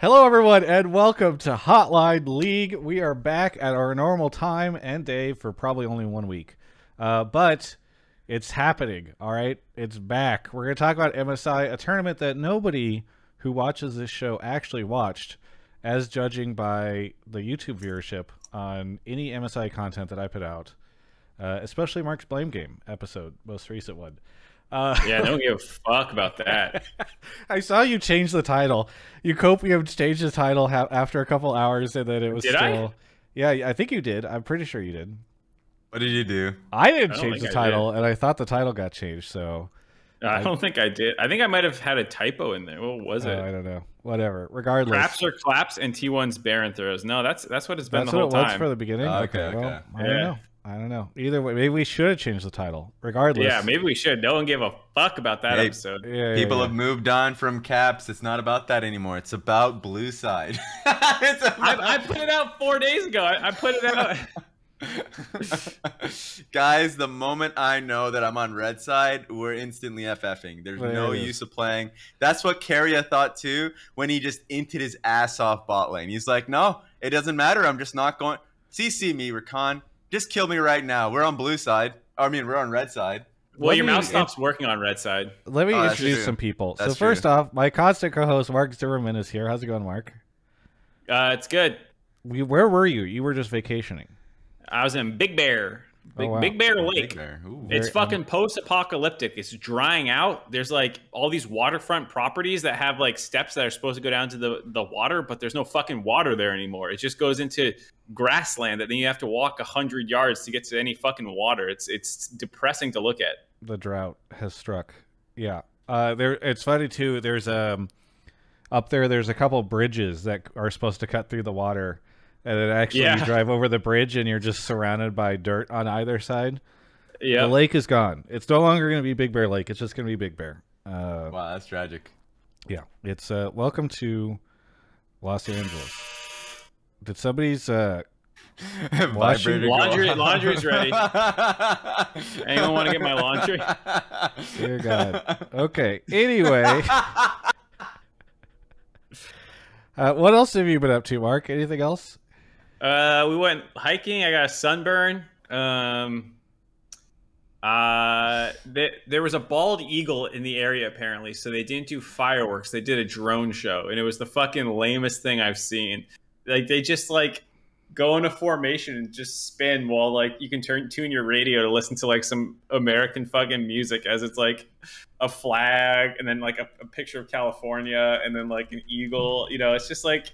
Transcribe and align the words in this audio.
Hello, 0.00 0.24
everyone, 0.24 0.64
and 0.64 0.94
welcome 0.94 1.36
to 1.36 1.56
Hotline 1.56 2.26
League. 2.26 2.74
We 2.74 3.00
are 3.00 3.14
back 3.14 3.58
at 3.60 3.74
our 3.74 3.94
normal 3.94 4.30
time 4.30 4.78
and 4.80 5.04
day 5.04 5.34
for 5.34 5.52
probably 5.52 5.84
only 5.84 6.06
one 6.06 6.26
week, 6.26 6.56
uh, 6.98 7.24
but 7.24 7.76
it's 8.26 8.52
happening. 8.52 9.08
All 9.20 9.30
right, 9.30 9.58
it's 9.76 9.98
back. 9.98 10.48
We're 10.54 10.64
going 10.64 10.76
to 10.76 10.78
talk 10.78 10.96
about 10.96 11.12
MSI, 11.12 11.70
a 11.70 11.76
tournament 11.76 12.16
that 12.16 12.38
nobody 12.38 13.04
who 13.40 13.52
watches 13.52 13.94
this 13.94 14.08
show 14.08 14.40
actually 14.42 14.84
watched, 14.84 15.36
as 15.84 16.08
judging 16.08 16.54
by 16.54 17.12
the 17.26 17.40
YouTube 17.40 17.78
viewership 17.78 18.28
on 18.54 19.00
any 19.06 19.28
MSI 19.32 19.70
content 19.70 20.08
that 20.08 20.18
I 20.18 20.28
put 20.28 20.42
out, 20.42 20.72
uh, 21.38 21.58
especially 21.60 22.00
Mark's 22.00 22.24
Blame 22.24 22.48
Game 22.48 22.78
episode, 22.88 23.34
most 23.44 23.68
recent 23.68 23.98
one. 23.98 24.18
Uh, 24.72 24.96
yeah, 25.06 25.20
don't 25.22 25.40
give 25.40 25.54
a 25.54 25.58
fuck 25.86 26.12
about 26.12 26.36
that. 26.36 26.84
I 27.48 27.60
saw 27.60 27.82
you 27.82 27.98
change 27.98 28.32
the 28.32 28.42
title. 28.42 28.88
You 29.22 29.34
copium 29.34 29.86
changed 29.96 30.22
the 30.22 30.30
title 30.30 30.68
ha- 30.68 30.88
after 30.90 31.20
a 31.20 31.26
couple 31.26 31.54
hours, 31.54 31.96
and 31.96 32.08
then 32.08 32.22
it 32.22 32.32
was 32.32 32.44
Did 32.44 32.54
still. 32.56 32.86
I? 32.88 32.94
Yeah, 33.34 33.68
I 33.68 33.72
think 33.72 33.90
you 33.92 34.00
did. 34.00 34.24
I'm 34.24 34.42
pretty 34.42 34.64
sure 34.64 34.80
you 34.80 34.92
did. 34.92 35.16
What 35.90 35.98
did 35.98 36.10
you 36.10 36.22
do? 36.24 36.52
I 36.72 36.90
didn't 36.92 37.12
I 37.18 37.20
change 37.20 37.40
the 37.40 37.48
I 37.48 37.52
title, 37.52 37.90
and 37.90 38.04
I 38.06 38.14
thought 38.14 38.36
the 38.36 38.44
title 38.44 38.72
got 38.72 38.92
changed. 38.92 39.28
So 39.28 39.70
I 40.22 40.42
don't 40.42 40.60
think 40.60 40.78
I 40.78 40.88
did. 40.88 41.14
I 41.18 41.26
think 41.26 41.42
I 41.42 41.46
might 41.48 41.64
have 41.64 41.80
had 41.80 41.98
a 41.98 42.04
typo 42.04 42.52
in 42.52 42.64
there. 42.64 42.80
What 42.80 43.04
was 43.04 43.26
uh, 43.26 43.30
it? 43.30 43.38
I 43.40 43.50
don't 43.50 43.64
know. 43.64 43.82
Whatever. 44.02 44.46
Regardless, 44.50 44.96
Craps 44.96 45.22
or 45.22 45.32
claps 45.32 45.78
and 45.78 45.92
T1's 45.92 46.38
Baron 46.38 46.72
throws. 46.74 47.04
No, 47.04 47.22
that's 47.24 47.42
that's 47.44 47.68
what 47.68 47.78
it's 47.80 47.88
been 47.88 48.00
that's 48.02 48.12
the 48.12 48.18
what 48.18 48.30
whole 48.32 48.40
it 48.40 48.42
was 48.44 48.50
time. 48.52 48.58
for 48.58 48.68
the 48.68 48.76
beginning. 48.76 49.06
Oh, 49.08 49.22
okay, 49.22 49.52
Well, 49.54 49.64
okay. 49.64 49.78
I 49.96 50.02
don't 50.02 50.06
Yeah. 50.10 50.22
know. 50.22 50.38
I 50.64 50.74
don't 50.74 50.90
know. 50.90 51.08
Either 51.16 51.40
way, 51.40 51.54
maybe 51.54 51.68
we 51.70 51.84
should 51.84 52.08
have 52.10 52.18
changed 52.18 52.44
the 52.44 52.50
title. 52.50 52.92
Regardless. 53.00 53.44
yeah, 53.46 53.62
maybe 53.64 53.82
we 53.82 53.94
should. 53.94 54.20
No 54.20 54.34
one 54.34 54.44
gave 54.44 54.60
a 54.60 54.72
fuck 54.94 55.16
about 55.18 55.40
that 55.42 55.58
Hey, 55.58 55.66
episode. 55.66 56.04
Yeah, 56.06 56.30
yeah, 56.30 56.34
People 56.34 56.58
yeah. 56.58 56.64
have 56.64 56.72
moved 56.74 57.08
on 57.08 57.34
from 57.34 57.62
caps. 57.62 58.08
It's 58.10 58.22
not 58.22 58.38
about 58.40 58.68
that 58.68 58.84
anymore. 58.84 59.16
It's 59.16 59.32
about 59.32 59.82
blue 59.82 60.10
side. 60.12 60.58
It's 61.22 61.42
about- 61.42 61.80
I, 61.82 61.94
I 61.94 61.98
put 61.98 62.18
it 62.18 62.28
out 62.30 62.58
four 62.58 62.78
days 62.78 63.06
ago. 63.06 63.22
I, 63.24 63.48
I 63.48 63.50
put 63.52 63.74
it 63.74 63.84
out. 63.84 64.16
Guys, 66.52 66.96
the 66.96 67.08
moment 67.08 67.54
I 67.56 67.80
know 67.80 68.10
that 68.10 68.24
I'm 68.24 68.36
on 68.38 68.54
red 68.54 68.80
side, 68.80 69.28
we're 69.30 69.52
instantly 69.54 70.02
FFing. 70.04 70.64
There's 70.64 70.80
There 70.80 70.92
no 70.92 71.12
use 71.12 71.42
of 71.42 71.50
playing. 71.50 71.90
That's 72.18 72.42
what 72.44 72.60
Keria 72.60 73.06
thought 73.06 73.36
too 73.36 73.70
when 73.94 74.08
he 74.10 74.20
just 74.20 74.46
inted 74.48 74.80
his 74.80 74.96
ass 75.04 75.40
off 75.40 75.66
bot 75.66 75.92
lane. 75.92 76.08
He's 76.08 76.26
like, 76.26 76.48
no, 76.48 76.80
it 77.00 77.10
doesn't 77.10 77.36
matter. 77.36 77.66
I'm 77.66 77.78
just 77.78 77.94
not 77.94 78.18
going. 78.18 78.38
CC 78.72 79.14
me, 79.14 79.30
Rakan. 79.30 79.82
Just 80.10 80.30
kill 80.30 80.46
me 80.48 80.56
right 80.58 80.84
now. 80.84 81.10
We're 81.10 81.22
on 81.22 81.36
blue 81.36 81.56
side. 81.56 81.94
I 82.18 82.28
mean, 82.28 82.46
we're 82.46 82.56
on 82.56 82.70
red 82.70 82.90
side. 82.90 83.26
Well, 83.56 83.68
Let 83.68 83.76
your 83.76 83.86
me- 83.86 83.92
mouse 83.92 84.08
stops 84.08 84.38
working 84.38 84.66
on 84.66 84.80
red 84.80 84.98
side. 84.98 85.32
Let 85.46 85.66
me 85.66 85.74
Oh, 85.74 85.84
introduce 85.84 86.24
some 86.24 86.36
people. 86.36 86.76
so 86.76 86.94
first 86.94 87.22
true. 87.22 87.30
off, 87.30 87.52
my 87.52 87.70
constant 87.70 88.12
co-host 88.14 88.50
Mark 88.50 88.72
Zimmerman 88.74 89.16
is 89.16 89.28
here. 89.30 89.48
How's 89.48 89.62
it 89.62 89.66
going, 89.66 89.84
Mark? 89.84 90.12
Uh, 91.08 91.30
it's 91.34 91.46
good. 91.46 91.76
We, 92.24 92.42
where 92.42 92.68
were 92.68 92.86
you? 92.86 93.02
You 93.02 93.22
were 93.22 93.34
just 93.34 93.50
vacationing. 93.50 94.08
I 94.68 94.84
was 94.84 94.94
in 94.94 95.16
Big 95.18 95.36
Bear, 95.36 95.84
Big, 96.16 96.28
Oh, 96.28 96.32
wow. 96.32 96.40
Big 96.40 96.58
Bear 96.58 96.74
Big 96.76 96.84
Lake. 96.94 97.14
Bear. 97.14 97.40
Ooh. 97.46 97.66
It's 97.70 97.88
Very- 97.88 97.92
fucking 97.92 98.24
post-apocalyptic. 98.24 99.34
It's 99.36 99.52
drying 99.52 100.08
out. 100.08 100.50
There's 100.50 100.70
like 100.70 101.00
all 101.12 101.30
these 101.30 101.46
waterfront 101.46 102.08
properties 102.08 102.62
that 102.62 102.76
have 102.76 102.98
like 102.98 103.18
steps 103.18 103.54
that 103.54 103.64
are 103.66 103.70
supposed 103.70 103.96
to 103.96 104.02
go 104.02 104.10
down 104.10 104.28
to 104.30 104.36
the 104.38 104.62
the 104.66 104.82
water, 104.82 105.22
but 105.22 105.40
there's 105.40 105.54
no 105.54 105.64
fucking 105.64 106.02
water 106.02 106.34
there 106.36 106.52
anymore. 106.52 106.90
It 106.90 106.98
just 106.98 107.18
goes 107.18 107.40
into 107.40 107.72
grassland 108.12 108.80
that 108.80 108.88
then 108.88 108.98
you 108.98 109.06
have 109.06 109.18
to 109.18 109.26
walk 109.26 109.60
a 109.60 109.64
hundred 109.64 110.08
yards 110.10 110.44
to 110.44 110.50
get 110.50 110.64
to 110.64 110.78
any 110.80 110.94
fucking 110.94 111.30
water. 111.34 111.68
It's 111.68 111.88
it's 111.88 112.26
depressing 112.28 112.92
to 112.92 113.00
look 113.00 113.20
at. 113.20 113.36
the 113.62 113.76
drought 113.76 114.16
has 114.32 114.54
struck. 114.54 114.94
Yeah. 115.36 115.62
Uh 115.88 116.14
there 116.14 116.32
it's 116.34 116.62
funny 116.62 116.88
too. 116.88 117.20
There's 117.20 117.46
um 117.48 117.88
up 118.72 118.88
there 118.88 119.06
there's 119.08 119.28
a 119.28 119.34
couple 119.34 119.62
bridges 119.62 120.24
that 120.24 120.42
are 120.56 120.70
supposed 120.70 121.00
to 121.00 121.06
cut 121.06 121.28
through 121.28 121.42
the 121.44 121.52
water. 121.52 122.00
And 122.44 122.58
then 122.58 122.70
actually 122.70 123.02
you 123.04 123.16
drive 123.24 123.50
over 123.50 123.68
the 123.68 123.78
bridge 123.78 124.16
and 124.16 124.28
you're 124.28 124.38
just 124.38 124.64
surrounded 124.64 125.14
by 125.14 125.36
dirt 125.36 125.70
on 125.70 125.86
either 125.86 126.18
side. 126.18 126.60
Yeah. 127.20 127.42
The 127.42 127.48
lake 127.48 127.74
is 127.74 127.86
gone. 127.86 128.24
It's 128.30 128.48
no 128.48 128.60
longer 128.60 128.88
going 128.88 128.98
to 129.00 129.02
be 129.02 129.12
Big 129.12 129.30
Bear 129.32 129.46
Lake. 129.46 129.68
It's 129.68 129.78
just 129.78 129.94
going 129.94 130.06
to 130.06 130.10
be 130.10 130.16
Big 130.16 130.36
Bear. 130.36 130.62
Uh 130.86 131.28
Wow, 131.32 131.50
that's 131.52 131.66
tragic. 131.66 132.10
yeah. 132.66 132.82
It's 133.04 133.30
uh 133.30 133.50
welcome 133.52 133.88
to 134.00 134.38
Los 135.20 135.48
Angeles. 135.50 136.64
Did 137.02 137.18
somebody's 137.18 137.68
uh 137.68 138.02
Washing- 139.14 139.60
Vibrator 139.60 139.60
go 139.60 139.68
Laundry- 139.68 140.14
laundry's 140.14 140.64
ready. 140.64 140.90
Anyone 142.46 142.72
want 142.72 142.86
to 142.86 142.92
get 142.92 143.02
my 143.02 143.12
laundry? 143.14 143.60
Dear 144.56 144.78
God. 144.78 145.46
Okay. 145.52 146.00
Anyway, 146.10 146.82
uh, 149.96 150.14
what 150.14 150.34
else 150.34 150.52
have 150.54 150.66
you 150.68 150.80
been 150.80 150.90
up 150.90 151.04
to, 151.04 151.20
Mark? 151.20 151.50
Anything 151.50 151.80
else? 151.80 152.18
Uh, 152.80 153.26
we 153.28 153.36
went 153.36 153.62
hiking. 153.76 154.24
I 154.24 154.30
got 154.30 154.46
a 154.46 154.48
sunburn. 154.48 155.24
Um, 155.50 156.32
uh, 157.62 158.52
th- 158.74 158.92
there 159.06 159.22
was 159.22 159.34
a 159.34 159.40
bald 159.40 159.82
eagle 159.82 160.26
in 160.26 160.42
the 160.42 160.56
area 160.56 160.88
apparently, 160.88 161.34
so 161.34 161.50
they 161.50 161.62
didn't 161.62 161.88
do 161.88 162.00
fireworks. 162.00 162.70
They 162.70 162.80
did 162.80 162.98
a 162.98 163.04
drone 163.04 163.52
show, 163.52 163.88
and 163.90 163.98
it 163.98 164.02
was 164.02 164.18
the 164.18 164.26
fucking 164.26 164.66
lamest 164.66 165.22
thing 165.22 165.40
I've 165.40 165.58
seen. 165.58 166.06
Like 166.46 166.68
they 166.68 166.80
just 166.80 167.10
like 167.10 167.42
go 167.92 168.16
into 168.16 168.30
formation 168.30 168.96
and 168.96 169.12
just 169.12 169.48
spin 169.48 169.88
while 169.88 170.12
like 170.12 170.36
you 170.38 170.48
can 170.48 170.62
turn 170.62 170.88
tune 170.88 171.10
your 171.10 171.24
radio 171.24 171.62
to 171.62 171.70
listen 171.70 171.96
to 171.96 172.06
like 172.06 172.24
some 172.24 172.56
American 172.70 173.26
fucking 173.26 173.66
music 173.66 174.06
as 174.06 174.22
it's 174.22 174.38
like 174.38 174.66
a 175.20 175.28
flag 175.28 176.12
and 176.18 176.26
then 176.26 176.40
like 176.40 176.58
a, 176.58 176.68
a 176.80 176.86
picture 176.86 177.20
of 177.20 177.28
California 177.28 178.20
and 178.24 178.34
then 178.34 178.48
like 178.48 178.72
an 178.72 178.80
eagle. 178.88 179.48
You 179.50 179.58
know, 179.58 179.74
it's 179.74 179.88
just 179.88 180.04
like 180.04 180.32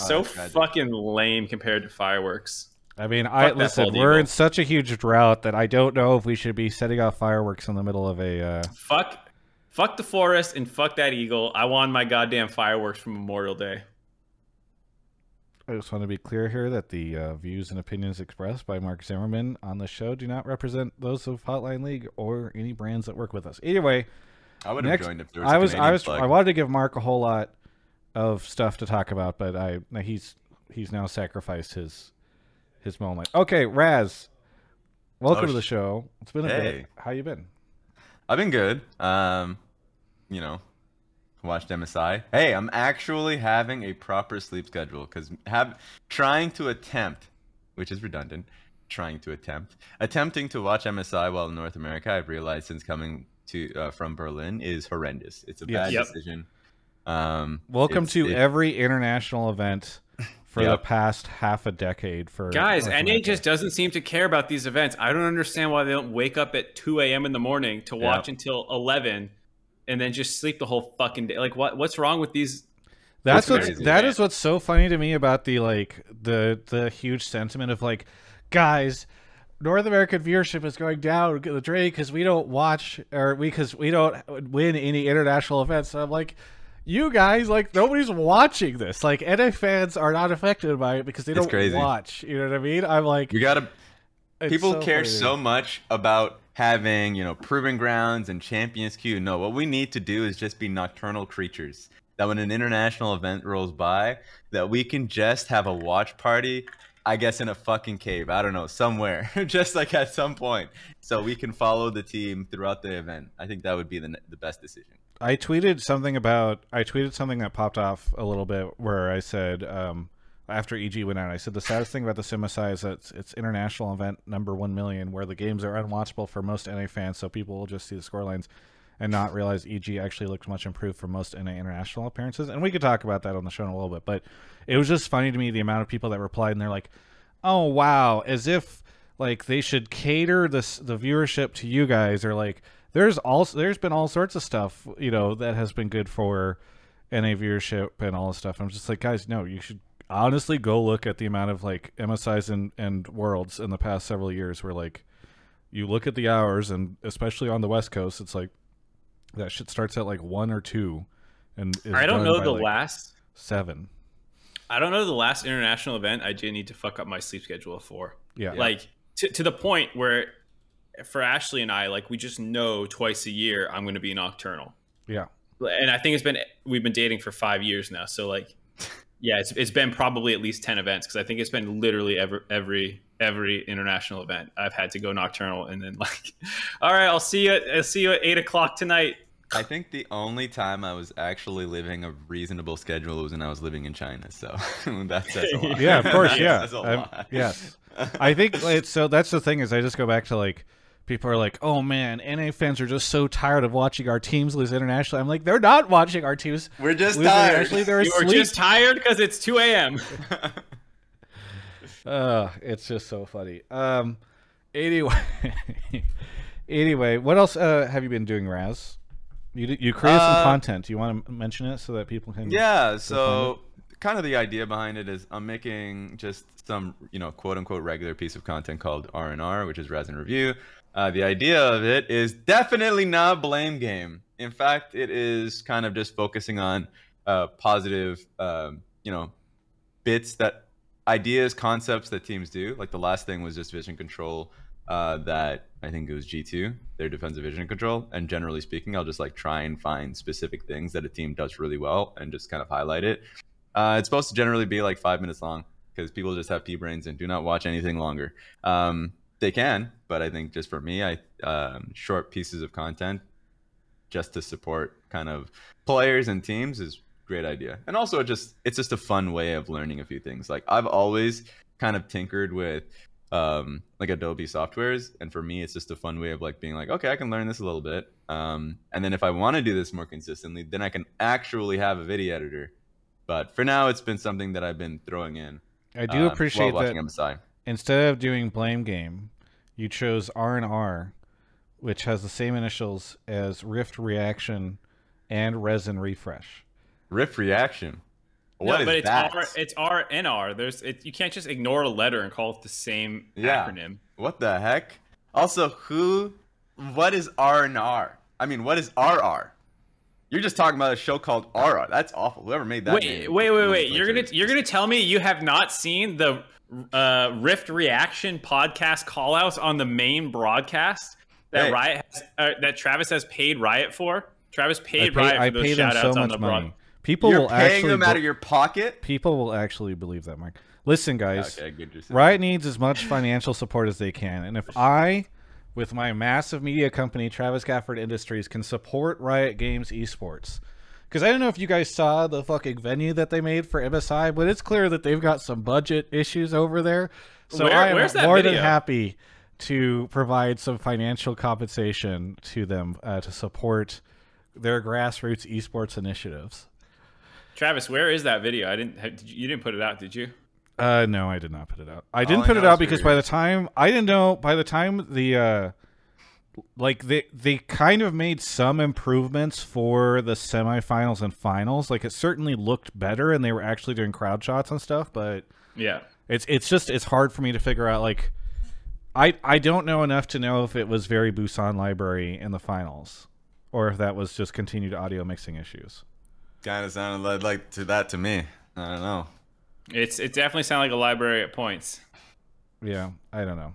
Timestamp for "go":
150.56-150.82, 184.98-185.12, 199.96-200.08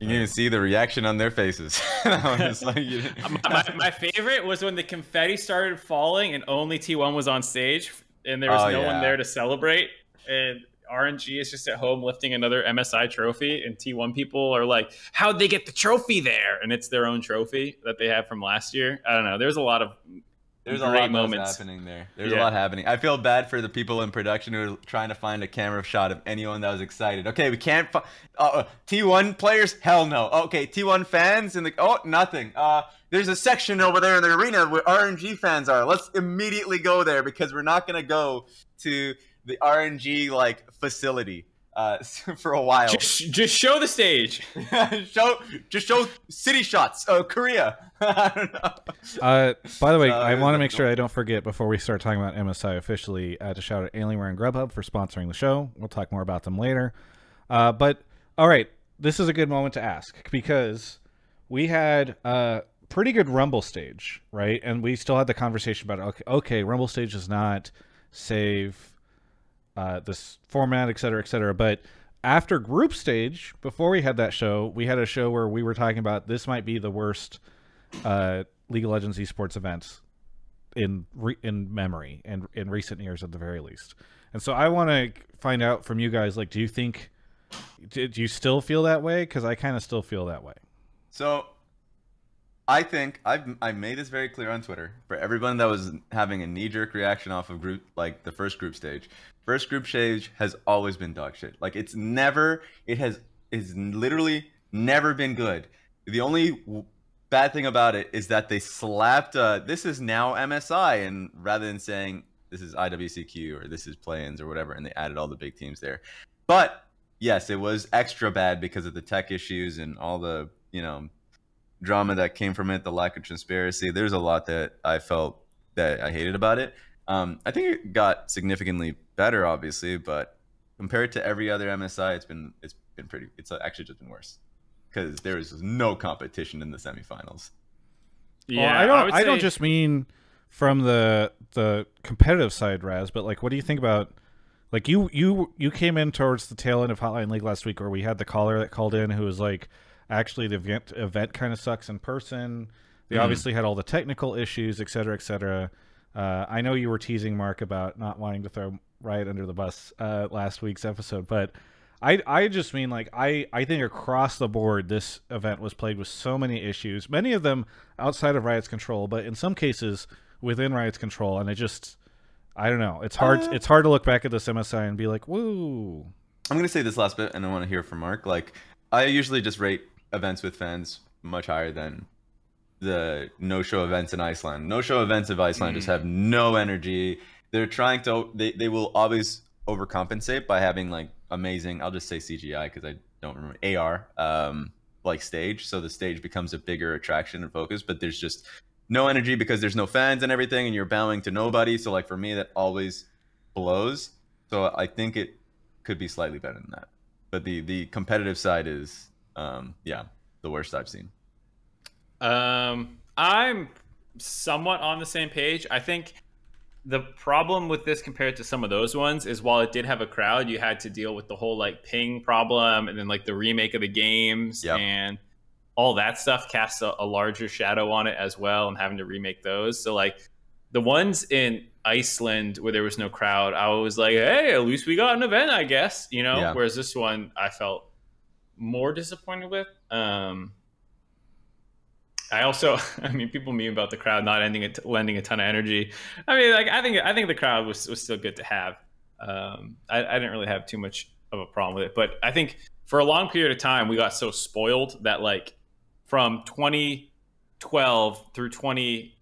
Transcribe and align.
You 0.00 0.06
didn't 0.06 0.16
even 0.22 0.26
see 0.28 0.48
the 0.48 0.60
reaction 0.60 1.04
on 1.04 1.16
their 1.18 1.30
faces. 1.30 1.80
Like, 2.04 2.76
you 2.76 3.02
didn't- 3.02 3.18
my, 3.44 3.50
my, 3.50 3.74
my 3.76 3.90
favorite 3.90 4.44
was 4.44 4.62
when 4.62 4.74
the 4.76 4.82
confetti 4.84 5.36
started 5.36 5.80
falling 5.80 6.34
and 6.34 6.44
only 6.46 6.78
T1 6.78 7.14
was 7.14 7.26
on 7.28 7.42
stage 7.42 7.92
and 8.24 8.42
there 8.42 8.50
was 8.50 8.62
Oh, 8.62 8.70
no 8.70 8.82
one 8.82 9.00
there 9.00 9.16
to 9.16 9.24
celebrate. 9.24 9.90
And 10.28 10.60
RNG 10.92 11.40
is 11.40 11.50
just 11.50 11.66
at 11.68 11.76
home 11.76 12.02
lifting 12.02 12.32
another 12.32 12.62
MSI 12.62 13.10
trophy, 13.10 13.62
and 13.62 13.76
T1 13.76 14.14
people 14.14 14.52
are 14.56 14.64
like, 14.64 14.90
"How'd 15.12 15.38
they 15.38 15.48
get 15.48 15.66
the 15.66 15.72
trophy 15.72 16.20
there?" 16.20 16.58
And 16.62 16.72
it's 16.72 16.88
their 16.88 17.04
own 17.06 17.20
trophy 17.20 17.76
that 17.84 17.98
they 17.98 18.06
have 18.06 18.26
from 18.26 18.40
last 18.40 18.72
year. 18.74 18.98
I 19.06 19.14
don't 19.14 19.24
know. 19.24 19.36
There's 19.36 19.56
a 19.56 19.60
lot 19.62 19.82
of 19.82 19.90
There's 20.68 20.80
a 20.80 20.86
lot 20.86 21.10
moments. 21.10 21.12
moments 21.12 21.56
happening 21.56 21.84
there. 21.84 22.08
There's 22.16 22.32
a 22.32 22.36
lot 22.36 22.52
happening. 22.52 22.86
I 22.86 22.96
feel 22.96 23.16
bad 23.16 23.48
for 23.48 23.60
the 23.60 23.68
people 23.68 24.02
in 24.02 24.10
production 24.10 24.52
who 24.52 24.74
are 24.74 24.76
trying 24.86 25.08
to 25.08 25.14
find 25.14 25.42
a 25.42 25.48
camera 25.48 25.82
shot 25.82 26.12
of 26.12 26.20
anyone 26.26 26.60
that 26.60 26.70
was 26.70 26.80
excited. 26.80 27.26
Okay, 27.26 27.50
we 27.50 27.56
can't. 27.56 27.90
Fi- 27.90 28.02
uh, 28.36 28.64
T1 28.86 29.38
players? 29.38 29.74
Hell 29.80 30.06
no. 30.06 30.28
Okay, 30.28 30.66
T1 30.66 31.06
fans 31.06 31.56
in 31.56 31.64
the 31.64 31.72
oh 31.78 31.98
nothing. 32.04 32.52
Uh, 32.54 32.82
there's 33.10 33.28
a 33.28 33.36
section 33.36 33.80
over 33.80 34.00
there 34.00 34.16
in 34.16 34.22
the 34.22 34.32
arena 34.32 34.66
where 34.66 34.82
RNG 34.82 35.38
fans 35.38 35.68
are. 35.68 35.84
Let's 35.84 36.10
immediately 36.14 36.78
go 36.78 37.02
there 37.02 37.22
because 37.22 37.52
we're 37.52 37.62
not 37.62 37.86
gonna 37.86 38.02
go 38.02 38.46
to 38.80 39.14
the 39.44 39.56
RNG 39.62 40.30
like 40.30 40.70
facility 40.74 41.46
uh, 41.78 41.98
for 42.36 42.52
a 42.52 42.60
while. 42.60 42.88
Just, 42.88 43.30
just 43.30 43.56
show 43.56 43.78
the 43.78 43.86
stage. 43.86 44.42
show 45.10 45.38
just 45.70 45.86
show 45.86 46.08
city 46.28 46.62
shots. 46.62 47.08
Uh, 47.08 47.22
Korea. 47.22 47.78
I 48.00 48.32
don't 48.34 48.52
know. 48.52 49.22
Uh, 49.22 49.54
by 49.80 49.92
the 49.92 49.98
way, 49.98 50.08
So, 50.08 50.14
I 50.14 50.34
want 50.34 50.54
to 50.54 50.56
uh, 50.56 50.58
make 50.58 50.72
sure 50.72 50.88
I 50.88 50.96
don't 50.96 51.10
forget 51.10 51.44
before 51.44 51.68
we 51.68 51.78
start 51.78 52.00
talking 52.00 52.20
about 52.20 52.34
MSI 52.34 52.76
officially 52.76 53.40
uh, 53.40 53.54
to 53.54 53.60
shout 53.62 53.84
out 53.84 53.92
Alienware 53.92 54.28
and 54.28 54.36
Grubhub 54.36 54.72
for 54.72 54.82
sponsoring 54.82 55.28
the 55.28 55.34
show. 55.34 55.70
We'll 55.76 55.88
talk 55.88 56.10
more 56.10 56.22
about 56.22 56.42
them 56.42 56.58
later. 56.58 56.92
Uh, 57.48 57.70
but 57.70 58.02
all 58.36 58.48
right, 58.48 58.68
this 58.98 59.20
is 59.20 59.28
a 59.28 59.32
good 59.32 59.48
moment 59.48 59.74
to 59.74 59.82
ask 59.82 60.30
because 60.32 60.98
we 61.48 61.68
had 61.68 62.16
a 62.24 62.62
pretty 62.88 63.12
good 63.12 63.28
Rumble 63.28 63.62
stage, 63.62 64.20
right? 64.32 64.60
And 64.64 64.82
we 64.82 64.96
still 64.96 65.16
had 65.16 65.28
the 65.28 65.34
conversation 65.34 65.88
about 65.88 66.08
okay, 66.08 66.24
okay 66.26 66.62
Rumble 66.64 66.88
stage 66.88 67.12
does 67.12 67.28
not 67.28 67.70
save 68.10 68.92
uh, 69.78 70.00
this 70.00 70.38
format, 70.48 70.88
et 70.88 70.98
cetera, 70.98 71.20
et 71.20 71.28
cetera. 71.28 71.54
But 71.54 71.80
after 72.24 72.58
group 72.58 72.92
stage, 72.92 73.54
before 73.60 73.90
we 73.90 74.02
had 74.02 74.16
that 74.16 74.32
show, 74.32 74.72
we 74.74 74.86
had 74.86 74.98
a 74.98 75.06
show 75.06 75.30
where 75.30 75.46
we 75.46 75.62
were 75.62 75.74
talking 75.74 75.98
about 75.98 76.26
this 76.26 76.48
might 76.48 76.64
be 76.64 76.78
the 76.78 76.90
worst 76.90 77.38
uh, 78.04 78.42
League 78.68 78.84
of 78.84 78.90
Legends 78.90 79.18
esports 79.18 79.56
events 79.56 80.02
in 80.74 81.06
re- 81.14 81.38
in 81.42 81.72
memory 81.72 82.20
and 82.24 82.48
in 82.54 82.68
recent 82.70 83.00
years 83.00 83.22
at 83.22 83.30
the 83.30 83.38
very 83.38 83.60
least. 83.60 83.94
And 84.32 84.42
so 84.42 84.52
I 84.52 84.68
want 84.68 84.90
to 84.90 85.22
find 85.38 85.62
out 85.62 85.84
from 85.84 86.00
you 86.00 86.10
guys, 86.10 86.36
like, 86.36 86.50
do 86.50 86.60
you 86.60 86.68
think, 86.68 87.10
do, 87.88 88.08
do 88.08 88.20
you 88.20 88.28
still 88.28 88.60
feel 88.60 88.82
that 88.82 89.02
way? 89.02 89.22
Because 89.22 89.44
I 89.44 89.54
kind 89.54 89.76
of 89.76 89.82
still 89.82 90.02
feel 90.02 90.26
that 90.26 90.42
way. 90.42 90.54
So, 91.10 91.46
I 92.70 92.82
think 92.82 93.18
I've 93.24 93.56
I 93.62 93.72
made 93.72 93.96
this 93.96 94.10
very 94.10 94.28
clear 94.28 94.50
on 94.50 94.60
Twitter 94.60 94.92
for 95.06 95.16
everyone 95.16 95.56
that 95.56 95.64
was 95.64 95.90
having 96.12 96.42
a 96.42 96.46
knee 96.46 96.68
jerk 96.68 96.92
reaction 96.92 97.32
off 97.32 97.48
of 97.48 97.62
group 97.62 97.82
like 97.96 98.24
the 98.24 98.30
first 98.30 98.58
group 98.58 98.76
stage. 98.76 99.08
First 99.46 99.70
group 99.70 99.86
stage 99.86 100.30
has 100.36 100.54
always 100.66 100.98
been 100.98 101.14
dog 101.14 101.34
shit. 101.34 101.56
Like 101.60 101.76
it's 101.76 101.94
never 101.94 102.62
it 102.86 102.98
has 102.98 103.20
is 103.50 103.74
literally 103.74 104.48
never 104.70 105.14
been 105.14 105.34
good. 105.34 105.66
The 106.04 106.20
only 106.20 106.62
bad 107.30 107.54
thing 107.54 107.64
about 107.64 107.94
it 107.94 108.10
is 108.12 108.28
that 108.28 108.50
they 108.50 108.58
slapped 108.58 109.34
uh 109.34 109.60
this 109.60 109.86
is 109.86 109.98
now 109.98 110.34
MSI 110.34 111.06
and 111.06 111.30
rather 111.32 111.66
than 111.66 111.78
saying 111.78 112.24
this 112.50 112.60
is 112.60 112.74
IWCQ 112.74 113.64
or 113.64 113.68
this 113.68 113.86
is 113.86 113.96
play-ins 113.96 114.42
or 114.42 114.46
whatever 114.46 114.72
and 114.72 114.84
they 114.84 114.92
added 114.92 115.16
all 115.16 115.26
the 115.26 115.36
big 115.36 115.56
teams 115.56 115.80
there. 115.80 116.02
But 116.46 116.84
yes, 117.18 117.48
it 117.48 117.58
was 117.58 117.88
extra 117.94 118.30
bad 118.30 118.60
because 118.60 118.84
of 118.84 118.92
the 118.92 119.02
tech 119.02 119.30
issues 119.30 119.78
and 119.78 119.98
all 119.98 120.18
the, 120.18 120.50
you 120.70 120.82
know, 120.82 121.08
drama 121.82 122.14
that 122.16 122.34
came 122.34 122.54
from 122.54 122.70
it, 122.70 122.84
the 122.84 122.92
lack 122.92 123.16
of 123.16 123.22
transparency. 123.22 123.90
There's 123.90 124.12
a 124.12 124.18
lot 124.18 124.46
that 124.46 124.74
I 124.84 124.98
felt 124.98 125.40
that 125.74 126.00
I 126.00 126.10
hated 126.10 126.34
about 126.34 126.58
it. 126.58 126.74
Um, 127.06 127.40
I 127.46 127.50
think 127.50 127.66
it 127.68 127.92
got 127.92 128.30
significantly 128.30 128.96
better, 129.16 129.46
obviously, 129.46 129.96
but 129.96 130.38
compared 130.76 131.12
to 131.12 131.24
every 131.24 131.50
other 131.50 131.68
MSI, 131.68 132.16
it's 132.16 132.24
been 132.24 132.52
it's 132.62 132.74
been 132.96 133.06
pretty. 133.06 133.26
It's 133.38 133.52
actually 133.52 133.86
just 133.86 133.98
been 133.98 134.08
worse 134.08 134.38
because 134.90 135.20
there 135.20 135.38
is 135.38 135.62
no 135.62 135.94
competition 135.94 136.62
in 136.62 136.70
the 136.70 136.78
semifinals. 136.78 137.50
Yeah, 138.46 138.62
well, 138.62 138.76
I 138.76 138.86
don't. 138.86 139.04
would 139.06 139.14
I, 139.14 139.24
don't 139.24 139.40
just 139.40 139.60
mean 139.60 140.06
from 140.48 140.80
the 140.80 141.32
the 141.52 141.86
competitive 142.02 142.52
side, 142.52 142.82
Raz, 142.82 143.10
but 143.10 143.24
like, 143.24 143.42
what 143.42 143.50
do 143.50 143.56
you 143.56 143.62
think 143.62 143.78
about? 143.78 144.14
Like 144.70 144.86
you, 144.86 145.08
you, 145.14 145.54
you 145.56 145.70
came 145.70 145.96
in 145.96 146.12
towards 146.12 146.48
the 146.48 146.54
tail 146.54 146.82
end 146.82 146.92
of 146.92 147.00
Hotline 147.00 147.30
League 147.30 147.42
last 147.42 147.64
week, 147.64 147.80
where 147.80 147.88
we 147.88 148.02
had 148.02 148.18
the 148.18 148.26
caller 148.26 148.58
that 148.58 148.70
called 148.70 148.92
in 148.92 149.08
who 149.08 149.24
was 149.24 149.40
like, 149.40 149.66
actually, 150.10 150.48
the 150.48 150.56
event 150.56 150.92
event 150.96 151.32
kind 151.32 151.52
of 151.52 151.60
sucks 151.60 151.88
in 151.88 151.98
person. 151.98 152.68
They 153.08 153.16
Mhm. 153.16 153.22
obviously 153.22 153.52
had 153.52 153.64
all 153.64 153.74
the 153.74 153.82
technical 153.82 154.34
issues, 154.34 154.80
et 154.80 154.88
cetera, 154.90 155.14
et 155.14 155.22
cetera. 155.22 155.70
Uh, 156.14 156.46
I 156.48 156.60
know 156.60 156.74
you 156.74 156.88
were 156.90 156.98
teasing 156.98 157.36
Mark 157.36 157.60
about 157.60 157.98
not 157.98 158.18
wanting 158.18 158.42
to 158.42 158.48
throw 158.48 158.78
Riot 159.00 159.28
under 159.28 159.46
the 159.46 159.52
bus 159.54 159.92
uh, 159.98 160.28
last 160.30 160.60
week's 160.62 160.84
episode, 160.84 161.26
but 161.28 161.52
I 162.02 162.20
I 162.26 162.48
just 162.48 162.74
mean 162.74 162.90
like 162.90 163.08
I 163.12 163.46
I 163.52 163.64
think 163.64 163.82
across 163.84 164.38
the 164.38 164.48
board 164.48 164.88
this 164.88 165.20
event 165.30 165.60
was 165.60 165.74
plagued 165.74 165.98
with 165.98 166.08
so 166.08 166.36
many 166.38 166.62
issues, 166.62 167.08
many 167.08 167.32
of 167.32 167.42
them 167.42 167.66
outside 167.98 168.34
of 168.36 168.44
Riot's 168.44 168.68
control, 168.68 169.06
but 169.08 169.24
in 169.24 169.34
some 169.34 169.54
cases 169.54 170.06
within 170.40 170.72
Riot's 170.72 170.98
control, 170.98 171.38
and 171.38 171.48
it 171.50 171.54
just 171.54 171.96
I 172.56 172.70
don't 172.70 172.80
know. 172.80 173.00
It's 173.02 173.14
hard. 173.16 173.40
Uh, 173.40 173.50
it's 173.52 173.66
hard 173.66 173.84
to 173.84 173.88
look 173.88 174.04
back 174.04 174.24
at 174.24 174.32
this 174.32 174.48
MSI 174.48 174.84
and 174.86 174.96
be 174.96 175.06
like, 175.06 175.28
"Woo!" 175.28 176.06
I'm 176.50 176.56
gonna 176.56 176.66
say 176.68 176.82
this 176.82 176.96
last 176.96 177.16
bit, 177.16 177.32
and 177.34 177.46
I 177.46 177.48
want 177.48 177.62
to 177.62 177.68
hear 177.68 177.84
from 177.84 177.98
Mark. 178.00 178.26
Like, 178.26 178.52
I 178.90 179.04
usually 179.04 179.40
just 179.40 179.60
rate 179.60 179.82
events 180.12 180.42
with 180.42 180.56
fans 180.56 181.00
much 181.22 181.46
higher 181.46 181.72
than 181.72 182.06
the 182.80 183.30
no-show 183.38 183.84
events 183.84 184.12
in 184.12 184.20
Iceland. 184.20 184.68
No-show 184.68 185.02
events 185.02 185.30
of 185.30 185.40
Iceland 185.40 185.74
just 185.74 185.88
have 185.88 186.04
no 186.04 186.56
energy. 186.56 187.20
They're 187.50 187.66
trying 187.66 188.02
to. 188.02 188.30
They 188.34 188.52
they 188.52 188.68
will 188.68 188.90
always 188.94 189.42
overcompensate 189.66 190.46
by 190.46 190.60
having 190.60 190.90
like 190.90 191.10
amazing. 191.30 191.82
I'll 191.82 191.90
just 191.90 192.08
say 192.08 192.18
CGI 192.18 192.72
because 192.72 192.84
I 192.88 192.96
don't 193.20 193.36
remember 193.36 193.58
AR. 193.62 194.06
Um, 194.16 194.72
like 195.04 195.22
stage, 195.22 195.66
so 195.66 195.80
the 195.80 195.88
stage 195.88 196.20
becomes 196.20 196.52
a 196.52 196.58
bigger 196.58 196.94
attraction 196.94 197.42
and 197.42 197.52
focus. 197.52 197.82
But 197.82 198.00
there's 198.00 198.18
just 198.20 198.46
no 198.88 199.08
energy 199.08 199.34
because 199.34 199.60
there's 199.60 199.76
no 199.76 199.86
fans 199.86 200.22
and 200.22 200.30
everything, 200.32 200.66
and 200.66 200.74
you're 200.74 200.84
bowing 200.84 201.22
to 201.22 201.30
nobody. 201.30 201.78
So 201.78 201.90
like 201.90 202.08
for 202.08 202.16
me, 202.16 202.34
that 202.34 202.50
always 202.54 203.06
blows. 203.54 204.10
So 204.50 204.72
I 204.74 204.86
think 204.86 205.16
it 205.16 205.36
could 205.84 205.98
be 205.98 206.08
slightly 206.08 206.38
better 206.38 206.54
than 206.54 206.70
that. 206.72 206.88
But 207.30 207.44
the 207.44 207.60
the 207.60 207.86
competitive 207.86 208.38
side 208.38 208.66
is, 208.66 209.08
um, 209.38 209.74
yeah, 209.84 210.02
the 210.42 210.50
worst 210.50 210.74
I've 210.74 210.88
seen. 210.88 211.10
Um, 212.20 212.98
I'm 213.16 213.68
somewhat 214.18 214.80
on 214.80 214.98
the 214.98 215.06
same 215.06 215.30
page. 215.30 215.66
I 215.70 215.78
think 215.78 216.14
the 216.84 217.00
problem 217.00 217.68
with 217.68 217.84
this 217.84 218.02
compared 218.02 218.36
to 218.36 218.44
some 218.44 218.64
of 218.64 218.70
those 218.70 218.96
ones 218.96 219.26
is 219.26 219.42
while 219.42 219.60
it 219.60 219.72
did 219.72 219.84
have 219.84 220.00
a 220.00 220.06
crowd, 220.06 220.48
you 220.48 220.58
had 220.58 220.80
to 220.80 220.90
deal 220.90 221.14
with 221.14 221.28
the 221.28 221.36
whole 221.36 221.56
like 221.56 221.84
ping 221.84 222.20
problem 222.22 222.88
and 222.88 222.98
then 222.98 223.06
like 223.06 223.24
the 223.24 223.34
remake 223.34 223.74
of 223.74 223.80
the 223.82 223.88
games 223.88 224.64
Yep. 224.64 224.78
and 224.80 225.18
all 225.76 225.94
that 225.94 226.18
stuff 226.18 226.48
casts 226.50 226.82
a, 226.82 226.92
a 226.98 227.06
larger 227.06 227.46
shadow 227.48 227.92
on 227.92 228.06
it 228.08 228.16
as 228.18 228.36
well 228.38 228.68
and 228.68 228.76
having 228.76 228.98
to 228.98 229.04
remake 229.04 229.42
those. 229.42 229.80
So 229.80 229.94
like 229.94 230.18
the 230.72 230.80
ones 230.80 231.30
in 231.30 231.66
Iceland 231.84 232.56
where 232.58 232.72
there 232.72 232.82
was 232.82 232.98
no 232.98 233.08
crowd, 233.08 233.54
I 233.54 233.68
was 233.68 233.96
like, 233.96 234.14
hey, 234.14 234.52
at 234.54 234.62
least 234.64 234.86
we 234.86 234.96
got 234.96 235.14
an 235.14 235.22
event, 235.22 235.50
I 235.50 235.62
guess, 235.64 236.08
you 236.10 236.22
know. 236.24 236.38
Yeah. 236.40 236.52
Whereas 236.52 236.74
this 236.74 236.96
one, 236.96 237.30
I 237.36 237.48
felt 237.48 237.87
more 238.58 238.92
disappointed 238.92 239.50
with. 239.50 239.66
Um, 239.90 240.52
I 242.30 242.42
also, 242.42 242.78
I 243.02 243.12
mean, 243.12 243.28
people 243.28 243.52
meme 243.52 243.72
about 243.72 243.90
the 243.90 243.96
crowd 243.96 244.24
not 244.24 244.42
ending 244.42 244.62
it, 244.62 244.84
lending 244.84 245.16
a 245.16 245.22
ton 245.22 245.40
of 245.40 245.44
energy. 245.44 245.92
I 246.26 246.38
mean, 246.38 246.52
like 246.52 246.68
I 246.68 246.82
think 246.82 246.98
I 247.02 247.14
think 247.14 247.28
the 247.28 247.34
crowd 247.34 247.66
was 247.66 247.88
was 247.88 248.02
still 248.02 248.16
good 248.16 248.36
to 248.36 248.44
have. 248.44 248.76
Um, 249.20 249.76
I, 249.88 250.04
I 250.04 250.14
didn't 250.14 250.30
really 250.30 250.46
have 250.46 250.66
too 250.66 250.78
much 250.78 251.10
of 251.32 251.40
a 251.40 251.46
problem 251.46 251.74
with 251.74 251.84
it, 251.84 251.94
but 251.94 252.12
I 252.22 252.30
think 252.30 252.56
for 252.86 253.00
a 253.00 253.04
long 253.04 253.28
period 253.28 253.52
of 253.52 253.58
time 253.58 253.88
we 253.88 253.96
got 253.96 254.14
so 254.14 254.30
spoiled 254.30 255.02
that 255.02 255.20
like 255.20 255.54
from 256.06 256.42
2012 256.46 258.24
through 258.32 258.48
20, 258.48 259.18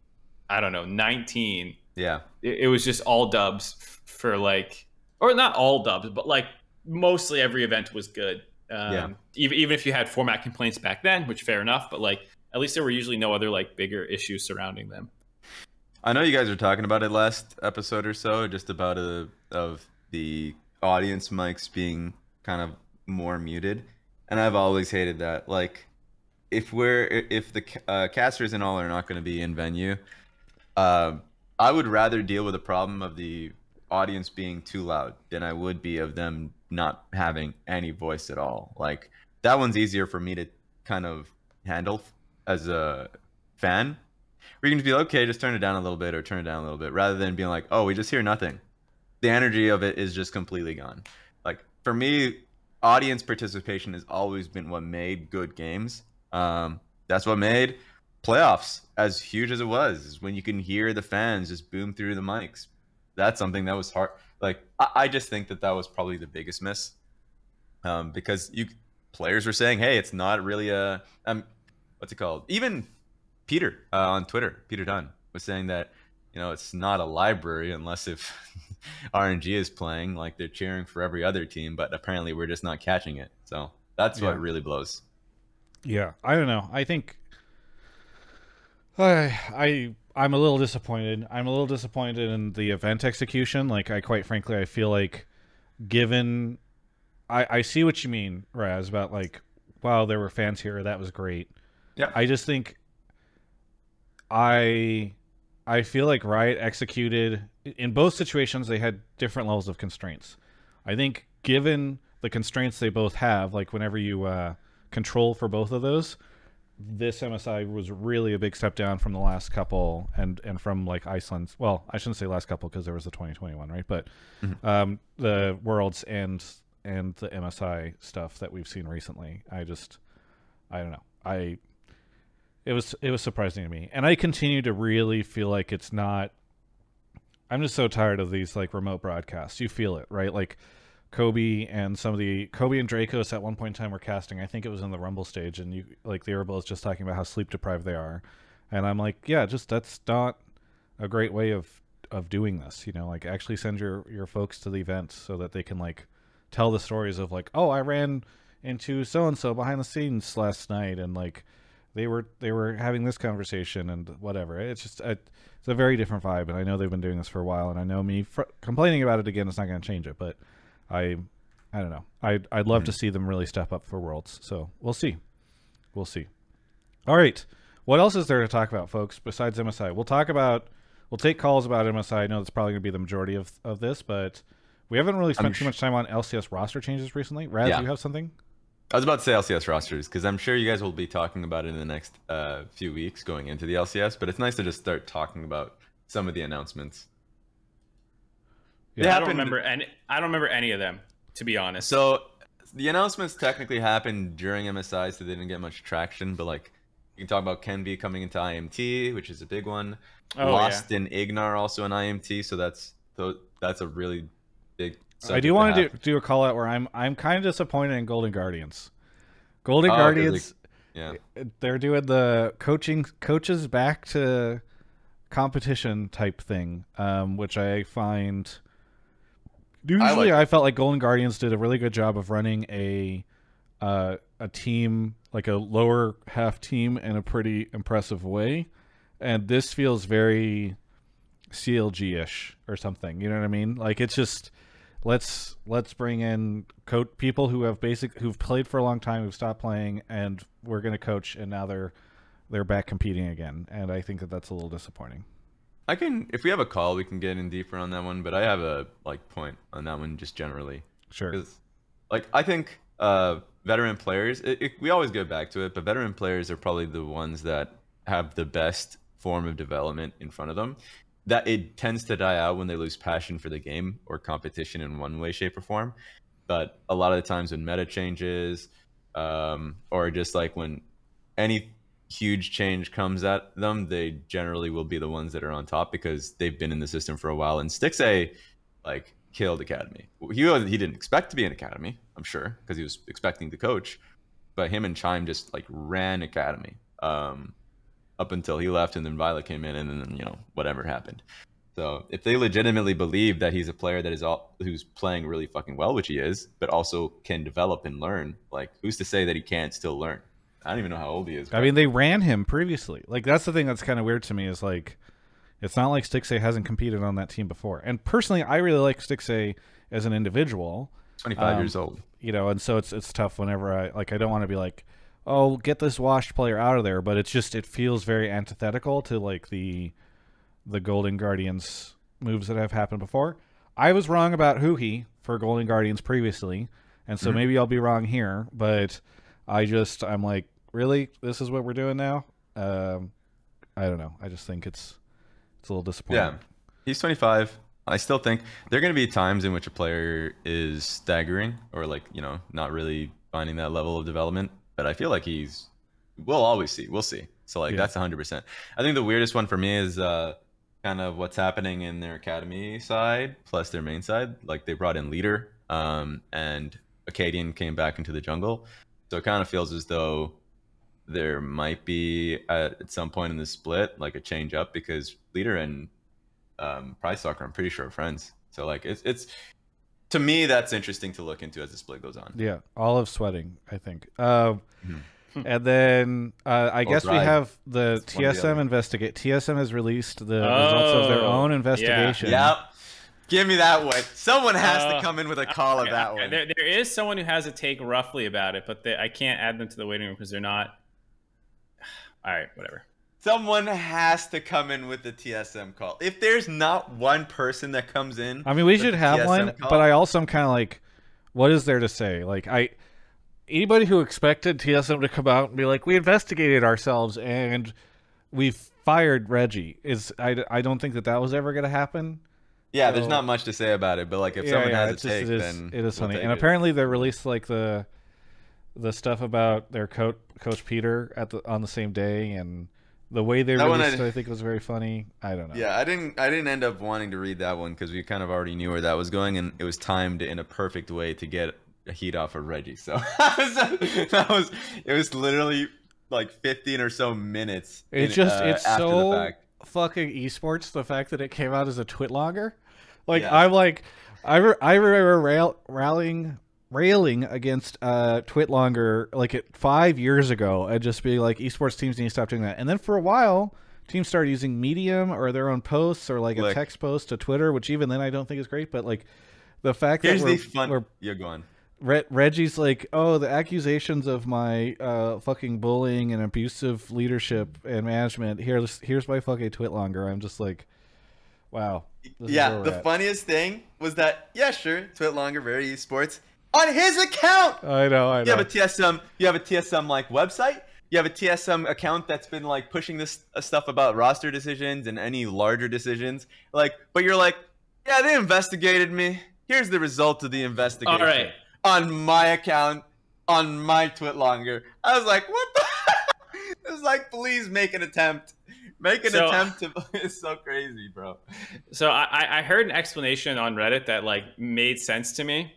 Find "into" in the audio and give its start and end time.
158.63-159.03, 193.49-193.67, 208.23-208.39, 367.99-368.13, 381.43-381.61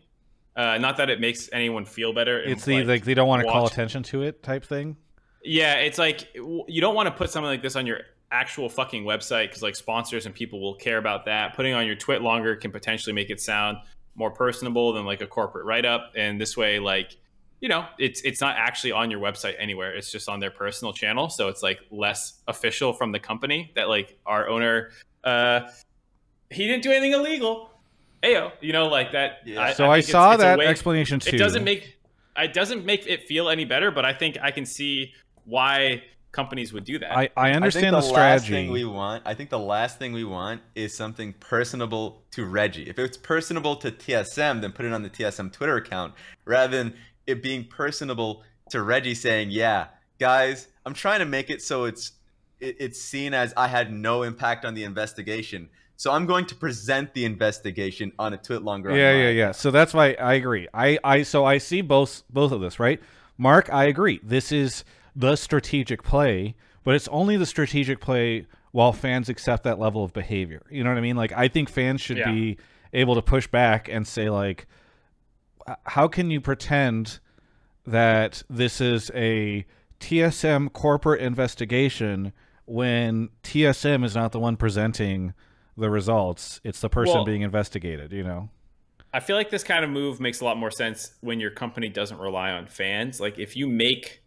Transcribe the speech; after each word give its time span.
Uh, 0.60 0.78
not 0.78 0.98
that 0.98 1.10
it 1.10 1.22
makes 1.22 1.50
anyone 1.54 1.86
feel 1.86 2.12
better. 2.12 2.38
it's 2.42 2.66
the 2.66 2.84
like 2.84 3.06
they 3.06 3.14
don't 3.14 3.30
want 3.30 3.42
to 3.42 3.50
call 3.50 3.66
attention 3.66 4.04
to 4.04 4.24
it 4.24 4.44
type 4.44 4.66
thing. 4.66 4.98
Yeah, 5.42 5.76
it's 5.76 5.98
like 5.98 6.28
you 6.36 6.82
don't 6.82 6.96
want 6.96 7.08
to 7.08 7.14
put 7.14 7.30
something 7.30 7.48
like 7.48 7.62
this 7.62 7.78
on 7.78 7.88
your 7.88 8.02
actual 8.30 8.68
fucking 8.68 9.06
website 9.06 9.48
because 9.48 9.62
like 9.62 9.78
sponsors 9.78 10.26
and 10.26 10.36
people 10.36 10.60
will 10.60 10.76
care 10.76 10.98
about 10.98 11.24
that. 11.24 11.56
Putting 11.56 11.74
on 11.74 11.86
your 11.86 11.96
twit 11.96 12.22
longer 12.22 12.58
can 12.58 12.72
potentially 12.72 13.14
make 13.14 13.30
it 13.30 13.40
sound 13.40 13.78
more 14.16 14.32
personable 14.32 14.92
than 14.92 15.06
like 15.06 15.22
a 15.22 15.28
corporate 15.28 15.66
write 15.66 15.86
up, 15.86 16.12
and 16.18 16.42
this 16.42 16.58
way, 16.58 16.78
like 16.78 17.16
you 17.62 17.70
know, 17.70 17.86
it's 17.98 18.20
it's 18.24 18.42
not 18.42 18.58
actually 18.58 18.92
on 18.92 19.10
your 19.10 19.22
website 19.22 19.56
anywhere. 19.60 19.96
It's 19.96 20.12
just 20.12 20.28
on 20.28 20.42
their 20.42 20.52
personal 20.52 20.92
channel, 20.92 21.30
so 21.30 21.48
it's 21.48 21.64
like 21.64 21.80
less 21.90 22.42
official 22.50 22.92
from 22.92 23.14
the 23.14 23.20
company. 23.20 23.72
That 23.76 23.88
like 23.88 24.20
our 24.26 24.50
owner, 24.50 24.90
uh, 25.24 25.70
he 26.50 26.68
didn't 26.68 26.84
do 26.84 26.92
anything 26.92 27.14
illegal. 27.14 27.70
Ayo, 28.24 28.52
you 28.62 28.74
know, 28.74 28.88
like 28.88 29.12
that. 29.14 29.40
Yeah. 29.46 29.74
So 29.74 29.86
I, 29.90 29.98
think 29.98 30.10
it's- 30.10 30.12
saw 30.12 30.34
it's 30.34 30.42
a 30.44 30.46
that 30.46 30.60
way- 30.60 30.68
explanation 30.68 31.20
too. 31.20 31.36
it 31.36 31.40
doesn't 31.40 31.64
make 31.64 31.96
it 32.38 32.54
doesn't 32.54 32.86
make 32.86 33.06
it 33.06 33.28
feel 33.28 33.50
any 33.50 33.66
better 33.66 33.92
but 33.92 34.06
i 34.06 34.14
think 34.14 34.38
i 34.42 34.50
can 34.50 34.66
see 34.66 35.12
why 35.44 36.02
companies 36.32 36.72
would 36.72 36.86
do 36.86 36.98
that 37.00 37.12
I, 37.18 37.30
I 37.36 37.52
understand 37.52 37.94
I 37.96 38.00
the 38.00 38.02
think 38.06 38.14
the, 38.14 38.22
last 38.22 38.44
strategy. 38.46 38.54
thing 38.54 38.72
we 38.72 38.86
want. 38.86 39.24
I 39.26 39.34
think 39.34 39.50
the 39.50 39.60
last 39.60 39.98
thing 40.00 40.14
we 40.14 40.24
want 40.24 40.62
is 40.76 40.96
something 40.96 41.34
personable 41.34 42.22
to 42.32 42.46
Reggie. 42.46 42.88
If 42.88 42.98
it's 43.00 43.18
personable 43.18 43.76
to 43.78 43.92
TSM, 43.92 44.62
then 44.62 44.72
put 44.72 44.86
it 44.86 44.94
on 44.94 45.02
the 45.02 45.10
TSM 45.10 45.52
Twitter 45.52 45.76
account 45.78 46.14
rather 46.46 46.78
than 46.78 46.94
it 47.28 47.42
being 47.44 47.66
personable 47.66 48.44
to 48.70 48.84
Reggie 48.84 49.16
saying, 49.16 49.50
"Yeah, 49.50 49.88
guys, 50.20 50.68
I'm 50.86 50.94
trying 50.94 51.20
to 51.20 51.26
make 51.26 51.50
it 51.50 51.62
so 51.64 51.86
it's 51.86 52.12
it, 52.60 52.76
it's 52.80 53.02
seen 53.02 53.34
as 53.34 53.52
I 53.58 53.68
had 53.68 53.92
no 53.92 54.22
impact 54.24 54.64
on 54.66 54.76
the 54.76 54.84
investigation." 54.84 55.70
So 56.00 56.14
I'm 56.14 56.26
going 56.26 56.46
to 56.46 56.56
present 56.56 57.14
the 57.14 57.26
investigation 57.26 58.14
on 58.18 58.32
a 58.32 58.38
tweet 58.38 58.62
longer. 58.62 58.90
yeah, 58.96 59.12
on 59.12 59.18
yeah, 59.20 59.30
yeah. 59.32 59.52
So 59.52 59.70
that's 59.70 59.94
why 59.94 60.14
I 60.14 60.36
agree. 60.36 60.66
I, 60.74 60.98
I, 61.04 61.24
so 61.24 61.44
I 61.44 61.58
see 61.58 61.82
both, 61.82 62.24
both 62.30 62.54
of 62.54 62.62
this, 62.62 62.80
right? 62.80 63.02
Mark, 63.38 63.70
I 63.70 63.84
agree. 63.84 64.22
This 64.24 64.54
is 64.54 64.86
the 65.14 65.36
strategic 65.36 66.02
play, 66.02 66.56
but 66.86 66.96
it's 66.96 67.10
only 67.10 67.36
the 67.36 67.46
strategic 67.46 68.00
play 68.00 68.48
while 68.72 68.94
fans 68.94 69.28
accept 69.28 69.64
that 69.66 69.78
level 69.78 70.02
of 70.02 70.14
behavior. 70.14 70.62
You 70.72 70.86
know 70.86 70.90
what 70.90 70.98
I 70.98 71.02
mean? 71.02 71.18
Like, 71.18 71.34
I 71.34 71.50
think 71.50 71.68
fans 71.68 72.00
should 72.00 72.16
Yeah. 72.20 72.32
be 72.32 72.58
able 72.94 73.16
to 73.16 73.22
push 73.22 73.48
back 73.48 73.90
and 73.90 74.08
say, 74.08 74.30
like, 74.30 74.68
how 75.84 76.08
can 76.08 76.32
you 76.32 76.40
pretend 76.40 77.20
that 77.86 78.42
this 78.50 78.80
is 78.80 79.12
a 79.14 79.66
TSM 80.00 80.72
corporate 80.72 81.20
investigation 81.20 82.32
when 82.64 83.32
TSM 83.44 84.06
is 84.06 84.16
not 84.16 84.32
the 84.32 84.40
one 84.40 84.56
presenting 84.56 85.34
the 85.80 85.90
results? 85.90 86.60
It's 86.64 86.80
the 86.82 86.90
person 86.90 87.16
Well- 87.16 87.26
being 87.26 87.42
investigated, 87.42 88.12
you 88.12 88.24
know? 88.24 88.50
i 89.12 89.20
feel 89.20 89.36
like 89.36 89.50
this 89.50 89.64
kind 89.64 89.84
of 89.84 89.90
move 89.90 90.20
makes 90.20 90.40
a 90.40 90.46
lot 90.46 90.56
more 90.56 90.70
sense 90.70 91.14
when 91.22 91.40
your 91.40 91.50
company 91.50 91.90
doesn't 91.90 92.20
rely 92.20 92.52
on 92.52 92.68
fans 92.68 93.20
like 93.20 93.40
if 93.40 93.56
you 93.56 93.66
make 93.68 94.22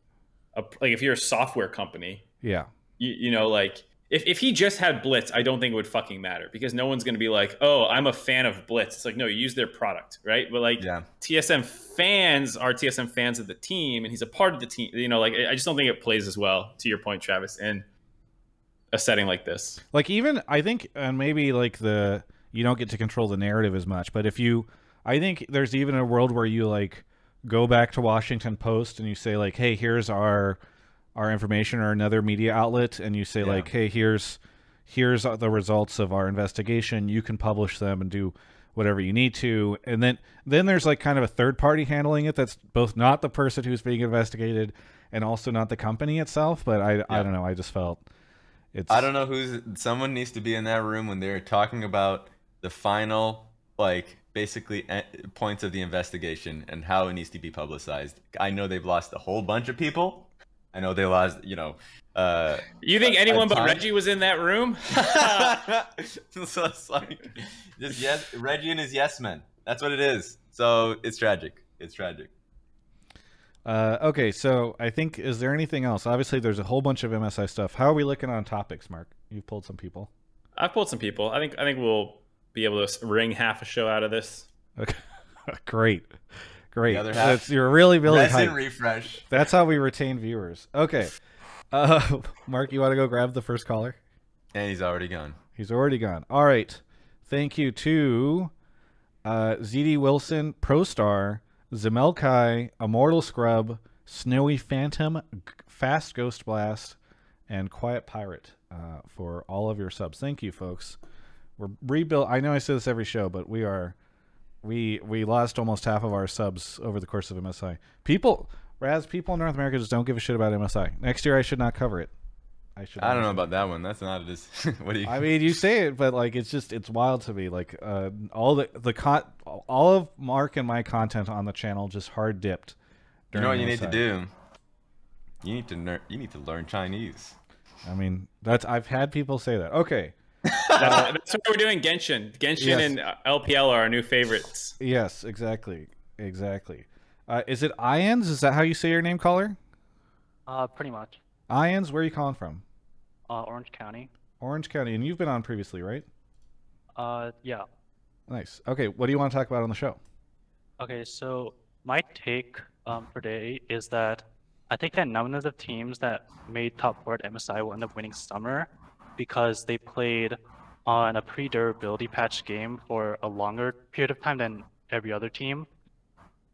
a 0.57 0.63
like 0.81 0.91
if 0.91 1.01
you're 1.01 1.13
a 1.13 1.17
software 1.17 1.69
company 1.69 2.25
Yeah. 2.41 2.65
you, 2.99 3.13
you 3.17 3.31
know 3.31 3.47
like 3.47 3.85
if, 4.11 4.25
if 4.27 4.41
he 4.41 4.51
just 4.51 4.79
had 4.79 5.01
blitz 5.01 5.31
i 5.33 5.41
don't 5.43 5.61
think 5.61 5.71
it 5.71 5.77
would 5.77 5.87
fucking 5.87 6.21
matter 6.21 6.49
because 6.53 6.75
no 6.75 6.87
one's 6.87 7.05
going 7.05 7.15
to 7.15 7.21
be 7.21 7.29
like 7.29 7.57
oh 7.61 7.87
i'm 7.87 8.09
a 8.09 8.13
fan 8.13 8.45
of 8.45 8.67
blitz 8.67 8.97
it's 8.97 9.05
like 9.05 9.17
no 9.17 9.27
you 9.27 9.37
use 9.37 9.55
their 9.55 9.69
product 9.69 10.19
right 10.25 10.49
but 10.51 10.61
like 10.61 10.83
Yeah. 10.83 11.03
TSM 11.21 11.65
fans 11.65 12.57
are 12.57 12.73
TSM 12.75 13.09
fans 13.09 13.39
of 13.39 13.47
the 13.47 13.55
team, 13.55 14.05
and 14.05 14.11
he's 14.11 14.23
a 14.23 14.27
part 14.27 14.53
of 14.55 14.59
the 14.59 14.67
team. 14.67 14.91
You 14.93 15.07
know, 15.09 15.21
like 15.21 15.35
I 15.49 15.53
just 15.55 15.65
don't 15.65 15.77
think 15.77 15.89
it 15.89 16.01
plays 16.03 16.27
as 16.27 16.37
well. 16.37 16.73
To 16.79 16.89
your 16.89 16.99
point, 16.99 17.23
Travis, 17.23 17.61
in 17.61 17.85
a 18.93 18.99
setting 18.99 19.27
like 19.27 19.45
this. 19.45 19.81
Like 19.93 20.11
even 20.11 20.43
I 20.49 20.61
think 20.63 20.89
and 20.95 21.17
maybe 21.19 21.53
like 21.53 21.79
the 21.79 22.25
you 22.53 22.63
don't 22.63 22.79
get 22.79 22.91
to 22.91 22.99
control 22.99 23.29
the 23.29 23.37
narrative 23.37 23.75
as 23.75 23.87
much, 23.87 24.13
but 24.13 24.27
if 24.27 24.39
you 24.39 24.67
I 25.05 25.19
think 25.19 25.47
there's 25.49 25.75
even 25.75 25.95
a 25.95 26.05
world 26.05 26.31
where 26.31 26.47
you 26.47 26.69
like 26.69 27.05
go 27.47 27.67
back 27.67 27.93
to 27.93 28.01
Washington 28.01 28.57
Post 28.57 29.01
and 29.01 29.09
you 29.09 29.15
say 29.15 29.37
like, 29.37 29.57
"Hey, 29.57 29.75
here's 29.75 30.09
our 30.11 30.59
our 31.17 31.31
information 31.33 31.81
or 31.81 31.91
another 31.91 32.23
media 32.23 32.53
outlet," 32.55 33.01
and 33.01 33.17
you 33.17 33.25
say 33.25 33.41
Yeah. 33.41 33.47
like, 33.47 33.69
"Hey, 33.69 33.89
here's 33.89 34.39
here's 34.85 35.23
the 35.23 35.51
results 35.51 35.99
of 35.99 36.13
our 36.13 36.29
investigation. 36.29 37.09
You 37.09 37.23
can 37.23 37.39
publish 37.39 37.79
them 37.79 38.01
and 38.01 38.11
do 38.11 38.35
whatever 38.75 39.01
you 39.03 39.13
need 39.13 39.35
to 39.35 39.77
and 39.85 40.03
then 40.03 40.19
then 40.47 40.65
there's 40.65 40.87
like 40.87 40.99
kind 40.99 41.19
of 41.19 41.25
a 41.25 41.29
third 41.29 41.59
party 41.59 41.85
handling 41.85 42.25
it 42.25 42.35
that's 42.35 42.57
both 42.73 42.97
not 42.97 43.21
the 43.21 43.29
person 43.29 43.63
who's 43.65 43.83
being 43.83 44.01
investigated 44.01 44.73
and 45.13 45.23
also 45.23 45.51
not 45.51 45.69
the 45.69 45.77
company 45.77 46.19
itself 46.19 46.65
but 46.65 46.81
i 46.81 47.05
i 47.11 47.23
don't 47.23 47.35
know 47.35 47.45
i 47.45 47.53
just 47.53 47.71
felt 47.71 48.01
it's 48.75 48.91
I 48.91 49.01
don't 49.01 49.13
know 49.13 49.27
who's 49.27 49.61
someone 49.75 50.15
needs 50.15 50.31
to 50.33 50.41
be 50.41 50.55
in 50.55 50.65
that 50.65 50.83
room 50.83 51.07
when 51.07 51.21
they're 51.21 51.41
talking 51.41 51.85
about 51.85 52.29
the 52.61 52.71
final 52.71 53.47
like 53.79 54.17
basically 54.33 54.85
eh, 54.89 55.03
points 55.35 55.63
of 55.63 55.73
the 55.73 55.83
investigation 55.83 56.65
and 56.69 56.85
how 56.85 57.09
it 57.09 57.13
needs 57.13 57.31
to 57.31 57.39
be 57.39 57.51
publicized. 57.51 58.21
I 58.41 58.51
know 58.51 58.67
they've 58.67 58.85
lost 58.85 59.13
a 59.13 59.19
whole 59.19 59.43
bunch 59.43 59.69
of 59.69 59.77
people. 59.77 60.29
I 60.75 60.81
know 60.81 60.95
they 60.95 61.05
lost, 61.05 61.45
you 61.45 61.57
know, 61.57 61.77
uh 62.17 62.59
You 62.81 62.99
think 62.99 63.17
A- 63.17 63.19
a 63.19 63.21
anyone 63.23 63.49
but 63.49 63.65
Reggie 63.65 63.93
was 63.93 64.07
in 64.07 64.21
that 64.21 64.39
room? 64.41 64.77
so 66.47 66.65
it's 66.65 66.89
like 66.89 67.29
just 67.79 68.01
yes 68.01 68.33
Reggie 68.35 68.71
and 68.71 68.81
his 68.81 68.93
yes 68.93 69.21
men. 69.21 69.43
That's 69.67 69.83
what 69.83 69.93
it 69.93 70.01
is. 70.01 70.39
So 70.51 70.97
it's 71.03 71.19
tragic. 71.19 71.63
It's 71.79 71.95
tragic. 71.95 72.31
Uh 73.67 73.99
okay 74.03 74.33
so 74.33 74.75
i 74.81 74.91
think 74.91 75.19
is 75.19 75.39
there 75.39 75.55
anything 75.55 75.85
else 75.85 76.07
obviously 76.07 76.41
there's 76.41 76.59
a 76.59 76.65
whole 76.65 76.83
bunch 76.83 77.05
of 77.05 77.13
msi 77.13 77.49
stuff 77.49 77.75
how 77.75 77.87
are 77.87 77.95
we 77.95 78.03
looking 78.05 78.29
on 78.29 78.43
topics 78.45 78.91
mark 78.91 79.09
you've 79.31 79.47
pulled 79.47 79.65
some 79.65 79.77
people 79.77 80.11
I've 80.59 80.75
pulled 80.75 80.91
some 80.91 80.99
people. 80.99 81.31
I 81.31 81.39
think 81.39 81.55
I 81.59 81.63
think 81.65 81.79
we'll 81.79 82.17
be 82.53 82.67
able 82.67 82.87
to 82.87 83.07
wring 83.07 83.33
half 83.33 83.63
a 83.63 83.65
show 83.65 83.89
out 83.89 84.03
of 84.03 84.11
this. 84.11 84.45
okay 84.79 84.95
great 85.65 86.05
great 86.71 86.93
The 86.93 87.01
other 87.01 87.15
half- 87.15 87.27
That's- 87.27 87.49
you're 87.49 87.71
really 87.71 87.99
really 87.99 88.19
Resin 88.19 88.49
hyped. 88.51 88.55
refresh. 88.55 89.25
That's 89.31 89.51
how 89.51 89.65
we 89.65 89.79
retain 89.79 90.19
viewers. 90.19 90.69
Okay. 90.75 91.09
Uh, 91.73 92.19
Mark, 92.47 92.71
you 92.71 92.81
want 92.81 92.93
to 92.93 92.97
go 92.97 93.07
grab 93.07 93.33
the 93.33 93.41
first 93.41 93.67
caller? 93.67 93.97
And 94.55 94.69
he's 94.69 94.83
already 94.83 95.09
gone. 95.09 95.35
He's 95.55 95.73
already 95.73 95.97
gone. 95.97 96.27
All 96.29 96.45
right. 96.45 96.79
Thank 97.25 97.57
you 97.57 97.73
to 97.73 98.51
uh, 99.25 99.57
ZD 99.57 99.97
Wilson, 99.97 100.55
ProStar, 100.61 101.41
Zemelkai, 101.73 102.71
Immortal 102.81 103.23
Scrub, 103.23 103.79
Snowy 104.05 104.57
Phantom, 104.57 105.23
Fast 105.67 106.15
Ghost 106.15 106.45
Blast, 106.45 106.97
and 107.49 107.71
Quiet 107.71 108.07
Pirate 108.07 108.53
uh, 108.71 109.01
for 109.07 109.45
all 109.49 109.71
of 109.71 109.79
your 109.79 109.91
subs. 109.91 110.19
Thank 110.19 110.43
you, 110.43 110.53
folks. 110.53 110.99
We're 111.59 111.71
rebuilt. 111.87 112.29
I 112.31 112.41
know 112.41 112.53
I 112.53 112.59
say 112.59 112.75
this 112.75 112.89
every 112.89 113.05
show, 113.05 113.29
but 113.29 113.49
we 113.49 113.63
are 113.63 113.95
we 114.63 115.01
we 115.03 115.25
lost 115.25 115.59
almost 115.59 115.85
half 115.85 116.05
of 116.05 116.13
our 116.13 116.27
subs 116.27 116.81
over 116.83 117.01
the 117.01 117.07
course 117.07 117.31
of 117.31 117.37
MSI. 117.37 117.79
People, 118.05 118.49
Raz, 118.81 119.07
people 119.07 119.35
in 119.35 119.41
North 119.41 119.55
America 119.55 119.79
just 119.79 119.91
don't 119.91 120.07
give 120.07 120.17
a 120.17 120.21
shit 120.21 120.37
about 120.37 120.53
MSI. 120.53 121.01
Next 121.01 121.25
year, 121.25 121.39
I 121.39 121.43
should 121.43 121.59
not 121.59 121.75
cover 121.75 122.01
it. 122.01 122.11
I 122.77 122.85
should. 122.87 123.03
I 123.03 123.13
don't 123.13 123.23
know 123.23 123.31
about 123.31 123.51
that 123.51 123.69
one. 123.69 123.83
That's 123.83 124.01
not 124.01 124.23
it. 124.29 124.39
what 124.83 124.95
do 124.95 125.01
you 125.01 125.07
I 125.07 125.21
mean, 125.21 125.43
you 125.43 125.53
say 125.53 125.81
it, 125.87 125.97
but 125.97 126.15
like 126.15 126.35
it's 126.35 126.51
just 126.51 126.73
it's 126.73 126.89
wild 126.89 127.23
to 127.23 127.35
me. 127.35 127.49
Like 127.51 127.77
uh, 127.83 128.11
all 128.33 128.55
the 128.55 128.71
the 128.73 128.93
con, 128.95 129.23
all 129.45 129.95
of 129.95 130.09
Mark 130.17 130.57
and 130.57 130.67
my 130.67 130.83
content 130.83 131.29
on 131.29 131.45
the 131.45 131.53
channel 131.53 131.89
just 131.89 132.09
hard 132.11 132.41
dipped. 132.41 132.75
You 133.35 133.41
know 133.41 133.49
what 133.49 133.59
you 133.59 133.67
need 133.67 133.79
to 133.81 133.87
MSI. 133.87 133.91
do? 133.93 134.25
You 135.45 135.55
need 135.55 135.69
to 135.69 135.77
ner- 135.77 136.01
you 136.09 136.17
need 136.19 136.31
to 136.33 136.39
learn 136.39 136.67
Chinese. 136.67 137.35
I 137.89 137.95
mean, 137.95 138.29
that's 138.43 138.65
I've 138.65 138.87
had 138.87 139.11
people 139.13 139.39
say 139.39 139.57
that. 139.59 139.73
Okay, 139.73 140.15
That's, 140.43 140.59
that's 140.69 141.33
what 141.35 141.41
we're 141.51 141.57
doing. 141.57 141.81
Genshin, 141.81 142.37
Genshin, 142.39 142.67
Yes. 142.67 142.81
and 142.81 143.01
uh, 143.01 143.15
LPL 143.27 143.69
are 143.69 143.81
our 143.83 143.89
new 143.89 144.03
favorites. 144.03 144.75
yes, 144.81 145.25
exactly, 145.25 145.89
exactly. 146.19 146.85
Uh, 147.29 147.43
is 147.47 147.63
it 147.63 147.73
Ians? 147.79 148.29
Is 148.29 148.41
that 148.41 148.53
how 148.55 148.63
you 148.63 148.75
say 148.75 148.91
your 148.91 149.03
name, 149.03 149.19
caller? 149.19 149.57
Uh, 150.47 150.67
pretty 150.69 150.91
much. 150.91 151.21
Ians, 151.51 151.91
where 151.91 152.03
are 152.03 152.05
you 152.05 152.11
calling 152.11 152.35
from? 152.35 152.63
Uh, 153.29 153.43
Orange 153.43 153.73
County. 153.73 154.09
Orange 154.41 154.69
County, 154.69 154.95
and 154.95 155.05
you've 155.05 155.19
been 155.19 155.29
on 155.29 155.43
previously, 155.43 155.83
right? 155.83 156.05
Uh, 156.97 157.33
yeah. 157.43 157.63
Nice. 158.29 158.61
Okay, 158.67 158.89
what 158.89 159.07
do 159.07 159.13
you 159.13 159.19
want 159.19 159.33
to 159.33 159.39
talk 159.39 159.49
about 159.49 159.63
on 159.63 159.69
the 159.69 159.75
show? 159.75 159.97
Okay, 160.81 161.05
so 161.05 161.55
my 161.85 162.01
take 162.15 162.59
um, 162.87 163.07
for 163.13 163.21
today 163.21 163.61
is 163.69 163.89
that 163.89 164.23
I 164.71 164.77
think 164.77 164.95
that 164.95 165.07
none 165.07 165.35
of 165.35 165.43
the 165.43 165.53
teams 165.53 165.99
that 165.99 166.27
made 166.49 166.79
top 166.79 167.05
four 167.05 167.15
at 167.15 167.23
MSI 167.25 167.65
will 167.65 167.73
end 167.73 167.85
up 167.85 167.95
winning 167.95 168.13
summer 168.13 168.69
because 169.17 169.65
they 169.65 169.79
played 169.79 170.37
on 170.87 171.17
a 171.17 171.23
pre-durability 171.23 172.09
patch 172.09 172.45
game 172.45 172.81
for 172.89 173.19
a 173.23 173.29
longer 173.29 173.73
period 173.93 174.11
of 174.11 174.21
time 174.21 174.39
than 174.39 174.65
every 174.91 175.13
other 175.13 175.29
team, 175.29 175.67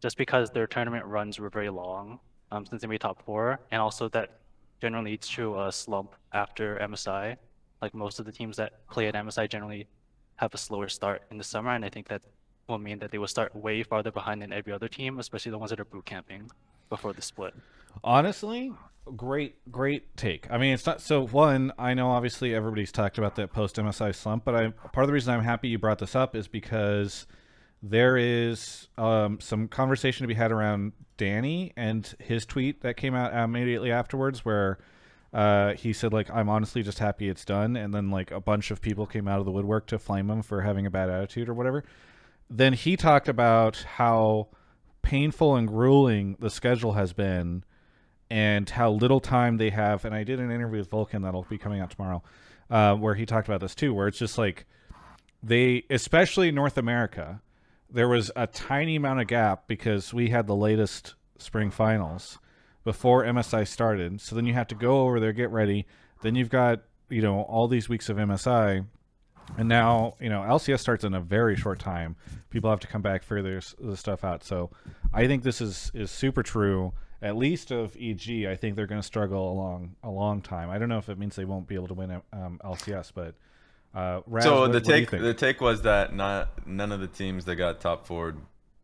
just 0.00 0.18
because 0.18 0.50
their 0.50 0.66
tournament 0.66 1.04
runs 1.06 1.38
were 1.38 1.48
very 1.48 1.70
long 1.70 2.18
um, 2.50 2.66
since 2.66 2.82
they 2.82 2.88
made 2.88 3.00
top 3.00 3.24
four, 3.24 3.60
and 3.70 3.80
also 3.80 4.08
that 4.08 4.37
generally 4.80 5.16
to 5.16 5.60
a 5.62 5.72
slump 5.72 6.14
after 6.32 6.78
MSI. 6.78 7.36
Like 7.80 7.94
most 7.94 8.18
of 8.18 8.26
the 8.26 8.32
teams 8.32 8.56
that 8.56 8.86
play 8.88 9.06
at 9.08 9.14
MSI 9.14 9.48
generally 9.48 9.86
have 10.36 10.54
a 10.54 10.58
slower 10.58 10.88
start 10.88 11.22
in 11.30 11.38
the 11.38 11.44
summer, 11.44 11.70
and 11.70 11.84
I 11.84 11.88
think 11.88 12.08
that 12.08 12.22
will 12.68 12.78
mean 12.78 12.98
that 12.98 13.10
they 13.10 13.18
will 13.18 13.28
start 13.28 13.54
way 13.56 13.82
farther 13.82 14.10
behind 14.10 14.42
than 14.42 14.52
every 14.52 14.72
other 14.72 14.88
team, 14.88 15.18
especially 15.18 15.50
the 15.50 15.58
ones 15.58 15.70
that 15.70 15.80
are 15.80 15.84
boot 15.84 16.04
camping 16.04 16.50
before 16.88 17.12
the 17.12 17.22
split. 17.22 17.54
Honestly, 18.04 18.72
great, 19.16 19.56
great 19.72 20.16
take. 20.16 20.50
I 20.50 20.58
mean, 20.58 20.74
it's 20.74 20.86
not 20.86 21.00
so. 21.00 21.26
One, 21.26 21.72
I 21.78 21.94
know 21.94 22.10
obviously 22.10 22.54
everybody's 22.54 22.92
talked 22.92 23.18
about 23.18 23.36
that 23.36 23.52
post 23.52 23.76
MSI 23.76 24.14
slump, 24.14 24.44
but 24.44 24.54
I 24.54 24.68
part 24.68 25.04
of 25.04 25.06
the 25.08 25.12
reason 25.12 25.34
I'm 25.34 25.42
happy 25.42 25.68
you 25.68 25.78
brought 25.78 25.98
this 25.98 26.14
up 26.14 26.36
is 26.36 26.46
because 26.48 27.26
there 27.82 28.16
is 28.16 28.88
um, 28.98 29.40
some 29.40 29.68
conversation 29.68 30.24
to 30.24 30.28
be 30.28 30.34
had 30.34 30.52
around 30.52 30.92
Danny 31.18 31.74
and 31.76 32.14
his 32.18 32.46
tweet 32.46 32.80
that 32.80 32.96
came 32.96 33.14
out 33.14 33.34
immediately 33.34 33.92
afterwards, 33.92 34.44
where 34.44 34.78
uh, 35.34 35.74
he 35.74 35.92
said 35.92 36.14
like, 36.14 36.30
"I'm 36.30 36.48
honestly 36.48 36.82
just 36.82 36.98
happy 36.98 37.28
it's 37.28 37.44
done," 37.44 37.76
and 37.76 37.92
then 37.92 38.10
like 38.10 38.30
a 38.30 38.40
bunch 38.40 38.70
of 38.70 38.80
people 38.80 39.04
came 39.04 39.28
out 39.28 39.38
of 39.38 39.44
the 39.44 39.52
woodwork 39.52 39.86
to 39.88 39.98
flame 39.98 40.30
him 40.30 40.40
for 40.40 40.62
having 40.62 40.86
a 40.86 40.90
bad 40.90 41.10
attitude 41.10 41.50
or 41.50 41.54
whatever. 41.54 41.84
Then 42.48 42.72
he 42.72 42.96
talked 42.96 43.28
about 43.28 43.76
how 43.96 44.48
painful 45.02 45.56
and 45.56 45.68
grueling 45.68 46.36
the 46.40 46.50
schedule 46.50 46.92
has 46.92 47.12
been 47.12 47.64
and 48.30 48.68
how 48.68 48.90
little 48.90 49.20
time 49.20 49.56
they 49.56 49.70
have. 49.70 50.04
And 50.04 50.14
I 50.14 50.24
did 50.24 50.40
an 50.40 50.50
interview 50.50 50.78
with 50.78 50.90
Vulcan 50.90 51.22
that'll 51.22 51.46
be 51.48 51.58
coming 51.58 51.80
out 51.80 51.90
tomorrow, 51.90 52.22
uh, 52.70 52.94
where 52.94 53.14
he 53.14 53.26
talked 53.26 53.48
about 53.48 53.60
this 53.60 53.74
too, 53.74 53.94
where 53.94 54.08
it's 54.08 54.18
just 54.18 54.38
like 54.38 54.66
they, 55.42 55.84
especially 55.90 56.50
North 56.50 56.76
America, 56.76 57.40
there 57.90 58.08
was 58.08 58.30
a 58.36 58.46
tiny 58.46 58.96
amount 58.96 59.20
of 59.20 59.26
gap 59.26 59.66
because 59.66 60.12
we 60.12 60.30
had 60.30 60.46
the 60.46 60.54
latest 60.54 61.14
spring 61.38 61.70
finals 61.70 62.38
before 62.84 63.24
MSI 63.24 63.66
started. 63.66 64.20
So 64.20 64.34
then 64.34 64.46
you 64.46 64.54
have 64.54 64.68
to 64.68 64.74
go 64.74 65.02
over 65.02 65.20
there, 65.20 65.32
get 65.32 65.50
ready. 65.50 65.86
Then 66.22 66.34
you've 66.34 66.50
got, 66.50 66.82
you 67.08 67.22
know, 67.22 67.42
all 67.42 67.68
these 67.68 67.88
weeks 67.88 68.08
of 68.08 68.16
MSI. 68.16 68.86
And 69.56 69.68
now, 69.68 70.14
you 70.20 70.28
know, 70.28 70.42
LCS 70.42 70.80
starts 70.80 71.04
in 71.04 71.14
a 71.14 71.20
very 71.20 71.56
short 71.56 71.78
time. 71.78 72.16
People 72.50 72.68
have 72.68 72.80
to 72.80 72.86
come 72.86 73.02
back, 73.02 73.22
figure 73.22 73.42
this 73.42 73.74
stuff 73.94 74.24
out. 74.24 74.44
So 74.44 74.70
I 75.12 75.26
think 75.26 75.42
this 75.42 75.60
is, 75.60 75.90
is 75.94 76.10
super 76.10 76.42
true, 76.42 76.92
at 77.22 77.36
least 77.36 77.70
of 77.70 77.96
EG. 77.98 78.44
I 78.46 78.56
think 78.56 78.76
they're 78.76 78.86
going 78.86 79.00
to 79.00 79.06
struggle 79.06 79.52
a 79.52 79.54
long, 79.54 79.96
a 80.02 80.10
long 80.10 80.42
time. 80.42 80.68
I 80.68 80.78
don't 80.78 80.90
know 80.90 80.98
if 80.98 81.08
it 81.08 81.18
means 81.18 81.36
they 81.36 81.46
won't 81.46 81.66
be 81.66 81.76
able 81.76 81.88
to 81.88 81.94
win 81.94 82.20
um, 82.32 82.60
LCS, 82.62 83.12
but 83.14 83.34
uh, 83.94 84.20
Raz, 84.26 84.44
so 84.44 84.60
what- 84.60 84.66
the 84.72 84.78
what 84.78 84.84
do 84.84 84.94
you 84.94 85.06
take 85.06 85.10
the 85.10 85.34
take 85.34 85.60
was 85.60 85.82
that 85.82 86.14
not 86.14 86.66
none 86.66 86.92
of 86.92 87.00
the 87.00 87.06
teams 87.06 87.44
that 87.46 87.56
got 87.56 87.80
top 87.80 88.06
four 88.06 88.34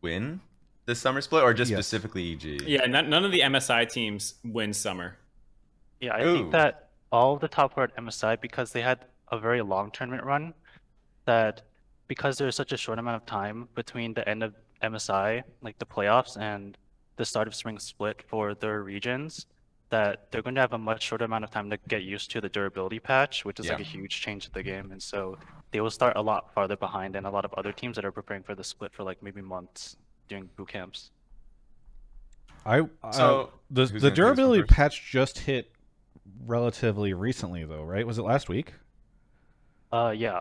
win 0.01 0.41
this 0.85 0.99
summer 0.99 1.21
split, 1.21 1.43
or 1.43 1.53
just 1.53 1.71
Yes. 1.71 1.79
specifically 1.79 2.33
EG. 2.33 2.61
Yeah, 2.67 2.85
none, 2.85 3.09
none 3.09 3.25
of 3.25 3.31
the 3.31 3.41
MSI 3.41 3.85
teams 3.85 4.35
win 4.43 4.73
summer. 4.73 5.17
Yeah, 5.99 6.13
I 6.15 6.23
Ooh. 6.23 6.33
think 6.35 6.51
that 6.51 6.89
all 7.11 7.33
of 7.33 7.41
the 7.41 7.47
top 7.47 7.73
four 7.73 7.83
at 7.83 7.95
MSI, 7.97 8.35
because 8.39 8.71
they 8.71 8.81
had 8.81 9.05
a 9.31 9.39
very 9.39 9.61
long 9.61 9.89
tournament 9.91 10.23
run, 10.23 10.53
that 11.25 11.63
because 12.07 12.37
there's 12.37 12.55
such 12.55 12.71
a 12.71 12.77
short 12.77 12.99
amount 12.99 13.15
of 13.15 13.25
time 13.25 13.67
between 13.73 14.13
the 14.13 14.27
end 14.29 14.43
of 14.43 14.53
MSI, 14.83 15.41
like 15.61 15.79
the 15.79 15.85
playoffs, 15.85 16.37
and 16.39 16.77
the 17.15 17.25
start 17.25 17.47
of 17.47 17.55
spring 17.55 17.79
split 17.79 18.21
for 18.27 18.53
their 18.53 18.83
regions, 18.83 19.47
that 19.89 20.31
they're 20.31 20.41
going 20.41 20.55
to 20.55 20.61
have 20.61 20.73
a 20.73 20.77
much 20.77 21.03
shorter 21.03 21.25
amount 21.25 21.43
of 21.43 21.51
time 21.51 21.69
to 21.69 21.77
get 21.87 22.03
used 22.03 22.31
to 22.31 22.41
the 22.41 22.49
durability 22.49 22.99
patch, 22.99 23.45
which 23.45 23.59
is 23.59 23.69
like 23.69 23.79
a 23.79 23.83
huge 23.83 24.21
change 24.21 24.45
to 24.45 24.51
the 24.51 24.63
game. 24.63 24.91
And 24.91 25.01
so 25.01 25.37
they 25.71 25.81
will 25.81 25.91
start 25.91 26.17
a 26.17 26.21
lot 26.21 26.53
farther 26.53 26.77
behind 26.77 27.15
than 27.15 27.25
a 27.25 27.31
lot 27.31 27.45
of 27.45 27.53
other 27.55 27.71
teams 27.73 27.95
that 27.95 28.05
are 28.05 28.11
preparing 28.11 28.43
for 28.43 28.55
the 28.55 28.63
split 28.63 28.93
for 28.93 29.03
like 29.03 29.21
maybe 29.23 29.41
months 29.41 29.97
during 30.27 30.47
boot 30.57 30.69
camps. 30.69 31.11
I 32.65 32.81
uh, 33.03 33.37
So, 33.37 33.51
the 33.69 33.85
the 33.85 34.11
gonna 34.11 34.15
take 34.17 34.39
this 34.41 34.43
one 34.43 34.55
durability 34.55 34.63
patch 34.63 35.09
just 35.11 35.39
hit 35.39 35.71
relatively 36.45 37.13
recently, 37.13 37.63
though, 37.65 37.83
right? 37.83 38.05
Was 38.05 38.17
it 38.17 38.23
last 38.23 38.49
week? 38.49 38.73
Uh, 39.91 40.13
yeah, 40.15 40.39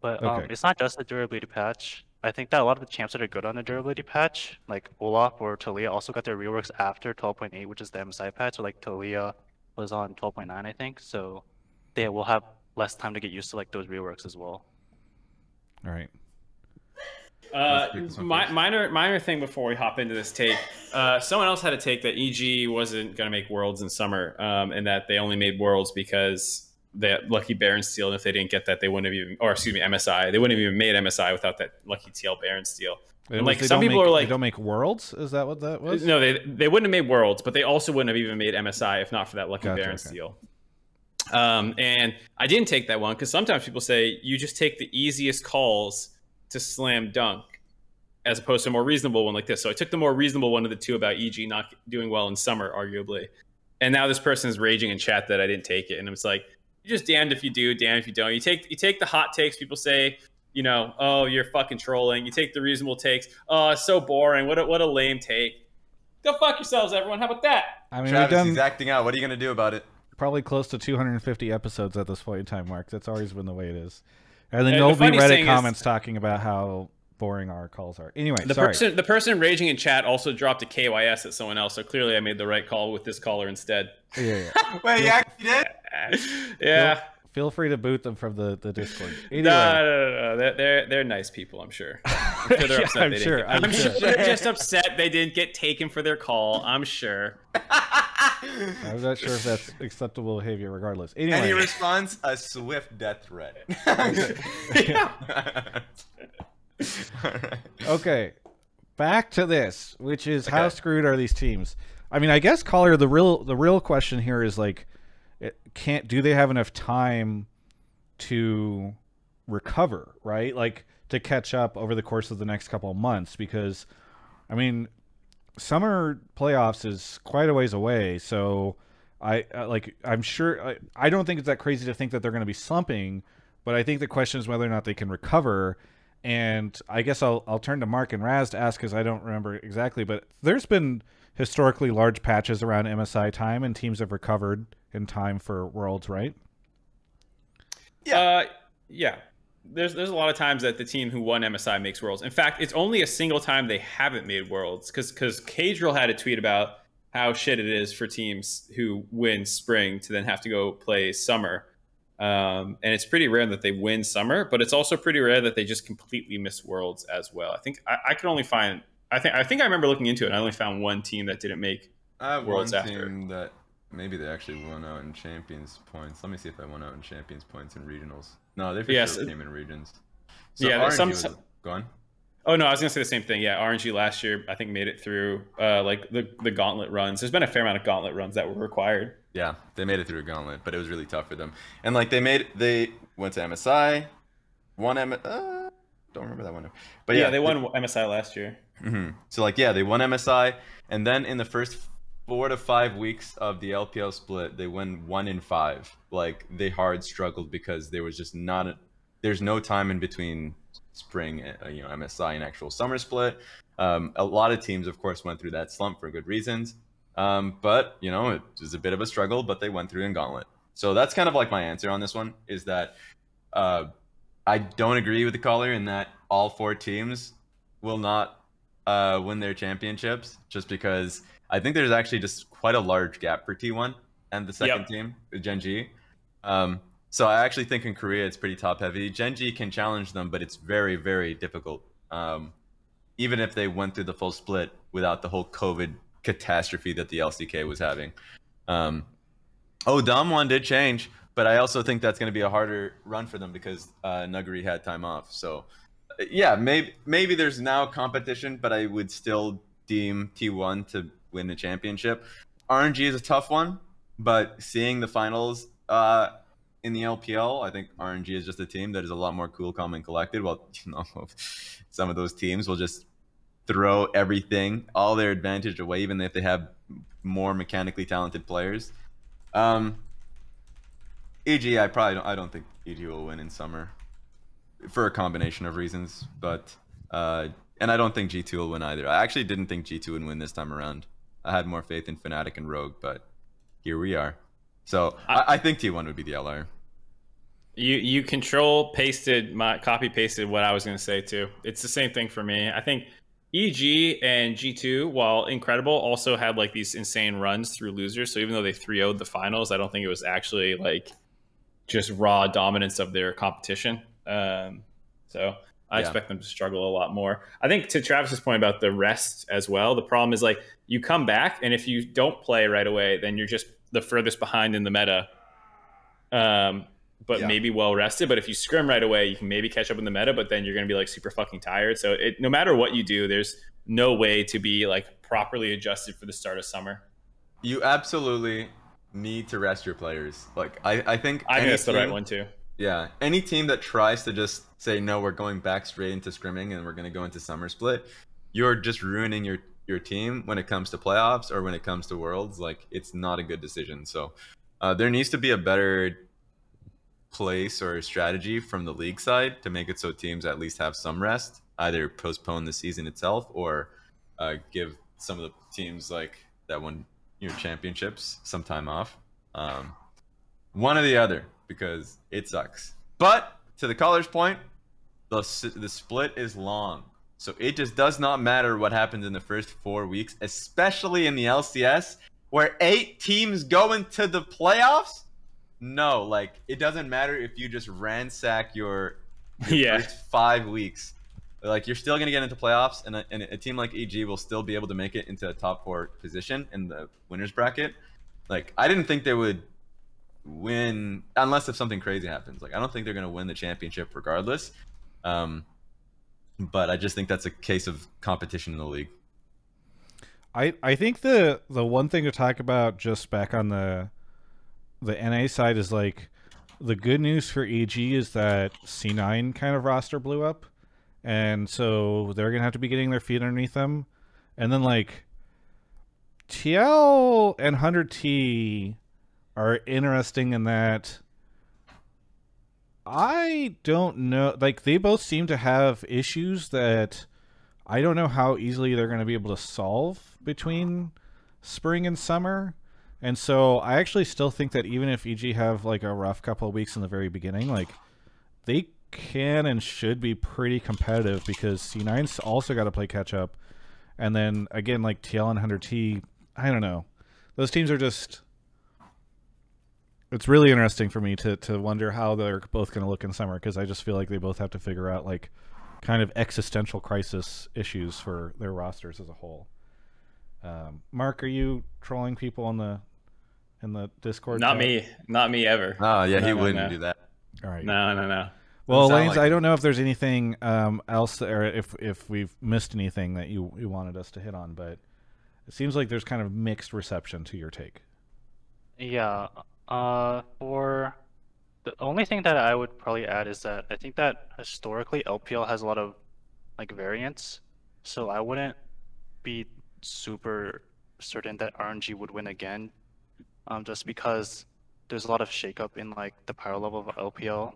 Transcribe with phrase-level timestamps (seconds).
[0.00, 0.46] but um, Okay.
[0.50, 2.04] it's not just the durability patch.
[2.24, 4.60] I think that a lot of the champs that are good on the durability patch,
[4.68, 8.56] like Olaf or Taliyah, also got their reworks after 12.8, which is the MSI patch.
[8.56, 9.32] So like Taliyah
[9.76, 11.00] was on 12.9, I think.
[11.00, 11.42] So
[11.94, 12.44] they will have
[12.76, 14.64] less time to get used to like those reworks as well.
[15.84, 16.08] All right.
[17.52, 18.52] Uh, Let's take this one mi- first.
[18.52, 20.56] minor, minor thing before we hop into this take.
[20.94, 24.40] Uh, someone else had a take that EG wasn't going to make worlds in summer,
[24.40, 28.08] um, and that they only made worlds because that lucky Baron steal.
[28.08, 30.30] And if they didn't get that, they wouldn't have even, or excuse me, MSI.
[30.30, 32.96] They wouldn't have even made MSI without that lucky TL Baron steal.
[33.30, 35.14] And, like, some people make- are they like- don't make worlds.
[35.14, 36.04] Is that what that was?
[36.04, 39.00] No, they they wouldn't have made Worlds, but they also wouldn't have even made MSI
[39.00, 40.08] if not for that Lucky Gotcha, Baron okay.
[40.08, 40.36] steal.
[41.32, 44.90] Um, and I didn't take that one because sometimes people say you just take the
[44.92, 46.10] easiest calls
[46.50, 47.44] to slam dunk,
[48.26, 49.62] as opposed to a more reasonable one like this.
[49.62, 52.28] So I took the more reasonable one of the two about EG not doing well
[52.28, 53.28] in summer, arguably.
[53.80, 56.24] And now this person is raging in chat that I didn't take it, and it's
[56.24, 56.44] like
[56.84, 58.32] you're just damned if you do, damned if you don't.
[58.34, 59.56] You take you take the hot takes.
[59.56, 60.18] People say
[60.54, 62.26] you know, oh, you're fucking trolling.
[62.26, 63.26] You take the reasonable takes.
[63.48, 64.46] Oh, it's so boring.
[64.46, 65.66] What a, what a lame take.
[66.22, 67.20] Go fuck yourselves, everyone.
[67.20, 67.64] How about that?
[67.90, 69.04] I mean, Travis, we've done he's acting out.
[69.04, 69.84] What are you gonna do about it?
[70.18, 72.88] probably close to 250 episodes at this point in time, Mark.
[72.90, 74.02] That's always been the way it is.
[74.52, 77.50] And then uh, And there'll the be Reddit thing is- comments talking about how boring
[77.50, 78.12] our calls are.
[78.16, 78.68] Anyway, The sorry.
[78.68, 82.16] person the person raging in chat also dropped a KYS at someone else, so clearly
[82.16, 83.90] I made the right call with this caller instead.
[84.16, 84.78] yeah, yeah.
[84.84, 85.66] Wait, you actually did?
[86.60, 87.00] yeah.
[87.32, 89.10] Feel free to boot them from the, the Discord.
[89.30, 90.36] Anyway, No, no, no, no.
[90.36, 91.62] They're, they're they're nice people.
[91.62, 92.00] I'm sure.
[92.04, 93.02] I'm sure they're Yeah, upset.
[93.04, 93.90] I'm they sure, Didn't I'm get, I'm sure.
[93.92, 96.60] sure they're just upset they didn't get taken for their call.
[96.62, 97.38] I'm sure.
[97.54, 101.14] I'm not sure if that's acceptable behavior regardless.
[101.16, 102.18] Anyway, Any response?
[102.22, 103.56] A swift death threat.
[107.86, 108.32] Okay,
[108.96, 111.76] back to this, which is how screwed are these teams?
[112.10, 114.86] I mean, I guess caller, the real the real question here is like,
[115.40, 117.46] it can't do they have enough time
[118.18, 118.94] to
[119.48, 120.54] recover, right?
[120.54, 123.86] Like to catch up over the course of the next couple of months because,
[124.48, 124.88] I mean,
[125.58, 128.76] summer playoffs is quite a ways away, so.
[129.24, 129.94] I uh, like.
[130.02, 130.60] I'm sure.
[130.60, 133.22] I, I don't think it's that crazy to think that they're going to be slumping,
[133.64, 135.78] but I think the question is whether or not they can recover.
[136.24, 139.22] And I guess I'll I'll turn to Mark and Raz to ask because I don't
[139.22, 141.02] remember exactly, but there's been
[141.34, 146.34] historically large patches around MSI time, and teams have recovered in time for Worlds, right?
[148.04, 148.20] Yeah.
[148.20, 148.44] Uh,
[148.88, 149.16] yeah.
[149.64, 152.22] There's there's a lot of times that the team who won MSI makes worlds.
[152.22, 156.10] In fact, it's only a single time they haven't made worlds because because Caedrel had
[156.10, 156.78] a tweet about
[157.10, 161.12] how shit it is for teams who win spring to then have to go play
[161.12, 161.66] summer.
[162.22, 165.56] Um, and it's pretty rare that they win summer, but it's also pretty rare that
[165.56, 167.50] they just completely miss worlds as well.
[167.50, 168.80] I think I, I could only find
[169.10, 170.32] I think I think I remember looking into it.
[170.32, 173.06] I only found one team that didn't make I have Worlds one after.
[173.08, 173.52] team that
[173.90, 176.22] maybe they actually won out in champions points.
[176.22, 178.28] Let me see if I won out in champions points in regionals.
[178.56, 179.92] No, they for Yes, sure came in regions.
[180.54, 181.26] So Yeah, RNG some- was,
[181.62, 181.86] go on.
[182.46, 183.40] Oh no, I was gonna say the same thing.
[183.42, 187.20] Yeah, RNG last year I think made it through uh, like the the gauntlet runs.
[187.20, 189.14] There's been a fair amount of gauntlet runs that were required.
[189.34, 191.52] Yeah, they made it through a gauntlet, but it was really tough for them.
[191.84, 194.06] And like they made, they went to MSI,
[194.76, 195.12] won M.
[195.12, 195.70] Uh,
[196.12, 196.70] don't remember that one.
[197.06, 198.58] But yeah, yeah, they won MSI last year.
[198.78, 200.54] hmm So like yeah, they won MSI,
[200.90, 201.78] and then in the first
[202.28, 205.94] four to five weeks of the LPL split, they won one in five.
[206.10, 208.66] Like they hard struggled because there was just not.
[208.66, 208.78] A,
[209.22, 210.54] there's no time in between
[210.92, 213.38] spring, uh, you know, MSI and actual summer split.
[213.78, 216.74] Um, a lot of teams, of course, went through that slump for good reasons.
[217.16, 220.04] Um, but you know, it was a bit of a struggle, but they went through
[220.04, 220.46] in gauntlet.
[220.74, 222.96] So that's kind of like my answer on this one is that
[223.52, 223.84] uh,
[224.46, 227.34] I don't agree with the caller in that all four teams
[227.82, 228.40] will not
[228.86, 233.44] uh, win their championships just because I think there's actually just quite a large gap
[233.44, 233.94] for T1
[234.32, 234.88] and the second Yep.
[234.88, 235.88] team, Gen G.
[236.42, 239.10] Um, so I actually think in Korea it's pretty top heavy.
[239.10, 241.82] Gen G can challenge them, but it's very, very difficult.
[242.10, 242.54] Um,
[243.18, 245.92] even if they went through the full split without the whole COVID
[246.22, 248.12] catastrophe that the LCK was having.
[248.68, 249.04] Um,
[249.86, 253.26] oh, Damwon did change, but I also think that's going to be a harder run
[253.26, 255.32] for them because uh, Nuguri had time off.
[255.32, 255.64] So,
[256.20, 261.46] uh, yeah, maybe maybe there's now competition, but I would still deem T1 to win
[261.46, 262.24] the championship.
[262.70, 263.78] RNG is a tough one,
[264.18, 266.30] but seeing the finals uh,
[266.82, 269.48] in the LPL, I think RNG is just a team that is a lot more
[269.48, 270.42] cool, calm, and collected.
[270.42, 271.04] Well, you know,
[271.90, 273.06] some of those teams will just
[273.66, 276.68] throw everything, all their advantage away, even if they have
[277.22, 278.92] more mechanically talented players.
[279.54, 279.96] Um,
[281.46, 282.26] EG, I probably don't.
[282.26, 283.90] I don't think EG will win in summer,
[284.90, 286.26] for a combination of reasons.
[286.40, 286.74] But
[287.10, 287.48] uh,
[287.80, 289.08] and I don't think G2 will win either.
[289.08, 291.06] I actually didn't think G2 would win this time around.
[291.44, 293.26] I had more faith in Fnatic and Rogue, but
[293.82, 294.36] here we are.
[294.84, 296.66] So I, I think T1 would be the LR.
[297.74, 301.48] You you control pasted my copy pasted what I was going to say too.
[301.64, 302.70] It's the same thing for me.
[302.70, 303.04] I think
[303.54, 308.32] EG and G2, while incredible, also had like these insane runs through losers.
[308.32, 311.10] So even though they 3-0'd the finals, I don't think it was actually like
[311.86, 314.00] just raw dominance of their competition.
[314.26, 314.84] Um,
[315.28, 315.56] so
[315.90, 316.06] I Yeah.
[316.06, 317.46] expect them to struggle a lot more.
[317.60, 321.00] I think to Travis's point about the rest as well, the problem is like you
[321.00, 324.74] come back and if you don't play right away, then you're just the furthest behind
[324.74, 325.28] in the meta
[326.32, 326.86] um,
[327.26, 327.46] but Yeah.
[327.46, 328.28] maybe well rested.
[328.28, 330.32] But if you scrim right away, you can maybe catch up in the meta.
[330.32, 331.98] But then you're going to be like super fucking tired.
[331.98, 333.56] So it, no matter what you do, there's
[333.86, 337.02] no way to be like properly adjusted for the start of summer.
[337.62, 338.68] You absolutely
[339.14, 340.46] need to rest your players.
[340.56, 342.44] Like I, I think I think that's the right one too.
[342.78, 346.74] Yeah, any team that tries to just say no, we're going back straight into scrimming
[346.74, 348.04] and we're going to go into summer split,
[348.52, 352.06] you're just ruining your your team when it comes to playoffs or when it comes
[352.08, 352.58] to worlds.
[352.58, 354.06] Like it's not a good decision.
[354.06, 354.32] So
[354.80, 356.28] uh, there needs to be a better
[357.32, 360.94] place or strategy from the league side to make it so teams at least have
[360.94, 363.88] some rest, either postpone the season itself or
[364.38, 367.04] uh, give some of the teams like that won
[367.40, 369.16] you know championships some time off.
[369.54, 369.92] Um,
[370.72, 372.94] one or the other because it sucks.
[373.18, 374.58] But to the caller's point,
[375.28, 375.42] the
[375.76, 377.04] the split is long,
[377.38, 381.34] so it just does not matter what happens in the first four weeks, especially in
[381.34, 382.16] the LCS
[382.52, 385.21] where eight teams go into the playoffs.
[385.84, 389.16] No, like it doesn't matter if you just ransack your,
[389.68, 389.98] your Yeah.
[389.98, 391.14] first five weeks.
[391.60, 394.36] Like you're still gonna get into playoffs, and a, and a team like EG will
[394.36, 397.94] still be able to make it into a top four position in the winners bracket.
[398.48, 399.62] Like I didn't think they would
[400.44, 402.62] win unless if something crazy happens.
[402.62, 404.70] Like I don't think they're gonna win the championship regardless.
[405.24, 405.64] Um,
[406.60, 409.08] but I just think that's a case of competition in the league.
[410.54, 414.10] I I think the the one thing to talk about just back on the
[415.02, 416.28] the NA side is like
[416.80, 420.66] the good news for EG is that C9 kind of roster blew up,
[421.22, 424.06] and so they're gonna have to be getting their feet underneath them,
[424.56, 425.24] and then like
[426.48, 428.96] TL and Hundred T
[429.56, 431.18] are interesting in that
[433.04, 437.26] I don't know like they both seem to have issues that
[437.86, 441.10] I don't know how easily they're going to be able to solve between
[441.60, 442.74] spring and summer.
[443.22, 446.66] And so I actually still think that even if EG have like a rough couple
[446.66, 447.88] of weeks in the very beginning, like
[448.64, 453.56] they can and should be pretty competitive because C9's also got to play catch up.
[454.18, 456.22] And then again, like TL and 100T,
[456.56, 457.04] I don't know.
[457.54, 458.42] Those teams are just.
[460.32, 463.34] It's really interesting for me to, to wonder how they're both going to look in
[463.34, 465.50] summer because I just feel like they both have to figure out like
[466.00, 469.66] kind of existential crisis issues for their rosters as a whole.
[470.64, 473.00] Um, Mark, are you trolling people on the
[473.82, 474.60] in the Discord?
[474.60, 474.78] Not chat?
[474.78, 475.08] me.
[475.28, 475.96] Not me ever.
[476.00, 476.88] Oh yeah, No, he no, wouldn't no.
[476.88, 477.16] do that.
[477.64, 477.84] All right.
[477.84, 478.48] No, no, no.
[478.86, 482.54] Well, Lanes, like I don't know if there's anything um, else, or if if we've
[482.60, 484.98] missed anything that you you wanted us to hit on, but
[485.68, 488.02] it seems like there's kind of mixed reception to your take.
[488.98, 489.48] Yeah,
[489.88, 491.14] uh, for
[491.84, 495.66] the only thing that I would probably add is that I think that historically LPL
[495.68, 496.14] has a lot of
[496.78, 497.60] like variance,
[498.02, 498.76] so I wouldn't
[499.42, 499.66] be
[500.00, 500.82] super
[501.20, 502.90] certain that RNG would win again,
[503.68, 504.66] um, just because
[505.08, 507.74] there's a lot of shakeup in like the power level of LPL.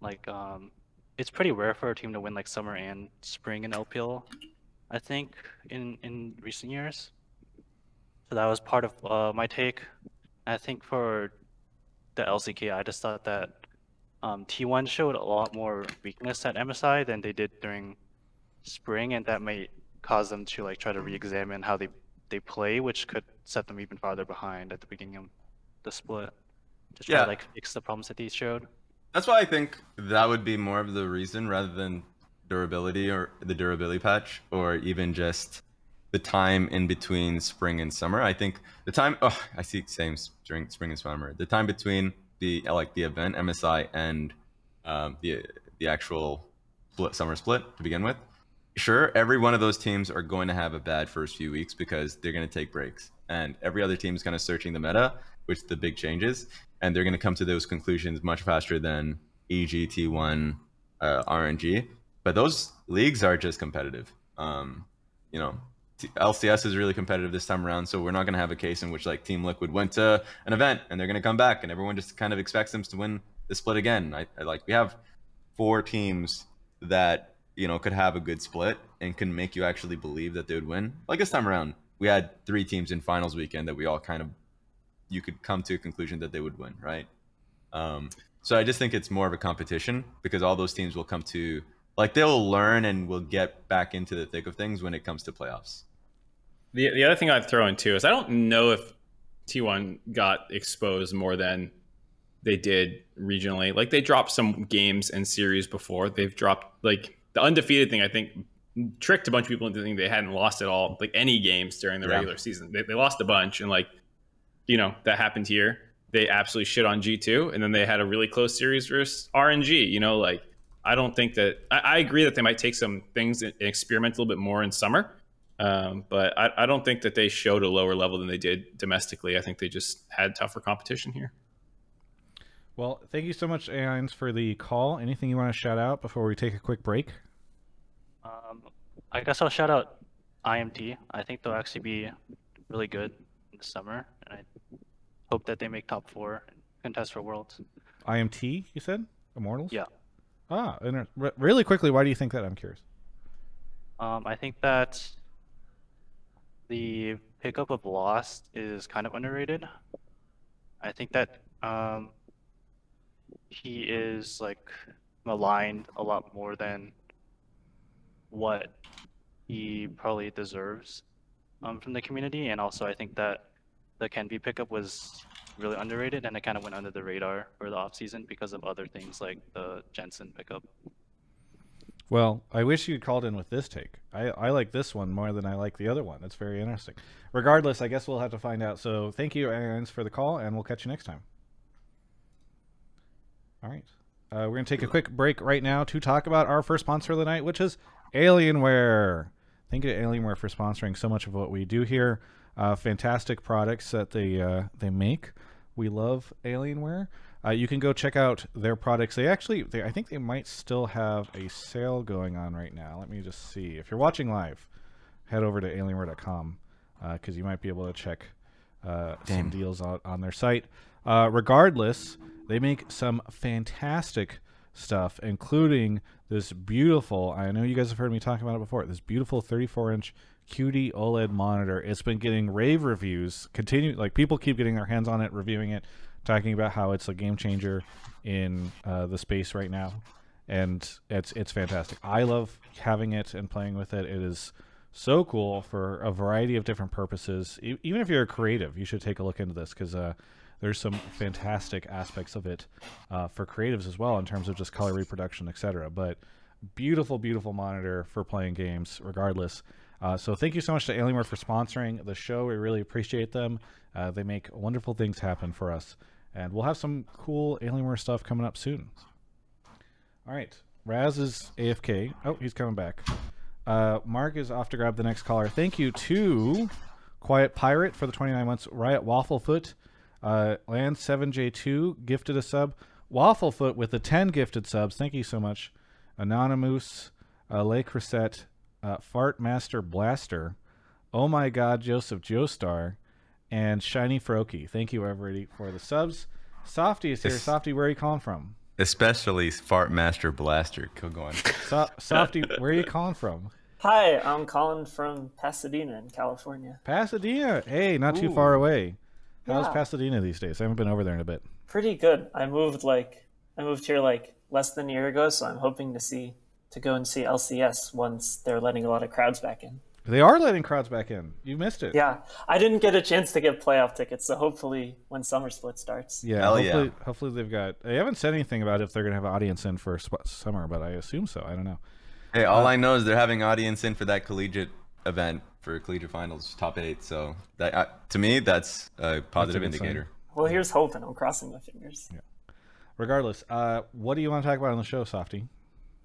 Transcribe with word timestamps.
Like, 0.00 0.26
um, 0.28 0.70
it's 1.16 1.30
pretty 1.30 1.50
rare 1.50 1.74
for 1.74 1.90
a 1.90 1.94
team 1.94 2.12
to 2.12 2.20
win 2.20 2.34
like 2.34 2.46
summer 2.46 2.76
and 2.76 3.08
spring 3.20 3.64
in 3.64 3.72
LPL, 3.72 4.22
I 4.90 4.98
think, 4.98 5.34
in 5.70 5.98
in 6.02 6.34
recent 6.40 6.70
years. 6.72 7.10
So 8.28 8.34
that 8.36 8.46
was 8.46 8.60
part 8.60 8.84
of 8.84 8.92
uh, 9.04 9.32
my 9.34 9.46
take. 9.46 9.82
I 10.46 10.58
think 10.58 10.84
for 10.84 11.32
the 12.14 12.22
LCK, 12.22 12.74
I 12.74 12.82
just 12.82 13.02
thought 13.02 13.24
that 13.24 13.50
um, 14.22 14.44
T1 14.44 14.88
showed 14.88 15.14
a 15.14 15.22
lot 15.22 15.54
more 15.54 15.84
weakness 16.02 16.44
at 16.44 16.56
MSI 16.56 17.06
than 17.06 17.20
they 17.20 17.32
did 17.32 17.50
during 17.60 17.96
spring, 18.62 19.14
and 19.14 19.24
that 19.26 19.42
may 19.42 19.68
cause 20.02 20.30
them 20.30 20.44
to 20.44 20.64
like 20.64 20.78
try 20.78 20.92
to 20.92 21.00
re-examine 21.00 21.62
how 21.62 21.76
they 21.76 21.88
they 22.30 22.40
play, 22.40 22.80
which 22.80 23.06
could 23.08 23.24
set 23.44 23.66
them 23.66 23.80
even 23.80 23.96
farther 23.98 24.24
behind 24.24 24.72
at 24.72 24.80
the 24.80 24.86
beginning 24.86 25.16
of 25.16 25.24
the 25.82 25.92
split. 25.92 26.30
Just 26.94 27.08
try 27.08 27.18
Yeah. 27.18 27.24
to 27.24 27.28
like 27.30 27.46
fix 27.54 27.72
the 27.72 27.80
problems 27.80 28.08
that 28.08 28.16
these 28.16 28.34
showed. 28.34 28.66
That's 29.14 29.26
why 29.26 29.38
I 29.40 29.44
think 29.44 29.78
that 29.96 30.28
would 30.28 30.44
be 30.44 30.56
more 30.56 30.80
of 30.80 30.92
the 30.94 31.08
reason 31.08 31.48
rather 31.48 31.68
than 31.72 32.02
durability 32.48 33.10
or 33.10 33.30
the 33.40 33.54
durability 33.54 33.98
patch 33.98 34.42
or 34.50 34.76
even 34.76 35.12
just 35.14 35.62
the 36.12 36.18
time 36.18 36.68
in 36.68 36.86
between 36.86 37.40
spring 37.40 37.80
and 37.80 37.92
summer. 37.92 38.22
I 38.22 38.32
think 38.32 38.60
the 38.84 38.92
time 38.92 39.16
oh 39.22 39.38
I 39.56 39.62
see 39.62 39.84
same 39.86 40.16
during 40.44 40.68
spring 40.70 40.90
and 40.90 40.98
summer. 40.98 41.34
The 41.34 41.46
time 41.46 41.66
between 41.66 42.12
the 42.38 42.62
like 42.62 42.94
the 42.94 43.02
event 43.02 43.36
MSI 43.36 43.88
and 43.92 44.32
um, 44.84 45.16
the 45.20 45.44
the 45.78 45.88
actual 45.88 46.46
split, 46.92 47.14
summer 47.14 47.36
split 47.36 47.62
to 47.76 47.82
begin 47.82 48.02
with. 48.02 48.16
Sure, 48.78 49.10
every 49.16 49.38
one 49.38 49.54
of 49.54 49.60
those 49.60 49.76
teams 49.76 50.08
are 50.08 50.22
going 50.22 50.46
to 50.46 50.54
have 50.54 50.72
a 50.72 50.78
bad 50.78 51.08
first 51.08 51.36
few 51.36 51.50
weeks 51.50 51.74
because 51.74 52.14
they're 52.14 52.30
going 52.30 52.48
to 52.48 52.52
take 52.52 52.70
breaks, 52.72 53.10
and 53.28 53.56
every 53.60 53.82
other 53.82 53.96
team 53.96 54.14
is 54.14 54.22
kind 54.22 54.36
of 54.36 54.40
searching 54.40 54.72
the 54.72 54.78
meta, 54.78 55.14
which 55.46 55.66
the 55.66 55.74
big 55.74 55.96
changes, 55.96 56.46
and 56.80 56.94
they're 56.94 57.02
going 57.02 57.12
to 57.12 57.18
come 57.18 57.34
to 57.34 57.44
those 57.44 57.66
conclusions 57.66 58.22
much 58.22 58.42
faster 58.42 58.78
than 58.78 59.18
E 59.48 59.66
EGT1, 59.66 60.56
uh, 61.00 61.24
RNG. 61.24 61.88
But 62.22 62.36
those 62.36 62.70
leagues 62.86 63.24
are 63.24 63.36
just 63.36 63.58
competitive. 63.58 64.12
Um, 64.38 64.84
you 65.32 65.40
know, 65.40 65.56
LCS 66.16 66.64
is 66.64 66.76
really 66.76 66.94
competitive 66.94 67.32
this 67.32 67.46
time 67.46 67.66
around, 67.66 67.86
so 67.86 68.00
we're 68.00 68.12
not 68.12 68.26
going 68.26 68.34
to 68.34 68.38
have 68.38 68.52
a 68.52 68.56
case 68.56 68.84
in 68.84 68.92
which 68.92 69.06
like 69.06 69.24
Team 69.24 69.42
Liquid 69.42 69.72
went 69.72 69.90
to 69.92 70.22
an 70.46 70.52
event 70.52 70.82
and 70.88 71.00
they're 71.00 71.08
going 71.08 71.16
to 71.16 71.20
come 71.20 71.36
back, 71.36 71.64
and 71.64 71.72
everyone 71.72 71.96
just 71.96 72.16
kind 72.16 72.32
of 72.32 72.38
expects 72.38 72.70
them 72.70 72.84
to 72.84 72.96
win 72.96 73.20
the 73.48 73.56
split 73.56 73.76
again. 73.76 74.14
I, 74.14 74.26
I 74.38 74.44
like 74.44 74.68
we 74.68 74.72
have 74.72 74.94
four 75.56 75.82
teams 75.82 76.44
that 76.80 77.34
you 77.58 77.66
know 77.66 77.76
could 77.78 77.92
have 77.92 78.14
a 78.14 78.20
good 78.20 78.40
split 78.40 78.78
and 79.00 79.16
can 79.16 79.34
make 79.34 79.56
you 79.56 79.64
actually 79.64 79.96
believe 79.96 80.32
that 80.34 80.46
they 80.46 80.54
would 80.54 80.66
win. 80.66 80.92
Like 81.08 81.18
this 81.18 81.30
time 81.30 81.48
around, 81.48 81.74
we 81.98 82.06
had 82.06 82.30
three 82.46 82.64
teams 82.64 82.92
in 82.92 83.00
finals 83.00 83.34
weekend 83.34 83.66
that 83.66 83.74
we 83.74 83.84
all 83.84 83.98
kind 83.98 84.22
of 84.22 84.28
you 85.08 85.20
could 85.20 85.42
come 85.42 85.64
to 85.64 85.74
a 85.74 85.78
conclusion 85.78 86.20
that 86.20 86.30
they 86.30 86.38
would 86.38 86.56
win, 86.56 86.74
right? 86.80 87.06
Um, 87.72 88.10
so 88.42 88.56
I 88.56 88.62
just 88.62 88.78
think 88.78 88.94
it's 88.94 89.10
more 89.10 89.26
of 89.26 89.32
a 89.32 89.36
competition 89.36 90.04
because 90.22 90.40
all 90.42 90.54
those 90.54 90.72
teams 90.72 90.94
will 90.94 91.04
come 91.04 91.22
to 91.22 91.60
like 91.96 92.14
they'll 92.14 92.48
learn 92.48 92.84
and 92.84 93.08
will 93.08 93.20
get 93.20 93.66
back 93.68 93.92
into 93.92 94.14
the 94.14 94.24
thick 94.24 94.46
of 94.46 94.54
things 94.54 94.80
when 94.80 94.94
it 94.94 95.02
comes 95.02 95.24
to 95.24 95.32
playoffs. 95.32 95.82
The 96.74 96.90
the 96.90 97.02
other 97.02 97.16
thing 97.16 97.28
I'd 97.28 97.50
throw 97.50 97.66
in 97.66 97.74
too 97.74 97.96
is 97.96 98.04
I 98.04 98.10
don't 98.10 98.30
know 98.48 98.70
if 98.70 98.92
T1 99.48 99.98
got 100.12 100.46
exposed 100.50 101.12
more 101.12 101.34
than 101.34 101.72
they 102.44 102.56
did 102.56 103.02
regionally. 103.20 103.74
Like 103.74 103.90
they 103.90 104.00
dropped 104.00 104.30
some 104.30 104.62
games 104.64 105.10
and 105.10 105.26
series 105.26 105.66
before. 105.66 106.08
They've 106.08 106.36
dropped 106.36 106.84
like 106.84 107.17
the 107.38 107.44
undefeated 107.44 107.90
thing. 107.90 108.02
I 108.02 108.08
think 108.08 108.30
tricked 109.00 109.26
a 109.28 109.30
bunch 109.30 109.46
of 109.46 109.48
people 109.48 109.66
into 109.66 109.80
thinking 109.80 109.96
they 109.96 110.08
hadn't 110.08 110.30
lost 110.32 110.62
at 110.62 110.68
all, 110.68 110.96
like 111.00 111.10
any 111.14 111.38
games 111.40 111.78
during 111.78 112.00
the 112.00 112.06
Yeah. 112.08 112.14
regular 112.14 112.36
season. 112.36 112.70
They, 112.72 112.82
they 112.82 112.94
lost 112.94 113.20
a 113.20 113.24
bunch, 113.24 113.60
and 113.60 113.68
like 113.70 113.88
you 114.66 114.76
know 114.76 114.94
that 115.04 115.18
happened 115.18 115.48
here. 115.48 115.78
they 116.10 116.28
absolutely 116.28 116.64
shit 116.64 116.86
on 116.86 117.02
G2, 117.02 117.52
and 117.52 117.62
then 117.62 117.70
they 117.72 117.84
had 117.84 118.00
a 118.00 118.04
really 118.06 118.28
close 118.28 118.58
series 118.58 118.86
versus 118.86 119.28
RNG. 119.34 119.90
You 119.90 120.00
know, 120.00 120.18
like 120.18 120.42
I 120.84 120.94
don't 120.94 121.14
think 121.14 121.34
that 121.34 121.58
I, 121.70 121.78
I 121.78 121.98
agree 121.98 122.24
that 122.24 122.34
they 122.34 122.42
might 122.42 122.56
take 122.58 122.74
some 122.74 123.02
things 123.14 123.42
and 123.42 123.52
experiment 123.60 124.14
a 124.16 124.20
little 124.22 124.28
bit 124.34 124.38
more 124.38 124.62
in 124.62 124.72
summer. 124.72 125.14
Um, 125.60 126.04
but 126.08 126.38
I, 126.38 126.50
I 126.58 126.66
don't 126.66 126.84
think 126.84 127.02
that 127.02 127.14
they 127.16 127.28
showed 127.28 127.62
a 127.64 127.68
lower 127.68 127.94
level 127.96 128.16
than 128.18 128.28
they 128.28 128.38
did 128.38 128.78
domestically. 128.78 129.36
I 129.36 129.40
think 129.40 129.58
they 129.58 129.68
just 129.68 130.04
had 130.08 130.34
tougher 130.36 130.60
competition 130.60 131.12
here. 131.12 131.32
Well, 132.76 133.00
thank 133.10 133.24
you 133.24 133.32
so 133.32 133.48
much, 133.48 133.68
Ains, 133.68 134.14
for 134.14 134.32
the 134.32 134.54
call. 134.54 134.98
Anything 135.00 135.30
you 135.30 135.36
want 135.36 135.52
to 135.52 135.58
shout 135.58 135.78
out 135.78 136.00
before 136.00 136.24
we 136.26 136.36
take 136.36 136.54
a 136.54 136.60
quick 136.60 136.82
break? 136.84 137.08
Um, 138.28 138.62
I 139.12 139.20
guess 139.20 139.40
I'll 139.40 139.48
shout 139.48 139.70
out 139.70 139.96
IMT. 140.44 140.96
I 141.10 141.22
think 141.22 141.42
they'll 141.42 141.54
actually 141.54 141.80
be 141.80 142.10
really 142.68 142.86
good 142.86 143.12
in 143.52 143.58
the 143.58 143.64
summer, 143.64 144.06
and 144.26 144.38
I 144.38 144.76
hope 145.30 145.46
that 145.46 145.58
they 145.58 145.68
make 145.68 145.86
top 145.86 146.10
four 146.10 146.44
and 146.48 146.56
contest 146.82 147.12
for 147.12 147.22
worlds. 147.22 147.60
IMT, 148.06 148.64
you 148.74 148.80
said? 148.80 149.04
Immortals? 149.36 149.72
Yeah. 149.72 149.84
Ah, 150.50 150.78
inter- 150.82 151.08
re- 151.16 151.30
really 151.36 151.64
quickly, 151.64 151.90
why 151.90 152.02
do 152.02 152.08
you 152.08 152.14
think 152.14 152.32
that? 152.32 152.44
I'm 152.44 152.54
curious. 152.54 152.80
Um, 154.00 154.26
I 154.26 154.34
think 154.34 154.56
that 154.60 155.06
the 156.68 157.16
pickup 157.40 157.70
of 157.70 157.84
Lost 157.84 158.48
is 158.54 158.86
kind 158.86 159.06
of 159.06 159.14
underrated. 159.14 159.66
I 160.80 160.92
think 160.92 161.12
that 161.12 161.40
um, 161.62 162.10
he 163.50 163.82
is 163.82 164.40
like 164.40 164.70
maligned 165.24 165.86
a 165.96 166.02
lot 166.02 166.34
more 166.34 166.56
than 166.56 166.92
what 168.30 168.72
he 169.46 169.88
probably 169.96 170.30
deserves 170.30 171.02
um, 171.62 171.80
from 171.80 171.92
the 171.92 172.02
community, 172.02 172.48
and 172.48 172.60
also 172.60 172.86
I 172.86 172.94
think 172.94 173.14
that 173.16 173.44
the 173.98 174.08
Kenvi 174.08 174.40
pickup 174.40 174.70
was 174.70 175.24
really 175.58 175.76
underrated, 175.76 176.24
and 176.24 176.36
it 176.36 176.42
kind 176.42 176.56
of 176.56 176.62
went 176.62 176.74
under 176.74 176.90
the 176.90 177.02
radar 177.02 177.48
for 177.58 177.70
the 177.70 177.76
offseason 177.76 178.26
because 178.26 178.52
of 178.52 178.64
other 178.64 178.86
things 178.86 179.20
like 179.20 179.38
the 179.54 179.82
Jensen 179.92 180.32
pickup. 180.36 180.62
Well, 182.10 182.42
I 182.52 182.64
wish 182.64 182.88
you'd 182.88 183.02
called 183.02 183.24
in 183.24 183.36
with 183.36 183.50
this 183.50 183.68
take. 183.68 183.96
I, 184.14 184.28
I 184.28 184.50
like 184.50 184.72
this 184.72 184.94
one 184.94 185.10
more 185.10 185.32
than 185.32 185.44
I 185.44 185.56
like 185.56 185.76
the 185.76 185.88
other 185.88 186.02
one. 186.02 186.20
It's 186.24 186.36
very 186.36 186.60
interesting. 186.60 186.94
Regardless, 187.32 187.82
I 187.82 187.88
guess 187.88 188.08
we'll 188.08 188.20
have 188.20 188.30
to 188.30 188.38
find 188.38 188.62
out. 188.62 188.78
So 188.78 189.10
thank 189.10 189.34
you, 189.34 189.48
Ains, 189.48 189.88
for 189.88 190.02
the 190.04 190.10
call, 190.10 190.38
and 190.38 190.54
we'll 190.54 190.64
catch 190.64 190.86
you 190.86 190.90
next 190.90 191.04
time. 191.04 191.20
All 193.62 193.68
right. 193.68 193.84
Uh, 194.30 194.44
we're 194.48 194.56
going 194.56 194.64
to 194.64 194.76
take 194.76 194.82
a 194.82 194.86
quick 194.86 195.10
break 195.10 195.40
right 195.40 195.62
now 195.62 195.84
to 195.84 196.00
talk 196.00 196.26
about 196.26 196.46
our 196.46 196.62
first 196.62 196.84
sponsor 196.84 197.12
of 197.12 197.18
the 197.18 197.24
night, 197.24 197.44
which 197.44 197.60
is 197.60 197.76
Alienware. 198.14 199.28
Thank 199.70 199.84
you 199.84 199.92
to 199.92 200.00
Alienware 200.00 200.36
for 200.36 200.48
sponsoring 200.48 200.96
so 200.96 201.08
much 201.08 201.26
of 201.26 201.34
what 201.34 201.50
we 201.50 201.64
do 201.64 201.82
here. 201.82 202.20
Uh, 202.56 202.74
fantastic 202.74 203.42
products 203.42 203.90
that 203.90 204.10
they 204.10 204.40
uh, 204.40 204.64
they 204.76 204.90
make. 204.90 205.32
We 205.76 205.88
love 205.88 206.32
Alienware. 206.44 207.08
Uh, 207.44 207.50
you 207.50 207.68
can 207.68 207.78
go 207.78 207.92
check 207.92 208.16
out 208.16 208.46
their 208.54 208.74
products. 208.74 209.14
They 209.14 209.28
actually, 209.28 209.62
they, 209.62 209.82
I 209.84 209.92
think 209.92 210.08
they 210.08 210.18
might 210.18 210.48
still 210.48 210.86
have 210.86 211.30
a 211.34 211.48
sale 211.48 212.02
going 212.02 212.36
on 212.36 212.54
right 212.54 212.74
now. 212.74 212.98
Let 212.98 213.08
me 213.08 213.20
just 213.20 213.52
see. 213.52 213.76
If 213.76 213.90
you're 213.90 214.00
watching 214.00 214.28
live, 214.28 214.66
head 215.26 215.44
over 215.44 215.60
to 215.60 215.68
alienware.com 215.68 216.58
because 217.12 217.36
you 217.36 217.44
might 217.44 217.60
be 217.60 217.68
able 217.68 217.86
to 217.86 217.92
check 217.92 218.26
uh, 218.84 219.14
some 219.24 219.50
deals 219.50 219.80
on, 219.80 220.00
on 220.04 220.20
their 220.20 220.32
site. 220.32 220.64
Uh, 221.06 221.28
regardless, 221.30 222.18
they 222.48 222.58
make 222.58 222.90
some 222.90 223.22
fantastic 223.30 224.40
stuff, 224.78 225.18
including 225.22 226.00
this 226.28 226.52
beautiful. 226.52 227.34
I 227.36 227.50
know 227.50 227.62
you 227.62 227.74
guys 227.74 227.90
have 227.90 227.98
heard 227.98 228.12
me 228.12 228.20
talk 228.20 228.40
about 228.40 228.56
it 228.56 228.60
before. 228.60 228.84
This 228.86 229.00
beautiful 229.00 229.40
34 229.40 229.92
inch 229.92 230.14
QD 230.50 230.92
OLED 230.92 231.30
monitor. 231.30 231.80
It's 231.80 232.02
been 232.02 232.18
getting 232.18 232.50
rave 232.50 232.84
reviews. 232.84 233.48
Continue 233.52 233.94
like 233.94 234.14
people 234.14 234.38
keep 234.38 234.56
getting 234.56 234.74
their 234.74 234.86
hands 234.86 235.08
on 235.08 235.20
it, 235.20 235.32
reviewing 235.32 235.70
it, 235.70 235.84
talking 236.24 236.52
about 236.52 236.72
how 236.72 236.92
it's 236.92 237.08
a 237.08 237.14
game 237.14 237.36
changer 237.36 237.82
in 238.24 238.72
uh, 238.84 239.06
the 239.06 239.18
space 239.18 239.54
right 239.54 239.70
now, 239.70 239.94
and 240.48 240.88
it's 241.10 241.32
it's 241.32 241.52
fantastic. 241.52 241.98
I 242.02 242.22
love 242.22 242.58
having 242.80 243.12
it 243.12 243.34
and 243.34 243.50
playing 243.50 243.76
with 243.76 243.92
it. 243.92 244.06
It 244.06 244.22
is 244.22 244.52
so 244.92 245.24
cool 245.24 245.62
for 245.62 245.98
a 246.00 246.10
variety 246.10 246.56
of 246.56 246.64
different 246.64 246.92
purposes. 246.92 247.58
E- 247.62 247.78
even 247.82 248.00
if 248.00 248.08
you're 248.08 248.22
a 248.22 248.26
creative, 248.26 248.78
you 248.78 248.84
should 248.84 249.02
take 249.02 249.18
a 249.18 249.22
look 249.22 249.40
into 249.40 249.54
this 249.54 249.70
because 249.70 249.94
uh, 249.94 250.14
there's 250.60 250.78
some 250.78 250.92
fantastic 250.92 251.86
aspects 251.86 252.36
of 252.36 252.46
it 252.46 252.66
uh, 253.10 253.28
for 253.28 253.46
creatives 253.46 253.86
as 253.86 253.98
well 253.98 254.18
in 254.18 254.24
terms 254.24 254.48
of 254.48 254.56
just 254.56 254.72
color 254.72 254.92
reproduction, 254.92 255.48
etc. 255.48 255.90
But 255.90 256.18
beautiful, 256.74 257.18
beautiful 257.18 257.52
monitor 257.52 258.04
for 258.12 258.24
playing 258.24 258.54
games, 258.54 259.00
regardless. 259.02 259.62
Uh, 260.00 260.16
so 260.16 260.34
thank 260.34 260.54
you 260.54 260.60
so 260.60 260.72
much 260.72 260.86
to 260.86 260.96
Alienware 260.96 261.26
for 261.26 261.36
sponsoring 261.36 262.04
the 262.04 262.14
show. 262.14 262.46
We 262.46 262.54
really 262.54 262.80
appreciate 262.80 263.32
them. 263.32 263.60
Uh, 263.94 264.10
they 264.10 264.22
make 264.22 264.48
wonderful 264.52 264.94
things 264.94 265.18
happen 265.18 265.52
for 265.52 265.72
us, 265.72 265.96
and 266.34 266.52
we'll 266.52 266.64
have 266.64 266.76
some 266.76 267.04
cool 267.16 267.58
Alienware 267.60 267.98
stuff 267.98 268.22
coming 268.22 268.46
up 268.46 268.56
soon. 268.56 268.90
All 270.28 270.34
right, 270.34 270.56
Raz 270.84 271.18
is 271.18 271.50
AFK. 271.56 272.12
Oh, 272.24 272.34
he's 272.34 272.52
coming 272.52 272.74
back. 272.74 273.02
Uh, 273.66 274.00
Mark 274.04 274.36
is 274.36 274.50
off 274.50 274.68
to 274.70 274.76
grab 274.76 274.96
the 274.96 275.02
next 275.02 275.22
caller. 275.22 275.48
Thank 275.48 275.78
you 275.78 275.90
to 275.92 276.68
Quiet 277.20 277.54
Pirate 277.54 277.96
for 277.96 278.06
the 278.06 278.12
29 278.12 278.46
months. 278.46 278.68
Riot 278.70 279.04
Wafflefoot, 279.04 279.74
uh, 280.22 280.56
Land 280.66 280.96
7J2 280.96 282.04
gifted 282.06 282.36
a 282.36 282.42
sub. 282.42 282.74
Wafflefoot 283.12 283.74
with 283.76 283.90
the 283.90 283.98
10 283.98 284.28
gifted 284.28 284.66
subs. 284.66 284.96
Thank 284.96 285.14
you 285.14 285.22
so 285.22 285.40
much. 285.40 285.72
Anonymous, 286.18 287.10
uh, 287.50 287.62
Le 287.62 287.82
Crusette, 287.82 288.44
uh, 288.82 288.98
Fart 288.98 289.40
Master 289.40 289.80
Blaster, 289.80 290.56
Oh 291.14 291.26
My 291.26 291.48
God, 291.48 291.80
Joseph 291.80 292.20
Joestar, 292.20 292.96
and 293.50 293.82
Shiny 293.82 294.20
Froki. 294.20 294.68
Thank 294.68 294.92
you, 294.92 295.06
everybody, 295.06 295.46
for 295.56 295.70
the 295.70 295.78
subs. 295.78 296.26
Softy 296.64 297.12
is 297.12 297.22
here. 297.22 297.32
Yes. 297.32 297.42
Softy, 297.42 297.72
where 297.72 297.86
are 297.86 297.88
you 297.88 297.94
calling 297.94 298.20
from? 298.20 298.56
Especially 298.78 299.50
Fart 299.50 299.90
Master 299.90 300.30
Blaster. 300.30 300.90
Go 301.00 301.08
go 301.08 301.22
on. 301.22 301.32
So- 301.66 301.88
Softy, 301.98 302.42
where 302.58 302.70
are 302.70 302.74
you 302.74 302.84
calling 302.84 303.14
from? 303.14 303.48
Hi, 303.78 304.18
I'm 304.20 304.44
calling 304.44 304.84
from 304.84 305.30
Pasadena 305.38 305.96
in 305.98 306.10
California. 306.10 306.80
Pasadena. 306.84 307.62
Hey, 307.66 307.96
not 307.96 308.16
too 308.16 308.34
far 308.34 308.52
away. 308.54 308.96
How's 309.48 309.66
Yeah. 309.66 309.72
Pasadena 309.72 310.20
these 310.20 310.38
days? 310.38 310.60
I 310.60 310.64
haven't 310.64 310.76
been 310.76 310.88
over 310.88 311.02
there 311.04 311.14
in 311.14 311.20
a 311.20 311.24
bit. 311.24 311.42
Pretty 311.66 311.94
good. 311.96 312.28
I 312.34 312.46
moved 312.46 312.84
like 312.84 313.26
I 313.56 313.62
moved 313.62 313.86
here 313.86 313.98
like 314.00 314.34
less 314.50 314.72
than 314.74 314.88
a 314.88 314.92
year 314.92 315.08
ago, 315.08 315.28
so 315.30 315.46
I'm 315.46 315.58
hoping 315.58 315.92
to 315.94 316.00
see 316.00 316.34
to 316.70 316.80
go 316.80 316.94
and 316.94 317.06
see 317.08 317.22
LCS 317.22 317.94
once 317.94 318.36
they're 318.36 318.60
letting 318.60 318.84
a 318.84 318.88
lot 318.88 319.02
of 319.02 319.10
crowds 319.10 319.40
back 319.40 319.62
in. 319.62 319.80
They 320.06 320.20
are 320.22 320.38
letting 320.38 320.62
crowds 320.62 320.88
back 320.88 321.10
in. 321.10 321.34
You 321.44 321.58
missed 321.58 321.82
it. 321.82 321.94
Yeah, 321.94 322.18
I 322.48 322.56
didn't 322.56 322.78
get 322.78 322.94
a 322.94 323.02
chance 323.02 323.32
to 323.32 323.40
get 323.42 323.60
playoff 323.60 323.94
tickets, 323.94 324.26
so 324.26 324.36
hopefully 324.36 324.96
when 325.08 325.22
summer 325.22 325.50
split 325.50 325.78
starts. 325.78 326.24
Yeah, 326.24 326.40
Hell 326.40 326.58
yeah. 326.60 326.72
hopefully, 326.72 326.92
hopefully 327.04 327.30
they've 327.32 327.50
got. 327.50 327.80
They 327.80 327.96
haven't 327.96 328.16
said 328.16 328.32
anything 328.32 328.62
about 328.62 328.80
if 328.80 328.92
they're 328.92 329.02
gonna 329.02 329.14
have 329.16 329.24
an 329.24 329.32
audience 329.32 329.64
in 329.66 329.76
for 329.76 329.98
sp- 330.00 330.24
summer, 330.24 330.66
but 330.66 330.80
I 330.82 330.90
assume 330.90 331.26
so. 331.26 331.44
I 331.46 331.54
don't 331.54 331.64
know. 331.64 331.78
Hey, 332.32 332.44
all 332.44 332.66
uh, 332.66 332.70
I 332.70 332.76
know 332.76 332.94
is 332.94 333.04
they're 333.04 333.16
having 333.16 333.42
audience 333.42 333.84
in 333.84 333.94
for 333.94 334.04
that 334.06 334.24
collegiate 334.24 334.68
event 335.04 335.42
for 335.60 335.78
collegiate 335.78 336.10
finals, 336.10 336.54
top 336.58 336.78
eight. 336.78 337.02
So 337.02 337.36
that 337.56 337.74
uh, 337.74 337.86
to 338.10 338.18
me, 338.18 338.40
that's 338.40 338.90
a 338.98 339.20
positive 339.20 339.62
good 339.62 339.72
sign. 339.74 339.86
indicator. 339.86 340.08
Well, 340.34 340.46
here's 340.46 340.70
hoping. 340.70 341.02
I'm 341.02 341.14
crossing 341.14 341.52
my 341.52 341.58
fingers. 341.58 342.08
Regardless, 342.96 343.44
uh, 343.48 343.82
what 343.92 344.14
do 344.14 344.22
you 344.22 344.30
want 344.30 344.44
to 344.44 344.48
talk 344.48 344.58
about 344.58 344.72
on 344.72 344.78
the 344.78 344.84
show, 344.84 345.04
Softy? 345.04 345.44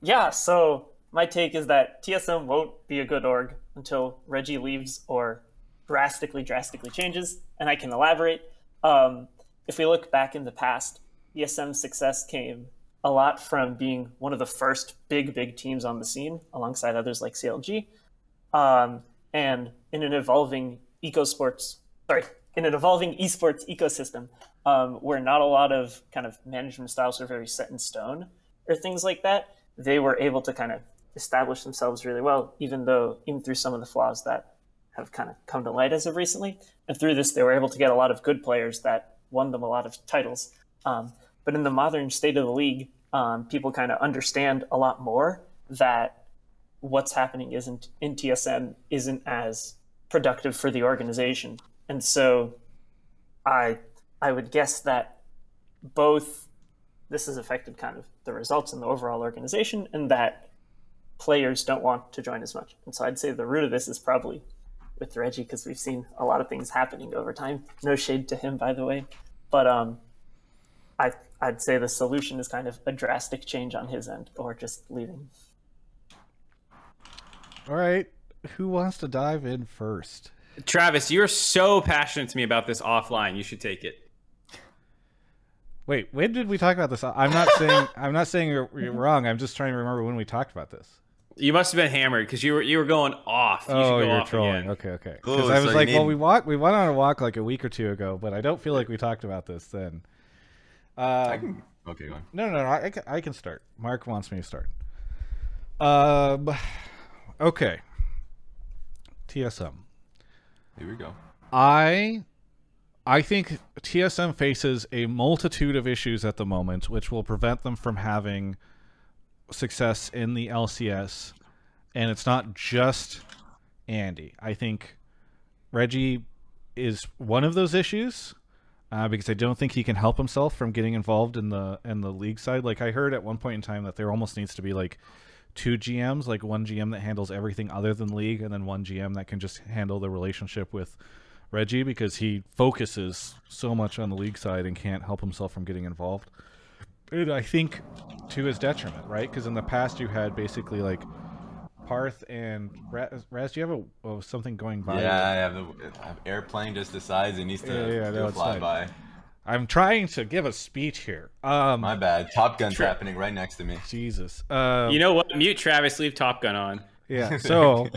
Yeah, 0.01 0.30
so 0.30 0.89
my 1.12 1.26
take 1.26 1.56
is 1.56 1.68
that 1.68 2.04
TSM 2.04 2.45
won't 2.45 2.72
be 2.88 2.99
a 2.99 3.06
good 3.06 3.26
org 3.26 3.54
until 3.76 4.20
Reggie 4.28 4.58
leaves 4.58 5.01
or 5.08 5.41
drastically, 5.88 6.43
drastically 6.43 6.89
changes, 6.89 7.39
and 7.60 7.70
I 7.70 7.76
can 7.76 7.91
elaborate. 7.91 8.41
Um, 8.84 9.28
if 9.68 9.78
we 9.78 9.86
look 9.86 10.12
back 10.12 10.36
in 10.36 10.43
the 10.43 10.51
past, 10.51 10.99
TSM's 11.36 11.80
success 11.80 12.26
came 12.26 12.68
a 13.04 13.12
lot 13.12 13.41
from 13.41 13.76
being 13.76 14.12
one 14.20 14.34
of 14.34 14.39
the 14.39 14.45
first 14.45 14.95
big, 15.10 15.34
big 15.34 15.56
teams 15.56 15.86
on 15.86 15.99
the 15.99 16.06
scene, 16.06 16.39
alongside 16.54 16.95
others 16.95 17.22
like 17.22 17.34
CLG, 17.34 17.86
um, 18.54 19.04
and 19.34 19.71
in 19.91 20.03
an 20.03 20.13
evolving 20.13 20.79
ecosports, 21.03 21.77
sorry, 22.07 22.23
in 22.55 22.65
an 22.65 22.73
evolving 22.73 23.17
esports 23.17 23.67
ecosystem, 23.67 24.29
um, 24.65 24.95
where 24.95 25.19
not 25.19 25.41
a 25.41 25.45
lot 25.45 25.71
of 25.71 26.01
kind 26.13 26.25
of 26.25 26.38
management 26.45 26.89
styles 26.89 27.19
are 27.19 27.25
very 27.25 27.47
set 27.47 27.69
in 27.69 27.79
stone 27.79 28.27
or 28.67 28.75
things 28.75 29.03
like 29.03 29.23
that, 29.23 29.55
they 29.77 29.99
were 29.99 30.17
able 30.19 30.41
to 30.41 30.53
kind 30.53 30.71
of 30.71 30.81
establish 31.15 31.63
themselves 31.63 32.05
really 32.05 32.21
well, 32.21 32.55
even 32.59 32.86
though 32.86 33.17
even 33.27 33.41
through 33.41 33.55
some 33.55 33.73
of 33.73 33.79
the 33.79 33.86
flaws 33.86 34.23
that 34.23 34.55
have 34.91 35.11
kind 35.11 35.29
of 35.29 35.36
come 35.45 35.63
to 35.63 35.71
light 35.71 35.93
as 35.93 36.05
of 36.05 36.15
recently. 36.15 36.59
And 36.88 36.97
through 36.97 37.15
this, 37.15 37.34
they 37.34 37.43
were 37.43 37.53
able 37.53 37.69
to 37.69 37.77
get 37.77 37.91
a 37.91 37.95
lot 37.95 38.11
of 38.11 38.21
good 38.23 38.43
players 38.43 38.81
that 38.81 39.17
won 39.31 39.51
them 39.51 39.63
a 39.63 39.67
lot 39.67 39.86
of 39.86 39.97
titles. 40.05 40.51
Um, 40.86 41.11
but 41.45 41.55
in 41.55 41.63
the 41.63 41.71
modern 41.71 42.09
state 42.09 42.38
of 42.38 42.45
the 42.45 42.51
league, 42.51 42.89
um, 43.11 43.45
people 43.45 43.71
kind 43.71 43.91
of 43.91 43.99
understand 44.01 44.65
a 44.71 44.77
lot 44.77 45.01
more 45.01 45.41
that 45.69 46.22
what's 46.84 47.13
happening 47.13 47.53
isn't 47.53 47.88
in 48.01 48.13
TSM 48.15 48.75
isn't 48.89 49.23
as 49.25 49.75
productive 50.09 50.55
for 50.55 50.69
the 50.69 50.84
organization. 50.84 51.57
And 51.88 52.03
so 52.03 52.55
I 53.45 53.79
I 54.21 54.31
would 54.34 54.51
guess 54.51 54.81
that 54.81 55.21
both 55.81 56.47
this 57.09 57.25
has 57.27 57.38
affected 57.38 57.77
kind 57.77 57.97
of 57.97 58.05
the 58.25 58.34
results 58.34 58.73
in 58.73 58.79
the 58.81 58.86
overall 58.86 59.21
organization 59.21 59.88
and 59.93 60.11
that 60.11 60.49
players 61.19 61.63
don't 61.63 61.84
want 61.84 62.11
to 62.13 62.21
join 62.21 62.43
as 62.43 62.53
much. 62.53 62.75
And 62.86 62.93
so 62.93 63.05
I'd 63.05 63.19
say 63.19 63.31
the 63.31 63.45
root 63.45 63.63
of 63.63 63.71
this 63.71 63.88
is 63.88 63.97
probably 63.99 64.43
with 64.99 65.15
Reggie 65.15 65.43
because 65.43 65.65
we've 65.65 65.79
seen 65.79 66.05
a 66.17 66.25
lot 66.25 66.41
of 66.41 66.49
things 66.49 66.69
happening 66.71 67.15
over 67.15 67.31
time. 67.34 67.63
No 67.81 67.95
shade 67.95 68.27
to 68.29 68.36
him, 68.36 68.57
by 68.57 68.73
the 68.73 68.86
way. 68.86 69.05
but 69.51 69.67
um, 69.67 69.99
I 70.99 71.13
I'd 71.41 71.61
say 71.61 71.77
the 71.77 71.88
solution 71.89 72.39
is 72.39 72.47
kind 72.47 72.67
of 72.67 72.79
a 72.86 72.91
drastic 72.91 73.45
change 73.45 73.75
on 73.75 73.88
his 73.89 74.07
end, 74.07 74.29
or 74.36 74.53
just 74.53 74.89
leaving. 74.89 75.29
All 77.70 77.76
right, 77.76 78.07
who 78.57 78.68
wants 78.68 78.97
to 78.99 79.07
dive 79.07 79.45
in 79.45 79.66
first? 79.66 80.32
Travis, 80.66 81.09
you're 81.09 81.28
so 81.28 81.82
passionate 81.82 82.30
to 82.30 82.38
me 82.38 82.43
about 82.43 82.68
this 82.68 82.82
offline. 82.82 83.38
You 83.38 83.43
should 83.43 83.61
take 83.61 83.84
it. 83.84 83.99
Wait, 85.86 86.09
when 86.11 86.32
did 86.32 86.47
we 86.47 86.57
talk 86.57 86.76
about 86.76 86.89
this? 86.89 87.03
I'm 87.03 87.32
not 87.32 87.49
saying 87.57 87.88
I'm 87.95 88.14
not 88.14 88.28
saying 88.28 88.49
you're, 88.49 88.70
you're 88.78 88.93
wrong. 88.93 89.26
I'm 89.26 89.38
just 89.38 89.57
trying 89.57 89.72
to 89.72 89.78
remember 89.78 90.03
when 90.03 90.16
we 90.16 90.26
talked 90.26 90.51
about 90.51 90.72
this. 90.72 90.88
You 91.36 91.51
must 91.51 91.72
have 91.72 91.78
been 91.78 91.91
hammered 91.91 92.28
because 92.28 92.43
you 92.43 92.53
were 92.53 92.61
you 92.61 92.78
were 92.78 92.86
going 92.86 93.14
off. 93.26 93.66
You 93.68 93.76
oh, 93.76 93.89
go 93.89 93.99
you're 93.99 94.22
off 94.22 94.30
trolling. 94.30 94.55
again. 94.55 94.70
Okay, 94.72 94.89
okay. 94.89 95.16
Because 95.16 95.49
I 95.49 95.59
was 95.59 95.72
you 95.72 95.76
like, 95.76 95.88
well, 95.88 96.05
we 96.05 96.16
walked, 96.16 96.45
we 96.45 96.55
went 96.55 96.76
on 96.76 96.89
a 96.89 96.93
walk 96.93 97.22
like 97.22 97.38
a 97.38 97.43
week 97.43 97.66
or 97.66 97.70
two 97.70 97.91
ago, 97.91 98.20
but 98.22 98.34
I 98.34 98.41
don't 98.41 98.61
feel 98.61 98.74
like 98.74 98.88
we 98.88 98.97
talked 98.97 99.24
about 99.24 99.45
this 99.45 99.66
then. 99.68 100.03
Uh, 100.97 101.30
I 101.32 101.38
can, 101.38 101.64
okay, 101.88 102.07
go 102.07 102.14
on. 102.14 102.24
No, 102.34 102.45
no, 102.47 102.64
no. 102.64 102.66
I, 102.66 102.86
I 102.86 102.89
can, 102.91 103.03
I 103.07 103.22
can 103.22 103.34
start. 103.34 103.64
Mark 103.78 104.05
wants 104.05 104.32
me 104.32 104.38
to 104.38 104.43
start. 104.43 104.70
Um, 105.80 106.55
okay. 107.39 107.79
TSM. 109.27 109.73
Here 110.77 110.88
we 110.88 110.95
go. 110.95 111.13
I 111.51 112.23
I 113.05 113.21
think 113.21 113.59
TSM 113.81 114.36
faces 114.36 114.86
a 114.91 115.07
multitude 115.07 115.75
of 115.75 115.88
issues 115.88 116.23
at 116.23 116.38
the 116.38 116.45
moment, 116.45 116.89
which 116.89 117.11
will 117.11 117.23
prevent 117.23 117.63
them 117.63 117.75
from 117.75 117.97
having 117.97 118.55
success 119.51 120.09
in 120.09 120.34
the 120.34 120.47
LCS. 120.47 121.34
And 121.93 122.09
it's 122.09 122.25
not 122.25 122.53
just 122.53 123.21
Andy. 123.88 124.34
I 124.39 124.53
think 124.53 124.97
Reggie 125.71 126.23
is 126.75 127.05
one 127.17 127.43
of 127.43 127.53
those 127.53 127.73
issues 127.73 128.34
uh, 128.91 129.07
because 129.07 129.29
I 129.29 129.34
don't 129.34 129.57
think 129.57 129.73
he 129.73 129.84
can 129.84 129.95
help 129.95 130.17
himself 130.17 130.55
from 130.55 130.71
getting 130.71 130.93
involved 130.93 131.36
in 131.36 131.49
the 131.49 131.79
in 131.84 132.01
the 132.01 132.11
league 132.11 132.39
side. 132.39 132.63
Like 132.63 132.81
I 132.81 132.91
heard 132.91 133.13
at 133.13 133.23
one 133.23 133.38
point 133.38 133.55
in 133.55 133.61
time 133.61 133.84
that 133.84 133.95
there 133.95 134.09
almost 134.09 134.38
needs 134.38 134.55
to 134.55 134.61
be 134.61 134.73
like 134.73 134.97
two 135.56 135.78
GMs, 135.78 136.28
like 136.28 136.43
one 136.43 136.66
GM 136.66 136.91
that 136.91 137.01
handles 137.01 137.32
everything 137.32 137.72
other 137.72 137.93
than 137.93 138.16
league, 138.16 138.41
and 138.41 138.51
then 138.51 138.66
one 138.66 138.84
GM 138.84 139.16
that 139.16 139.28
can 139.28 139.39
just 139.39 139.60
handle 139.60 139.99
the 139.99 140.10
relationship 140.10 140.74
with 140.74 140.97
Reggie 141.51 141.84
because 141.84 142.18
he 142.18 142.43
focuses 142.56 143.36
so 143.47 143.76
much 143.76 143.99
on 143.99 144.10
the 144.10 144.16
league 144.16 144.38
side 144.38 144.66
and 144.66 144.76
can't 144.76 145.04
help 145.04 145.22
himself 145.22 145.54
from 145.54 145.64
getting 145.64 145.86
involved. 145.86 146.30
And 147.12 147.32
I 147.32 147.41
think 147.41 147.82
to 148.30 148.43
his 148.43 148.58
detriment, 148.58 149.06
right? 149.06 149.30
Because 149.30 149.45
in 149.45 149.54
the 149.54 149.62
past 149.62 149.99
you 149.99 150.08
had 150.08 150.36
basically 150.36 150.82
like 150.82 151.01
Parth 151.86 152.24
and 152.30 152.72
Raz. 152.91 153.26
Raz 153.30 153.51
do 153.51 153.60
you 153.60 153.68
have 153.68 153.78
a 153.78 153.84
oh, 154.04 154.20
something 154.20 154.56
going 154.56 154.82
by? 154.82 155.01
Yeah, 155.01 155.30
I 155.30 155.34
have 155.34 155.54
the 155.54 155.66
I 156.01 156.08
have 156.08 156.20
airplane 156.26 156.74
just 156.74 156.91
decides 156.91 157.38
it 157.38 157.45
needs 157.45 157.62
to 157.64 157.74
Yeah, 157.74 158.04
yeah, 158.06 158.10
no, 158.10 158.32
fine. 158.32 158.60
flyby. 158.60 158.89
I'm 159.46 159.68
trying 159.68 160.08
to 160.08 160.24
give 160.26 160.46
a 160.46 160.54
speech 160.54 161.00
here. 161.00 161.30
Um, 161.44 161.82
My 161.82 161.96
bad. 161.96 162.30
Top 162.34 162.58
Gun's 162.58 162.76
Tri- 162.76 162.86
happening 162.88 163.16
right 163.16 163.34
next 163.34 163.56
to 163.56 163.66
me. 163.66 163.78
Jesus. 163.89 164.44
Um, 164.50 164.91
You 164.91 165.00
know 165.00 165.14
what? 165.14 165.36
Mute 165.36 165.58
Travis. 165.58 166.00
Leave 166.00 166.16
Top 166.16 166.41
Gun 166.41 166.56
on. 166.56 166.82
Yeah. 167.10 167.38
So, 167.39 167.89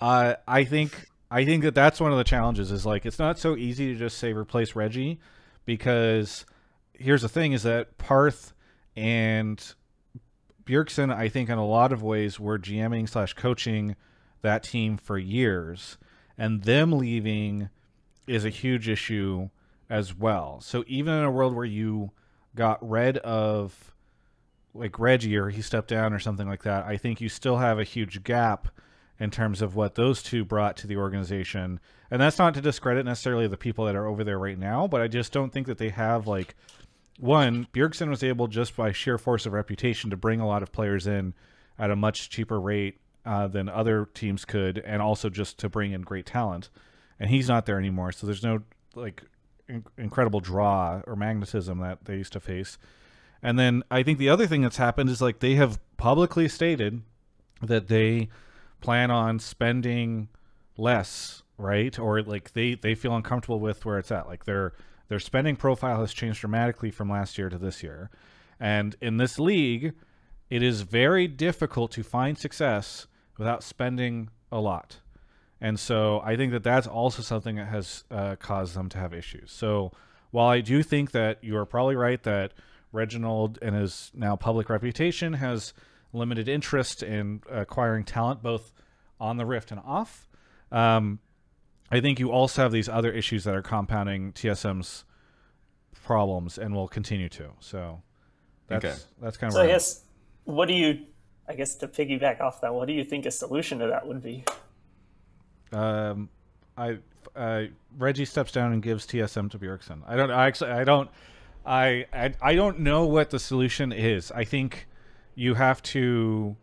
uh, 0.00 0.34
I 0.46 0.64
think 0.64 1.08
I 1.30 1.44
think 1.44 1.62
that 1.64 1.74
that's 1.74 2.00
one 2.00 2.12
of 2.12 2.18
the 2.18 2.24
challenges. 2.24 2.70
Is 2.70 2.84
like 2.84 3.06
it's 3.06 3.18
not 3.18 3.38
so 3.38 3.56
easy 3.56 3.92
to 3.92 3.98
just 3.98 4.18
say 4.18 4.32
replace 4.32 4.74
Reggie, 4.76 5.18
because 5.64 6.44
here's 6.92 7.22
the 7.22 7.28
thing: 7.28 7.52
is 7.52 7.62
that 7.62 7.96
Parth 7.96 8.52
and 8.94 9.74
Bjergsen, 10.66 11.14
I 11.14 11.28
think, 11.28 11.48
in 11.48 11.56
a 11.58 11.66
lot 11.66 11.92
of 11.92 12.02
ways, 12.02 12.38
were 12.38 12.58
GMing 12.58 13.08
slash 13.08 13.32
coaching 13.32 13.96
that 14.42 14.62
team 14.62 14.96
for 14.98 15.16
years, 15.16 15.96
and 16.36 16.64
them 16.64 16.92
leaving 16.92 17.70
is 18.26 18.44
a 18.44 18.50
huge 18.50 18.88
issue 18.88 19.48
as 19.92 20.14
well. 20.14 20.58
So 20.62 20.84
even 20.86 21.12
in 21.12 21.22
a 21.22 21.30
world 21.30 21.54
where 21.54 21.66
you 21.66 22.12
got 22.56 22.88
rid 22.88 23.18
of 23.18 23.94
like 24.72 24.98
Reggie 24.98 25.36
or 25.36 25.50
he 25.50 25.60
stepped 25.60 25.88
down 25.88 26.14
or 26.14 26.18
something 26.18 26.48
like 26.48 26.62
that, 26.62 26.86
I 26.86 26.96
think 26.96 27.20
you 27.20 27.28
still 27.28 27.58
have 27.58 27.78
a 27.78 27.84
huge 27.84 28.24
gap 28.24 28.68
in 29.20 29.30
terms 29.30 29.60
of 29.60 29.76
what 29.76 29.94
those 29.94 30.22
two 30.22 30.46
brought 30.46 30.78
to 30.78 30.86
the 30.86 30.96
organization. 30.96 31.78
And 32.10 32.22
that's 32.22 32.38
not 32.38 32.54
to 32.54 32.62
discredit 32.62 33.04
necessarily 33.04 33.46
the 33.46 33.58
people 33.58 33.84
that 33.84 33.94
are 33.94 34.06
over 34.06 34.24
there 34.24 34.38
right 34.38 34.58
now, 34.58 34.88
but 34.88 35.02
I 35.02 35.08
just 35.08 35.30
don't 35.30 35.52
think 35.52 35.66
that 35.66 35.76
they 35.76 35.90
have 35.90 36.26
like 36.26 36.56
one, 37.20 37.66
Bjergsen 37.74 38.08
was 38.08 38.22
able 38.22 38.48
just 38.48 38.74
by 38.74 38.92
sheer 38.92 39.18
force 39.18 39.44
of 39.44 39.52
reputation 39.52 40.08
to 40.08 40.16
bring 40.16 40.40
a 40.40 40.46
lot 40.46 40.62
of 40.62 40.72
players 40.72 41.06
in 41.06 41.34
at 41.78 41.90
a 41.90 41.96
much 41.96 42.30
cheaper 42.30 42.58
rate 42.58 42.98
uh, 43.26 43.46
than 43.46 43.68
other 43.68 44.08
teams 44.14 44.46
could, 44.46 44.78
and 44.78 45.02
also 45.02 45.28
just 45.28 45.58
to 45.58 45.68
bring 45.68 45.92
in 45.92 46.00
great 46.00 46.24
talent. 46.24 46.70
And 47.20 47.28
he's 47.28 47.46
not 47.46 47.66
there 47.66 47.78
anymore, 47.78 48.10
so 48.12 48.26
there's 48.26 48.42
no 48.42 48.62
like 48.94 49.22
in- 49.72 49.84
incredible 49.96 50.40
draw 50.40 51.00
or 51.06 51.16
magnetism 51.16 51.78
that 51.80 52.04
they 52.04 52.16
used 52.16 52.32
to 52.34 52.40
face. 52.40 52.78
And 53.42 53.58
then 53.58 53.82
I 53.90 54.02
think 54.02 54.18
the 54.18 54.28
other 54.28 54.46
thing 54.46 54.62
that's 54.62 54.76
happened 54.76 55.10
is 55.10 55.20
like 55.20 55.40
they 55.40 55.54
have 55.54 55.80
publicly 55.96 56.48
stated 56.48 57.02
that 57.60 57.88
they 57.88 58.28
plan 58.80 59.10
on 59.10 59.38
spending 59.38 60.28
less, 60.76 61.42
right? 61.58 61.98
Or 61.98 62.22
like 62.22 62.52
they 62.52 62.74
they 62.74 62.94
feel 62.94 63.16
uncomfortable 63.16 63.58
with 63.58 63.84
where 63.84 63.98
it's 63.98 64.12
at. 64.12 64.28
Like 64.28 64.44
their 64.44 64.74
their 65.08 65.18
spending 65.18 65.56
profile 65.56 66.00
has 66.00 66.12
changed 66.12 66.40
dramatically 66.40 66.90
from 66.90 67.10
last 67.10 67.36
year 67.36 67.48
to 67.48 67.58
this 67.58 67.82
year. 67.82 68.10
And 68.60 68.94
in 69.00 69.16
this 69.16 69.38
league, 69.38 69.94
it 70.48 70.62
is 70.62 70.82
very 70.82 71.26
difficult 71.26 71.90
to 71.92 72.02
find 72.02 72.38
success 72.38 73.06
without 73.38 73.64
spending 73.64 74.28
a 74.52 74.60
lot. 74.60 75.01
And 75.62 75.78
so 75.78 76.20
I 76.24 76.34
think 76.36 76.50
that 76.50 76.64
that's 76.64 76.88
also 76.88 77.22
something 77.22 77.54
that 77.54 77.68
has 77.68 78.02
uh, 78.10 78.34
caused 78.34 78.74
them 78.74 78.88
to 78.88 78.98
have 78.98 79.14
issues. 79.14 79.52
So 79.52 79.92
while 80.32 80.48
I 80.48 80.60
do 80.60 80.82
think 80.82 81.12
that 81.12 81.38
you 81.44 81.56
are 81.56 81.64
probably 81.64 81.94
right 81.94 82.20
that 82.24 82.52
Reginald 82.90 83.60
and 83.62 83.76
his 83.76 84.10
now 84.12 84.34
public 84.34 84.68
reputation 84.68 85.34
has 85.34 85.72
limited 86.12 86.48
interest 86.48 87.04
in 87.04 87.42
acquiring 87.48 88.04
talent 88.04 88.42
both 88.42 88.74
on 89.20 89.36
the 89.36 89.46
Rift 89.46 89.70
and 89.70 89.80
off, 89.86 90.28
um, 90.72 91.20
I 91.92 92.00
think 92.00 92.18
you 92.18 92.32
also 92.32 92.62
have 92.62 92.72
these 92.72 92.88
other 92.88 93.12
issues 93.12 93.44
that 93.44 93.54
are 93.54 93.62
compounding 93.62 94.32
TSM's 94.32 95.04
problems 96.02 96.58
and 96.58 96.74
will 96.74 96.88
continue 96.88 97.28
to. 97.28 97.50
So 97.60 98.02
that's 98.66 98.84
Okay. 98.84 98.96
that's 99.20 99.36
kind 99.36 99.52
of 99.52 99.54
So 99.54 99.62
I 99.62 99.68
guess 99.68 100.02
what 100.42 100.66
do 100.66 100.74
you 100.74 101.06
I 101.48 101.54
guess 101.54 101.76
to 101.76 101.86
piggyback 101.86 102.40
off 102.40 102.60
that, 102.62 102.74
what 102.74 102.88
do 102.88 102.94
you 102.94 103.04
think 103.04 103.26
a 103.26 103.30
solution 103.30 103.78
to 103.78 103.86
that 103.86 104.08
would 104.08 104.24
be? 104.24 104.44
Um, 105.72 106.28
I 106.76 106.98
uh, 107.34 107.64
Reggie 107.96 108.24
steps 108.24 108.52
down 108.52 108.72
and 108.72 108.82
gives 108.82 109.06
TSM 109.06 109.50
to 109.50 109.58
Bjergsen. 109.58 110.02
I 110.06 110.16
don't. 110.16 110.30
I 110.30 110.46
actually. 110.46 110.70
I 110.70 110.84
don't. 110.84 111.10
I, 111.64 112.06
I 112.12 112.34
I 112.42 112.54
don't 112.54 112.80
know 112.80 113.04
what 113.06 113.30
the 113.30 113.38
solution 113.38 113.92
is. 113.92 114.30
I 114.32 114.44
think 114.44 114.88
you 115.34 115.54
have 115.54 115.82
to 115.84 116.56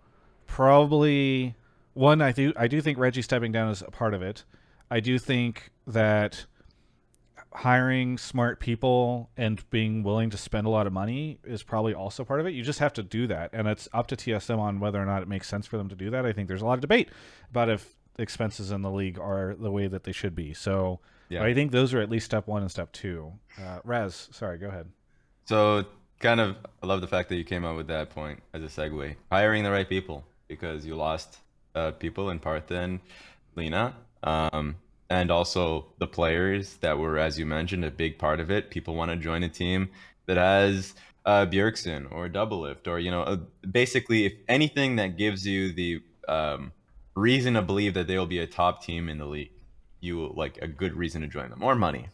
probably 0.47 1.55
one. 1.93 2.21
I 2.21 2.31
do. 2.31 2.53
I 2.55 2.67
do 2.67 2.81
think 2.81 2.97
Reggie 2.97 3.21
stepping 3.21 3.51
down 3.51 3.69
is 3.69 3.81
a 3.81 3.91
part 3.91 4.13
of 4.13 4.21
it. 4.21 4.43
I 4.91 4.99
do 4.99 5.19
think 5.19 5.71
that 5.87 6.45
hiring 7.53 8.17
smart 8.17 8.59
people 8.59 9.29
and 9.35 9.67
being 9.71 10.03
willing 10.03 10.29
to 10.29 10.37
spend 10.37 10.67
a 10.67 10.69
lot 10.69 10.85
of 10.85 10.93
money 10.93 11.39
is 11.43 11.63
probably 11.63 11.93
also 11.93 12.23
part 12.23 12.39
of 12.39 12.45
it. 12.45 12.53
You 12.53 12.63
just 12.63 12.79
have 12.79 12.93
to 12.93 13.03
do 13.03 13.25
that, 13.27 13.51
and 13.53 13.67
it's 13.67 13.87
up 13.93 14.07
to 14.07 14.15
TSM 14.15 14.59
on 14.59 14.79
whether 14.79 15.01
or 15.01 15.05
not 15.05 15.23
it 15.23 15.27
makes 15.27 15.47
sense 15.47 15.65
for 15.65 15.77
them 15.77 15.89
to 15.89 15.95
do 15.95 16.11
that. 16.11 16.25
I 16.25 16.33
think 16.33 16.47
there's 16.47 16.61
a 16.61 16.65
lot 16.65 16.75
of 16.75 16.81
debate 16.81 17.09
about 17.49 17.69
if 17.69 17.95
expenses 18.19 18.71
in 18.71 18.81
the 18.81 18.91
league 18.91 19.17
are 19.19 19.55
the 19.57 19.71
way 19.71 19.87
that 19.87 20.03
they 20.03 20.11
should 20.11 20.35
be. 20.35 20.53
So 20.53 20.99
Yeah. 21.29 21.43
I 21.43 21.53
think 21.53 21.71
those 21.71 21.93
are 21.93 22.01
at 22.01 22.09
least 22.09 22.25
step 22.25 22.47
one 22.47 22.61
and 22.61 22.71
step 22.71 22.91
two. 22.91 23.33
Uh, 23.57 23.79
Raz, 23.83 24.29
sorry, 24.31 24.57
go 24.57 24.67
ahead. 24.67 24.87
So 25.45 25.85
kind 26.19 26.39
of, 26.39 26.57
I 26.83 26.87
love 26.87 27.01
the 27.01 27.07
fact 27.07 27.29
that 27.29 27.35
you 27.35 27.43
came 27.43 27.65
up 27.65 27.75
with 27.75 27.87
that 27.87 28.09
point 28.09 28.41
as 28.53 28.63
a 28.63 28.67
segue. 28.67 29.15
Hiring 29.31 29.63
the 29.63 29.71
right 29.71 29.87
people 29.87 30.23
because 30.47 30.85
you 30.85 30.95
lost 30.95 31.37
uh, 31.75 31.91
people 31.91 32.29
in 32.31 32.39
Partha 32.39 32.75
and 32.79 32.99
Leena, 33.55 33.95
um, 34.23 34.75
and 35.09 35.31
also 35.31 35.85
the 35.99 36.07
players 36.07 36.75
that 36.77 36.97
were, 36.97 37.17
as 37.17 37.39
you 37.39 37.45
mentioned, 37.45 37.85
a 37.85 37.91
big 37.91 38.17
part 38.17 38.39
of 38.39 38.51
it. 38.51 38.69
People 38.69 38.95
want 38.95 39.11
to 39.11 39.17
join 39.17 39.43
a 39.43 39.49
team 39.49 39.89
that 40.25 40.37
has 40.37 40.93
uh, 41.25 41.45
Bjergsen 41.45 42.11
or 42.11 42.27
Doublelift 42.29 42.87
or 42.87 42.99
you 42.99 43.11
know, 43.11 43.21
uh, 43.21 43.37
basically 43.69 44.25
if 44.25 44.33
anything 44.47 44.95
that 44.97 45.17
gives 45.17 45.45
you 45.45 45.71
the 45.73 46.01
um, 46.27 46.71
reason 47.19 47.53
to 47.55 47.61
believe 47.61 47.93
that 47.93 48.07
they 48.07 48.17
will 48.17 48.25
be 48.25 48.39
a 48.39 48.47
top 48.47 48.83
team 48.83 49.09
in 49.09 49.17
the 49.17 49.25
league, 49.25 49.51
you 49.99 50.31
like 50.35 50.57
a 50.61 50.67
good 50.67 50.93
reason 50.95 51.21
to 51.21 51.27
join 51.27 51.49
them 51.49 51.61
or 51.61 51.75
money. 51.75 52.07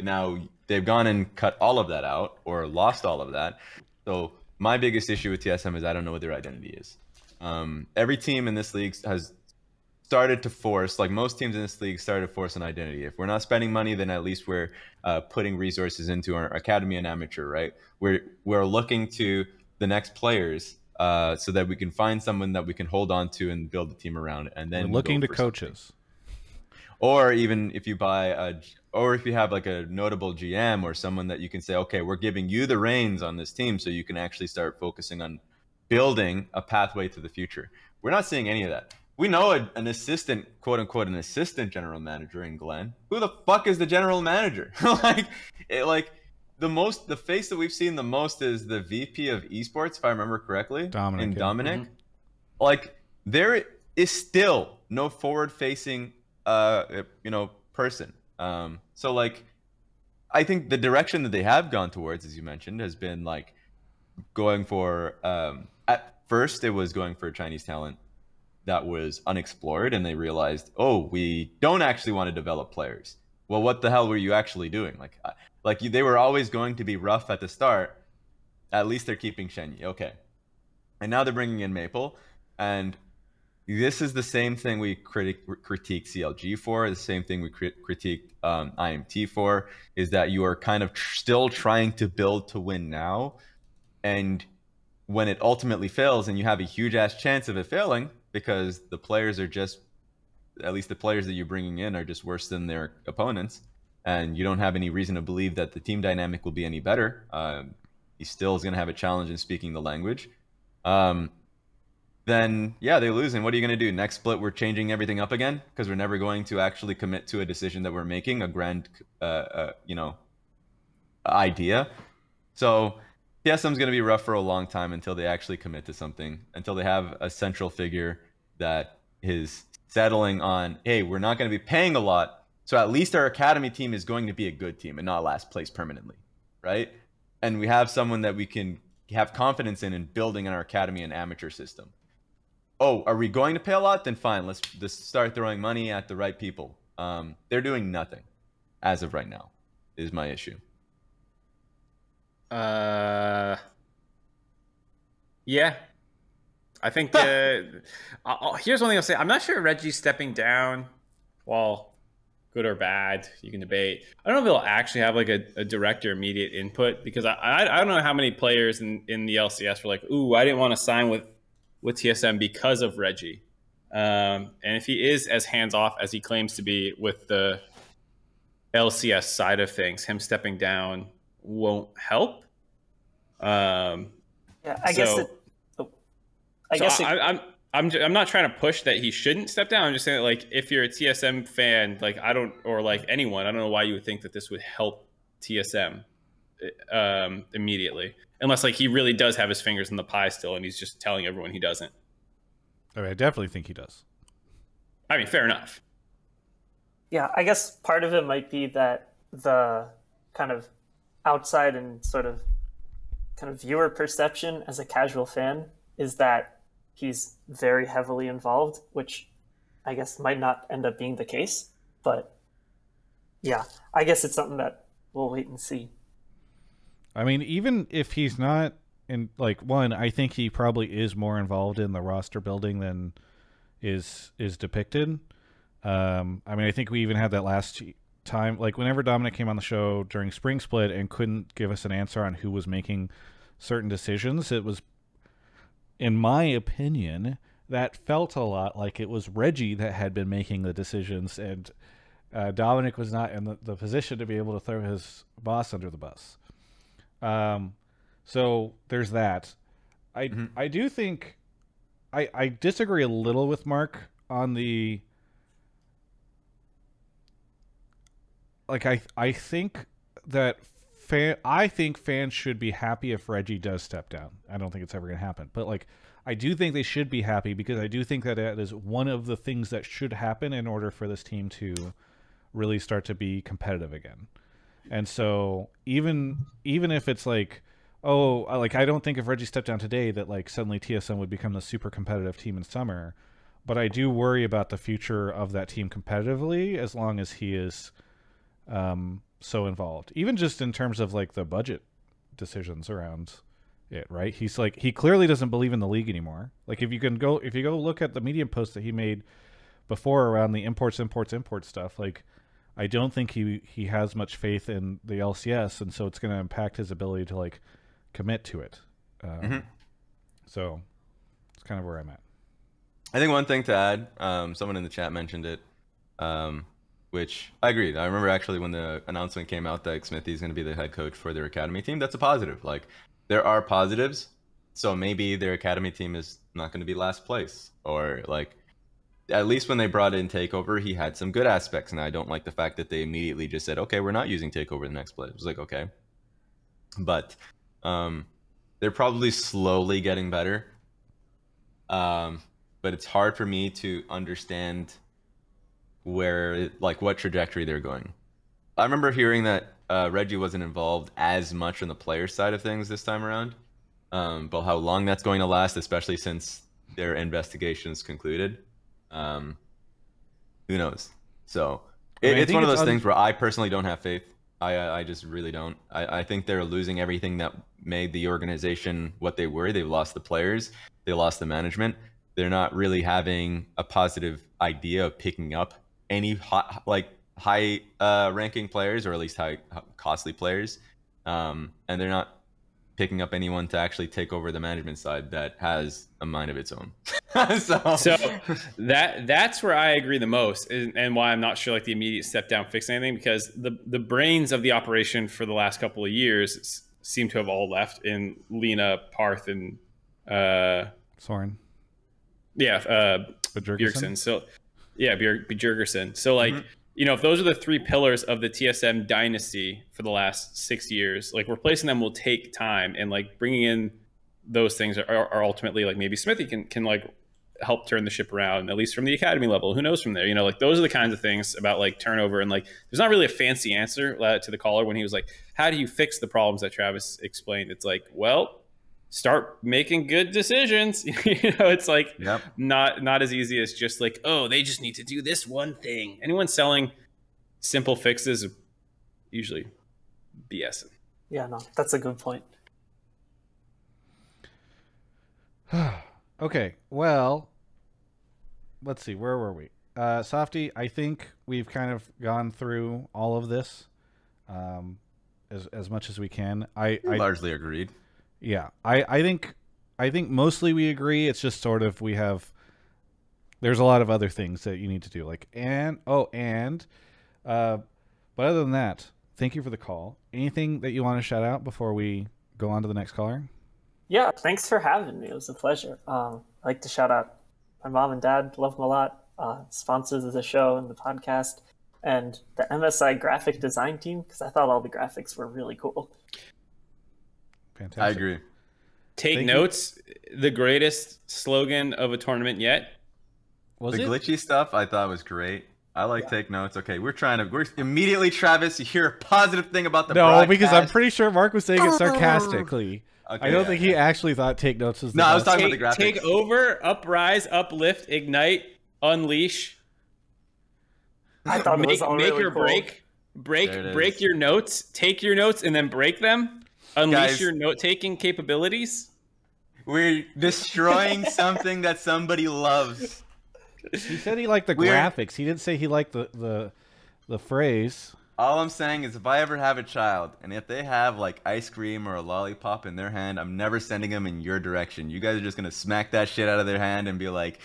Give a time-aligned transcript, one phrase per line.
[0.00, 3.58] Now they've gone and cut all of that out or lost all of that.
[4.04, 6.96] So my biggest issue with TSM is I don't know what their identity is.
[7.40, 9.32] Um, every team in this league has
[10.02, 13.04] started to force, like most teams in this league, started to force an identity.
[13.04, 14.72] If we're not spending money, then at least we're
[15.04, 17.72] uh, putting resources into our academy and amateur, right?
[18.00, 19.44] We're we're looking to
[19.78, 23.30] the next players uh, so that we can find someone that we can hold on
[23.30, 25.92] to and build a team around, and then We're looking to for something coaches.
[26.98, 28.56] or even if you buy a,
[28.92, 32.02] or if you have like a notable GM or someone that you can say, okay,
[32.02, 35.40] we're giving you the reins on this team, so you can actually start focusing on
[35.88, 37.70] building a pathway to the future.
[38.02, 38.92] We're not seeing any of that.
[39.16, 42.92] We know a, an assistant, quote unquote, an assistant general manager in Glenn.
[43.08, 44.72] Who the fuck is the general manager?
[44.82, 45.24] like,
[45.70, 46.12] it, like
[46.60, 50.04] the most, the face that we've seen the most is the VP of esports, if
[50.04, 51.38] I remember correctly, Dominic, In yeah.
[51.38, 51.88] Dominic,
[52.60, 52.94] like
[53.26, 53.64] there
[53.96, 56.12] is still no forward-facing,
[56.46, 56.84] uh,
[57.24, 58.12] you know, person.
[58.38, 59.44] Um, so like,
[60.30, 63.52] I think the direction that they have gone towards, as you mentioned, has been like
[64.34, 65.16] going for.
[65.24, 67.96] Um, at first, it was going for Chinese talent
[68.66, 73.16] that was unexplored, and they realized, oh, we don't actually want to develop players.
[73.48, 74.96] Well, what the hell were you actually doing?
[74.98, 75.32] Like, I-
[75.64, 77.96] like you, they were always going to be rough at the start.
[78.72, 79.82] At least they're keeping Shenyi.
[79.82, 80.12] Okay,
[81.00, 82.16] and now they're bringing in Maple,
[82.58, 82.96] and
[83.66, 86.88] this is the same thing we critique CLG for.
[86.88, 90.92] The same thing we crit- critique um, IMT for is that you are kind of
[90.92, 93.34] tr- still trying to build to win now,
[94.02, 94.44] and
[95.06, 98.80] when it ultimately fails, and you have a huge ass chance of it failing because
[98.90, 99.80] the players are just,
[100.62, 103.60] at least the players that you're bringing in are just worse than their opponents,
[104.04, 106.80] and you don't have any reason to believe that the team dynamic will be any
[106.80, 107.24] better.
[107.32, 107.74] Um,
[108.18, 110.28] he still is going to have a challenge in speaking the language.
[110.84, 111.30] Um,
[112.26, 113.34] then yeah, they lose.
[113.34, 113.92] And what are you going to do?
[113.92, 117.40] Next split, we're changing everything up again because we're never going to actually commit to
[117.40, 118.88] a decision that we're making, a grand,
[119.20, 120.16] uh, uh, you know,
[121.26, 121.88] idea.
[122.54, 122.96] So
[123.44, 126.40] TSM's going to be rough for a long time until they actually commit to something,
[126.54, 128.20] until they have a central figure
[128.58, 132.39] that is settling on, hey, we're not going to be paying a lot.
[132.70, 135.24] So at least our academy team is going to be a good team and not
[135.24, 136.14] last place permanently,
[136.62, 136.88] right?
[137.42, 138.78] And we have someone that we can
[139.10, 141.90] have confidence in in building in our academy and amateur system.
[142.78, 144.04] Oh, are we going to pay a lot?
[144.04, 146.78] Then fine, let's just start throwing money at the right people.
[146.96, 148.22] Um, they're doing nothing
[148.84, 149.50] as of right now,
[149.96, 150.56] is my issue.
[152.52, 153.56] Uh,
[155.44, 155.74] yeah.
[156.80, 157.62] I think uh,
[158.60, 159.16] here's one thing I'll say.
[159.16, 160.86] I'm not sure Reggie's stepping down.
[161.46, 161.89] Well,
[162.52, 164.02] good or bad, you can debate.
[164.24, 167.24] I don't know if he'll actually have like a, a direct or immediate input because
[167.24, 170.34] I, I I don't know how many players in, in the LCS were like, ooh,
[170.34, 171.24] I didn't want to sign with
[171.82, 173.42] with TSM because of Reggie.
[173.92, 177.60] Um, and if he is as hands off as he claims to be with the
[178.74, 181.06] LCS side of things, him stepping down
[181.42, 182.44] won't help.
[183.40, 184.08] Um,
[184.64, 185.30] Yeah, I guess So- it.
[185.78, 185.88] oh,
[186.70, 187.40] I so guess it, I, I'm
[187.72, 189.84] I'm j- I'm not trying to push that he shouldn't step down.
[189.84, 193.04] I'm just saying that, like if you're a TSM fan, like I don't or like
[193.08, 195.06] anyone, I don't know why you would think that this would help
[195.40, 196.04] TSM
[196.90, 200.64] um, immediately, unless like he really does have his fingers in the pie still, and
[200.64, 201.92] he's just telling everyone he doesn't.
[202.96, 204.04] I, mean, I definitely think he does.
[205.08, 205.80] I mean, fair enough.
[207.10, 209.86] Yeah, I guess part of it might be that the
[210.34, 210.68] kind of
[211.24, 212.40] outside and sort of
[213.36, 215.66] kind of viewer perception as a casual fan
[215.98, 216.59] is that
[217.00, 219.28] he's very heavily involved, which
[219.84, 221.70] I guess might not end up being the case.
[222.02, 222.36] But
[223.42, 225.90] yeah, I guess it's something that we'll wait and see.
[227.14, 228.74] I mean, even if he's not
[229.08, 233.12] in like one, I think he probably is more involved in the roster building than
[233.82, 235.18] is is depicted.
[235.82, 237.82] Um, I mean, I think we even had that last
[238.24, 241.84] time, like whenever Dominic came on the show during Spring Split and couldn't give us
[241.84, 243.10] an answer on who was making
[243.58, 244.52] certain decisions.
[244.52, 244.82] It was,
[246.00, 247.38] in my opinion,
[247.68, 251.70] that felt a lot like it was Reggie that had been making the decisions, and
[252.32, 255.74] uh, Dominic was not in the, the position to be able to throw his boss
[255.74, 256.38] under the bus.
[257.20, 257.74] Um,
[258.24, 259.54] so there's that.
[260.14, 260.50] I Mhm.
[260.56, 261.36] I do think
[262.12, 265.00] I I disagree a little with Mark on the
[268.68, 269.86] like I I think
[270.26, 270.58] that
[271.10, 274.30] fan I think fans should be happy if Reggie does step down.
[274.50, 275.86] I don't think it's ever going to happen, but like
[276.26, 279.08] I do think they should be happy because I do think that that is one
[279.08, 281.92] of the things that should happen in order for this team to
[282.52, 284.28] really start to be competitive again.
[284.90, 287.62] And so even even if it's like
[288.02, 291.30] oh like I don't think if Reggie stepped down today that like suddenly TSM would
[291.30, 293.14] become the super competitive team in summer,
[293.66, 297.54] but I do worry about the future of that team competitively as long as he
[297.54, 297.92] is
[298.68, 300.12] um so involved.
[300.14, 301.82] Even just in terms of like the budget
[302.36, 303.34] decisions around
[303.90, 304.34] it, right?
[304.34, 306.52] He's like he clearly doesn't believe in the league anymore.
[306.66, 308.92] Like if you can go if you go look at the medium post that he
[308.92, 309.22] made
[309.88, 312.22] before around the imports imports imports stuff, like
[312.76, 316.32] I don't think he he has much faith in the LCS, and so it's going
[316.32, 317.60] to impact his ability to like
[318.12, 318.80] commit to it.
[319.22, 319.62] Um, Mhm.
[320.46, 320.80] So
[321.54, 322.20] it's kind of where I'm at.
[323.12, 325.60] I think one thing to add, um, someone in the chat mentioned it.
[326.20, 326.64] Um,
[327.10, 327.96] which I agreed.
[327.96, 330.74] I remember actually when the announcement came out that Smithy is going to be the
[330.74, 331.98] head coach for their academy team.
[331.98, 332.64] That's a positive.
[332.64, 332.86] Like
[333.28, 334.28] there are positives.
[334.74, 338.56] So maybe their academy team is not going to be last place, or like
[339.30, 342.28] at least when they brought in Takeover, he had some good aspects, and I don't
[342.28, 345.12] like the fact that they immediately just said, "Okay, we're not using Takeover the next
[345.12, 345.88] play." It was like, okay,
[346.98, 347.36] but
[347.82, 348.26] um,
[348.78, 350.66] they're probably slowly getting better.
[351.88, 352.40] Um,
[352.82, 354.94] but it's hard for me to understand
[356.04, 358.12] where, like, what trajectory they're going.
[358.76, 362.62] I remember hearing that uh, Reggie wasn't involved as much on the player side of
[362.62, 363.54] things this time around.
[364.12, 366.62] Um, but how long that's going to last, especially since
[366.96, 368.58] their investigations concluded,
[369.10, 369.56] um,
[370.68, 371.10] who knows?
[371.46, 371.82] So
[372.22, 374.22] I mean, it's one of those things where I personally don't have faith.
[374.60, 375.76] I I I just really don't.
[375.90, 379.72] I, I think they're losing everything that made the organization what they were.
[379.72, 380.72] They've lost the players.
[381.04, 381.96] They lost the management.
[382.34, 385.74] They're not really having a positive idea of picking up
[386.10, 387.08] any hot, like
[387.38, 389.58] high uh, ranking players or at least high
[389.96, 390.78] costly players.
[391.24, 392.40] Um, and they're not
[393.00, 396.58] picking up anyone to actually take over the management side that has a mind of
[396.58, 396.92] its own.
[397.58, 398.16] so, So
[398.76, 401.92] that that's where I agree the most, and, and why I'm not sure like the
[401.92, 405.80] immediate step down fix anything because the the brains of the operation for the last
[405.80, 409.78] couple of years seem to have all left in Leena Parth and
[410.28, 411.56] uh Soren.
[412.54, 413.78] yeah uh Bjergsen?
[413.78, 414.18] Bjergsen.
[414.18, 414.42] So
[414.96, 416.16] yeah, Bjerg, Bjergerson.
[416.16, 416.64] So like, Mhm.
[416.94, 420.56] you know, if those are the three pillars of the TSM dynasty for the last
[420.58, 423.90] six years, like replacing them will take time, and like bringing in
[424.46, 427.04] those things are, are ultimately like maybe Smithy can can like
[427.62, 429.74] help turn the ship around at least from the academy level.
[429.74, 430.26] Who knows from there?
[430.26, 432.98] You know, like those are the kinds of things about like turnover and like there's
[432.98, 435.76] not really a fancy answer uh, to the caller when he was like, "How do
[435.76, 438.59] you fix the problems that Travis explained?" It's like, well.
[439.10, 441.04] Start making good decisions.
[441.04, 442.42] you know, it's like yep.
[442.56, 445.74] not not as easy as just like oh they just need to do this one
[445.74, 446.92] thing anyone selling
[447.58, 448.46] simple fixes
[449.30, 449.66] usually
[450.50, 450.84] bs
[451.28, 452.44] Yeah, no, that's a good point.
[456.40, 457.48] okay, well,
[458.82, 459.14] let's see.
[459.14, 459.70] Where were we?
[459.96, 463.86] Uh, Softy, I think we've kind of gone through all of this
[464.48, 464.98] um,
[465.50, 466.66] as as much as we can.
[466.76, 467.90] I, I largely agreed.
[468.40, 469.54] Yeah, I I think
[469.98, 471.28] I think mostly we agree.
[471.28, 472.50] It's just sort of we have.
[473.60, 476.84] There's a lot of other things that you need to do, like and oh and,
[477.44, 477.78] uh,
[478.34, 480.16] but other than that, thank you for the call.
[480.32, 482.26] Anything that you want to shout out before we
[482.56, 483.42] go on to the next caller?
[484.08, 485.28] Yeah, thanks for having me.
[485.28, 485.98] It was a pleasure.
[486.08, 487.36] Um, I'd like to shout out
[487.84, 488.56] my mom and dad.
[488.56, 489.24] Love them a lot.
[489.38, 491.60] Uh, sponsors of the show and the podcast,
[492.02, 496.10] and the MSI graphic design team because I thought all the graphics were really cool.
[497.80, 498.02] Fantastic.
[498.02, 498.38] I agree.
[499.16, 499.54] take Thank you.
[499.54, 499.98] notes
[500.36, 502.92] the greatest slogan of a tournament yet
[503.78, 504.08] Was the it?
[504.08, 505.64] glitchy stuff I thought was great.
[505.94, 506.76] I like take notes.
[506.76, 507.44] Okay, we're trying to.
[507.44, 508.78] We're immediately, Travis.
[508.78, 511.84] You hear a positive thing about the no, because I'm pretty sure Mark was saying
[511.84, 511.98] it oh.
[511.98, 513.02] sarcastically.
[513.28, 513.66] Okay, I don't yeah.
[513.66, 515.12] think he actually thought take notes was.
[515.12, 515.58] The No, I was best.
[515.58, 516.14] talking about the graphics.
[516.14, 518.64] take over uprise uplift ignite
[519.02, 519.78] unleash
[521.46, 522.62] I thought it was make, all make really or cool.
[522.62, 523.02] break
[523.34, 524.20] break break is.
[524.20, 526.59] your notes take your notes and then break them
[526.96, 527.40] unleash Guys.
[527.40, 529.10] your note taking capabilities
[529.86, 533.22] We're destroying something that somebody loves.
[533.92, 535.34] He said he liked the We're- graphics.
[535.36, 536.72] He didn't say he liked the the
[537.28, 538.14] the phrase.
[538.38, 541.40] All I'm saying is, if I ever have a child, and if they have like
[541.44, 545.10] ice cream or a lollipop in their hand, I'm never sending them in your direction.
[545.10, 547.58] You guys are just gonna smack that shit out of their hand and be like,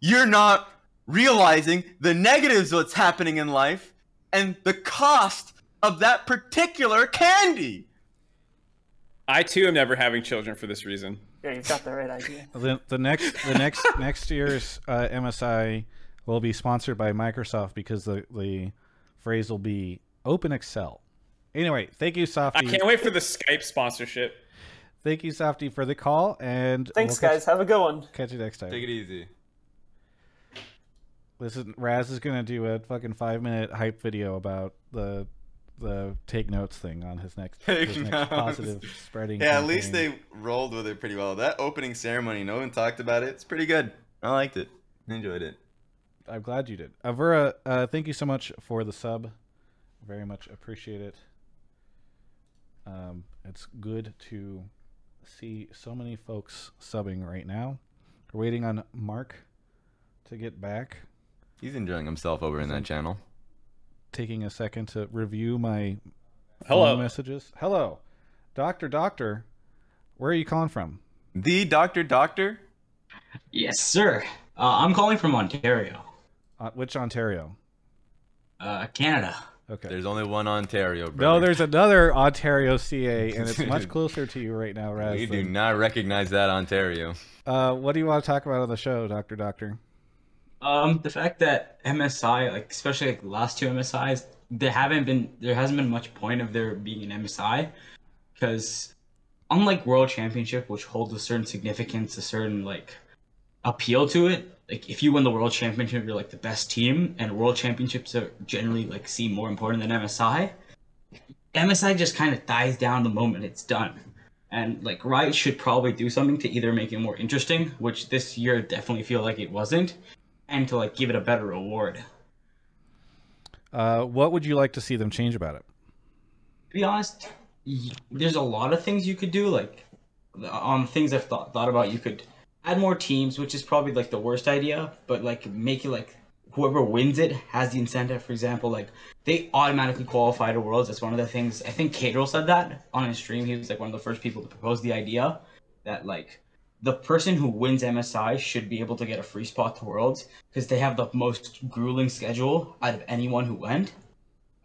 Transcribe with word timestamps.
"You're 0.00 0.26
not 0.26 0.68
realizing 1.06 1.84
the 2.00 2.14
negatives 2.14 2.72
of 2.72 2.78
what's 2.78 2.94
happening 2.94 3.36
in 3.38 3.48
life 3.48 3.92
and 4.32 4.56
the 4.64 4.74
cost 4.74 5.52
of 5.82 5.98
that 6.00 6.26
particular 6.26 7.06
candy." 7.06 7.86
I 9.28 9.42
too 9.42 9.66
am 9.66 9.74
never 9.74 9.96
having 9.96 10.22
children 10.22 10.54
for 10.56 10.66
this 10.66 10.84
reason 10.84 11.18
Yeah, 11.42 11.52
you've 11.54 11.68
got 11.68 11.84
the 11.84 11.92
right 11.92 12.10
idea. 12.10 12.48
The 12.52 12.80
the 12.88 12.98
next 12.98 13.34
the 13.46 13.54
next 13.54 13.86
next 13.98 14.30
year's 14.30 14.80
uh, 14.88 15.08
MSI 15.10 15.84
will 16.26 16.40
be 16.40 16.52
sponsored 16.52 16.96
by 16.98 17.12
Microsoft 17.12 17.74
because 17.74 18.04
the 18.04 18.24
the 18.34 18.72
phrase 19.18 19.50
will 19.50 19.58
be 19.58 20.00
Open 20.24 20.52
Excel. 20.52 21.00
Anyway, 21.54 21.88
thank 21.98 22.16
you, 22.16 22.26
Softy. 22.26 22.66
i 22.66 22.70
can't 22.70 22.84
wait 22.86 23.00
for 23.00 23.10
the 23.10 23.20
skype 23.20 23.62
sponsorship 23.62 24.34
Thank 25.04 25.22
you, 25.22 25.32
Softy, 25.32 25.68
for 25.68 25.84
the 25.84 25.94
call, 25.94 26.38
and 26.40 26.90
Thanks, 26.94 27.20
we'll 27.20 27.28
catch- 27.30 27.36
guys. 27.36 27.44
Have 27.44 27.60
a 27.60 27.66
good 27.66 27.78
one. 27.78 28.08
Catch 28.14 28.32
you 28.32 28.38
next 28.38 28.56
time. 28.56 28.70
Take 28.70 28.84
it 28.84 28.88
easy. 28.88 29.28
This 31.38 31.56
is 31.56 31.66
Raz 31.76 32.10
is 32.10 32.20
gonna 32.20 32.42
do 32.42 32.64
a 32.64 32.78
fucking 32.78 33.12
five 33.14 33.42
minute 33.42 33.70
hype 33.70 34.00
video 34.00 34.36
about 34.36 34.72
the 34.92 35.26
the 35.78 36.16
take 36.26 36.50
notes 36.50 36.76
thing 36.78 37.04
on 37.04 37.18
his 37.18 37.36
next, 37.36 37.62
his 37.64 37.96
next 37.96 38.28
positive 38.28 38.82
spreading. 39.04 39.40
Yeah, 39.40 39.58
at 39.58 39.66
least 39.66 39.92
they 39.92 40.18
rolled 40.32 40.74
with 40.74 40.86
it 40.86 41.00
pretty 41.00 41.16
well. 41.16 41.34
That 41.36 41.56
opening 41.58 41.94
ceremony, 41.94 42.44
no 42.44 42.58
one 42.58 42.70
talked 42.70 43.00
about 43.00 43.22
it. 43.22 43.30
It's 43.30 43.44
pretty 43.44 43.66
good. 43.66 43.92
I 44.22 44.30
liked 44.30 44.56
it. 44.56 44.68
Enjoyed 45.08 45.42
it. 45.42 45.56
I'm 46.28 46.42
glad 46.42 46.68
you 46.68 46.76
did. 46.76 46.92
Avura, 47.04 47.54
uh, 47.66 47.86
thank 47.86 48.06
you 48.06 48.12
so 48.12 48.24
much 48.24 48.52
for 48.60 48.84
the 48.84 48.92
sub. 48.92 49.30
Very 50.06 50.24
much 50.24 50.46
appreciate 50.46 51.00
it. 51.00 51.16
Um, 52.86 53.24
it's 53.44 53.66
good 53.80 54.14
to 54.30 54.64
see 55.24 55.68
so 55.72 55.94
many 55.94 56.16
folks 56.16 56.70
subbing 56.80 57.26
right 57.26 57.46
now. 57.46 57.78
We're 58.32 58.42
waiting 58.42 58.64
on 58.64 58.84
Mark 58.92 59.36
to 60.28 60.36
get 60.36 60.60
back. 60.60 60.98
He's 61.60 61.74
enjoying 61.74 62.06
himself 62.06 62.42
over 62.42 62.60
in 62.60 62.68
that 62.70 62.84
channel. 62.84 63.18
Taking 64.14 64.44
a 64.44 64.50
second 64.50 64.86
to 64.90 65.08
review 65.10 65.58
my 65.58 65.96
hello 66.68 66.84
phone 66.92 67.00
messages. 67.00 67.50
Hello, 67.58 67.98
Doctor 68.54 68.88
Doctor. 68.88 69.44
Where 70.18 70.30
are 70.30 70.34
you 70.34 70.44
calling 70.44 70.68
from? 70.68 71.00
The 71.34 71.64
Doctor 71.64 72.04
Doctor? 72.04 72.60
Yes, 73.50 73.80
sir. 73.80 74.22
Uh, 74.56 74.84
I'm 74.84 74.94
calling 74.94 75.18
from 75.18 75.34
Ontario. 75.34 76.00
Uh, 76.60 76.70
which 76.74 76.94
Ontario? 76.94 77.56
Uh, 78.60 78.86
Canada. 78.94 79.34
Okay. 79.68 79.88
There's 79.88 80.06
only 80.06 80.22
one 80.22 80.46
Ontario. 80.46 81.12
no, 81.16 81.40
there's 81.40 81.60
another 81.60 82.14
Ontario 82.14 82.76
CA, 82.76 83.32
and 83.32 83.48
it's 83.48 83.58
much 83.66 83.88
closer 83.88 84.26
to 84.28 84.38
you 84.38 84.52
right 84.54 84.76
now, 84.76 84.92
Raz. 84.92 85.18
We 85.18 85.26
do 85.26 85.42
not 85.42 85.76
recognize 85.76 86.30
that 86.30 86.50
Ontario. 86.50 87.14
Uh, 87.44 87.74
what 87.74 87.94
do 87.94 87.98
you 87.98 88.06
want 88.06 88.22
to 88.22 88.26
talk 88.28 88.46
about 88.46 88.60
on 88.60 88.68
the 88.68 88.76
show, 88.76 89.08
Doctor 89.08 89.34
Doctor? 89.34 89.76
Um, 90.64 91.00
the 91.02 91.10
fact 91.10 91.40
that 91.40 91.84
MSI, 91.84 92.50
like 92.50 92.70
especially 92.70 93.08
like 93.08 93.20
the 93.20 93.28
last 93.28 93.58
two 93.58 93.68
MSIs, 93.68 94.24
there 94.50 94.70
haven't 94.70 95.04
been 95.04 95.30
there 95.38 95.54
hasn't 95.54 95.76
been 95.76 95.90
much 95.90 96.14
point 96.14 96.40
of 96.40 96.54
there 96.54 96.74
being 96.74 97.10
an 97.10 97.22
MSI, 97.22 97.70
because 98.32 98.94
unlike 99.50 99.84
World 99.84 100.08
Championship, 100.08 100.70
which 100.70 100.84
holds 100.84 101.12
a 101.12 101.18
certain 101.18 101.44
significance, 101.44 102.16
a 102.16 102.22
certain 102.22 102.64
like 102.64 102.96
appeal 103.64 104.08
to 104.08 104.28
it. 104.28 104.50
Like 104.70 104.88
if 104.88 105.02
you 105.02 105.12
win 105.12 105.24
the 105.24 105.30
World 105.30 105.52
Championship, 105.52 106.06
you're 106.06 106.16
like 106.16 106.30
the 106.30 106.38
best 106.38 106.70
team, 106.70 107.14
and 107.18 107.36
World 107.36 107.56
Championships 107.56 108.14
are 108.14 108.32
generally 108.46 108.86
like 108.86 109.06
seem 109.06 109.32
more 109.32 109.50
important 109.50 109.82
than 109.82 109.90
MSI. 109.90 110.50
MSI 111.54 111.96
just 111.96 112.16
kind 112.16 112.34
of 112.34 112.46
dies 112.46 112.78
down 112.78 113.02
the 113.02 113.10
moment 113.10 113.44
it's 113.44 113.62
done. 113.62 114.00
And 114.50 114.82
like 114.82 115.04
Riot 115.04 115.34
should 115.34 115.58
probably 115.58 115.92
do 115.92 116.08
something 116.08 116.38
to 116.38 116.48
either 116.48 116.72
make 116.72 116.92
it 116.92 117.00
more 117.00 117.16
interesting, 117.16 117.70
which 117.78 118.08
this 118.08 118.38
year 118.38 118.62
definitely 118.62 119.02
feel 119.02 119.20
like 119.20 119.38
it 119.38 119.50
wasn't, 119.50 119.96
and 120.48 120.68
to 120.68 120.76
like 120.76 120.96
give 120.96 121.10
it 121.10 121.16
a 121.16 121.20
better 121.20 121.46
reward. 121.46 122.02
Uh, 123.72 124.04
what 124.04 124.32
would 124.32 124.44
you 124.44 124.54
like 124.54 124.72
to 124.74 124.80
see 124.80 124.96
them 124.96 125.10
change 125.10 125.34
about 125.34 125.56
it? 125.56 125.64
To 126.70 126.74
be 126.74 126.84
honest, 126.84 127.28
there's 128.10 128.36
a 128.36 128.40
lot 128.40 128.72
of 128.72 128.82
things 128.82 129.06
you 129.06 129.16
could 129.16 129.30
do. 129.30 129.48
Like 129.48 129.84
on 130.50 130.86
things 130.86 131.12
I've 131.12 131.24
thought 131.24 131.52
thought 131.52 131.68
about, 131.68 131.92
you 131.92 131.98
could 131.98 132.22
add 132.64 132.78
more 132.78 132.94
teams, 132.94 133.38
which 133.38 133.54
is 133.54 133.62
probably 133.62 133.92
like 133.92 134.10
the 134.10 134.18
worst 134.18 134.46
idea. 134.46 134.92
But 135.06 135.24
like 135.24 135.46
make 135.46 135.84
it 135.84 135.90
like 135.90 136.16
whoever 136.52 136.82
wins 136.82 137.18
it 137.18 137.32
has 137.50 137.72
the 137.72 137.80
incentive. 137.80 138.22
For 138.22 138.32
example, 138.32 138.70
like 138.70 138.88
they 139.24 139.50
automatically 139.52 140.04
qualify 140.04 140.52
to 140.52 140.60
Worlds. 140.60 140.88
That's 140.88 141.02
one 141.02 141.12
of 141.12 141.18
the 141.18 141.26
things. 141.26 141.62
I 141.62 141.70
think 141.70 141.92
Caedrel 141.92 142.28
said 142.28 142.46
that 142.46 142.86
on 142.94 143.08
his 143.08 143.18
stream. 143.18 143.44
He 143.44 143.56
was 143.56 143.70
like 143.70 143.80
one 143.80 143.88
of 143.88 143.92
the 143.92 143.98
first 143.98 144.20
people 144.22 144.42
to 144.42 144.48
propose 144.48 144.82
the 144.82 144.92
idea 144.92 145.40
that 145.82 146.06
like 146.06 146.40
the 146.84 146.92
person 146.92 147.34
who 147.34 147.48
wins 147.48 147.82
MSI 147.82 148.38
should 148.38 148.68
be 148.68 148.78
able 148.80 148.94
to 148.96 149.06
get 149.06 149.18
a 149.18 149.22
free 149.22 149.44
spot 149.44 149.74
to 149.76 149.84
Worlds 149.86 150.28
because 150.50 150.66
they 150.68 150.78
have 150.78 150.96
the 150.96 151.08
most 151.14 151.66
grueling 151.68 152.08
schedule 152.10 152.76
out 152.82 152.94
of 152.94 153.02
anyone 153.08 153.44
who 153.46 153.54
went. 153.54 153.92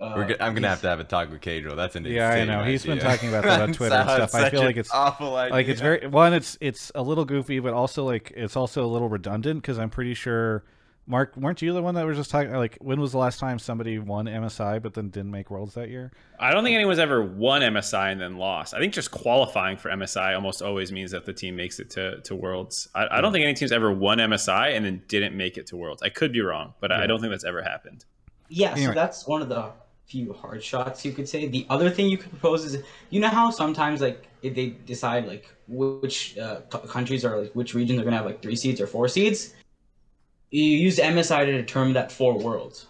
Uh, 0.02 0.14
We're 0.16 0.28
go- 0.28 0.36
I'm 0.40 0.54
gonna 0.54 0.68
have 0.70 0.82
to 0.82 0.90
have 0.90 1.00
a 1.00 1.04
talk 1.06 1.30
with 1.32 1.42
Caedrel. 1.42 1.76
That's 1.76 1.96
an 1.96 2.06
Yeah, 2.06 2.28
I 2.30 2.38
insane 2.38 2.48
know. 2.48 2.64
He's 2.64 2.86
been 2.86 3.00
talking 3.00 3.30
about 3.30 3.44
that 3.46 3.62
on 3.62 3.74
Twitter 3.78 3.96
and 3.96 4.10
stuff. 4.30 4.36
I 4.36 4.50
feel 4.50 4.62
like 4.62 4.78
it's- 4.78 4.92
awful 4.94 5.36
idea. 5.36 5.54
Like 5.54 5.68
it's 5.68 5.82
very 5.82 6.08
one. 6.08 6.34
It's 6.34 6.58
it's 6.62 6.92
a 6.96 7.02
little 7.02 7.26
goofy, 7.26 7.60
but 7.60 7.74
also 7.74 8.06
like 8.06 8.32
it's 8.36 8.56
also 8.56 8.86
a 8.86 8.88
little 8.88 9.10
redundant 9.10 9.62
because 9.62 9.80
I'm 9.80 9.90
pretty 9.90 10.14
sure. 10.14 10.64
Mark, 11.10 11.36
weren't 11.36 11.60
you 11.64 11.74
the 11.74 11.82
one 11.82 11.96
that 11.96 12.06
was 12.06 12.18
just 12.18 12.30
talking? 12.30 12.52
Like, 12.54 12.78
when 12.82 13.02
was 13.02 13.14
the 13.14 13.18
last 13.18 13.40
time 13.40 13.58
somebody 13.58 13.98
won 13.98 14.28
MSI 14.28 14.80
but 14.80 14.94
then 14.94 15.10
didn't 15.10 15.32
make 15.32 15.50
Worlds 15.50 15.74
that 15.74 15.90
year? 15.90 16.12
I 16.40 16.52
don't 16.52 16.64
think 16.64 16.76
anyone's 16.76 17.00
ever 17.00 17.24
won 17.24 17.62
MSI 17.62 18.12
and 18.12 18.22
then 18.22 18.38
lost. 18.38 18.76
I 18.76 18.80
think 18.80 18.94
just 18.94 19.10
qualifying 19.10 19.76
for 19.76 19.90
MSI 19.90 20.36
almost 20.36 20.62
always 20.62 20.92
means 20.92 21.10
that 21.10 21.26
the 21.26 21.34
team 21.34 21.56
makes 21.56 21.80
it 21.80 21.90
to, 21.92 22.22
to 22.22 22.36
Worlds. 22.36 22.90
I, 22.94 23.08
I 23.18 23.22
don't 23.22 23.34
think 23.34 23.44
any 23.44 23.56
team's 23.56 23.72
ever 23.72 23.92
won 23.92 24.20
MSI 24.20 24.76
and 24.78 24.86
then 24.86 25.02
didn't 25.08 25.36
make 25.36 25.58
it 25.58 25.66
to 25.68 25.78
Worlds. 25.78 26.04
I 26.04 26.10
could 26.10 26.32
be 26.32 26.42
wrong, 26.42 26.76
but 26.80 26.92
I 26.92 27.08
don't 27.08 27.20
think 27.20 27.32
that's 27.32 27.44
ever 27.44 27.64
happened. 27.64 28.06
Yeah, 28.48 28.72
Anyway. 28.74 28.86
so 28.86 28.94
that's 28.94 29.28
one 29.28 29.42
of 29.42 29.50
the 29.50 29.72
few 30.06 30.34
hard 30.34 30.64
shots 30.64 31.04
you 31.04 31.12
could 31.12 31.28
say. 31.28 31.48
The 31.48 31.66
other 31.70 31.90
thing 31.90 32.08
you 32.08 32.18
could 32.18 32.32
propose 32.32 32.66
is, 32.66 32.84
you 33.10 33.20
know 33.20 33.30
how 33.30 33.50
sometimes 33.50 34.02
like 34.02 34.28
if 34.42 34.56
they 34.56 34.68
decide 34.86 35.26
like 35.28 35.54
which 35.68 36.38
uh, 36.38 36.62
countries 36.88 37.26
or 37.26 37.42
like 37.42 37.52
which 37.54 37.74
regions 37.74 38.00
are 38.00 38.04
gonna 38.04 38.18
have 38.18 38.26
like 38.26 38.42
three 38.42 38.56
seeds 38.56 38.82
or 38.82 38.88
four 38.88 39.08
seeds, 39.08 39.54
you 40.52 40.64
use 40.64 40.98
MSI 40.98 41.46
to 41.46 41.52
determine 41.52 41.94
that 41.94 42.12
four 42.12 42.38
worlds. 42.38 42.88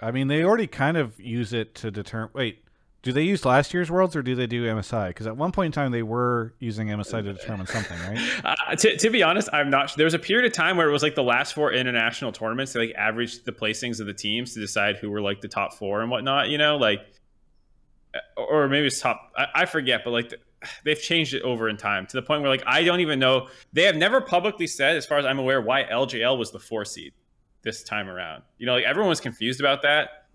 I 0.00 0.10
mean, 0.10 0.28
they 0.28 0.44
already 0.44 0.66
kind 0.66 0.96
of 0.96 1.18
use 1.20 1.52
it 1.52 1.74
to 1.76 1.90
determine. 1.90 2.30
Wait, 2.32 2.64
do 3.02 3.12
they 3.12 3.22
use 3.22 3.44
last 3.44 3.72
year's 3.72 3.90
Worlds 3.90 4.14
or 4.14 4.22
do 4.22 4.34
they 4.34 4.46
do 4.46 4.66
MSI? 4.66 5.08
Because 5.08 5.26
at 5.26 5.36
one 5.36 5.52
point 5.52 5.66
in 5.66 5.72
time 5.72 5.90
they 5.90 6.02
were 6.02 6.54
using 6.58 6.88
MSI 6.88 7.22
to 7.22 7.32
determine 7.32 7.66
something, 7.66 7.98
right? 8.00 8.20
Uh, 8.44 8.74
to, 8.76 8.96
to 8.96 9.10
be 9.10 9.22
honest, 9.22 9.48
I'm 9.52 9.70
not. 9.70 9.90
Sure. 9.90 9.96
There 9.98 10.04
was 10.04 10.14
a 10.14 10.18
period 10.18 10.46
of 10.46 10.52
time 10.52 10.76
where 10.76 10.88
it 10.88 10.92
was 10.92 11.02
like 11.02 11.14
the 11.14 11.22
last 11.22 11.54
four 11.54 11.72
international 11.72 12.32
tournaments. 12.32 12.72
They 12.72 12.86
like 12.86 12.94
averaged 12.96 13.44
the 13.44 13.52
placings 13.52 14.00
of 14.00 14.06
the 14.06 14.14
teams 14.14 14.54
to 14.54 14.60
decide 14.60 14.96
who 14.96 15.10
were 15.10 15.20
like 15.20 15.40
the 15.40 15.48
top 15.48 15.74
four 15.74 16.02
and 16.02 16.10
whatnot. 16.10 16.48
You 16.48 16.58
know, 16.58 16.76
like, 16.76 17.00
or 18.36 18.68
maybe 18.68 18.86
it's 18.86 19.00
top. 19.00 19.32
I, 19.36 19.46
I 19.54 19.66
forget, 19.66 20.02
but 20.04 20.10
like 20.10 20.28
the, 20.30 20.38
they've 20.84 21.00
changed 21.00 21.34
it 21.34 21.42
over 21.42 21.68
in 21.68 21.76
time 21.76 22.06
to 22.06 22.16
the 22.16 22.22
point 22.22 22.42
where 22.42 22.50
like 22.50 22.62
I 22.66 22.82
don't 22.84 23.00
even 23.00 23.18
know. 23.18 23.48
They 23.72 23.84
have 23.84 23.96
never 23.96 24.20
publicly 24.20 24.66
said, 24.66 24.96
as 24.96 25.06
far 25.06 25.18
as 25.18 25.24
I'm 25.26 25.38
aware, 25.38 25.60
why 25.60 25.84
LJL 25.84 26.38
was 26.38 26.50
the 26.50 26.58
four 26.58 26.84
seed 26.84 27.12
this 27.62 27.82
time 27.82 28.08
around. 28.08 28.42
You 28.58 28.66
know, 28.66 28.74
like 28.74 28.84
everyone 28.84 29.08
was 29.10 29.20
confused 29.20 29.60
about 29.60 29.82
that. 29.82 30.26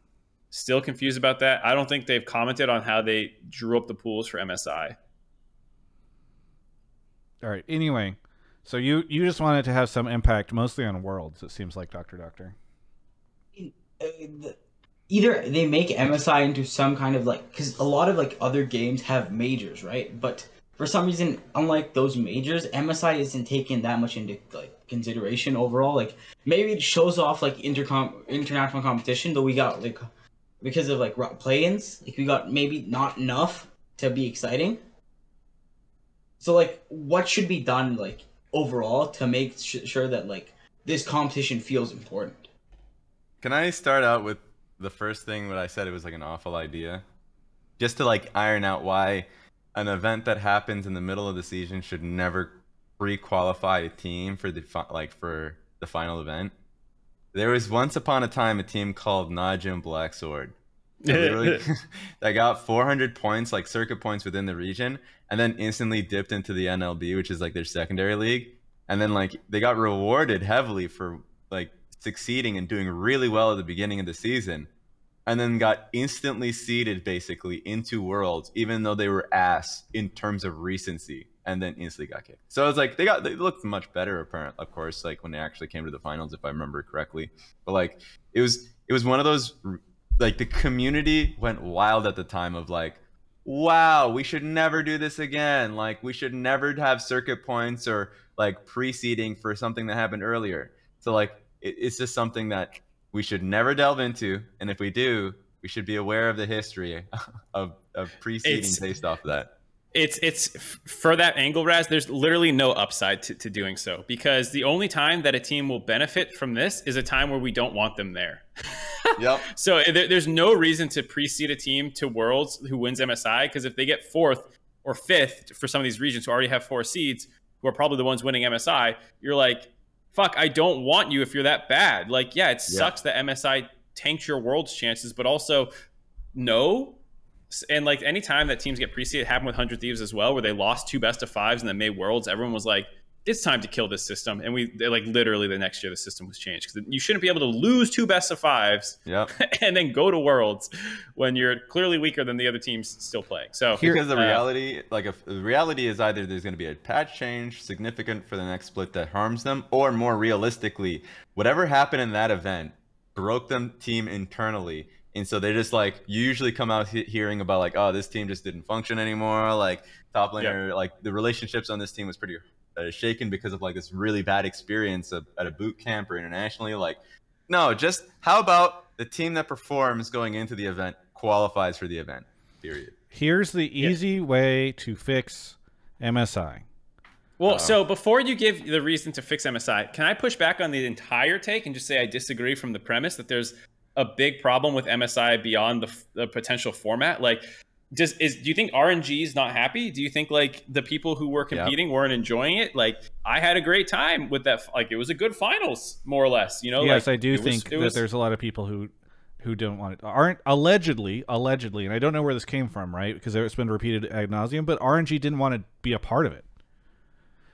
Still 0.50 0.82
confused 0.82 1.18
about 1.18 1.40
that. 1.40 1.66
I 1.66 1.74
don't 1.74 1.90
think 1.90 2.06
they've 2.06 2.24
commented 2.24 2.70
on 2.70 2.82
how 2.82 3.02
they 3.02 3.34
drew 3.50 3.78
up 3.78 3.88
the 3.88 3.94
pools 3.96 4.28
for 4.28 4.40
MSI. 4.40 4.96
All 7.44 7.50
right. 7.50 7.66
Anyway, 7.68 8.16
so 8.64 8.78
you 8.78 9.04
you 9.10 9.26
just 9.26 9.40
wanted 9.40 9.66
to 9.66 9.74
have 9.74 9.90
some 9.90 10.08
impact, 10.08 10.54
mostly 10.54 10.86
on 10.86 11.04
Worlds. 11.04 11.44
It 11.44 11.52
seems 11.52 11.76
like 11.76 11.92
Doctor 11.92 12.18
Doctor. 12.18 12.56
Uh, 13.60 13.64
the- 14.00 14.56
Either 15.08 15.48
they 15.48 15.68
make 15.68 15.90
MSI 15.90 16.44
into 16.44 16.66
some 16.66 16.96
kind 16.96 17.16
of 17.16 17.26
like, 17.28 17.50
because 17.52 17.78
a 17.78 17.84
lot 17.84 18.10
of 18.10 18.18
like 18.18 18.38
other 18.42 18.64
games 18.64 19.02
have 19.04 19.32
majors, 19.32 19.84
right? 19.84 20.20
But 20.20 20.48
for 20.76 20.86
some 20.86 21.06
reason, 21.06 21.42
unlike 21.54 21.94
those 21.94 22.18
majors, 22.18 22.68
MSI 22.68 23.20
isn't 23.20 23.46
taken 23.46 23.82
that 23.84 24.00
much 24.00 24.18
into 24.18 24.38
like 24.54 24.88
consideration 24.88 25.56
overall. 25.56 25.96
Like 25.96 26.18
maybe 26.46 26.72
it 26.72 26.82
shows 26.82 27.18
off 27.18 27.42
like 27.42 27.64
intercom 27.64 28.24
international 28.28 28.82
competition, 28.82 29.34
but 29.34 29.44
we 29.44 29.54
got 29.54 29.82
like 29.82 30.00
because 30.62 30.90
of 30.90 31.00
like 31.00 31.16
play-ins, 31.40 32.02
like 32.06 32.18
we 32.18 32.26
got 32.26 32.52
maybe 32.52 32.86
not 32.88 33.18
enough 33.18 33.68
to 33.98 34.10
be 34.10 34.26
exciting. 34.26 34.78
So 36.40 36.54
like, 36.54 36.84
what 36.90 37.30
should 37.30 37.48
be 37.48 37.62
done 37.62 37.96
like 37.96 38.26
overall 38.52 39.08
to 39.08 39.28
make 39.28 39.58
sh- 39.58 39.86
sure 39.86 40.08
that 40.08 40.28
like 40.28 40.54
this 40.86 41.08
competition 41.08 41.60
feels 41.60 41.92
important? 41.92 42.48
Can 43.42 43.54
I 43.54 43.70
start 43.70 44.04
out 44.04 44.24
with 44.24 44.40
the 44.80 44.90
first 44.90 45.26
thing 45.26 45.50
that 45.50 45.58
I 45.58 45.68
said? 45.68 45.88
It 45.88 45.92
was 45.92 46.04
like 46.06 46.14
an 46.14 46.24
awful 46.24 46.56
idea, 46.56 47.04
just 47.80 47.98
to 47.98 48.06
like 48.06 48.30
iron 48.36 48.64
out 48.64 48.84
why 48.84 49.28
an 49.76 49.88
event 49.88 50.26
that 50.26 50.38
happens 50.38 50.86
in 50.88 50.94
the 50.94 51.02
middle 51.02 51.28
of 51.28 51.36
the 51.36 51.44
season 51.44 51.82
should 51.82 52.04
never 52.04 52.52
pre-qualify 52.98 53.80
a 53.80 53.90
team 53.90 54.38
for 54.38 54.52
the 54.52 54.62
fi- 54.62 54.86
like 54.90 55.12
for 55.12 55.58
the 55.80 55.88
final 55.88 56.22
event. 56.22 56.52
There 57.34 57.50
was 57.50 57.70
once 57.70 57.96
upon 57.98 58.24
a 58.24 58.28
time 58.30 58.60
a 58.60 58.64
team 58.64 58.94
called 58.94 59.32
Najin 59.32 59.82
Black 59.82 60.14
Sword. 60.14 60.54
that 61.02 61.20
literally- 61.20 61.60
that 62.22 62.32
got 62.32 62.66
400 62.66 63.16
points, 63.16 63.52
like 63.52 63.68
circuit 63.68 64.00
points 64.00 64.24
within 64.24 64.46
the 64.46 64.56
region, 64.56 65.00
and 65.30 65.38
then 65.40 65.56
instantly 65.58 66.02
dipped 66.02 66.32
into 66.32 66.54
the 66.54 66.68
NLB, 66.68 67.16
which 67.16 67.30
is 67.30 67.42
like 67.42 67.54
their 67.54 67.66
secondary 67.66 68.16
league. 68.16 68.48
And 68.88 69.02
then 69.02 69.14
like 69.14 69.36
they 69.50 69.60
got 69.60 69.78
rewarded 69.78 70.42
heavily 70.44 70.88
for 70.88 71.20
like 71.52 71.72
succeeding 72.00 72.58
and 72.58 72.68
doing 72.68 72.88
really 72.88 73.30
well 73.30 73.52
at 73.52 73.58
the 73.58 73.64
beginning 73.64 74.00
of 74.00 74.06
the 74.06 74.14
season, 74.14 74.68
and 75.28 75.40
then 75.40 75.58
got 75.58 75.88
instantly 75.94 76.52
seeded 76.52 77.04
basically 77.04 77.58
into 77.66 78.02
Worlds, 78.02 78.52
even 78.56 78.84
though 78.84 78.96
they 78.96 79.10
were 79.10 79.28
ass 79.34 79.84
in 79.94 80.10
terms 80.10 80.44
of 80.44 80.60
recency, 80.60 81.28
and 81.46 81.62
then 81.62 81.76
instantly 81.78 82.14
got 82.14 82.26
kicked. 82.26 82.40
So 82.48 82.70
it's 82.70 82.78
like 82.78 82.98
they 82.98 83.06
got 83.06 83.24
they 83.24 83.36
looked 83.36 83.64
much 83.64 83.92
better, 83.94 84.20
apparent, 84.20 84.56
of 84.60 84.72
course, 84.72 85.04
like 85.04 85.24
when 85.24 85.32
they 85.32 85.40
actually 85.40 85.68
came 85.68 85.86
to 85.86 85.92
the 85.92 86.00
finals, 86.00 86.34
if 86.34 86.44
I 86.44 86.50
remember 86.50 86.84
correctly. 86.84 87.30
But 87.66 87.74
like 87.74 88.00
it 88.34 88.42
was 88.42 88.70
it 88.88 88.94
was 88.94 89.04
one 89.04 89.20
of 89.20 89.26
those 89.26 89.54
like 90.20 90.38
the 90.38 90.46
community 90.46 91.36
went 91.40 91.62
wild 91.62 92.08
at 92.08 92.16
the 92.16 92.24
time 92.24 92.56
of 92.56 92.70
like 92.70 92.96
wow 93.44 94.10
we 94.10 94.24
should 94.24 94.44
never 94.44 94.82
do 94.82 94.98
this 94.98 95.20
again 95.20 95.76
like 95.76 96.02
we 96.02 96.14
should 96.14 96.34
never 96.34 96.74
have 96.74 97.02
circuit 97.02 97.46
points 97.46 97.88
or 97.88 98.12
like 98.38 98.66
preceding 98.66 99.36
for 99.36 99.56
something 99.56 99.86
that 99.88 99.96
happened 99.96 100.24
earlier 100.24 100.72
so 101.00 101.14
like 101.14 101.32
it, 101.62 101.76
it's 101.78 101.98
just 101.98 102.14
something 102.14 102.50
that 102.50 102.80
we 103.12 103.24
should 103.24 103.44
never 103.44 103.74
delve 103.74 104.00
into 104.00 104.42
and 104.60 104.70
if 104.70 104.80
we 104.80 104.90
do 104.90 105.34
we 105.62 105.70
should 105.70 105.86
be 105.86 105.96
aware 105.96 106.30
of 106.30 106.38
the 106.38 106.46
history 106.46 107.04
of, 107.54 107.74
of 107.96 108.12
preceding 108.20 108.60
It's- 108.60 108.80
based 108.80 109.04
off 109.04 109.20
of 109.22 109.28
that. 109.28 109.52
It's 109.94 110.20
it's 110.22 110.50
for 110.86 111.16
that 111.16 111.38
angle 111.38 111.64
raz 111.64 111.88
there's 111.88 112.10
literally 112.10 112.52
no 112.52 112.74
upside 112.74 113.24
to, 113.24 113.36
to 113.36 113.50
doing 113.50 113.78
so 113.78 114.04
because 114.10 114.52
the 114.52 114.66
only 114.66 114.90
time 114.90 115.22
that 115.22 115.36
a 115.36 115.40
team 115.40 115.70
will 115.70 115.80
benefit 115.80 116.34
from 116.36 116.54
this 116.54 116.82
is 116.86 116.98
a 116.98 117.02
time 117.02 117.30
where 117.30 117.40
we 117.40 117.50
don't 117.52 117.74
want 117.74 117.96
them 117.96 118.12
there. 118.12 118.44
Yep. 119.20 119.40
So 119.56 119.78
eh, 119.78 119.92
there, 119.92 120.08
there's 120.10 120.28
no 120.28 120.52
reason 120.54 120.90
to 120.90 121.04
precede 121.04 121.50
a 121.52 121.56
team 121.56 121.92
to 121.92 122.08
worlds 122.10 122.58
who 122.68 122.78
wins 122.78 123.00
msi 123.00 123.44
because 123.44 123.64
if 123.64 123.76
they 123.78 123.86
get 123.86 124.04
fourth 124.04 124.58
or 124.84 124.94
fifth 124.94 125.56
for 125.56 125.68
some 125.68 125.80
of 125.80 125.84
these 125.84 126.02
regions 126.02 126.26
who 126.26 126.32
already 126.32 126.48
have 126.50 126.66
four 126.66 126.84
seeds 126.84 127.28
who 127.62 127.68
are 127.68 127.72
probably 127.72 127.98
the 127.98 128.04
ones 128.04 128.24
winning 128.24 128.44
msi 128.44 128.96
you're 129.22 129.36
like 129.36 129.68
fuck 130.16 130.34
i 130.38 130.48
don't 130.48 130.84
want 130.84 131.12
you 131.12 131.22
if 131.22 131.34
you're 131.34 131.44
that 131.44 131.68
bad 131.70 132.10
like 132.10 132.36
yeah 132.36 132.50
it 132.50 132.56
Yeah. 132.70 132.78
sucks 132.80 133.02
that 133.02 133.16
msi 133.26 133.68
tanked 133.96 134.28
your 134.28 134.40
world's 134.40 134.74
chances 134.74 135.14
but 135.14 135.26
also 135.26 135.70
no 136.34 136.96
and 137.70 137.86
like 137.86 138.02
anytime 138.02 138.48
that 138.48 138.60
teams 138.60 138.80
get 138.80 138.92
preceded, 138.92 139.22
it 139.26 139.28
happened 139.28 139.46
with 139.48 139.56
Hundred 139.56 139.80
Thieves 139.80 140.02
as 140.02 140.14
well, 140.14 140.34
where 140.34 140.42
they 140.42 140.52
lost 140.52 140.88
two 140.90 141.00
best 141.00 141.24
of 141.24 141.30
fives 141.30 141.62
and 141.62 141.70
then 141.70 141.78
made 141.78 141.92
worlds. 141.92 142.28
Everyone 142.28 142.52
was 142.52 142.66
like, 142.66 142.86
it's 143.26 143.42
time 143.42 143.60
to 143.62 143.68
kill 143.68 143.88
this 143.88 144.06
system. 144.06 144.40
And 144.42 144.54
we 144.54 144.72
like 144.80 145.04
literally 145.06 145.48
the 145.48 145.58
next 145.58 145.84
year 145.84 145.90
the 145.90 145.98
system 145.98 146.28
was 146.28 146.38
changed 146.38 146.68
because 146.72 146.88
you 146.88 147.00
shouldn't 147.00 147.22
be 147.22 147.28
able 147.28 147.40
to 147.40 147.46
lose 147.58 147.90
two 147.90 148.06
best 148.06 148.30
of 148.30 148.40
fives 148.40 149.00
Yep. 149.06 149.32
and 149.62 149.76
then 149.76 149.92
go 149.92 150.12
to 150.12 150.20
worlds 150.20 150.70
when 151.16 151.36
you're 151.36 151.60
clearly 151.70 151.98
weaker 151.98 152.24
than 152.24 152.38
the 152.38 152.48
other 152.48 152.60
teams 152.60 152.88
still 153.04 153.24
playing. 153.24 153.50
So 153.52 153.78
because 153.82 154.08
the 154.08 154.18
uh, 154.18 154.22
reality, 154.22 154.84
like, 154.92 155.06
if, 155.06 155.26
the 155.26 155.42
reality 155.42 155.88
is 155.88 156.00
either 156.00 156.26
there's 156.26 156.44
going 156.44 156.54
to 156.54 156.58
be 156.58 156.68
a 156.68 156.76
patch 156.76 157.18
change 157.18 157.64
significant 157.64 158.28
for 158.28 158.36
the 158.36 158.46
next 158.46 158.68
split 158.68 158.94
that 158.94 159.10
harms 159.10 159.44
them, 159.44 159.66
or 159.72 159.92
more 159.92 160.16
realistically, 160.18 161.04
whatever 161.34 161.66
happened 161.66 162.02
in 162.02 162.12
that 162.12 162.30
event 162.32 162.74
broke 163.16 163.50
them 163.50 163.74
team 163.80 164.08
internally. 164.08 164.88
And 165.16 165.28
so 165.28 165.40
they're 165.40 165.54
just 165.54 165.74
like 165.74 165.96
you 166.06 166.22
usually 166.22 166.52
come 166.52 166.70
out 166.70 166.90
he- 166.90 167.06
hearing 167.06 167.40
about 167.40 167.60
like 167.60 167.74
oh 167.78 167.94
this 167.94 168.08
team 168.08 168.28
just 168.28 168.44
didn't 168.44 168.64
function 168.64 169.00
anymore 169.00 169.56
like 169.56 169.82
top 170.14 170.34
laner 170.34 170.76
like 170.76 170.92
the 171.04 171.14
relationships 171.14 171.70
on 171.70 171.80
this 171.80 171.94
team 171.94 172.06
was 172.08 172.18
pretty 172.18 172.38
uh, 172.78 172.92
shaken 172.92 173.30
because 173.30 173.54
of 173.54 173.62
like 173.62 173.76
this 173.76 173.94
really 173.94 174.22
bad 174.22 174.46
experience 174.46 175.12
of, 175.12 175.26
at 175.38 175.48
a 175.48 175.52
boot 175.52 175.78
camp 175.78 176.10
or 176.12 176.18
internationally 176.18 176.76
like 176.76 176.98
no 177.50 177.74
just 177.74 178.04
how 178.22 178.40
about 178.40 178.86
the 178.98 179.06
team 179.06 179.34
that 179.34 179.48
performs 179.48 180.10
going 180.10 180.34
into 180.34 180.56
the 180.56 180.66
event 180.66 180.96
qualifies 181.14 181.78
for 181.78 181.88
the 181.88 181.98
event 181.98 182.26
period 182.62 182.92
Here's 183.16 183.54
the 183.54 183.80
easy 183.80 184.20
way 184.20 184.74
to 184.74 184.94
fix 184.94 185.56
MSI. 186.02 186.64
Well, 187.38 187.60
so 187.60 187.86
before 187.86 188.20
you 188.20 188.36
give 188.36 188.68
the 188.68 188.82
reason 188.82 189.14
to 189.14 189.22
fix 189.22 189.46
MSI, 189.46 189.94
can 189.94 190.06
I 190.06 190.14
push 190.14 190.36
back 190.36 190.60
on 190.60 190.72
the 190.72 190.86
entire 190.86 191.40
take 191.40 191.66
and 191.66 191.74
just 191.74 191.88
say 191.88 192.02
I 192.02 192.08
disagree 192.08 192.56
from 192.56 192.74
the 192.74 192.80
premise 192.80 193.16
that 193.16 193.30
there's 193.30 193.54
a 193.96 194.04
big 194.04 194.42
problem 194.42 194.74
with 194.74 194.86
MSI 194.86 195.42
beyond 195.42 195.84
the, 195.84 195.98
the 196.14 196.28
potential 196.28 196.74
format? 196.74 197.22
Like, 197.22 197.46
does 197.94 198.14
is 198.14 198.38
do 198.38 198.50
you 198.50 198.56
think 198.56 198.72
RNG 198.74 199.24
is 199.24 199.36
not 199.36 199.52
happy? 199.52 199.92
Do 199.92 200.02
you 200.02 200.10
think 200.10 200.32
like 200.32 200.64
the 200.68 200.82
people 200.82 201.16
who 201.16 201.30
were 201.30 201.48
Yep. 201.50 201.60
competing 201.66 201.90
weren't 201.90 202.12
enjoying 202.14 202.58
it? 202.58 202.76
Like, 202.76 202.98
I 203.26 203.40
had 203.40 203.58
a 203.58 203.62
great 203.62 203.88
time 203.88 204.30
with 204.30 204.44
that. 204.46 204.62
Like, 204.74 204.92
it 204.92 204.96
was 204.98 205.10
a 205.10 205.14
good 205.14 205.36
finals, 205.36 206.02
more 206.06 206.24
or 206.24 206.30
less. 206.30 206.62
You 206.64 206.72
know? 206.72 206.84
yes, 206.84 207.08
like, 207.08 207.14
I 207.14 207.18
do 207.18 207.30
it 207.34 207.42
was- 207.42 207.42
think 207.42 207.70
that 207.70 207.80
was- 207.80 207.94
there's 207.94 208.14
a 208.14 208.18
lot 208.18 208.34
of 208.34 208.40
people 208.40 208.66
who 208.66 208.90
who 209.44 209.54
don't 209.54 209.78
want 209.78 209.94
it 209.94 210.00
aren't 210.02 210.40
allegedly 210.48 211.24
allegedly, 211.30 211.86
and 211.86 211.94
I 211.94 212.00
don't 212.00 212.14
know 212.14 212.24
where 212.24 212.34
this 212.34 212.46
came 212.46 212.68
from, 212.68 212.96
right? 212.96 213.14
Because 213.14 213.36
it's 213.36 213.54
been 213.54 213.70
repeated 213.70 214.06
ad 214.12 214.32
nauseum, 214.32 214.66
but 214.66 214.80
RNG 214.82 215.20
didn't 215.20 215.38
want 215.38 215.54
to 215.54 215.64
be 215.84 215.94
a 215.94 216.00
part 216.00 216.26
of 216.26 216.34
it. 216.34 216.44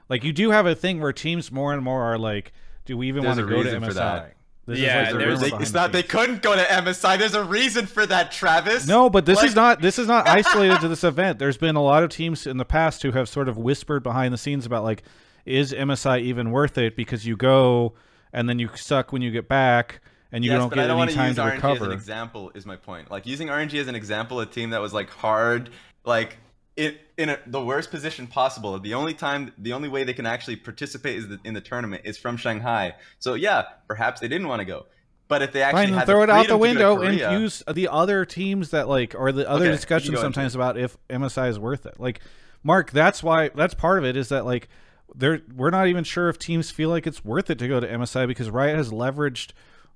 Like 0.07 0.23
you 0.23 0.31
do 0.31 0.51
have 0.51 0.65
a 0.65 0.73
thing 0.73 1.01
where 1.01 1.11
teams 1.11 1.51
more 1.51 1.73
and 1.73 1.83
more 1.83 2.01
are 2.03 2.17
like, 2.17 2.53
do 2.85 2.97
we 2.97 3.09
even 3.09 3.23
There's 3.23 3.37
want 3.37 3.47
to 3.49 3.53
go 3.55 3.61
to 3.63 3.69
reason 3.77 3.83
MSI? 3.83 4.31
For 4.75 4.81
that. 4.81 4.81
This 4.81 4.93
Yeah, 4.93 5.01
is 5.01 5.05
like 5.07 5.13
the 5.13 5.19
there's- 5.19 5.39
They- 5.39 5.45
behind 5.47 5.61
it's 5.63 5.71
the 5.71 5.79
not 5.79 5.91
they 5.91 6.03
couldn't 6.03 6.41
go 6.41 6.55
to 6.55 6.61
MSI. 6.63 7.17
There's 7.17 7.33
a 7.35 7.43
reason 7.43 7.85
for 7.85 8.05
that, 8.05 8.31
Travis. 8.31 8.87
No, 8.87 9.09
but 9.09 9.25
this 9.25 9.41
is 9.43 9.55
not 9.55 9.81
this 9.81 9.97
is 9.99 10.07
not 10.07 10.27
isolated 10.29 10.79
to 10.81 10.87
this 10.87 11.03
event. 11.03 11.39
There's 11.39 11.57
been 11.57 11.75
a 11.75 11.81
lot 11.83 12.03
of 12.03 12.09
teams 12.09 12.47
in 12.47 12.57
the 12.57 12.65
past 12.65 13.03
who 13.03 13.11
have 13.11 13.29
sort 13.29 13.47
of 13.49 13.57
whispered 13.57 14.03
behind 14.03 14.33
the 14.33 14.37
scenes 14.37 14.65
about 14.65 14.83
like, 14.83 15.03
is 15.45 15.73
MSI 15.73 16.21
even 16.21 16.51
worth 16.51 16.77
it? 16.77 16.95
Because 16.95 17.25
you 17.25 17.35
go 17.37 17.93
and 18.33 18.47
then 18.47 18.59
you 18.59 18.69
suck 18.75 19.11
when 19.11 19.21
you 19.21 19.29
get 19.31 19.47
back, 19.49 19.99
and 20.31 20.43
you 20.45 20.51
yes, 20.51 20.59
don't 20.59 20.69
but 20.69 20.75
get 20.75 20.85
I 20.85 20.87
don't 20.87 20.91
any 20.95 20.99
want 20.99 21.09
to 21.11 21.15
time 21.17 21.27
use 21.27 21.35
to 21.35 21.41
RNG 21.41 21.75
as 21.75 21.81
an 21.81 21.91
example. 21.91 22.51
Is 22.55 22.65
my 22.65 22.75
point. 22.77 23.11
Like 23.11 23.25
using 23.25 23.47
RNG 23.49 23.79
as 23.79 23.87
an 23.87 23.95
example, 23.95 24.39
a 24.39 24.45
team 24.45 24.69
that 24.69 24.81
was 24.81 24.93
like 24.93 25.09
hard, 25.09 25.69
like 26.05 26.37
in 26.75 26.95
in 27.17 27.29
a, 27.29 27.39
the 27.45 27.63
worst 27.63 27.91
position 27.91 28.27
possible. 28.27 28.77
The 28.79 28.93
only 28.93 29.13
time, 29.13 29.53
the 29.57 29.73
only 29.73 29.89
way 29.89 30.03
they 30.03 30.13
can 30.13 30.25
actually 30.25 30.55
participate 30.55 31.17
is 31.17 31.27
the, 31.27 31.39
in 31.43 31.53
the 31.53 31.61
tournament 31.61 32.03
is 32.05 32.17
from 32.17 32.37
Shanghai. 32.37 32.95
So 33.19 33.33
yeah, 33.33 33.63
perhaps 33.87 34.21
they 34.21 34.27
didn't 34.27 34.47
want 34.47 34.59
to 34.59 34.65
go. 34.65 34.85
But 35.27 35.41
if 35.41 35.53
they 35.53 35.61
actually 35.61 35.85
Fine, 35.85 35.93
had 35.93 36.05
throw 36.07 36.23
it 36.23 36.29
out 36.29 36.47
the 36.47 36.57
freedom 36.57 36.75
to 36.75 36.79
go 36.79 36.95
window 36.95 37.19
to 37.19 37.27
and 37.29 37.41
use 37.41 37.63
the 37.71 37.87
other 37.87 38.25
teams 38.25 38.71
that 38.71 38.89
like, 38.89 39.15
or 39.17 39.31
the 39.31 39.49
other 39.49 39.65
Okay, 39.65 39.71
discussions 39.71 40.19
sometimes 40.19 40.55
about 40.55 40.77
if 40.77 40.97
MSI 41.09 41.47
is 41.47 41.57
worth 41.57 41.85
it. 41.85 41.99
Like, 42.01 42.19
Mark, 42.63 42.91
that's 42.91 43.23
why 43.23 43.49
that's 43.55 43.73
part 43.73 43.97
of 43.97 44.03
it 44.03 44.17
is 44.17 44.27
that 44.27 44.45
like, 44.45 44.67
there 45.15 45.41
we're 45.55 45.69
not 45.69 45.87
even 45.87 46.03
sure 46.03 46.27
if 46.27 46.37
teams 46.37 46.69
feel 46.69 46.89
like 46.89 47.07
it's 47.07 47.23
worth 47.23 47.49
it 47.49 47.59
to 47.59 47.67
go 47.69 47.79
to 47.79 47.87
MSI 47.87 48.27
because 48.27 48.49
Riot 48.49 48.75
has 48.75 48.91
leveraged 48.91 49.51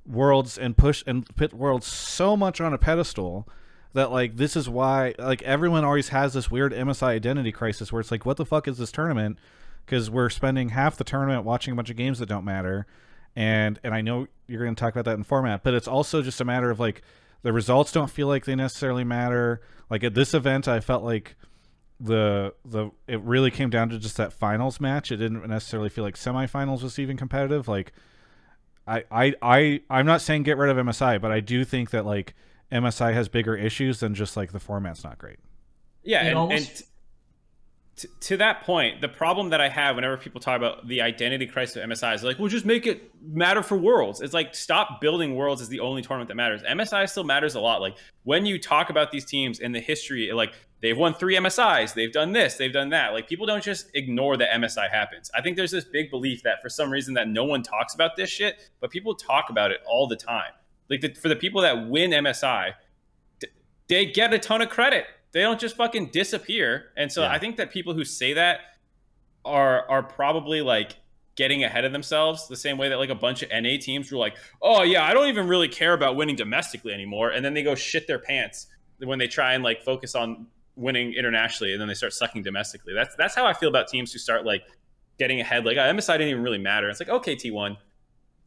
worlds 0.05 0.57
and 0.57 0.77
push 0.77 1.03
and 1.05 1.27
put 1.35 1.53
worlds 1.53 1.85
so 1.85 2.37
much 2.37 2.61
on 2.61 2.73
a 2.73 2.77
pedestal 2.77 3.45
that 3.95 4.11
like 4.11 4.35
this 4.35 4.57
is 4.57 4.69
why 4.69 5.15
like 5.17 5.41
everyone 5.43 5.85
always 5.85 6.09
has 6.09 6.33
this 6.33 6.51
weird 6.51 6.73
MSI 6.73 7.07
identity 7.07 7.53
crisis 7.53 7.93
where 7.93 8.01
it's 8.01 8.11
like 8.11 8.25
what 8.25 8.35
the 8.35 8.45
fuck 8.45 8.67
is 8.67 8.77
this 8.77 8.91
tournament? 8.91 9.39
Because 9.85 10.09
we're 10.09 10.29
spending 10.29 10.69
half 10.69 10.97
the 10.97 11.05
tournament 11.05 11.45
watching 11.45 11.71
a 11.71 11.75
bunch 11.75 11.89
of 11.89 11.95
games 11.95 12.19
that 12.19 12.27
don't 12.27 12.43
matter. 12.43 12.85
And 13.37 13.79
and 13.85 13.93
I 13.93 14.01
know 14.01 14.27
you're 14.47 14.63
going 14.63 14.75
to 14.75 14.79
talk 14.79 14.93
about 14.93 15.05
that 15.05 15.17
in 15.17 15.23
format 15.23 15.63
but 15.63 15.73
it's 15.73 15.87
also 15.87 16.21
just 16.21 16.41
a 16.41 16.45
matter 16.45 16.69
of 16.69 16.79
like 16.79 17.03
the 17.41 17.53
results 17.53 17.93
don't 17.93 18.09
feel 18.09 18.27
like 18.27 18.43
they 18.43 18.53
necessarily 18.53 19.05
matter. 19.05 19.61
Like 19.89 20.03
at 20.03 20.13
this 20.13 20.33
event 20.33 20.67
I 20.67 20.81
felt 20.81 21.05
like 21.05 21.37
the 21.97 22.53
the 22.65 22.91
it 23.07 23.21
really 23.21 23.49
came 23.49 23.69
down 23.69 23.87
to 23.89 23.97
just 23.97 24.17
that 24.17 24.33
finals 24.33 24.81
match. 24.81 25.09
It 25.09 25.17
didn't 25.17 25.47
necessarily 25.47 25.87
feel 25.87 26.03
like 26.03 26.15
semifinals 26.15 26.83
was 26.83 26.99
even 26.99 27.15
competitive. 27.15 27.69
Like 27.69 27.93
I, 28.85 29.05
I, 29.09 29.33
I, 29.41 29.81
I'm 29.89 30.05
not 30.05 30.21
saying 30.21 30.43
get 30.43 30.57
rid 30.57 30.69
of 30.69 30.85
MSI, 30.85 31.19
but 31.19 31.31
I 31.31 31.39
do 31.39 31.63
think 31.63 31.91
that 31.91 32.05
like 32.05 32.35
MSI 32.71 33.13
has 33.13 33.29
bigger 33.29 33.55
issues 33.55 33.99
than 33.99 34.15
just 34.15 34.35
like 34.35 34.51
the 34.51 34.59
format's 34.59 35.03
not 35.03 35.17
great. 35.17 35.39
Yeah, 36.03 36.23
It 36.23 36.29
and, 36.29 36.37
almost- 36.37 36.67
and 36.69 36.77
t- 36.77 38.07
t- 38.07 38.13
to 38.21 38.37
that 38.37 38.63
point, 38.63 39.01
the 39.01 39.07
problem 39.07 39.49
that 39.49 39.61
I 39.61 39.69
have 39.69 39.95
whenever 39.95 40.17
people 40.17 40.41
talk 40.41 40.57
about 40.57 40.87
the 40.87 41.01
identity 41.01 41.47
crisis 41.47 41.77
of 41.77 41.83
MSI 41.89 42.13
is 42.15 42.23
like, 42.23 42.37
well, 42.39 42.47
just 42.47 42.65
make 42.65 42.85
it 42.85 43.11
matter 43.23 43.63
for 43.63 43.77
Worlds. 43.77 44.21
It's 44.21 44.33
like 44.33 44.53
stop 44.53 44.99
building 45.01 45.35
Worlds 45.35 45.61
as 45.61 45.69
the 45.69 45.79
only 45.79 46.01
tournament 46.01 46.27
that 46.27 46.35
matters. 46.35 46.61
MSI 46.63 47.09
still 47.09 47.23
matters 47.23 47.55
a 47.55 47.59
lot. 47.59 47.81
Like 47.81 47.95
when 48.23 48.45
you 48.45 48.59
talk 48.59 48.89
about 48.89 49.11
these 49.11 49.25
teams 49.25 49.59
in 49.59 49.71
the 49.71 49.79
history, 49.79 50.31
like 50.33 50.53
they've 50.81 50.97
won 50.97 51.13
three 51.13 51.35
MSIs, 51.37 51.93
they've 51.93 52.11
done 52.11 52.33
this, 52.33 52.55
they've 52.55 52.73
done 52.73 52.89
that. 52.89 53.13
Like 53.13 53.27
people 53.27 53.45
don't 53.45 53.63
just 53.63 53.87
ignore 53.95 54.37
that 54.37 54.49
MSI 54.51 54.89
happens. 54.91 55.31
I 55.33 55.41
think 55.41 55.55
there's 55.55 55.71
this 55.71 55.85
big 55.85 56.11
belief 56.11 56.43
that 56.43 56.61
for 56.61 56.69
some 56.69 56.91
reason 56.91 57.13
that 57.15 57.27
no 57.29 57.45
one 57.45 57.63
talks 57.63 57.95
about 57.95 58.15
this 58.15 58.29
shit, 58.29 58.57
but 58.79 58.91
people 58.91 59.15
talk 59.15 59.49
about 59.49 59.71
it 59.71 59.79
all 59.87 60.07
the 60.07 60.15
time. 60.17 60.51
Like 60.89 61.01
the, 61.01 61.13
for 61.13 61.29
the 61.29 61.35
people 61.35 61.61
that 61.61 61.87
win 61.87 62.11
MSI, 62.11 62.73
they 63.87 64.05
get 64.05 64.33
a 64.33 64.39
ton 64.39 64.61
of 64.61 64.69
credit. 64.69 65.05
They 65.31 65.41
don't 65.41 65.59
just 65.59 65.75
fucking 65.75 66.11
disappear. 66.11 66.91
And 66.95 67.11
so 67.11 67.21
Yeah. 67.21 67.31
I 67.31 67.39
think 67.39 67.57
that 67.57 67.71
people 67.71 67.93
who 67.93 68.03
say 68.05 68.33
that 68.33 68.59
are 69.43 69.87
are 69.89 70.01
probably 70.03 70.61
like 70.61 70.97
getting 71.35 71.63
ahead 71.65 71.83
of 71.83 71.91
themselves 71.91 72.47
the 72.47 72.55
same 72.55 72.77
way 72.77 72.87
that 72.89 72.97
like 72.97 73.09
a 73.09 73.15
bunch 73.15 73.43
of 73.43 73.49
NA 73.51 73.77
teams 73.79 74.11
were 74.11 74.17
like, 74.17 74.35
"Oh 74.61 74.83
yeah, 74.83 75.03
I 75.03 75.13
don't 75.13 75.27
even 75.27 75.47
really 75.47 75.67
care 75.67 75.93
about 75.93 76.15
winning 76.15 76.35
domestically 76.35 76.93
anymore." 76.93 77.29
And 77.29 77.43
then 77.43 77.53
they 77.53 77.61
go 77.63 77.75
shit 77.75 78.07
their 78.07 78.19
pants 78.19 78.67
when 78.99 79.19
they 79.19 79.27
try 79.27 79.53
and 79.53 79.63
like 79.63 79.83
focus 79.83 80.15
on 80.15 80.47
winning 80.77 81.13
internationally 81.13 81.71
and 81.73 81.81
then 81.81 81.87
they 81.87 81.93
start 81.93 82.13
sucking 82.13 82.43
domestically. 82.43 82.93
That's 82.93 83.15
that's 83.15 83.35
how 83.35 83.45
I 83.45 83.53
feel 83.53 83.69
about 83.69 83.87
teams 83.89 84.13
who 84.13 84.19
start 84.19 84.45
like 84.45 84.63
getting 85.19 85.41
ahead 85.41 85.65
like, 85.65 85.77
oh, 85.77 85.81
MSI 85.81 86.13
didn't 86.13 86.29
even 86.29 86.43
really 86.43 86.57
matter. 86.57 86.89
It's 86.89 86.99
like, 86.99 87.09
"Okay, 87.09 87.35
T1, 87.35 87.77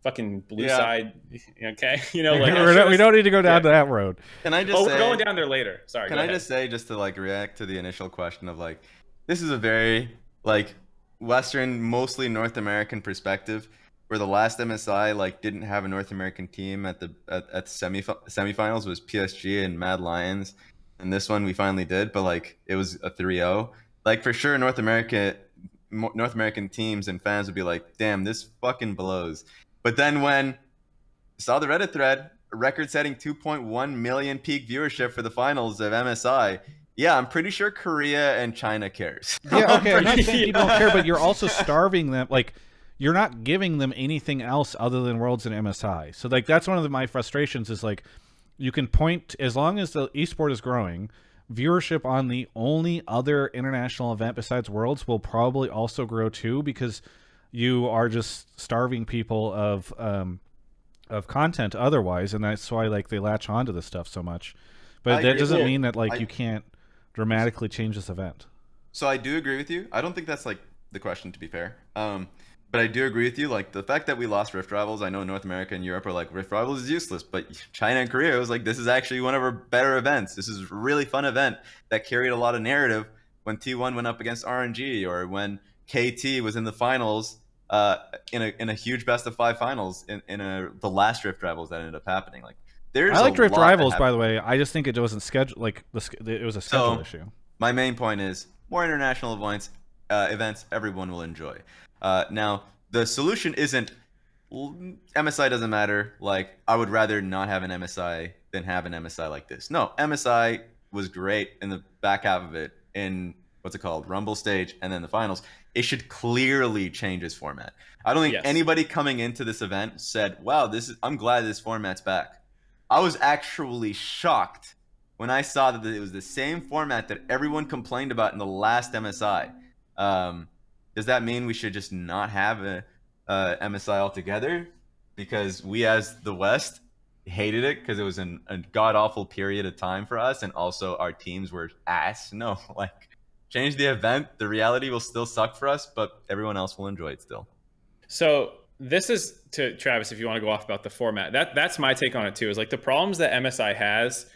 fucking 0.03 0.41
blue 0.41 0.65
Yeah. 0.65 0.77
side, 0.79 1.13
okay?" 1.63 2.01
You 2.13 2.23
know, 2.23 2.35
like 2.35 2.55
We're 2.55 2.75
not- 2.75 2.89
we 2.89 2.97
don't 2.97 3.15
need 3.15 3.23
to 3.23 3.31
go 3.31 3.43
down 3.43 3.57
Yeah. 3.57 3.61
to 3.61 3.69
that 3.69 3.89
road. 3.89 4.17
Can 4.43 4.55
I 4.55 4.65
just 4.65 4.77
Oh, 4.77 4.87
say? 4.87 4.93
we're 4.93 4.99
going 4.99 5.19
down 5.19 5.37
there 5.37 5.47
later. 5.47 5.81
Sorry. 5.87 6.09
Can 6.09 6.19
I 6.19 6.25
ahead. 6.25 6.35
just 6.35 6.47
say, 6.47 6.69
just 6.69 6.87
to 6.89 6.97
like 6.97 7.17
react 7.17 7.59
to 7.59 7.67
the 7.67 7.79
initial 7.79 8.09
question 8.09 8.49
of 8.49 8.59
like, 8.59 8.81
this 9.27 9.43
is 9.43 9.51
a 9.51 9.59
very 9.59 10.17
like 10.45 10.75
Western, 11.21 11.83
mostly 11.83 12.29
North 12.29 12.57
American 12.57 13.01
perspective, 13.03 13.69
where 14.07 14.19
the 14.19 14.27
last 14.27 14.59
MSI 14.59 15.17
like 15.17 15.43
didn't 15.43 15.63
have 15.63 15.85
a 15.85 15.89
North 15.89 16.11
American 16.13 16.47
team 16.49 16.87
at 16.87 17.01
the 17.01 17.13
at, 17.29 17.45
at 17.53 17.65
the 17.67 17.71
semi 17.71 18.03
semifinals 18.03 18.87
was 18.87 19.01
PSG 19.01 19.65
and 19.65 19.79
Mad 19.79 20.01
Lions, 20.01 20.55
and 21.01 21.13
this 21.13 21.29
one 21.29 21.45
we 21.45 21.53
finally 21.53 21.85
did, 21.85 22.13
but 22.13 22.23
like 22.23 22.59
it 22.67 22.77
was 22.77 22.95
a 23.03 23.11
3-0. 23.11 23.71
Like 24.07 24.23
for 24.23 24.33
sure, 24.33 24.57
North 24.57 24.79
America, 24.79 25.37
North 25.91 26.35
American 26.35 26.69
teams 26.69 27.09
and 27.09 27.21
fans 27.21 27.47
would 27.49 27.55
be 27.55 27.63
like, 27.63 27.97
damn, 27.99 28.25
this 28.25 28.47
fucking 28.63 28.95
blows. 28.95 29.45
But 29.83 29.97
then 29.97 30.23
when 30.23 30.57
saw 31.39 31.59
the 31.59 31.67
Reddit 31.67 31.93
thread, 31.93 32.31
record-setting 32.53 33.17
2.1 33.17 33.95
million 33.95 34.39
peak 34.39 34.69
viewership 34.69 35.13
for 35.13 35.23
the 35.23 35.31
finals 35.31 35.81
of 35.81 35.93
MSI. 35.93 36.61
Yeah, 36.97 37.17
I'm 37.17 37.29
pretty 37.29 37.51
sure 37.51 37.71
Korea 37.71 38.39
and 38.43 38.55
China 38.57 38.91
cares. 38.91 39.39
Yeah, 39.53 39.77
okay. 39.77 39.95
I'm 39.95 40.05
not 40.05 40.19
saying 40.19 40.47
people 40.47 40.67
don't 40.67 40.79
care, 40.79 40.91
but 40.91 41.07
you're 41.07 41.19
also 41.19 41.47
starving 41.47 42.11
them. 42.11 42.27
Like, 42.29 42.55
you're 42.99 43.15
not 43.15 43.45
giving 43.45 43.79
them 43.79 43.93
anything 43.97 44.43
else 44.43 44.75
other 44.81 45.03
than 45.03 45.19
Worlds 45.19 45.47
and 45.47 45.55
MSI. 45.55 46.15
So, 46.15 46.29
like, 46.29 46.47
that's 46.47 46.67
one 46.67 46.77
of 46.77 46.83
the, 46.83 46.89
my 46.89 47.07
frustrations. 47.07 47.71
Is 47.71 47.85
like, 47.85 48.03
you 48.57 48.73
can 48.73 48.89
point 48.89 49.37
as 49.39 49.55
long 49.55 49.79
as 49.79 49.93
the 49.93 50.09
esport 50.09 50.51
is 50.51 50.61
growing, 50.61 51.11
viewership 51.53 52.05
on 52.05 52.27
the 52.29 52.49
only 52.57 53.03
other 53.07 53.47
international 53.49 54.13
event 54.13 54.35
besides 54.35 54.69
Worlds 54.69 55.07
will 55.07 55.21
probably 55.21 55.69
also 55.69 56.05
grow 56.05 56.29
too, 56.29 56.65
because 56.65 57.01
you 57.51 57.89
are 57.89 58.09
just 58.09 58.59
starving 58.61 59.05
people 59.05 59.53
of 59.53 59.93
um 59.99 60.41
of 61.11 61.27
content 61.27 61.75
otherwise, 61.75 62.35
and 62.35 62.45
that's 62.45 62.71
why 62.71 62.87
like 62.87 63.09
they 63.09 63.19
latch 63.19 63.49
onto 63.49 63.73
this 63.73 63.87
stuff 63.87 64.09
so 64.09 64.23
much. 64.23 64.55
But 65.03 65.15
I 65.15 65.23
that 65.23 65.39
doesn't 65.39 65.65
mean 65.65 65.83
that 65.83 65.97
like 65.97 66.13
I- 66.13 66.17
you 66.17 66.27
can't 66.27 66.65
dramatically 67.15 67.69
change 67.69 67.97
this 67.97 68.09
event. 68.09 68.47
So 68.93 69.09
I 69.09 69.17
do 69.17 69.37
agree 69.37 69.57
with 69.57 69.71
you. 69.71 69.87
I 69.93 70.01
don't 70.01 70.15
think 70.15 70.27
that's 70.27 70.47
like 70.47 70.59
the 70.93 70.99
question 70.99 71.33
to 71.33 71.39
be 71.39 71.47
fair. 71.47 71.77
Um, 71.95 72.29
but 72.71 72.81
I 72.81 72.87
do 72.87 73.07
agree 73.07 73.25
with 73.25 73.39
you. 73.39 73.49
Like 73.49 73.73
the 73.73 73.83
fact 73.83 74.07
that 74.09 74.19
we 74.19 74.27
lost 74.27 74.53
Rift 74.53 74.71
Rivals, 74.71 75.01
I 75.03 75.09
know 75.09 75.25
North 75.25 75.45
America 75.45 75.75
and 75.75 75.85
Europe 75.85 76.05
are 76.07 76.13
like 76.13 76.33
Rift 76.35 76.53
Rivals 76.53 76.83
is 76.83 76.91
useless, 76.91 77.23
but 77.23 77.47
China 77.73 78.01
and 78.01 78.11
Korea 78.11 78.39
was 78.39 78.51
like 78.51 78.65
this 78.65 78.79
is 78.79 78.87
actually 78.87 79.21
one 79.21 79.35
of 79.35 79.43
our 79.43 79.53
better 79.53 79.97
events. 79.97 80.35
This 80.35 80.49
is 80.49 80.71
a 80.71 80.75
really 80.75 81.05
fun 81.07 81.25
event 81.25 81.57
that 81.89 82.07
carried 82.07 82.29
a 82.31 82.37
lot 82.37 82.55
of 82.55 82.61
narrative 82.61 83.07
when 83.45 83.57
T1 83.57 83.95
went 83.95 84.07
up 84.07 84.21
against 84.21 84.45
RNG 84.45 85.07
or 85.09 85.27
when 85.27 85.61
KT 85.89 86.43
was 86.43 86.57
in 86.57 86.65
the 86.65 86.73
finals 86.73 87.39
uh, 87.71 87.97
in 88.33 88.43
a 88.43 88.53
in 88.59 88.69
a 88.69 88.75
huge 88.75 89.05
best 89.07 89.27
of 89.27 89.35
five 89.37 89.59
finals 89.59 90.05
in, 90.09 90.23
in 90.29 90.41
a 90.41 90.71
the 90.81 90.89
last 90.91 91.25
Rift 91.25 91.43
Rivals 91.43 91.71
that 91.71 91.81
ended 91.81 91.95
up 91.95 92.05
happening. 92.07 92.43
Like 92.43 92.57
there's 92.93 93.17
I 93.17 93.21
like 93.23 93.33
a 93.33 93.37
Drift 93.37 93.57
Rivals, 93.57 93.95
by 93.97 94.11
the 94.11 94.17
way. 94.17 94.39
I 94.39 94.57
just 94.57 94.73
think 94.73 94.87
it 94.87 94.99
wasn't 94.99 95.23
scheduled. 95.23 95.61
Like 95.61 95.85
the, 95.93 96.33
it 96.41 96.45
was 96.45 96.57
a 96.57 96.61
schedule 96.61 96.97
So- 96.97 97.01
issue. 97.01 97.25
my 97.59 97.73
main 97.73 97.95
point 97.95 98.21
is 98.21 98.47
more 98.71 98.85
international 98.85 99.35
events 99.35 99.71
uh, 100.11 100.29
events 100.31 100.65
everyone 100.73 101.11
will 101.11 101.23
enjoy 101.23 101.57
uh, 102.03 102.25
now 102.31 102.63
the 102.91 103.05
solution 103.05 103.53
isn't 103.55 103.93
msi 104.51 105.51
doesn't 105.51 105.71
matter 105.71 106.15
like 106.21 106.49
i 106.67 106.75
would 106.75 106.89
rather 106.89 107.21
not 107.21 107.49
have 107.49 107.63
an 107.63 107.71
msi 107.71 108.33
than 108.51 108.65
have 108.65 108.87
an 108.87 108.93
msi 108.93 109.29
like 109.29 109.47
this 109.49 109.71
no 109.71 109.93
msi 109.99 110.61
was 110.93 111.09
great 111.09 111.51
in 111.61 111.69
the 111.69 111.83
back 112.01 112.23
half 112.25 112.43
of 112.43 112.55
it 112.55 112.73
in 112.95 113.35
what's 113.63 113.75
it 113.75 113.81
called 113.81 114.09
rumble 114.09 114.35
stage 114.35 114.75
and 114.83 114.91
then 114.93 115.03
the 115.03 115.09
finals 115.09 115.43
it 115.79 115.83
should 115.83 116.09
clearly 116.09 116.91
change 116.91 117.23
its 117.23 117.35
format 117.35 117.73
i 118.05 118.13
don't 118.13 118.23
think 118.23 118.35
Yes. 118.35 118.43
anybody 118.45 118.85
coming 118.85 119.19
into 119.27 119.43
this 119.45 119.61
event 119.63 120.01
said 120.01 120.31
wow 120.43 120.67
this 120.67 120.89
is 120.89 120.97
i'm 121.03 121.17
glad 121.17 121.43
this 121.45 121.61
format's 121.61 122.01
back 122.01 122.29
i 122.91 123.01
was 123.01 123.17
actually 123.21 123.93
shocked 123.93 124.75
when 125.19 125.31
I 125.31 125.43
saw 125.43 125.73
that 125.73 125.85
it 125.85 125.99
was 125.99 126.13
the 126.13 126.23
same 126.23 126.61
format 126.61 127.09
that 127.09 127.23
everyone 127.29 127.67
complained 127.67 128.13
about 128.13 128.33
in 128.35 128.39
the 128.39 128.47
last 128.47 128.93
MSI. 128.93 129.51
Um, 129.97 130.47
does 130.95 131.07
that 131.07 131.25
mean 131.25 131.45
we 131.47 131.55
should 131.55 131.73
just 131.73 131.93
not 131.93 132.31
have 132.31 132.63
a, 132.63 132.85
a 133.27 133.57
MSI 133.63 133.99
altogether? 133.99 134.69
Because 135.17 135.65
we, 135.65 135.85
as 135.87 136.21
the 136.21 136.33
West, 136.33 136.81
hated 137.25 137.65
it 137.65 137.81
because 137.81 137.99
it 137.99 138.05
was 138.05 138.19
an, 138.19 138.43
a 138.47 138.59
god 138.59 138.95
awful 138.95 139.27
period 139.27 139.67
of 139.67 139.75
time 139.75 140.07
for 140.07 140.19
us, 140.19 140.45
and 140.45 140.53
also 140.53 140.97
our 140.99 141.11
teams 141.13 141.51
were 141.51 141.69
ass. 141.85 142.33
No, 142.45 142.57
like 142.77 143.08
change 143.49 143.77
the 143.77 143.87
event. 143.87 144.27
The 144.39 144.49
reality 144.49 144.91
will 144.91 145.01
still 145.01 145.27
suck 145.27 145.57
for 145.57 145.69
us, 145.69 145.87
but 145.95 146.23
everyone 146.29 146.57
else 146.57 146.79
will 146.79 146.87
enjoy 146.87 147.13
it 147.13 147.23
still. 147.23 147.47
So 148.07 148.53
this 148.81 149.11
is 149.11 149.41
to 149.53 149.77
Travis. 149.77 150.13
If 150.13 150.19
you 150.19 150.27
want 150.27 150.37
to 150.37 150.41
go 150.41 150.51
off 150.51 150.65
about 150.65 150.83
the 150.83 150.91
format, 150.91 151.33
that 151.33 151.55
that's 151.55 151.79
my 151.79 151.95
take 151.95 152.15
on 152.15 152.27
it 152.27 152.37
too. 152.37 152.51
Is 152.51 152.59
like 152.59 152.71
the 152.71 152.79
problems 152.79 153.19
that 153.19 153.33
MSI 153.33 153.75
has 153.75 154.27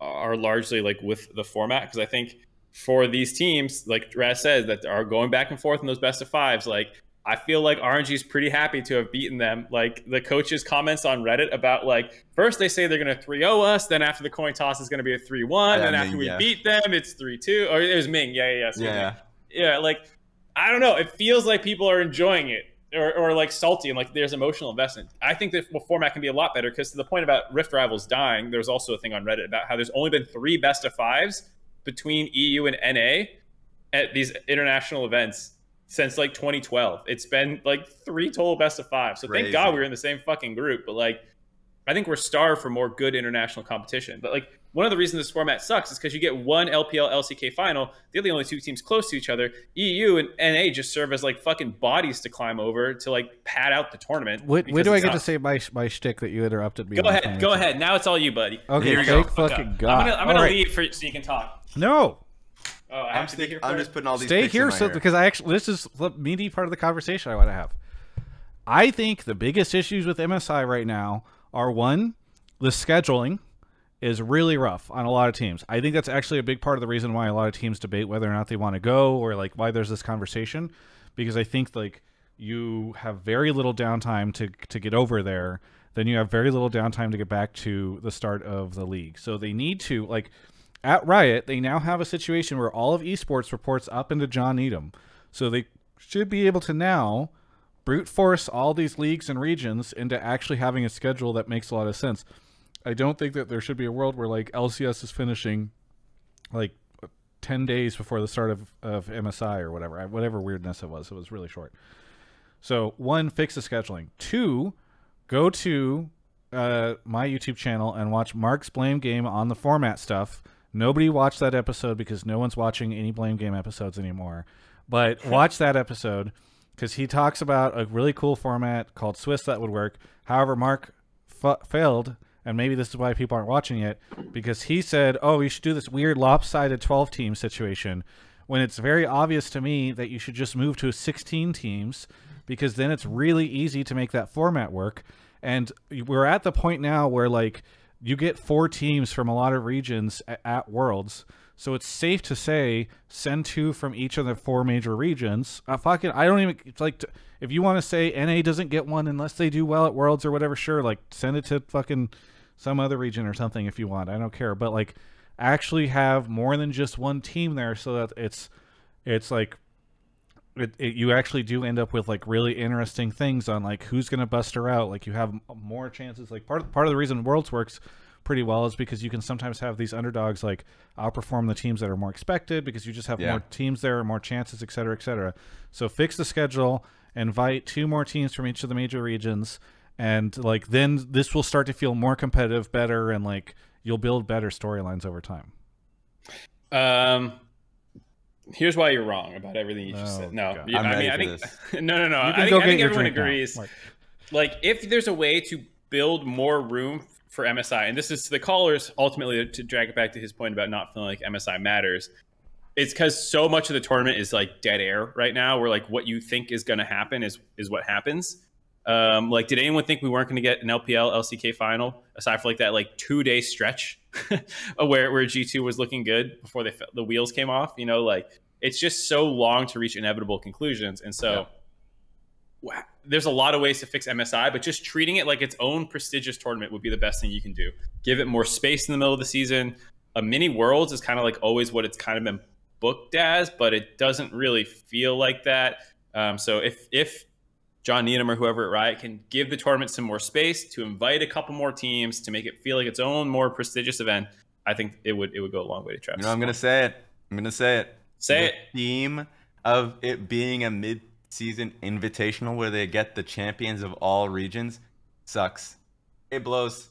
are 0.00 0.36
largely 0.36 0.80
like 0.80 1.00
with 1.02 1.34
the 1.34 1.44
format 1.44 1.82
because 1.82 1.98
I 1.98 2.06
think 2.06 2.36
for 2.72 3.06
these 3.06 3.36
teams, 3.38 3.86
like 3.86 4.12
Raz 4.16 4.42
says, 4.42 4.66
that 4.66 4.84
are 4.84 5.04
going 5.04 5.30
back 5.30 5.50
and 5.50 5.60
forth 5.60 5.80
in 5.80 5.86
those 5.86 5.98
best 5.98 6.22
of 6.22 6.28
fives, 6.28 6.66
like. 6.66 6.88
I 7.26 7.36
feel 7.36 7.62
like 7.62 7.78
RNG 7.78 8.10
is 8.12 8.22
pretty 8.22 8.50
happy 8.50 8.82
to 8.82 8.96
have 8.96 9.10
beaten 9.10 9.38
them. 9.38 9.66
Like 9.70 10.04
the 10.06 10.20
coaches' 10.20 10.62
comments 10.62 11.04
on 11.06 11.22
Reddit 11.22 11.54
about 11.54 11.86
like 11.86 12.26
first 12.34 12.58
they 12.58 12.68
say 12.68 12.86
they're 12.86 13.02
going 13.02 13.16
to 13.16 13.26
3-0 13.26 13.64
us, 13.64 13.86
then 13.86 14.02
after 14.02 14.22
the 14.22 14.30
coin 14.30 14.52
toss 14.52 14.80
is 14.80 14.88
going 14.88 14.98
to 14.98 15.04
be 15.04 15.14
a 15.14 15.18
3-1, 15.18 15.78
Yeah, 15.78 15.84
and 15.84 15.92
Ming, 15.92 15.94
after 15.94 16.16
we 16.18 16.26
yeah. 16.26 16.36
beat 16.36 16.64
them 16.64 16.92
it's 16.92 17.14
3-2. 17.14 17.70
Or 17.70 17.80
it 17.80 17.96
was 17.96 18.08
Ming, 18.08 18.34
yeah, 18.34 18.50
yeah, 18.50 18.70
yeah. 18.76 18.84
Yeah, 18.84 19.14
yeah, 19.50 19.78
like 19.78 20.06
I 20.54 20.70
don't 20.70 20.80
know. 20.80 20.96
It 20.96 21.10
feels 21.12 21.46
like 21.46 21.62
people 21.62 21.88
are 21.88 22.00
enjoying 22.00 22.50
it 22.50 22.64
or, 22.94 23.12
or 23.16 23.32
like 23.32 23.50
salty 23.50 23.88
and 23.88 23.96
like 23.96 24.12
there's 24.12 24.32
emotional 24.32 24.70
investment. 24.70 25.08
I 25.22 25.34
think 25.34 25.52
the 25.52 25.64
format 25.88 26.12
can 26.12 26.22
be 26.22 26.28
a 26.28 26.32
lot 26.32 26.54
better 26.54 26.70
because 26.70 26.90
to 26.90 26.96
the 26.96 27.04
point 27.04 27.24
about 27.24 27.52
Rift 27.52 27.72
Rivals 27.72 28.06
dying, 28.06 28.50
there's 28.50 28.68
also 28.68 28.94
a 28.94 28.98
thing 28.98 29.14
on 29.14 29.24
Reddit 29.24 29.46
about 29.46 29.66
how 29.66 29.76
there's 29.76 29.90
only 29.94 30.10
been 30.10 30.24
three 30.24 30.56
best 30.56 30.84
of 30.84 30.94
fives 30.94 31.48
between 31.84 32.28
EU 32.32 32.66
and 32.66 32.76
NA 32.82 33.24
at 33.92 34.12
these 34.14 34.32
international 34.48 35.06
events 35.06 35.53
since 35.94 36.18
like 36.18 36.34
2012. 36.34 37.02
It's 37.06 37.24
been 37.26 37.60
like 37.64 37.86
three 38.04 38.28
total 38.30 38.56
best 38.56 38.80
of 38.80 38.88
five. 38.88 39.16
So 39.16 39.28
thank 39.28 39.52
God 39.52 39.72
we 39.72 39.78
were 39.78 39.84
in 39.84 39.92
the 39.92 39.96
same 39.96 40.18
fucking 40.26 40.56
group. 40.56 40.84
But 40.86 40.94
like, 40.96 41.20
I 41.86 41.92
think 41.94 42.08
we're 42.08 42.16
starved 42.16 42.62
for 42.62 42.70
more 42.70 42.88
good 42.88 43.14
international 43.14 43.64
competition. 43.64 44.18
But 44.20 44.32
like, 44.32 44.48
one 44.72 44.84
of 44.86 44.90
the 44.90 44.96
reasons 44.96 45.20
this 45.20 45.30
format 45.30 45.62
sucks 45.62 45.92
is 45.92 45.98
because 46.00 46.12
you 46.12 46.18
get 46.18 46.36
one 46.36 46.66
LPL 46.66 47.12
LCK 47.12 47.54
final. 47.54 47.92
They're 48.12 48.22
the 48.22 48.32
only 48.32 48.44
two 48.44 48.58
teams 48.58 48.82
close 48.82 49.08
to 49.10 49.16
each 49.16 49.28
other. 49.28 49.52
EU 49.74 50.16
and 50.16 50.30
NA 50.36 50.72
just 50.72 50.92
serve 50.92 51.12
as 51.12 51.22
like 51.22 51.40
fucking 51.40 51.76
bodies 51.80 52.20
to 52.22 52.28
climb 52.28 52.58
over 52.58 52.92
to 52.92 53.10
like 53.12 53.44
pad 53.44 53.72
out 53.72 53.92
the 53.92 53.98
tournament. 53.98 54.44
When, 54.44 54.64
when 54.72 54.82
do 54.84 54.92
I 54.92 54.96
it's 54.96 55.04
get 55.04 55.12
to 55.12 55.20
say 55.20 55.38
my 55.38 55.60
my 55.72 55.86
shtick 55.86 56.18
that 56.22 56.30
you 56.30 56.44
interrupted 56.44 56.90
me? 56.90 56.96
Go 56.96 57.08
ahead, 57.08 57.38
go 57.40 57.52
ahead. 57.52 57.78
Now 57.78 57.94
it's 57.94 58.08
all 58.08 58.18
you, 58.18 58.32
buddy. 58.32 58.60
Okay, 58.68 58.88
Here 58.88 58.98
we 58.98 59.04
thank 59.04 59.28
go. 59.28 59.48
fucking 59.48 59.66
Okay. 59.68 59.76
God. 59.78 59.90
I'm 59.90 60.06
gonna, 60.08 60.16
I'm 60.16 60.26
gonna 60.26 60.38
All 60.40 60.44
right. 60.44 60.50
leave 60.50 60.72
for, 60.72 60.90
so 60.90 61.06
you 61.06 61.12
can 61.12 61.22
talk. 61.22 61.62
No, 61.76 62.23
Oh, 62.94 63.00
I 63.02 63.08
I'm, 63.08 63.14
have 63.16 63.30
to 63.30 63.36
be 63.36 63.46
here 63.48 63.58
I'm 63.60 63.76
just 63.76 63.92
putting 63.92 64.06
all 64.06 64.16
these 64.16 64.28
stay 64.28 64.42
picks 64.42 64.54
in 64.54 64.58
here 64.58 64.68
my 64.68 64.76
so 64.76 64.86
hair. 64.86 64.94
because 64.94 65.14
I 65.14 65.26
actually 65.26 65.52
this 65.52 65.68
is 65.68 65.88
the 65.96 66.10
meaty 66.10 66.48
part 66.48 66.66
of 66.66 66.70
the 66.70 66.76
conversation 66.76 67.32
I 67.32 67.36
want 67.36 67.48
to 67.48 67.52
have. 67.52 67.74
I 68.68 68.92
think 68.92 69.24
the 69.24 69.34
biggest 69.34 69.74
issues 69.74 70.06
with 70.06 70.16
MSI 70.18 70.66
right 70.66 70.86
now 70.86 71.24
are 71.52 71.72
one, 71.72 72.14
the 72.60 72.68
scheduling 72.68 73.40
is 74.00 74.22
really 74.22 74.56
rough 74.56 74.90
on 74.92 75.06
a 75.06 75.10
lot 75.10 75.28
of 75.28 75.34
teams. 75.34 75.64
I 75.68 75.80
think 75.80 75.94
that's 75.94 76.08
actually 76.08 76.38
a 76.38 76.44
big 76.44 76.60
part 76.60 76.78
of 76.78 76.80
the 76.80 76.86
reason 76.86 77.12
why 77.12 77.26
a 77.26 77.34
lot 77.34 77.48
of 77.48 77.54
teams 77.54 77.80
debate 77.80 78.08
whether 78.08 78.30
or 78.30 78.32
not 78.32 78.46
they 78.46 78.56
want 78.56 78.74
to 78.74 78.80
go 78.80 79.16
or 79.16 79.34
like 79.34 79.54
why 79.56 79.72
there's 79.72 79.88
this 79.88 80.02
conversation 80.02 80.70
because 81.16 81.36
I 81.36 81.42
think 81.42 81.74
like 81.74 82.00
you 82.36 82.92
have 82.98 83.22
very 83.22 83.50
little 83.50 83.74
downtime 83.74 84.32
to 84.34 84.50
to 84.68 84.78
get 84.78 84.94
over 84.94 85.20
there, 85.20 85.60
then 85.94 86.06
you 86.06 86.16
have 86.16 86.30
very 86.30 86.52
little 86.52 86.70
downtime 86.70 87.10
to 87.10 87.18
get 87.18 87.28
back 87.28 87.52
to 87.54 87.98
the 88.02 88.12
start 88.12 88.42
of 88.44 88.74
the 88.74 88.84
league. 88.86 89.18
So 89.18 89.36
they 89.36 89.52
need 89.52 89.80
to 89.80 90.06
like 90.06 90.30
at 90.84 91.04
Riot, 91.06 91.46
they 91.46 91.60
now 91.60 91.78
have 91.80 92.00
a 92.00 92.04
situation 92.04 92.58
where 92.58 92.70
all 92.70 92.94
of 92.94 93.02
esports 93.02 93.50
reports 93.50 93.88
up 93.90 94.12
into 94.12 94.26
John 94.26 94.56
Needham. 94.56 94.92
So 95.32 95.50
they 95.50 95.66
should 95.98 96.28
be 96.28 96.46
able 96.46 96.60
to 96.60 96.74
now 96.74 97.30
brute 97.84 98.08
force 98.08 98.48
all 98.48 98.74
these 98.74 98.98
leagues 98.98 99.28
and 99.28 99.40
regions 99.40 99.92
into 99.92 100.22
actually 100.22 100.58
having 100.58 100.84
a 100.84 100.88
schedule 100.88 101.32
that 101.32 101.48
makes 101.48 101.70
a 101.70 101.74
lot 101.74 101.86
of 101.86 101.96
sense. 101.96 102.24
I 102.84 102.94
don't 102.94 103.18
think 103.18 103.32
that 103.32 103.48
there 103.48 103.60
should 103.60 103.76
be 103.76 103.86
a 103.86 103.92
world 103.92 104.14
where 104.14 104.28
like 104.28 104.52
LCS 104.52 105.02
is 105.02 105.10
finishing 105.10 105.70
like 106.52 106.76
10 107.40 107.66
days 107.66 107.96
before 107.96 108.20
the 108.20 108.28
start 108.28 108.50
of, 108.50 108.72
of 108.82 109.06
MSI 109.06 109.60
or 109.60 109.72
whatever, 109.72 110.06
whatever 110.08 110.40
weirdness 110.40 110.82
it 110.82 110.88
was. 110.88 111.10
It 111.10 111.14
was 111.14 111.32
really 111.32 111.48
short. 111.48 111.72
So, 112.60 112.94
one, 112.96 113.28
fix 113.28 113.54
the 113.54 113.60
scheduling. 113.60 114.08
Two, 114.18 114.72
go 115.28 115.50
to 115.50 116.08
uh, 116.52 116.94
my 117.04 117.28
YouTube 117.28 117.56
channel 117.56 117.92
and 117.92 118.10
watch 118.10 118.34
Mark's 118.34 118.70
Blame 118.70 118.98
Game 118.98 119.26
on 119.26 119.48
the 119.48 119.54
format 119.54 119.98
stuff. 119.98 120.42
Nobody 120.74 121.08
watched 121.08 121.38
that 121.38 121.54
episode 121.54 121.96
because 121.96 122.26
no 122.26 122.38
one's 122.38 122.56
watching 122.56 122.92
any 122.92 123.12
Blame 123.12 123.36
Game 123.36 123.54
episodes 123.54 123.98
anymore. 123.98 124.44
But 124.88 125.24
watch 125.26 125.56
that 125.58 125.76
episode 125.76 126.32
because 126.74 126.94
he 126.94 127.06
talks 127.06 127.40
about 127.40 127.78
a 127.78 127.86
really 127.86 128.12
cool 128.12 128.34
format 128.34 128.94
called 128.94 129.16
Swiss 129.16 129.44
that 129.44 129.60
would 129.60 129.70
work. 129.70 129.96
However, 130.24 130.56
Mark 130.56 130.92
fa- 131.28 131.58
failed, 131.66 132.16
and 132.44 132.56
maybe 132.56 132.74
this 132.74 132.88
is 132.88 132.96
why 132.96 133.14
people 133.14 133.36
aren't 133.36 133.48
watching 133.48 133.78
it 133.78 134.00
because 134.32 134.62
he 134.62 134.82
said, 134.82 135.16
"Oh, 135.22 135.40
you 135.40 135.48
should 135.48 135.62
do 135.62 135.74
this 135.74 135.88
weird 135.88 136.18
lopsided 136.18 136.80
12 136.80 137.10
team 137.10 137.34
situation." 137.36 138.02
When 138.46 138.60
it's 138.60 138.78
very 138.78 139.06
obvious 139.06 139.48
to 139.50 139.60
me 139.60 139.92
that 139.92 140.10
you 140.10 140.18
should 140.18 140.34
just 140.34 140.54
move 140.54 140.76
to 140.78 140.92
16 140.92 141.52
teams 141.54 142.06
because 142.46 142.74
then 142.74 142.90
it's 142.90 143.06
really 143.06 143.46
easy 143.46 143.82
to 143.84 143.94
make 143.94 144.10
that 144.10 144.28
format 144.28 144.70
work. 144.70 145.02
And 145.42 145.72
we're 146.06 146.26
at 146.26 146.42
the 146.42 146.52
point 146.52 146.82
now 146.82 147.08
where 147.08 147.28
like 147.28 147.62
you 148.04 148.16
get 148.16 148.38
four 148.38 148.68
teams 148.68 149.12
from 149.12 149.28
a 149.28 149.34
lot 149.34 149.52
of 149.54 149.64
regions 149.64 150.22
a- 150.28 150.46
at 150.46 150.70
Worlds. 150.70 151.24
So 151.56 151.74
it's 151.74 151.86
safe 151.86 152.20
to 152.22 152.36
say 152.36 152.88
send 153.08 153.46
two 153.46 153.72
from 153.72 153.94
each 153.94 154.18
of 154.18 154.26
the 154.26 154.34
four 154.34 154.62
major 154.64 154.94
regions. 154.96 155.62
Uh, 155.66 155.76
fucking, 155.76 156.10
I 156.10 156.26
don't 156.26 156.40
even 156.40 156.58
it's 156.66 156.80
like 156.80 156.98
t- 156.98 157.06
if 157.40 157.50
you 157.50 157.62
want 157.62 157.78
to 157.78 157.82
say 157.82 158.12
NA 158.12 158.42
doesn't 158.42 158.68
get 158.68 158.86
one 158.86 159.06
unless 159.06 159.32
they 159.32 159.50
do 159.50 159.64
well 159.64 159.86
at 159.86 159.94
Worlds 159.94 160.24
or 160.24 160.30
whatever. 160.30 160.54
Sure, 160.54 160.82
like 160.82 160.98
send 161.10 161.36
it 161.36 161.44
to 161.46 161.60
fucking 161.60 162.10
some 162.56 162.78
other 162.78 162.98
region 162.98 163.26
or 163.26 163.34
something 163.34 163.66
if 163.66 163.78
you 163.78 163.88
want. 163.88 164.10
I 164.10 164.18
don't 164.18 164.32
care, 164.32 164.54
but 164.54 164.72
like 164.72 164.94
actually 165.38 165.86
have 165.88 166.28
more 166.28 166.56
than 166.56 166.72
just 166.72 166.98
one 166.98 167.20
team 167.20 167.54
there 167.54 167.74
so 167.74 167.94
that 167.94 168.12
it's 168.16 168.50
it's 169.06 169.30
like 169.30 169.56
it, 170.56 170.74
it, 170.78 170.94
you 170.94 171.12
actually 171.12 171.42
do 171.42 171.64
end 171.64 171.78
up 171.78 171.92
with 171.92 172.06
like 172.08 172.26
really 172.26 172.52
interesting 172.52 173.10
things 173.10 173.48
on 173.48 173.62
like 173.62 173.84
who's 173.84 174.08
going 174.08 174.20
to 174.20 174.26
bust 174.26 174.54
her 174.54 174.68
out. 174.68 174.88
Like 174.88 175.06
you 175.06 175.12
have 175.12 175.32
more 175.54 175.90
chances. 175.90 176.30
Like 176.30 176.46
part 176.46 176.70
part 176.72 176.86
of 176.86 176.90
the 176.90 176.96
reason 176.96 177.24
Worlds 177.24 177.50
works 177.50 177.80
pretty 178.22 178.42
well 178.42 178.64
is 178.64 178.74
because 178.74 179.02
you 179.04 179.10
can 179.10 179.20
sometimes 179.20 179.60
have 179.60 179.76
these 179.76 179.92
underdogs 179.92 180.42
like 180.42 180.64
outperform 180.98 181.46
the 181.46 181.54
teams 181.54 181.80
that 181.80 181.90
are 181.90 181.96
more 181.96 182.08
expected 182.10 182.64
because 182.64 182.86
you 182.86 182.92
just 182.92 183.08
have 183.08 183.20
Yeah. 183.20 183.30
more 183.32 183.40
teams 183.50 183.80
there, 183.82 184.02
more 184.04 184.20
chances, 184.20 184.62
et 184.62 184.70
cetera, 184.70 184.94
et 184.94 185.02
cetera. 185.02 185.34
So 185.70 185.88
fix 185.88 186.16
the 186.16 186.24
schedule, 186.24 186.84
invite 187.14 187.66
two 187.66 187.86
more 187.86 188.04
teams 188.04 188.32
from 188.32 188.46
each 188.46 188.62
of 188.62 188.70
the 188.70 188.74
major 188.74 189.02
regions, 189.02 189.60
and 189.98 190.36
like 190.42 190.68
then 190.68 191.04
this 191.10 191.34
will 191.34 191.42
start 191.42 191.66
to 191.66 191.72
feel 191.74 191.94
more 191.94 192.16
competitive, 192.16 192.72
better, 192.72 193.10
and 193.10 193.24
like 193.24 193.54
you'll 193.82 193.98
build 193.98 194.26
better 194.26 194.48
storylines 194.48 195.04
over 195.04 195.20
time. 195.20 195.52
Um, 196.72 197.34
here's 198.52 198.76
why 198.76 198.90
you're 198.90 199.04
wrong 199.04 199.34
about 199.36 199.56
everything 199.56 199.86
you 199.86 199.94
just 199.94 200.16
Oh, 200.18 200.20
said. 200.22 200.32
No, 200.34 200.62
you- 200.66 200.76
I 200.76 200.98
mean, 200.98 201.10
I 201.10 201.16
think 201.16 201.40
no, 201.82 201.96
no, 201.98 202.08
no. 202.08 202.20
I 202.20 202.48
think, 202.48 202.52
I 202.62 202.64
think 202.66 202.80
everyone 202.80 203.06
agrees. 203.06 203.56
Like- 203.56 203.70
like 204.32 204.54
if 204.62 204.88
there's 204.88 205.06
a 205.08 205.12
way 205.12 205.40
to 205.40 205.62
build 205.90 206.26
more 206.26 206.60
room 206.60 207.06
for 207.28 207.44
MSI, 207.44 207.88
and 207.88 207.96
this 207.96 208.10
is 208.10 208.24
to 208.24 208.30
the 208.30 208.38
callers 208.38 208.90
ultimately 208.98 209.46
to 209.46 209.62
drag 209.62 209.88
it 209.90 209.94
back 209.94 210.12
to 210.12 210.20
his 210.20 210.32
point 210.32 210.54
about 210.54 210.70
not 210.70 210.94
feeling 210.94 211.08
like 211.08 211.20
MSI 211.20 211.60
matters. 211.60 212.10
It's 212.76 212.92
because 212.92 213.28
so 213.30 213.48
much 213.48 213.70
of 213.70 213.74
the 213.74 213.80
tournament 213.80 214.16
is 214.18 214.32
like 214.32 214.60
dead 214.60 214.80
air 214.80 215.12
right 215.14 215.34
now, 215.34 215.58
where 215.60 215.68
like 215.68 215.88
what 215.88 216.06
you 216.06 216.20
think 216.20 216.50
is 216.52 216.64
going 216.64 216.78
to 216.78 216.84
happen 216.84 217.22
is 217.22 217.38
is 217.58 217.70
what 217.70 217.84
happens. 217.84 218.38
Um, 218.86 219.30
like, 219.30 219.48
did 219.48 219.58
anyone 219.58 219.84
think 219.84 220.02
we 220.02 220.08
weren't 220.08 220.28
going 220.28 220.36
to 220.36 220.42
get 220.42 220.62
an 220.62 220.68
LPL 220.68 221.12
LCK 221.12 221.54
final 221.54 222.02
aside 222.16 222.40
from 222.42 222.50
like 222.50 222.58
that 222.58 222.72
like 222.72 222.96
two 222.98 223.22
day 223.22 223.40
stretch 223.40 223.98
where 224.78 225.10
where 225.10 225.24
G 225.26 225.44
two 225.44 225.62
was 225.62 225.78
looking 225.78 226.04
good 226.04 226.40
before 226.42 226.64
they 226.64 226.72
the 226.94 227.02
wheels 227.02 227.32
came 227.32 227.48
off? 227.48 227.74
You 227.78 227.86
know, 227.86 228.04
like 228.04 228.28
it's 228.60 228.78
just 228.78 229.08
so 229.08 229.26
long 229.26 229.66
to 229.68 229.78
reach 229.78 229.96
inevitable 229.96 230.38
conclusions. 230.38 231.00
And 231.02 231.14
so 231.14 231.46
wa- 232.62 232.82
there's 233.04 233.26
a 233.26 233.30
lot 233.30 233.54
of 233.54 233.60
ways 233.60 233.80
to 233.80 233.86
fix 233.86 234.06
MSI, 234.06 234.50
but 234.52 234.62
just 234.62 234.84
treating 234.84 235.16
it 235.16 235.26
like 235.26 235.42
its 235.42 235.54
own 235.60 235.86
prestigious 235.86 236.38
tournament 236.38 236.72
would 236.72 236.82
be 236.82 236.90
the 236.90 236.96
best 236.96 237.20
thing 237.20 237.30
you 237.30 237.42
can 237.42 237.52
do. 237.52 237.70
Give 238.02 238.20
it 238.20 238.26
more 238.26 238.44
space 238.44 238.88
in 238.88 238.92
the 238.92 238.98
middle 238.98 239.12
of 239.12 239.20
the 239.20 239.26
season. 239.26 239.76
A 240.16 240.22
mini 240.22 240.48
worlds 240.48 240.92
is 240.92 241.00
kind 241.00 241.18
of 241.18 241.24
like 241.24 241.38
always 241.42 241.72
what 241.72 241.84
it's 241.84 241.98
kind 241.98 242.16
of 242.16 242.24
been 242.24 242.40
booked 242.80 243.14
as, 243.14 243.50
but 243.50 243.74
it 243.74 243.98
doesn't 243.98 244.32
really 244.32 244.64
feel 244.64 245.16
like 245.16 245.44
that. 245.44 245.76
Um, 246.14 246.38
so 246.38 246.58
if 246.58 246.88
if 246.92 247.24
John 247.84 248.06
Needham 248.06 248.30
or 248.30 248.34
whoever 248.34 248.64
at 248.64 248.70
Riot 248.70 248.98
can 248.98 249.20
give 249.30 249.50
the 249.50 249.56
tournament 249.56 249.90
some 249.90 250.04
more 250.04 250.18
space 250.18 250.64
to 250.70 250.82
invite 250.82 251.22
a 251.22 251.26
couple 251.26 251.54
more 251.54 251.70
teams 251.70 252.20
to 252.22 252.30
make 252.30 252.46
it 252.46 252.62
feel 252.62 252.76
like 252.78 252.86
its 252.86 252.98
own 252.98 253.28
more 253.28 253.50
prestigious 253.50 254.00
event, 254.00 254.26
I 254.66 254.74
think 254.74 254.94
it 255.04 255.12
would 255.12 255.34
it 255.34 255.40
would 255.40 255.52
go 255.52 255.60
a 255.60 255.68
long 255.68 255.84
way 255.84 255.92
to 255.92 255.98
Travis. 256.00 256.22
You 256.22 256.26
know, 256.26 256.32
I'm 256.32 256.40
gonna 256.40 256.54
say 256.54 256.86
it. 256.86 256.96
I'm 257.30 257.36
gonna 257.36 257.52
say 257.52 257.78
it. 257.78 257.94
Say 258.18 258.40
the 258.40 258.46
it. 258.46 258.54
Theme 258.74 259.26
of 259.64 259.94
it 260.02 260.28
being 260.28 260.64
a 260.64 260.70
mid-season 260.70 261.72
invitational 261.82 262.56
where 262.56 262.70
they 262.70 262.86
get 262.86 263.14
the 263.14 263.22
champions 263.22 263.82
of 263.82 263.92
all 263.94 264.28
regions 264.28 264.80
sucks. 265.26 265.76
It 266.30 266.42
blows. 266.42 266.88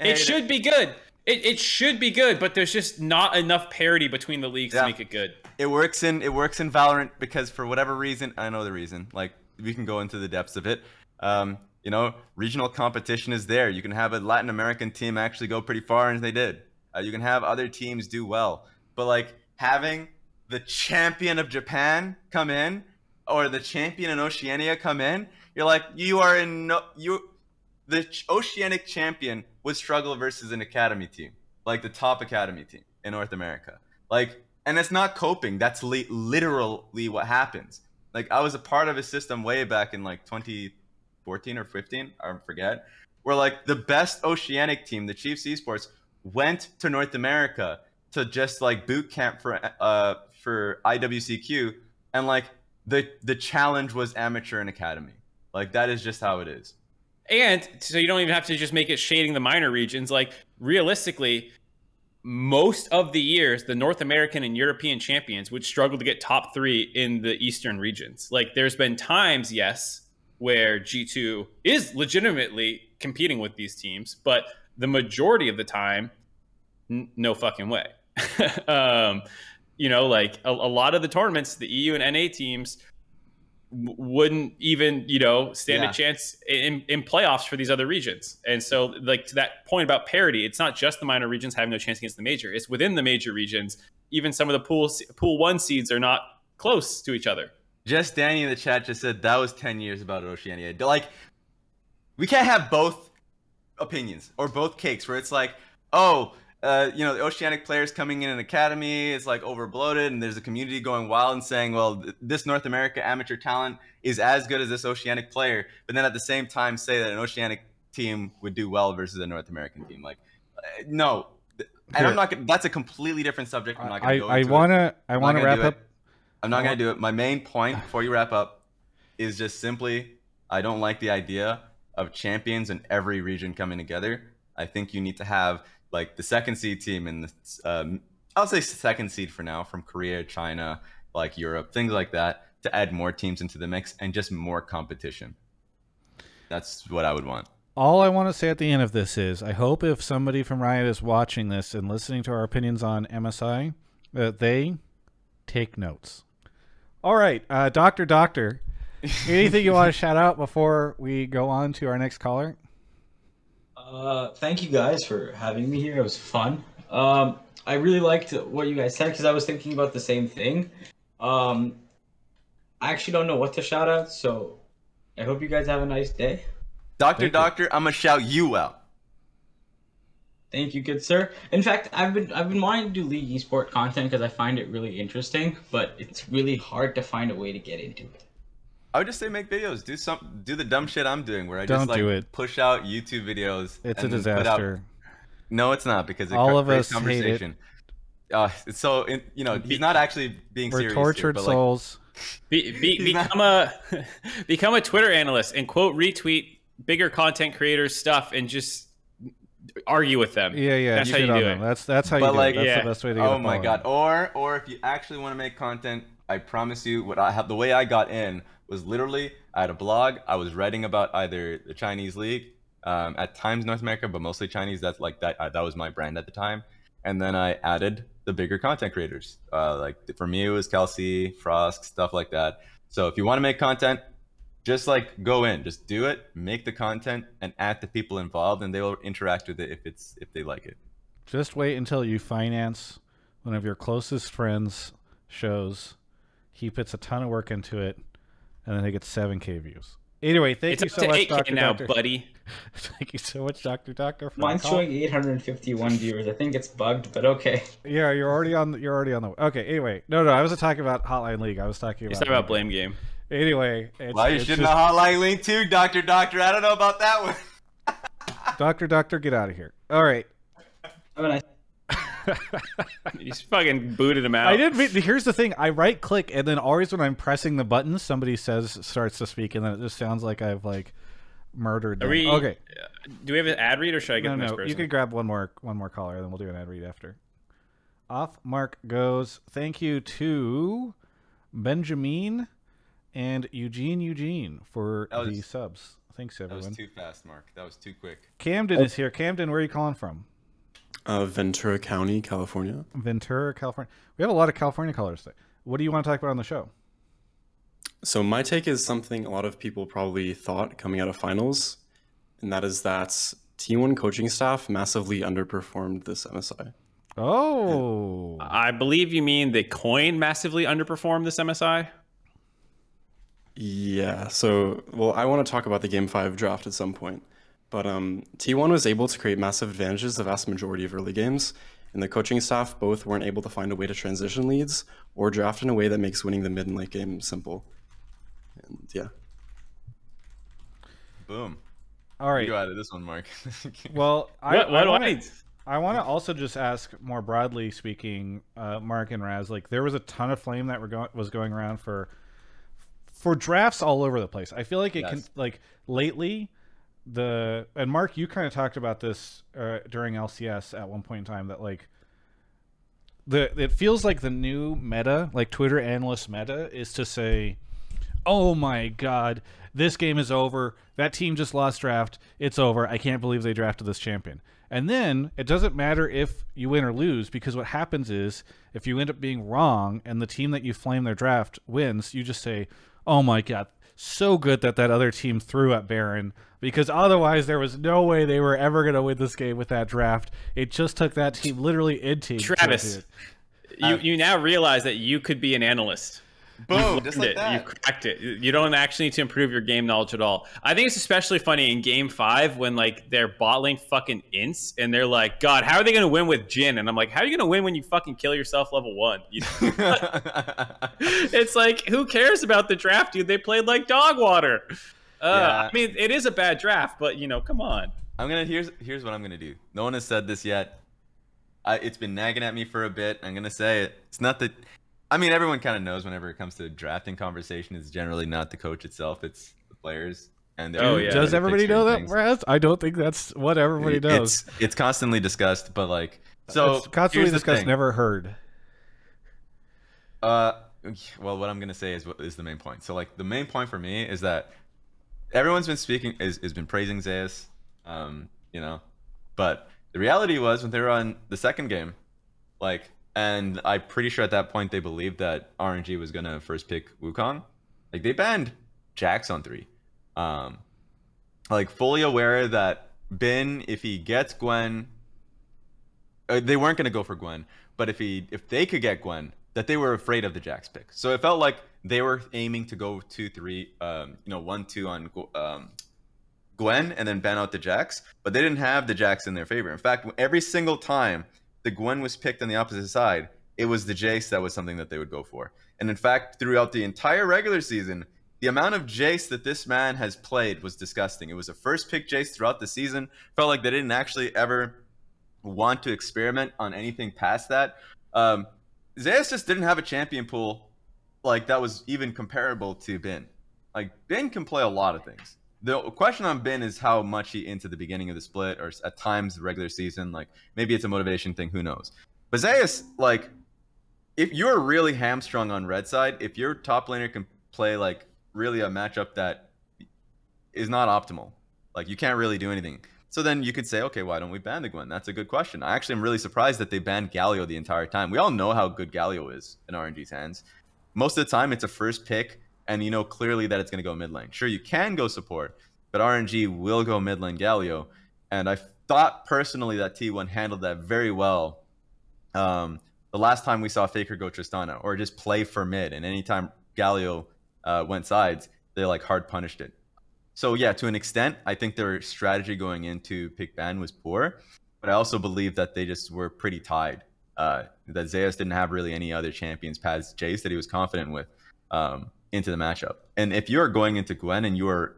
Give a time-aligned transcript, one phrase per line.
[0.00, 0.94] It And should be good.
[1.24, 4.82] It, it should be good, but there's just not enough parity between the leagues Yeah.
[4.82, 5.34] to make it good.
[5.58, 9.08] It works in it works in Valorant because for whatever reason, I know the reason.
[9.12, 10.82] Like we can go into the depths of it.
[11.20, 13.70] Um, you know, regional competition is there.
[13.70, 16.62] You can have a Latin American team actually go pretty far, and they did.
[16.94, 20.08] Uh, you can have other teams do well, but like having
[20.48, 22.84] the champion of Japan come in
[23.28, 27.30] or the champion in Oceania come in, you're like you are in no you.
[27.88, 31.32] The Oceanic champion would struggle versus an academy team,
[31.64, 33.78] like the top academy team in North America.
[34.10, 35.58] Like, and it's not coping.
[35.58, 37.82] That's li- literally what happens.
[38.14, 42.12] Like, I was a part of a system way back in like 2014 or 15,
[42.20, 42.86] I forget,
[43.22, 45.88] where like the best Oceanic team, the Chiefs Esports,
[46.24, 47.80] went to North America
[48.12, 51.74] to just like boot camp for uh for IWCQ,
[52.14, 52.44] and like
[52.86, 55.12] the the challenge was amateur and academy.
[55.52, 56.74] Like that is just how it is.
[57.28, 60.10] And so you don't even have to just make it shading the minor regions.
[60.10, 61.50] Like realistically,
[62.26, 66.52] most of the years, the North American and European champions would struggle to get top
[66.52, 68.30] three in the Eastern regions.
[68.32, 70.02] Like there's been times, yes,
[70.38, 74.42] where G2 is legitimately competing with these teams, but
[74.76, 76.10] the majority of the time,
[76.90, 77.86] n- no fucking way.
[78.66, 79.22] um,
[79.76, 82.78] you know, like a, a lot of the tournaments, the EU and NA teams
[83.98, 85.90] wouldn't even you know stand Yeah.
[85.90, 89.84] a chance in, in playoffs for these other regions and so like to that point
[89.84, 92.68] about parity it's not just the minor regions having no chance against the major it's
[92.68, 93.76] within the major regions
[94.10, 96.20] even some of the pool pool one seeds are not
[96.56, 97.50] close to each other
[97.84, 100.74] Just Danny in the chat just said that was 10 years about Oceania.
[100.80, 101.04] Like,
[102.16, 103.10] we can't have both
[103.78, 105.52] opinions or both cakes where it's like,
[105.92, 106.32] oh,
[106.66, 110.36] uh, you know, the Oceanic players coming in an academy is like overbloated, and there's
[110.36, 114.48] a community going wild and saying, well, th- this North America amateur talent is as
[114.48, 117.62] good as this Oceanic player, but then at the same time say that an Oceanic
[117.92, 120.02] team would do well versus a North American team.
[120.02, 120.18] Like,
[120.58, 121.28] uh, no.
[121.58, 122.06] And Here.
[122.08, 123.78] I'm not gonna, that's a completely different subject.
[123.78, 124.52] I'm not gonna I, go I into it.
[124.52, 125.78] wanna I I'm wanna wrap up.
[126.42, 126.98] I'm not gonna do it.
[126.98, 128.62] My main point before you wrap up
[129.18, 130.14] is just simply
[130.50, 131.60] I don't like the idea
[131.94, 134.32] of champions in every region coming together.
[134.56, 137.30] I think you need to have like the second seed team and the
[137.64, 138.00] um,
[138.34, 140.80] I'll say second seed for now from Korea, China,
[141.14, 144.60] like Europe, things like that to add more teams into the mix and just more
[144.60, 145.34] competition.
[146.48, 147.48] That's what I would want.
[147.76, 150.42] All I want to say at the end of this is I hope if somebody
[150.42, 153.74] from Riot is watching this and listening to our opinions on MSI,
[154.12, 154.76] that they
[155.46, 156.24] take notes.
[157.04, 158.60] All right, uh, Doctor Doctor,
[159.28, 162.56] anything you want to shout out before we go on to our next caller?
[163.88, 165.96] Uh, thank you guys for having me here.
[165.98, 166.64] It was fun.
[166.90, 170.28] Um, I really liked what you guys said because I was thinking about the same
[170.28, 170.70] thing.
[171.20, 171.76] Um,
[172.80, 174.58] I actually don't know what to shout out, so
[175.16, 176.44] I hope you guys have a nice day.
[176.98, 177.32] Doctor, Thank you.
[177.32, 178.82] Doctor, I'm gonna shout you out.
[180.50, 181.30] Thank you, good sir.
[181.52, 184.58] In fact, I've been I've been wanting to do League Esport content because I find
[184.58, 188.25] it really interesting, but it's really hard to find a way to get into it.
[188.96, 189.84] I would just say make videos.
[189.84, 192.32] Do some do the dumb shit I'm doing where I Don't just like do it.
[192.32, 193.78] push out YouTube videos.
[193.84, 194.80] It's a and then put out- disaster.
[195.50, 197.22] No, it's not because it All of creates us hate it.
[197.22, 197.56] conversation.
[198.32, 200.94] Uh, so in, you know he's not actually being We're serious.
[200.94, 201.98] here, tortured but, like, souls.
[202.48, 203.72] Be, be, He's not- become a
[204.46, 206.56] become a Twitter analyst and quote retweet
[206.86, 208.88] bigger content creators stuff and just
[209.86, 210.56] argue with them.
[210.56, 210.94] yeah, yeah.
[210.94, 211.60] That's you how you do them.
[211.60, 211.66] it.
[211.66, 212.60] That's that's how you do like, it.
[212.60, 212.82] That's yeah.
[212.82, 213.82] the best way to get oh my god!
[213.84, 217.46] Or or if you actually want to make content, I promise you, what I have
[217.46, 220.16] the way I got in was literally I had a blog.
[220.26, 222.44] I was writing about either the Chinese league,
[222.84, 224.80] um, at times North America, but mostly Chinese.
[224.80, 225.36] That's like that.
[225.38, 226.62] Uh, that was my brand at the time.
[227.04, 229.38] And then I added the bigger content creators.
[229.52, 232.60] Uh, like for me, it was Kelsey, Frost, stuff like that.
[232.88, 234.00] So if you want to make content,
[234.64, 238.62] just like go in, just do it, make the content, and add the people involved,
[238.62, 240.76] and they will interact with it if it's if they like it.
[241.26, 242.98] Just wait until you finance
[243.42, 244.92] one of your closest friends'
[245.28, 245.96] shows.
[246.52, 247.98] He puts a ton of work into it,
[248.66, 249.96] and then he gets seven K views.
[250.22, 251.86] Anyway, thank it's you so to much, 8K Doctor now, Doctor.
[251.86, 252.26] buddy.
[252.74, 254.30] Thank you so much, Doctor Doctor.
[254.30, 256.28] for the Mine's showing 851 viewers.
[256.28, 257.62] I think it's bugged, but okay.
[257.84, 258.70] Yeah, you're already on.
[258.70, 259.44] the- You're already on the.
[259.46, 259.64] Okay.
[259.64, 261.58] Anyway, no, no, I wasn't talking about Hotline League.
[261.58, 262.26] I was talking He's about.
[262.26, 262.94] talking about blame game.
[263.32, 266.40] Anyway, it's, Why you it's shouldn't just- have Hotline League too, Doctor Doctor?
[266.40, 267.96] I don't know about that one.
[268.58, 269.72] Doctor Doctor, get out of here.
[269.90, 270.26] All right.
[271.16, 271.40] I mean, I,
[273.18, 274.46] He's fucking booted him out.
[274.48, 274.90] I didn't.
[275.02, 275.54] Here's the thing.
[275.58, 279.26] I right click, and then always when I'm pressing the button, somebody says starts to
[279.26, 280.92] speak, and then it just sounds like I've like
[281.54, 282.10] murdered Are them.
[282.10, 282.58] we, okay.
[282.80, 282.86] Uh,
[283.24, 284.56] do we have an ad read or should I get No, the next no.
[284.56, 284.68] person?
[284.70, 286.84] You can grab one more one more caller, and then we'll do an ad read
[286.84, 287.16] after.
[288.08, 289.40] Off mark goes.
[289.50, 290.94] Thank you to
[291.52, 292.48] Benjamin
[293.14, 295.96] and Eugene Eugene for That the subs.
[296.16, 296.74] Thanks That was everyone.
[296.76, 297.46] too fast, Mark.
[297.56, 298.18] That was too quick.
[298.38, 299.10] Camden is here.
[299.10, 300.24] Camden, where are you calling from?
[301.06, 302.84] Uh, Ventura County, California.
[302.94, 303.88] Ventura, California.
[304.18, 305.36] We have a lot of California callers today.
[305.64, 306.68] What do you want to talk about on the show?
[308.02, 311.78] So my take is something a lot of people probably thought coming out of finals,
[312.40, 313.08] and that is that
[313.58, 316.72] T1 coaching staff massively underperformed this MSI.
[317.16, 321.88] Oh, I believe you mean the coin massively underperformed this MSI.
[323.54, 324.28] Yeah.
[324.28, 327.22] So, well, I want to talk about the Game Five draft at some point,
[327.76, 331.52] but um, T1 was able to create massive advantages the vast majority of early games,
[331.92, 335.30] and the coaching staff both weren't able to find a way to transition leads or
[335.30, 337.66] draft in a way that makes winning the mid and late game simple.
[338.66, 339.08] And yeah.
[341.26, 341.58] Boom.
[342.18, 342.46] all right.
[342.46, 343.26] You out of this one, Mark.
[343.92, 345.22] Well, I, what what I wanna, I?
[345.66, 349.50] I want to also just ask more broadly speaking, uh, Mark and Raz.
[349.50, 352.08] Like, there was a ton of flame that were going was going around for
[353.12, 354.54] for drafts all over the place.
[354.54, 356.48] I feel like it can like lately
[357.06, 361.20] the and Mark, you kind of talked about this uh, during LCS at one point
[361.20, 361.88] in time that like
[363.26, 367.58] the it feels like the new meta, like Twitter analyst meta, is to say,
[368.24, 369.42] "Oh my god,
[369.74, 370.76] this game is over.
[370.96, 372.18] That team just lost draft.
[372.38, 372.88] It's over.
[372.88, 376.82] I can't believe they drafted this champion." And then it doesn't matter if you win
[376.82, 378.42] or lose because what happens is
[378.74, 382.14] if you end up being wrong and the team that you flame their draft wins,
[382.14, 382.66] you just say,
[383.06, 387.58] "Oh my god, so good that that other team threw at Baron because otherwise there
[387.58, 390.30] was no way they were ever going to win this game with that draft.
[390.54, 393.04] It just took that team literally into Travis,
[393.78, 396.22] you uh, you now realize that you could be an analyst.
[396.68, 397.52] Boom, just like it.
[397.52, 398.20] You cracked it.
[398.20, 400.46] You don't actually need to improve your game knowledge at all.
[400.62, 404.92] I think it's especially funny in Game Five when like they're bottling fucking ints and
[404.92, 407.20] they're like, "God, how are they going to win with Jhin?" And I'm like, "How
[407.20, 409.48] are you going to win when you fucking kill yourself level one?" You know?
[411.00, 413.26] it's like, who cares about the draft, dude?
[413.26, 414.62] They played like dog water.
[415.20, 415.68] Uh, Yeah.
[415.68, 417.92] I mean, it is a bad draft, but you know, come on.
[418.18, 419.54] I'm gonna here's here's what I'm gonna do.
[419.74, 420.80] No one has said this yet.
[421.64, 423.18] I, it's been nagging at me for a bit.
[423.22, 423.94] I'm gonna say it.
[424.08, 424.52] It's not that.
[425.10, 428.50] I mean, everyone kind of knows whenever it comes to drafting conversation, it's generally not
[428.50, 430.30] the coach itself; it's the players.
[430.58, 431.10] And Oh, yeah.
[431.10, 432.12] Does everybody know that, certain things.
[432.12, 432.44] Raz?
[432.48, 434.44] I don't think that's what everybody knows.
[434.46, 436.76] It's it's constantly discussed, but like so.
[436.76, 437.68] it's constantly here's the discussed, thing.
[437.68, 438.34] never heard.
[440.22, 440.52] Uh,
[441.20, 442.82] well, what I'm gonna say is what is the main point.
[442.82, 444.52] So, like, the main point for me is that
[445.32, 447.46] everyone's been speaking is has been praising Zeus,
[447.84, 448.80] um, you know,
[449.36, 451.94] but the reality was when they were on the second game,
[452.60, 456.68] like, and I'm pretty sure at that point they believed that RNG was gonna first
[456.68, 457.42] pick Wukong,
[457.92, 458.52] like they banned
[458.94, 459.66] Jax on three,
[460.16, 460.58] um,
[461.50, 464.86] like fully aware that Bin if he gets Gwen
[466.28, 469.32] uh, they weren't to go for Gwen, but if he if they could get Gwen,
[469.54, 470.88] that they were afraid of the Jax pick.
[470.92, 474.64] So it felt like they were aiming to go two three, um, you know, one
[474.64, 475.70] two on um,
[476.56, 479.46] Gwen and then ban out the Jax, but they didn't have the Jax in their
[479.46, 479.70] favor.
[479.70, 481.24] In fact, every single time
[481.66, 484.76] the Gwen was picked on the opposite side, it was the Jace that was something
[484.76, 485.52] that they would go for.
[485.80, 488.04] And in fact, throughout the entire regular season,
[488.38, 491.28] the amount of Jace that this man has played was disgusting.
[491.28, 493.08] It was a first pick Jace throughout the season.
[493.34, 494.84] Felt like they didn't actually ever
[495.42, 497.78] want to experiment on anything past that.
[498.14, 498.46] Um,
[498.96, 500.70] Zeus just didn't have a champion pool
[501.24, 503.26] like that was even comparable to Bin.
[503.74, 505.36] Like Bin can play a lot of things.
[505.62, 508.70] The question on Bin is how much he into the beginning of the split or
[508.84, 510.12] at times the regular season.
[510.12, 511.48] Like maybe it's a motivation thing.
[511.50, 511.92] Who knows?
[512.30, 513.30] But Zeus, like,
[514.16, 518.60] if you're really hamstrung on red side, if your top laner can play like really
[518.60, 519.50] a matchup that
[520.52, 521.32] is not optimal,
[521.74, 522.80] like you can't really do anything.
[523.10, 524.88] So then you could say, okay, why don't we ban the Gwen?
[524.88, 525.62] That's a good question.
[525.62, 528.10] I actually am really surprised that they banned Galio the entire time.
[528.10, 530.44] We all know how good Galio is in RNG's hands.
[530.94, 533.78] Most of the time, it's a first pick, and you know clearly that it's going
[533.78, 534.28] to go mid lane.
[534.30, 535.56] Sure, you can go support,
[535.92, 537.86] but RNG will go mid lane Galio.
[538.30, 538.56] And I
[538.88, 541.60] thought personally that T1 handled that very well.
[542.34, 542.80] Um,
[543.12, 546.50] the last time we saw Faker go Tristana, or just play for mid, and anytime
[546.76, 547.26] Galio
[547.64, 549.72] uh, went sides, they like hard punished it.
[550.34, 554.40] so yeah, to an extent, I think their strategy going into pick ban was poor,
[554.80, 557.02] but I also believe that they just were pretty tied.
[557.36, 561.12] Uh, that Zeus didn't have really any other champions past Jace that he was confident
[561.12, 561.26] with
[561.70, 562.96] um, into the matchup.
[563.16, 564.96] And if you're going into Gwen and you're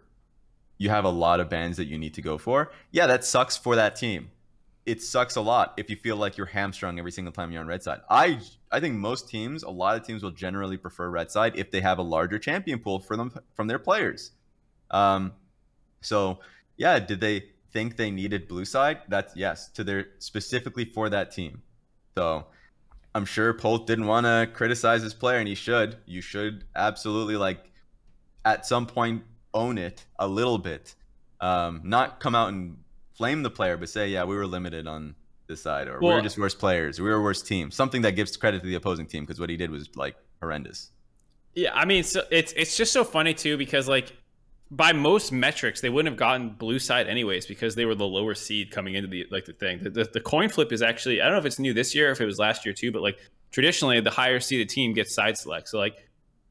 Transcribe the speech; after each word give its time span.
you 0.79 0.91
have 0.91 1.05
a 1.05 1.11
lot 1.11 1.41
of 1.41 1.49
bans 1.49 1.77
that 1.77 1.87
you 1.87 1.99
need 1.99 2.15
to 2.15 2.23
go 2.23 2.39
for, 2.39 2.71
yeah, 2.93 3.07
that 3.09 3.25
sucks 3.25 3.57
for 3.57 3.75
that 3.75 3.97
team. 3.97 4.31
It 4.87 5.03
sucks 5.03 5.35
a 5.35 5.41
lot 5.41 5.75
if 5.77 5.91
you 5.91 5.97
feel 5.97 6.17
like 6.17 6.37
you're 6.37 6.47
hamstrung 6.47 6.99
every 6.99 7.11
single 7.11 7.33
time 7.33 7.51
you're 7.51 7.61
on 7.61 7.67
red 7.67 7.83
side. 7.83 8.01
I 8.09 8.41
I 8.71 8.81
think 8.81 8.95
most 8.95 9.29
teams, 9.29 9.63
a 9.63 9.71
lot 9.71 9.97
of 9.97 10.07
teams 10.07 10.23
will 10.23 10.31
generally 10.31 10.77
prefer 10.77 11.11
red 11.11 11.31
side 11.31 11.57
if 11.57 11.71
they 11.71 11.81
have 11.81 11.99
a 11.99 12.03
larger 12.03 12.39
champion 12.39 12.79
pool 12.79 13.01
for 13.01 13.17
them 13.17 13.33
from 13.55 13.67
their 13.67 13.79
players. 13.79 14.31
Um, 14.91 15.33
so 16.01 16.39
yeah, 16.77 16.99
did 17.01 17.21
they 17.21 17.47
think 17.73 17.97
they 17.97 18.11
needed 18.11 18.49
blue 18.49 18.65
side? 18.65 19.01
That's 19.09 19.37
yes, 19.37 19.69
to 19.73 19.85
their 19.85 20.07
specifically 20.19 20.85
for 20.85 21.11
that 21.11 21.33
team. 21.33 21.63
So 22.17 22.47
I'm 23.19 23.25
sure 23.25 23.53
Polt 23.53 23.89
didn't 23.89 24.07
want 24.07 24.27
to 24.27 24.49
criticize 24.55 25.03
his 25.03 25.13
player, 25.13 25.39
and 25.39 25.49
he 25.49 25.57
should. 25.57 25.97
You 26.07 26.21
should 26.21 26.65
absolutely 26.77 27.37
like 27.37 27.69
at 28.45 28.65
some 28.65 28.87
point 28.87 29.25
own 29.53 29.77
it 29.77 30.07
a 30.21 30.29
little 30.29 30.57
bit. 30.59 30.95
Um, 31.41 31.81
not 31.85 32.21
come 32.21 32.37
out 32.37 32.51
and 32.51 32.79
flame 33.17 33.43
the 33.43 33.51
player, 33.51 33.77
but 33.77 33.89
say, 33.89 34.09
yeah, 34.09 34.23
we 34.23 34.37
were 34.37 34.47
limited 34.47 34.87
on 34.87 35.17
this 35.49 35.61
side, 35.63 35.89
or 35.89 35.99
we 35.99 36.07
Well- 36.07 36.17
were 36.17 36.23
just 36.23 36.39
worse 36.39 36.55
players, 36.55 37.01
we 37.01 37.09
were 37.09 37.17
a 37.17 37.21
worse 37.23 37.43
team. 37.43 37.73
Something 37.73 38.03
that 38.03 38.13
gives 38.13 38.37
credit 38.37 38.61
to 38.61 38.67
the 38.69 38.77
opposing 38.77 39.07
team 39.07 39.25
because 39.25 39.41
what 39.41 39.51
he 39.51 39.57
did 39.57 39.71
was 39.73 39.89
like 39.97 40.15
horrendous. 40.41 40.93
Yeah, 41.57 41.75
I 41.75 41.87
mean, 41.87 42.05
so 42.05 42.23
it's 42.31 42.53
it's 42.53 42.77
just 42.77 42.93
so 42.93 43.03
funny 43.03 43.35
too 43.35 43.57
because 43.59 43.89
like 43.89 44.13
by 44.71 44.93
most 44.93 45.33
metrics 45.33 45.81
they 45.81 45.89
wouldn't 45.89 46.13
have 46.13 46.19
gotten 46.19 46.51
blue 46.51 46.79
side 46.79 47.07
anyways 47.07 47.47
because 47.47 47.75
they 47.75 47.85
were 47.87 47.95
the 47.95 48.07
lower 48.07 48.35
seed 48.35 48.71
coming 48.71 48.95
into 48.95 49.09
the 49.09 49.27
like 49.31 49.45
the 49.47 49.53
thing. 49.55 49.83
The, 49.83 49.91
the, 49.91 50.05
the 50.15 50.21
coin 50.21 50.49
flip 50.49 50.73
is 50.73 50.83
actually 50.83 51.21
I 51.21 51.25
don't 51.25 51.33
know 51.35 51.39
if 51.39 51.47
it's 51.47 51.59
new 51.59 51.73
this 51.73 51.95
year 51.95 52.09
or 52.09 52.13
if 52.13 52.21
it 52.21 52.27
was 52.27 52.39
last 52.39 52.67
year 52.67 52.75
too, 52.75 52.93
but 52.93 53.01
like 53.03 53.19
traditionally 53.51 54.01
the 54.01 54.11
higher 54.11 54.41
seeded 54.41 54.69
team 54.69 54.93
gets 54.93 55.15
side 55.15 55.39
select. 55.39 55.69
So 55.69 55.79
like 55.79 55.97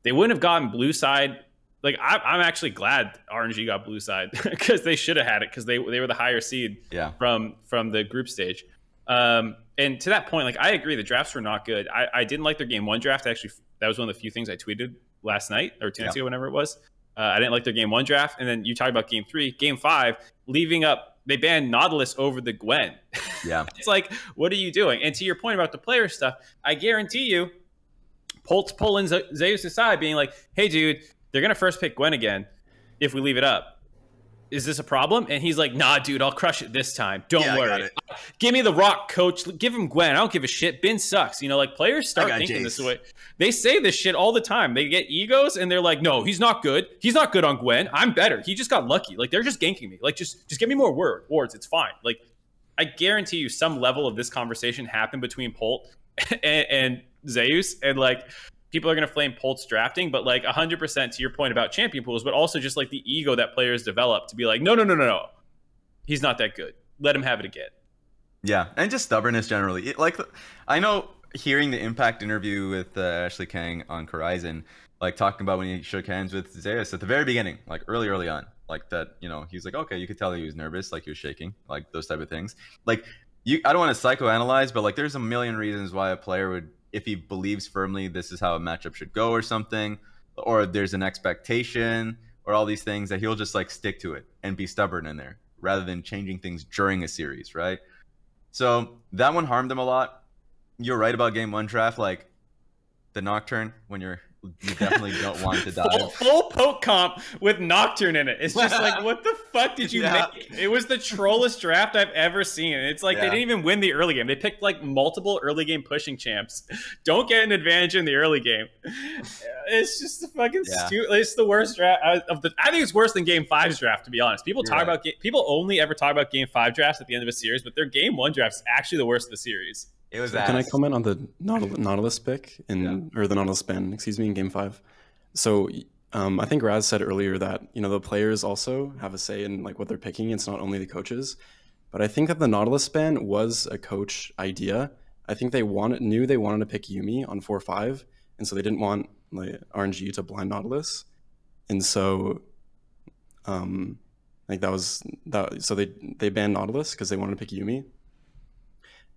they 0.04 0.12
wouldn't 0.12 0.32
have 0.32 0.42
gotten 0.42 0.70
blue 0.70 0.94
side. 0.94 1.38
Like 1.84 1.98
I, 2.02 2.18
I'm 2.18 2.42
actually 2.42 2.72
glad 2.72 3.20
RNG 3.32 3.66
got 3.68 3.86
blue 3.86 4.00
side 4.00 4.30
because 4.44 4.84
they 4.84 4.96
should 4.96 5.18
have 5.18 5.28
had 5.28 5.44
it 5.44 5.52
because 5.52 5.66
they 5.66 5.78
they 5.78 6.00
were 6.00 6.08
the 6.08 6.16
higher 6.16 6.42
seed 6.42 6.78
Yeah. 6.92 7.12
from 7.20 7.56
from 7.68 7.92
the 7.92 8.04
group 8.04 8.30
stage. 8.30 8.64
Um, 9.08 9.56
and 9.78 10.02
to 10.02 10.10
that 10.10 10.28
point, 10.28 10.46
like 10.46 10.58
I 10.60 10.72
agree, 10.72 10.96
the 10.96 11.04
drafts 11.04 11.36
were 11.36 11.42
not 11.42 11.66
good. 11.66 11.88
I, 11.88 12.08
I 12.14 12.24
didn't 12.24 12.44
like 12.44 12.58
their 12.58 12.68
game 12.68 12.86
one 12.88 13.00
draft. 13.00 13.28
Actually, 13.28 13.52
that 13.80 13.88
was 13.88 14.00
one 14.00 14.10
of 14.10 14.16
the 14.16 14.20
few 14.20 14.32
things 14.32 14.50
I 14.50 14.56
tweeted 14.56 14.96
last 15.22 15.52
night 15.52 15.74
or 15.82 15.92
two 15.92 16.04
nights 16.04 16.16
ago, 16.16 16.26
whenever 16.26 16.48
it 16.48 16.52
was. 16.52 16.78
Uh, 17.18 17.22
I 17.22 17.40
didn't 17.40 17.52
like 17.52 17.64
their 17.64 17.74
game 17.74 17.90
one 17.90 18.06
draft, 18.06 18.40
and 18.40 18.48
then 18.48 18.64
you 18.64 18.76
talked 18.76 18.92
about 18.92 19.10
game 19.10 19.26
three, 19.28 19.52
game 19.52 19.76
five, 19.78 20.16
leaving 20.46 20.84
up. 20.84 21.18
They 21.26 21.36
banned 21.36 21.70
Nautilus 21.72 22.16
over 22.18 22.40
the 22.42 22.54
Gwen. 22.54 22.96
Yeah. 23.46 23.66
it's 23.78 23.88
like, 23.88 24.12
what 24.36 24.52
are 24.52 24.56
you 24.56 24.72
doing? 24.72 25.02
And 25.04 25.14
to 25.16 25.24
your 25.24 25.36
point 25.36 25.56
about 25.56 25.72
the 25.72 25.78
player 25.78 26.10
stuff, 26.10 26.36
I 26.66 26.74
guarantee 26.74 27.26
you, 27.30 27.50
Polt's 28.44 28.72
pulling 28.72 29.08
Zeus 29.08 29.64
aside, 29.64 30.00
being 30.00 30.16
like, 30.16 30.34
"Hey, 30.54 30.68
dude, 30.68 31.02
they're 31.32 31.42
gonna 31.42 31.54
first 31.56 31.80
pick 31.80 31.96
Gwen 31.96 32.14
again 32.14 32.46
if 33.00 33.14
we 33.14 33.22
leave 33.22 33.38
it 33.38 33.44
up. 33.44 33.77
Is 34.52 34.66
this 34.66 34.80
a 34.80 34.84
problem?" 34.84 35.28
And 35.30 35.42
he's 35.42 35.58
like, 35.58 35.74
"Nah, 35.74 36.00
dude, 36.00 36.22
I'll 36.22 36.32
crush 36.32 36.62
it 36.62 36.74
this 36.74 36.94
time. 36.94 37.24
Don't 37.30 37.42
Yeah, 37.42 37.58
worry. 37.58 37.90
Give 38.40 38.54
me 38.54 38.62
the 38.62 38.74
rock, 38.74 39.12
coach. 39.12 39.44
Give 39.58 39.74
him 39.74 39.88
Gwen. 39.88 40.12
I 40.12 40.16
don't 40.16 40.32
give 40.32 40.44
a 40.44 40.48
shit. 40.48 40.82
Bin 40.82 40.98
sucks. 41.00 41.42
You 41.42 41.50
know, 41.50 41.58
like 41.58 41.76
players 41.76 42.10
start 42.10 42.32
thinking 42.32 42.64
this 42.64 42.80
way. 42.80 43.00
They 43.38 43.52
say 43.52 43.80
this 43.80 43.96
shit 43.96 44.16
all 44.16 44.32
the 44.32 44.42
time. 44.42 44.74
They 44.74 44.88
get 44.88 45.10
egos 45.10 45.58
and 45.58 45.72
they're 45.72 45.82
like, 45.82 46.02
"No, 46.02 46.24
he's 46.24 46.40
not 46.40 46.62
good. 46.62 46.88
He's 47.00 47.14
not 47.14 47.32
good 47.32 47.44
on 47.44 47.58
Gwen. 47.58 47.90
I'm 47.94 48.14
better. 48.14 48.42
He 48.42 48.56
just 48.56 48.70
got 48.70 48.88
lucky. 48.88 49.16
Like 49.18 49.32
they're 49.32 49.44
just 49.44 49.60
ganking 49.60 49.90
me. 49.90 50.00
Like 50.02 50.16
just 50.16 50.48
just 50.48 50.60
give 50.60 50.70
me 50.70 50.76
more 50.76 50.92
word 50.94 51.24
wards. 51.30 51.54
It's 51.54 51.66
fine. 51.66 51.92
Like 52.04 52.20
I 52.78 52.86
guarantee 52.86 53.38
you, 53.38 53.50
some 53.50 53.80
level 53.80 54.08
of 54.08 54.16
this 54.16 54.30
conversation 54.30 54.86
happened 54.86 55.22
between 55.22 55.52
Polt 55.52 55.88
and, 56.44 56.66
and 56.70 57.02
Zeus, 57.28 57.76
and 57.82 57.98
like 57.98 58.30
people 58.72 58.90
are 58.90 58.96
gonna 58.96 59.08
flame 59.08 59.34
Polt's 59.40 59.66
drafting, 59.66 60.12
but 60.12 60.26
like 60.26 60.44
100% 60.44 61.16
to 61.16 61.22
your 61.22 61.32
point 61.32 61.52
about 61.52 61.72
champion 61.72 62.04
pools, 62.04 62.24
but 62.24 62.34
also 62.34 62.60
just 62.60 62.78
like 62.78 62.90
the 62.90 63.04
ego 63.06 63.36
that 63.36 63.54
players 63.54 63.84
develop 63.84 64.28
to 64.28 64.36
be 64.36 64.46
like, 64.46 64.62
no, 64.62 64.76
no, 64.76 64.84
no, 64.84 64.96
no, 64.96 65.06
no, 65.06 65.28
he's 66.06 66.22
not 66.22 66.38
that 66.40 66.56
good. 66.56 66.74
Let 67.00 67.16
him 67.16 67.24
have 67.24 67.40
it 67.40 67.46
again. 67.46 67.70
Yeah, 68.44 68.68
and 68.76 68.90
just 68.90 69.06
stubbornness 69.06 69.48
generally. 69.48 69.88
It, 69.88 70.00
like, 70.00 70.18
I 70.68 70.80
know 70.80 71.10
hearing 71.34 71.72
the 71.72 71.80
Impact 71.80 72.24
interview 72.24 72.70
with 72.70 72.98
uh, 72.98 73.02
Ashley 73.02 73.46
Kang 73.46 73.84
on 73.90 74.08
Horizon, 74.08 74.66
like 75.02 75.16
talking 75.16 75.46
about 75.46 75.60
when 75.60 75.68
he 75.68 75.82
shook 75.84 76.08
hands 76.08 76.34
with 76.34 76.52
Zeus 76.54 76.94
at 76.94 77.00
the 77.00 77.06
very 77.06 77.26
beginning, 77.26 77.58
like 77.68 77.84
early, 77.88 78.08
early 78.08 78.30
on, 78.30 78.46
like 78.70 78.90
that. 78.90 79.10
You 79.20 79.30
know, 79.30 79.46
he's 79.50 79.66
like, 79.66 79.76
okay, 79.76 79.98
you 79.98 80.08
could 80.08 80.18
tell 80.18 80.34
he 80.34 80.44
was 80.44 80.56
nervous, 80.56 80.92
like 80.92 81.04
he 81.04 81.12
was 81.12 81.18
shaking, 81.18 81.54
like 81.70 81.92
those 81.92 82.08
type 82.08 82.20
of 82.20 82.30
things. 82.30 82.56
Like, 82.86 83.06
you, 83.44 83.60
I 83.66 83.74
don't 83.74 83.80
want 83.80 83.96
to 83.96 84.08
psychoanalyze, 84.08 84.74
but 84.74 84.82
like, 84.82 84.96
there's 84.96 85.16
a 85.16 85.20
million 85.20 85.56
reasons 85.56 85.94
why 85.94 86.12
a 86.12 86.18
player 86.18 86.50
would, 86.50 86.70
if 86.98 87.06
he 87.06 87.16
believes 87.16 87.68
firmly 87.68 88.08
this 88.08 88.32
is 88.32 88.40
how 88.40 88.56
a 88.56 88.60
matchup 88.60 88.96
should 88.96 89.14
go 89.14 89.32
or 89.32 89.42
something, 89.42 89.98
or 90.36 90.66
there's 90.66 90.94
an 90.94 91.04
expectation 91.04 92.18
or 92.44 92.54
all 92.54 92.66
these 92.66 92.84
things 92.84 93.10
that 93.10 93.20
he'll 93.20 93.36
just 93.36 93.56
like 93.56 93.70
stick 93.70 94.00
to 94.00 94.14
it 94.14 94.26
and 94.44 94.58
be 94.58 94.68
stubborn 94.68 95.06
in 95.06 95.16
there 95.16 95.38
rather 95.62 95.86
than 95.86 96.04
changing 96.04 96.40
things 96.40 96.64
during 96.64 97.04
a 97.04 97.08
series, 97.08 97.56
right? 97.56 97.80
So 98.52 99.00
that 99.14 99.34
one 99.34 99.46
harmed 99.46 99.72
him 99.72 99.78
a 99.78 99.86
lot. 99.86 100.24
You're 100.80 100.98
right 100.98 101.14
about 101.14 101.34
game 101.34 101.52
one 101.52 101.68
draft, 101.68 101.98
like 101.98 102.26
the 103.14 103.22
nocturne 103.22 103.74
when 103.88 104.02
you're 104.02 104.22
you 104.62 104.76
definitely 104.76 105.12
don't 105.22 105.42
want 105.44 105.60
to 105.64 105.72
Full, 105.72 106.10
full 106.10 106.44
poke 106.44 106.82
comp 106.82 107.22
with 107.42 107.60
Nocturne 107.60 108.16
in 108.16 108.28
it. 108.28 108.38
It's 108.42 108.54
just 108.54 108.74
like, 108.82 109.04
what 109.04 109.24
the 109.24 109.36
fuck 109.54 109.76
did 109.76 109.92
you 109.94 110.02
Yeah. 110.02 110.28
make? 110.34 110.52
It 110.58 110.68
was 110.70 110.86
the 110.86 110.98
trollest 110.98 111.62
draft 111.62 111.96
I've 111.96 112.10
ever 112.12 112.44
seen. 112.44 112.74
It's 112.74 113.04
like 113.04 113.18
they 113.18 113.26
didn't 113.26 113.40
even 113.40 113.64
win 113.64 113.80
the 113.80 113.94
early 113.94 114.14
game. 114.14 114.28
They 114.28 114.36
picked 114.36 114.62
like 114.62 114.84
multiple 114.84 115.40
early 115.44 115.66
game 115.66 115.84
pushing 115.84 116.18
champs. 116.18 116.64
Don't 117.04 117.28
get 117.30 117.44
an 117.44 117.52
advantage 117.52 117.96
in 117.96 118.06
the 118.06 118.16
early 118.16 118.40
game. 118.40 118.68
It's 119.68 120.00
just 120.00 120.22
the 120.22 120.28
fucking 120.30 120.64
Yeah. 120.68 120.86
stupid. 120.88 121.14
It's 121.16 121.36
the 121.36 121.46
worst 121.46 121.78
draft 121.78 122.02
uh, 122.04 122.20
of 122.30 122.42
the. 122.42 122.52
I 122.60 122.72
think 122.72 122.84
it's 122.84 122.94
worse 122.94 123.14
than 123.14 123.24
Game 123.24 123.46
Five's 123.46 123.80
draft, 123.80 124.06
to 124.06 124.12
be 124.12 124.20
honest. 124.20 124.46
People 124.46 124.64
You're 124.66 124.78
talk 124.78 124.88
right. 124.88 124.96
about 124.96 125.20
people 125.20 125.46
only 125.48 125.80
ever 125.80 125.94
talk 125.94 126.12
about 126.12 126.32
Game 126.32 126.48
Five 126.52 126.74
drafts 126.74 127.02
at 127.02 127.08
the 127.08 127.16
end 127.16 127.24
of 127.24 127.28
a 127.30 127.34
series, 127.34 127.64
but 127.64 127.76
their 127.76 127.86
Game 127.86 128.16
One 128.16 128.32
draft 128.32 128.56
is 128.56 128.64
actually 128.68 129.00
the 129.00 129.06
worst 129.06 129.28
of 129.28 129.32
the 129.32 129.38
series. 129.38 129.88
It 130.12 130.22
was 130.22 130.32
Can 130.32 130.56
I 130.56 130.64
comment 130.64 130.94
on 130.94 131.02
the 131.02 131.16
Nautil- 131.44 131.78
Nautilus 131.78 132.18
pick 132.20 132.62
in 132.70 133.12
or 133.16 133.28
the 133.28 133.36
Nautilus 133.36 133.62
ban, 133.62 133.94
excuse 133.94 134.18
me, 134.18 134.28
in 134.28 134.34
game 134.34 134.50
five? 134.50 134.82
So 135.34 135.70
um, 136.14 136.40
I 136.40 136.46
think 136.46 136.64
Raz 136.64 136.88
said 136.88 137.02
earlier 137.02 137.38
that 137.38 137.62
you 137.74 137.82
know 137.82 137.90
the 137.90 138.00
players 138.00 138.44
also 138.44 138.94
have 139.02 139.14
a 139.14 139.18
say 139.18 139.44
in 139.44 139.64
like 139.64 139.78
what 139.80 139.88
they're 139.88 139.98
picking. 139.98 140.32
It's 140.32 140.48
not 140.48 140.60
only 140.60 140.80
the 140.80 140.86
coaches, 140.86 141.36
but 141.92 142.02
I 142.02 142.08
think 142.08 142.30
that 142.30 142.40
the 142.40 142.48
Nautilus 142.48 142.88
ban 142.88 143.26
was 143.26 143.68
a 143.68 143.78
coach 143.78 144.32
idea. 144.40 144.92
I 145.28 145.34
think 145.34 145.52
they 145.52 145.64
wanted 145.64 146.02
knew 146.02 146.26
they 146.26 146.38
wanted 146.38 146.60
to 146.60 146.66
pick 146.66 146.84
Yuumi 146.84 147.28
on 147.28 147.42
four 147.42 147.60
five, 147.60 148.06
and 148.38 148.48
so 148.48 148.56
they 148.56 148.62
didn't 148.62 148.80
want 148.80 149.10
like 149.32 149.60
RNG 149.76 150.14
to 150.14 150.24
blind 150.24 150.50
Nautilus, 150.50 151.04
and 151.70 151.84
so 151.84 152.42
um, 153.46 154.00
like 154.48 154.62
that 154.62 154.72
was 154.72 155.04
that. 155.26 155.62
So 155.64 155.76
they 155.76 155.92
they 156.20 156.30
banned 156.30 156.54
Nautilus 156.54 156.92
because 156.92 157.10
they 157.10 157.18
wanted 157.18 157.38
to 157.38 157.46
pick 157.46 157.50
Yuumi. 157.50 157.84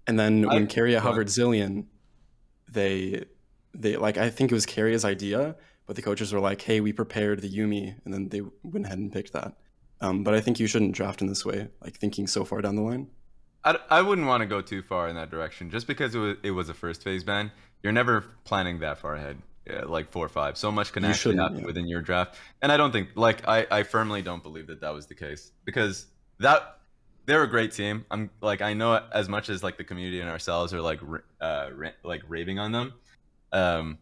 And 0.07 0.19
then 0.19 0.45
I- 0.45 0.55
when 0.55 0.67
Keria 0.67 0.95
go 0.95 1.01
hovered 1.01 1.29
Zilean, 1.29 1.87
they 2.71 3.25
they 3.75 3.97
like 3.97 4.19
I 4.19 4.31
think 4.31 4.51
it 4.51 4.55
was 4.55 4.67
Keria's 4.67 5.05
idea, 5.05 5.57
but 5.87 5.97
the 5.97 6.03
coaches 6.03 6.33
were 6.33 6.41
like, 6.41 6.63
"Hey, 6.63 6.81
we 6.81 6.93
prepared 6.93 7.41
the 7.41 7.51
Yuumi," 7.51 7.95
and 8.05 8.13
then 8.15 8.29
they 8.29 8.43
went 8.63 8.87
ahead 8.87 8.99
and 8.99 9.13
picked 9.13 9.33
that. 9.33 9.57
Um, 10.01 10.25
but 10.25 10.35
I 10.35 10.41
think 10.41 10.59
you 10.59 10.67
shouldn't 10.67 10.93
draft 10.93 11.21
in 11.21 11.29
this 11.29 11.45
way, 11.45 11.69
like 11.85 11.97
thinking 11.97 12.27
so 12.27 12.45
far 12.45 12.63
down 12.63 12.75
the 12.75 12.83
line. 12.83 13.09
I, 13.65 13.79
I 13.91 14.03
wouldn't 14.03 14.27
want 14.27 14.41
to 14.41 14.47
go 14.47 14.63
too 14.63 14.81
far 14.83 15.09
in 15.09 15.17
that 15.17 15.31
direction. 15.31 15.71
Just 15.71 15.87
because 15.87 16.15
it 16.15 16.19
was, 16.19 16.37
it 16.43 16.51
was 16.53 16.71
a 16.71 16.75
first 16.75 17.03
phase 17.05 17.23
ban, 17.23 17.53
you're 17.83 17.93
never 17.93 18.25
planning 18.45 18.79
that 18.81 18.99
far 18.99 19.17
ahead. 19.17 19.37
Yeah, 19.67 19.85
like 19.85 20.11
four 20.11 20.25
or 20.25 20.31
five. 20.31 20.57
So 20.57 20.73
much 20.73 20.93
can 20.93 21.03
You 21.03 21.11
actually 21.11 21.37
happen 21.37 21.59
yeah. 21.59 21.67
within 21.67 21.87
your 21.87 22.01
draft. 22.01 22.37
And 22.63 22.73
I 22.73 22.79
don't 22.79 22.93
think, 22.93 23.11
like, 23.15 23.47
I, 23.47 23.67
I 23.71 23.83
firmly 23.83 24.23
don't 24.23 24.43
believe 24.43 24.69
that 24.69 24.81
that 24.81 24.95
was 24.95 25.07
the 25.07 25.15
case 25.15 25.53
because 25.67 26.07
that 26.39 26.79
they're 27.27 27.43
a 27.43 27.49
great 27.49 27.73
team. 27.73 28.05
I'm 28.11 28.31
like, 28.41 28.61
I 28.61 28.75
know 28.75 29.03
as 29.13 29.29
much 29.29 29.49
as 29.49 29.63
like 29.63 29.77
the 29.77 29.85
community 29.85 30.21
and 30.21 30.29
ourselves 30.29 30.75
are 30.75 30.81
like, 30.81 31.01
uh, 31.41 31.71
like 32.03 32.23
raving 32.29 32.59
on 32.59 32.73
them. 32.73 32.95
Um, 33.53 33.99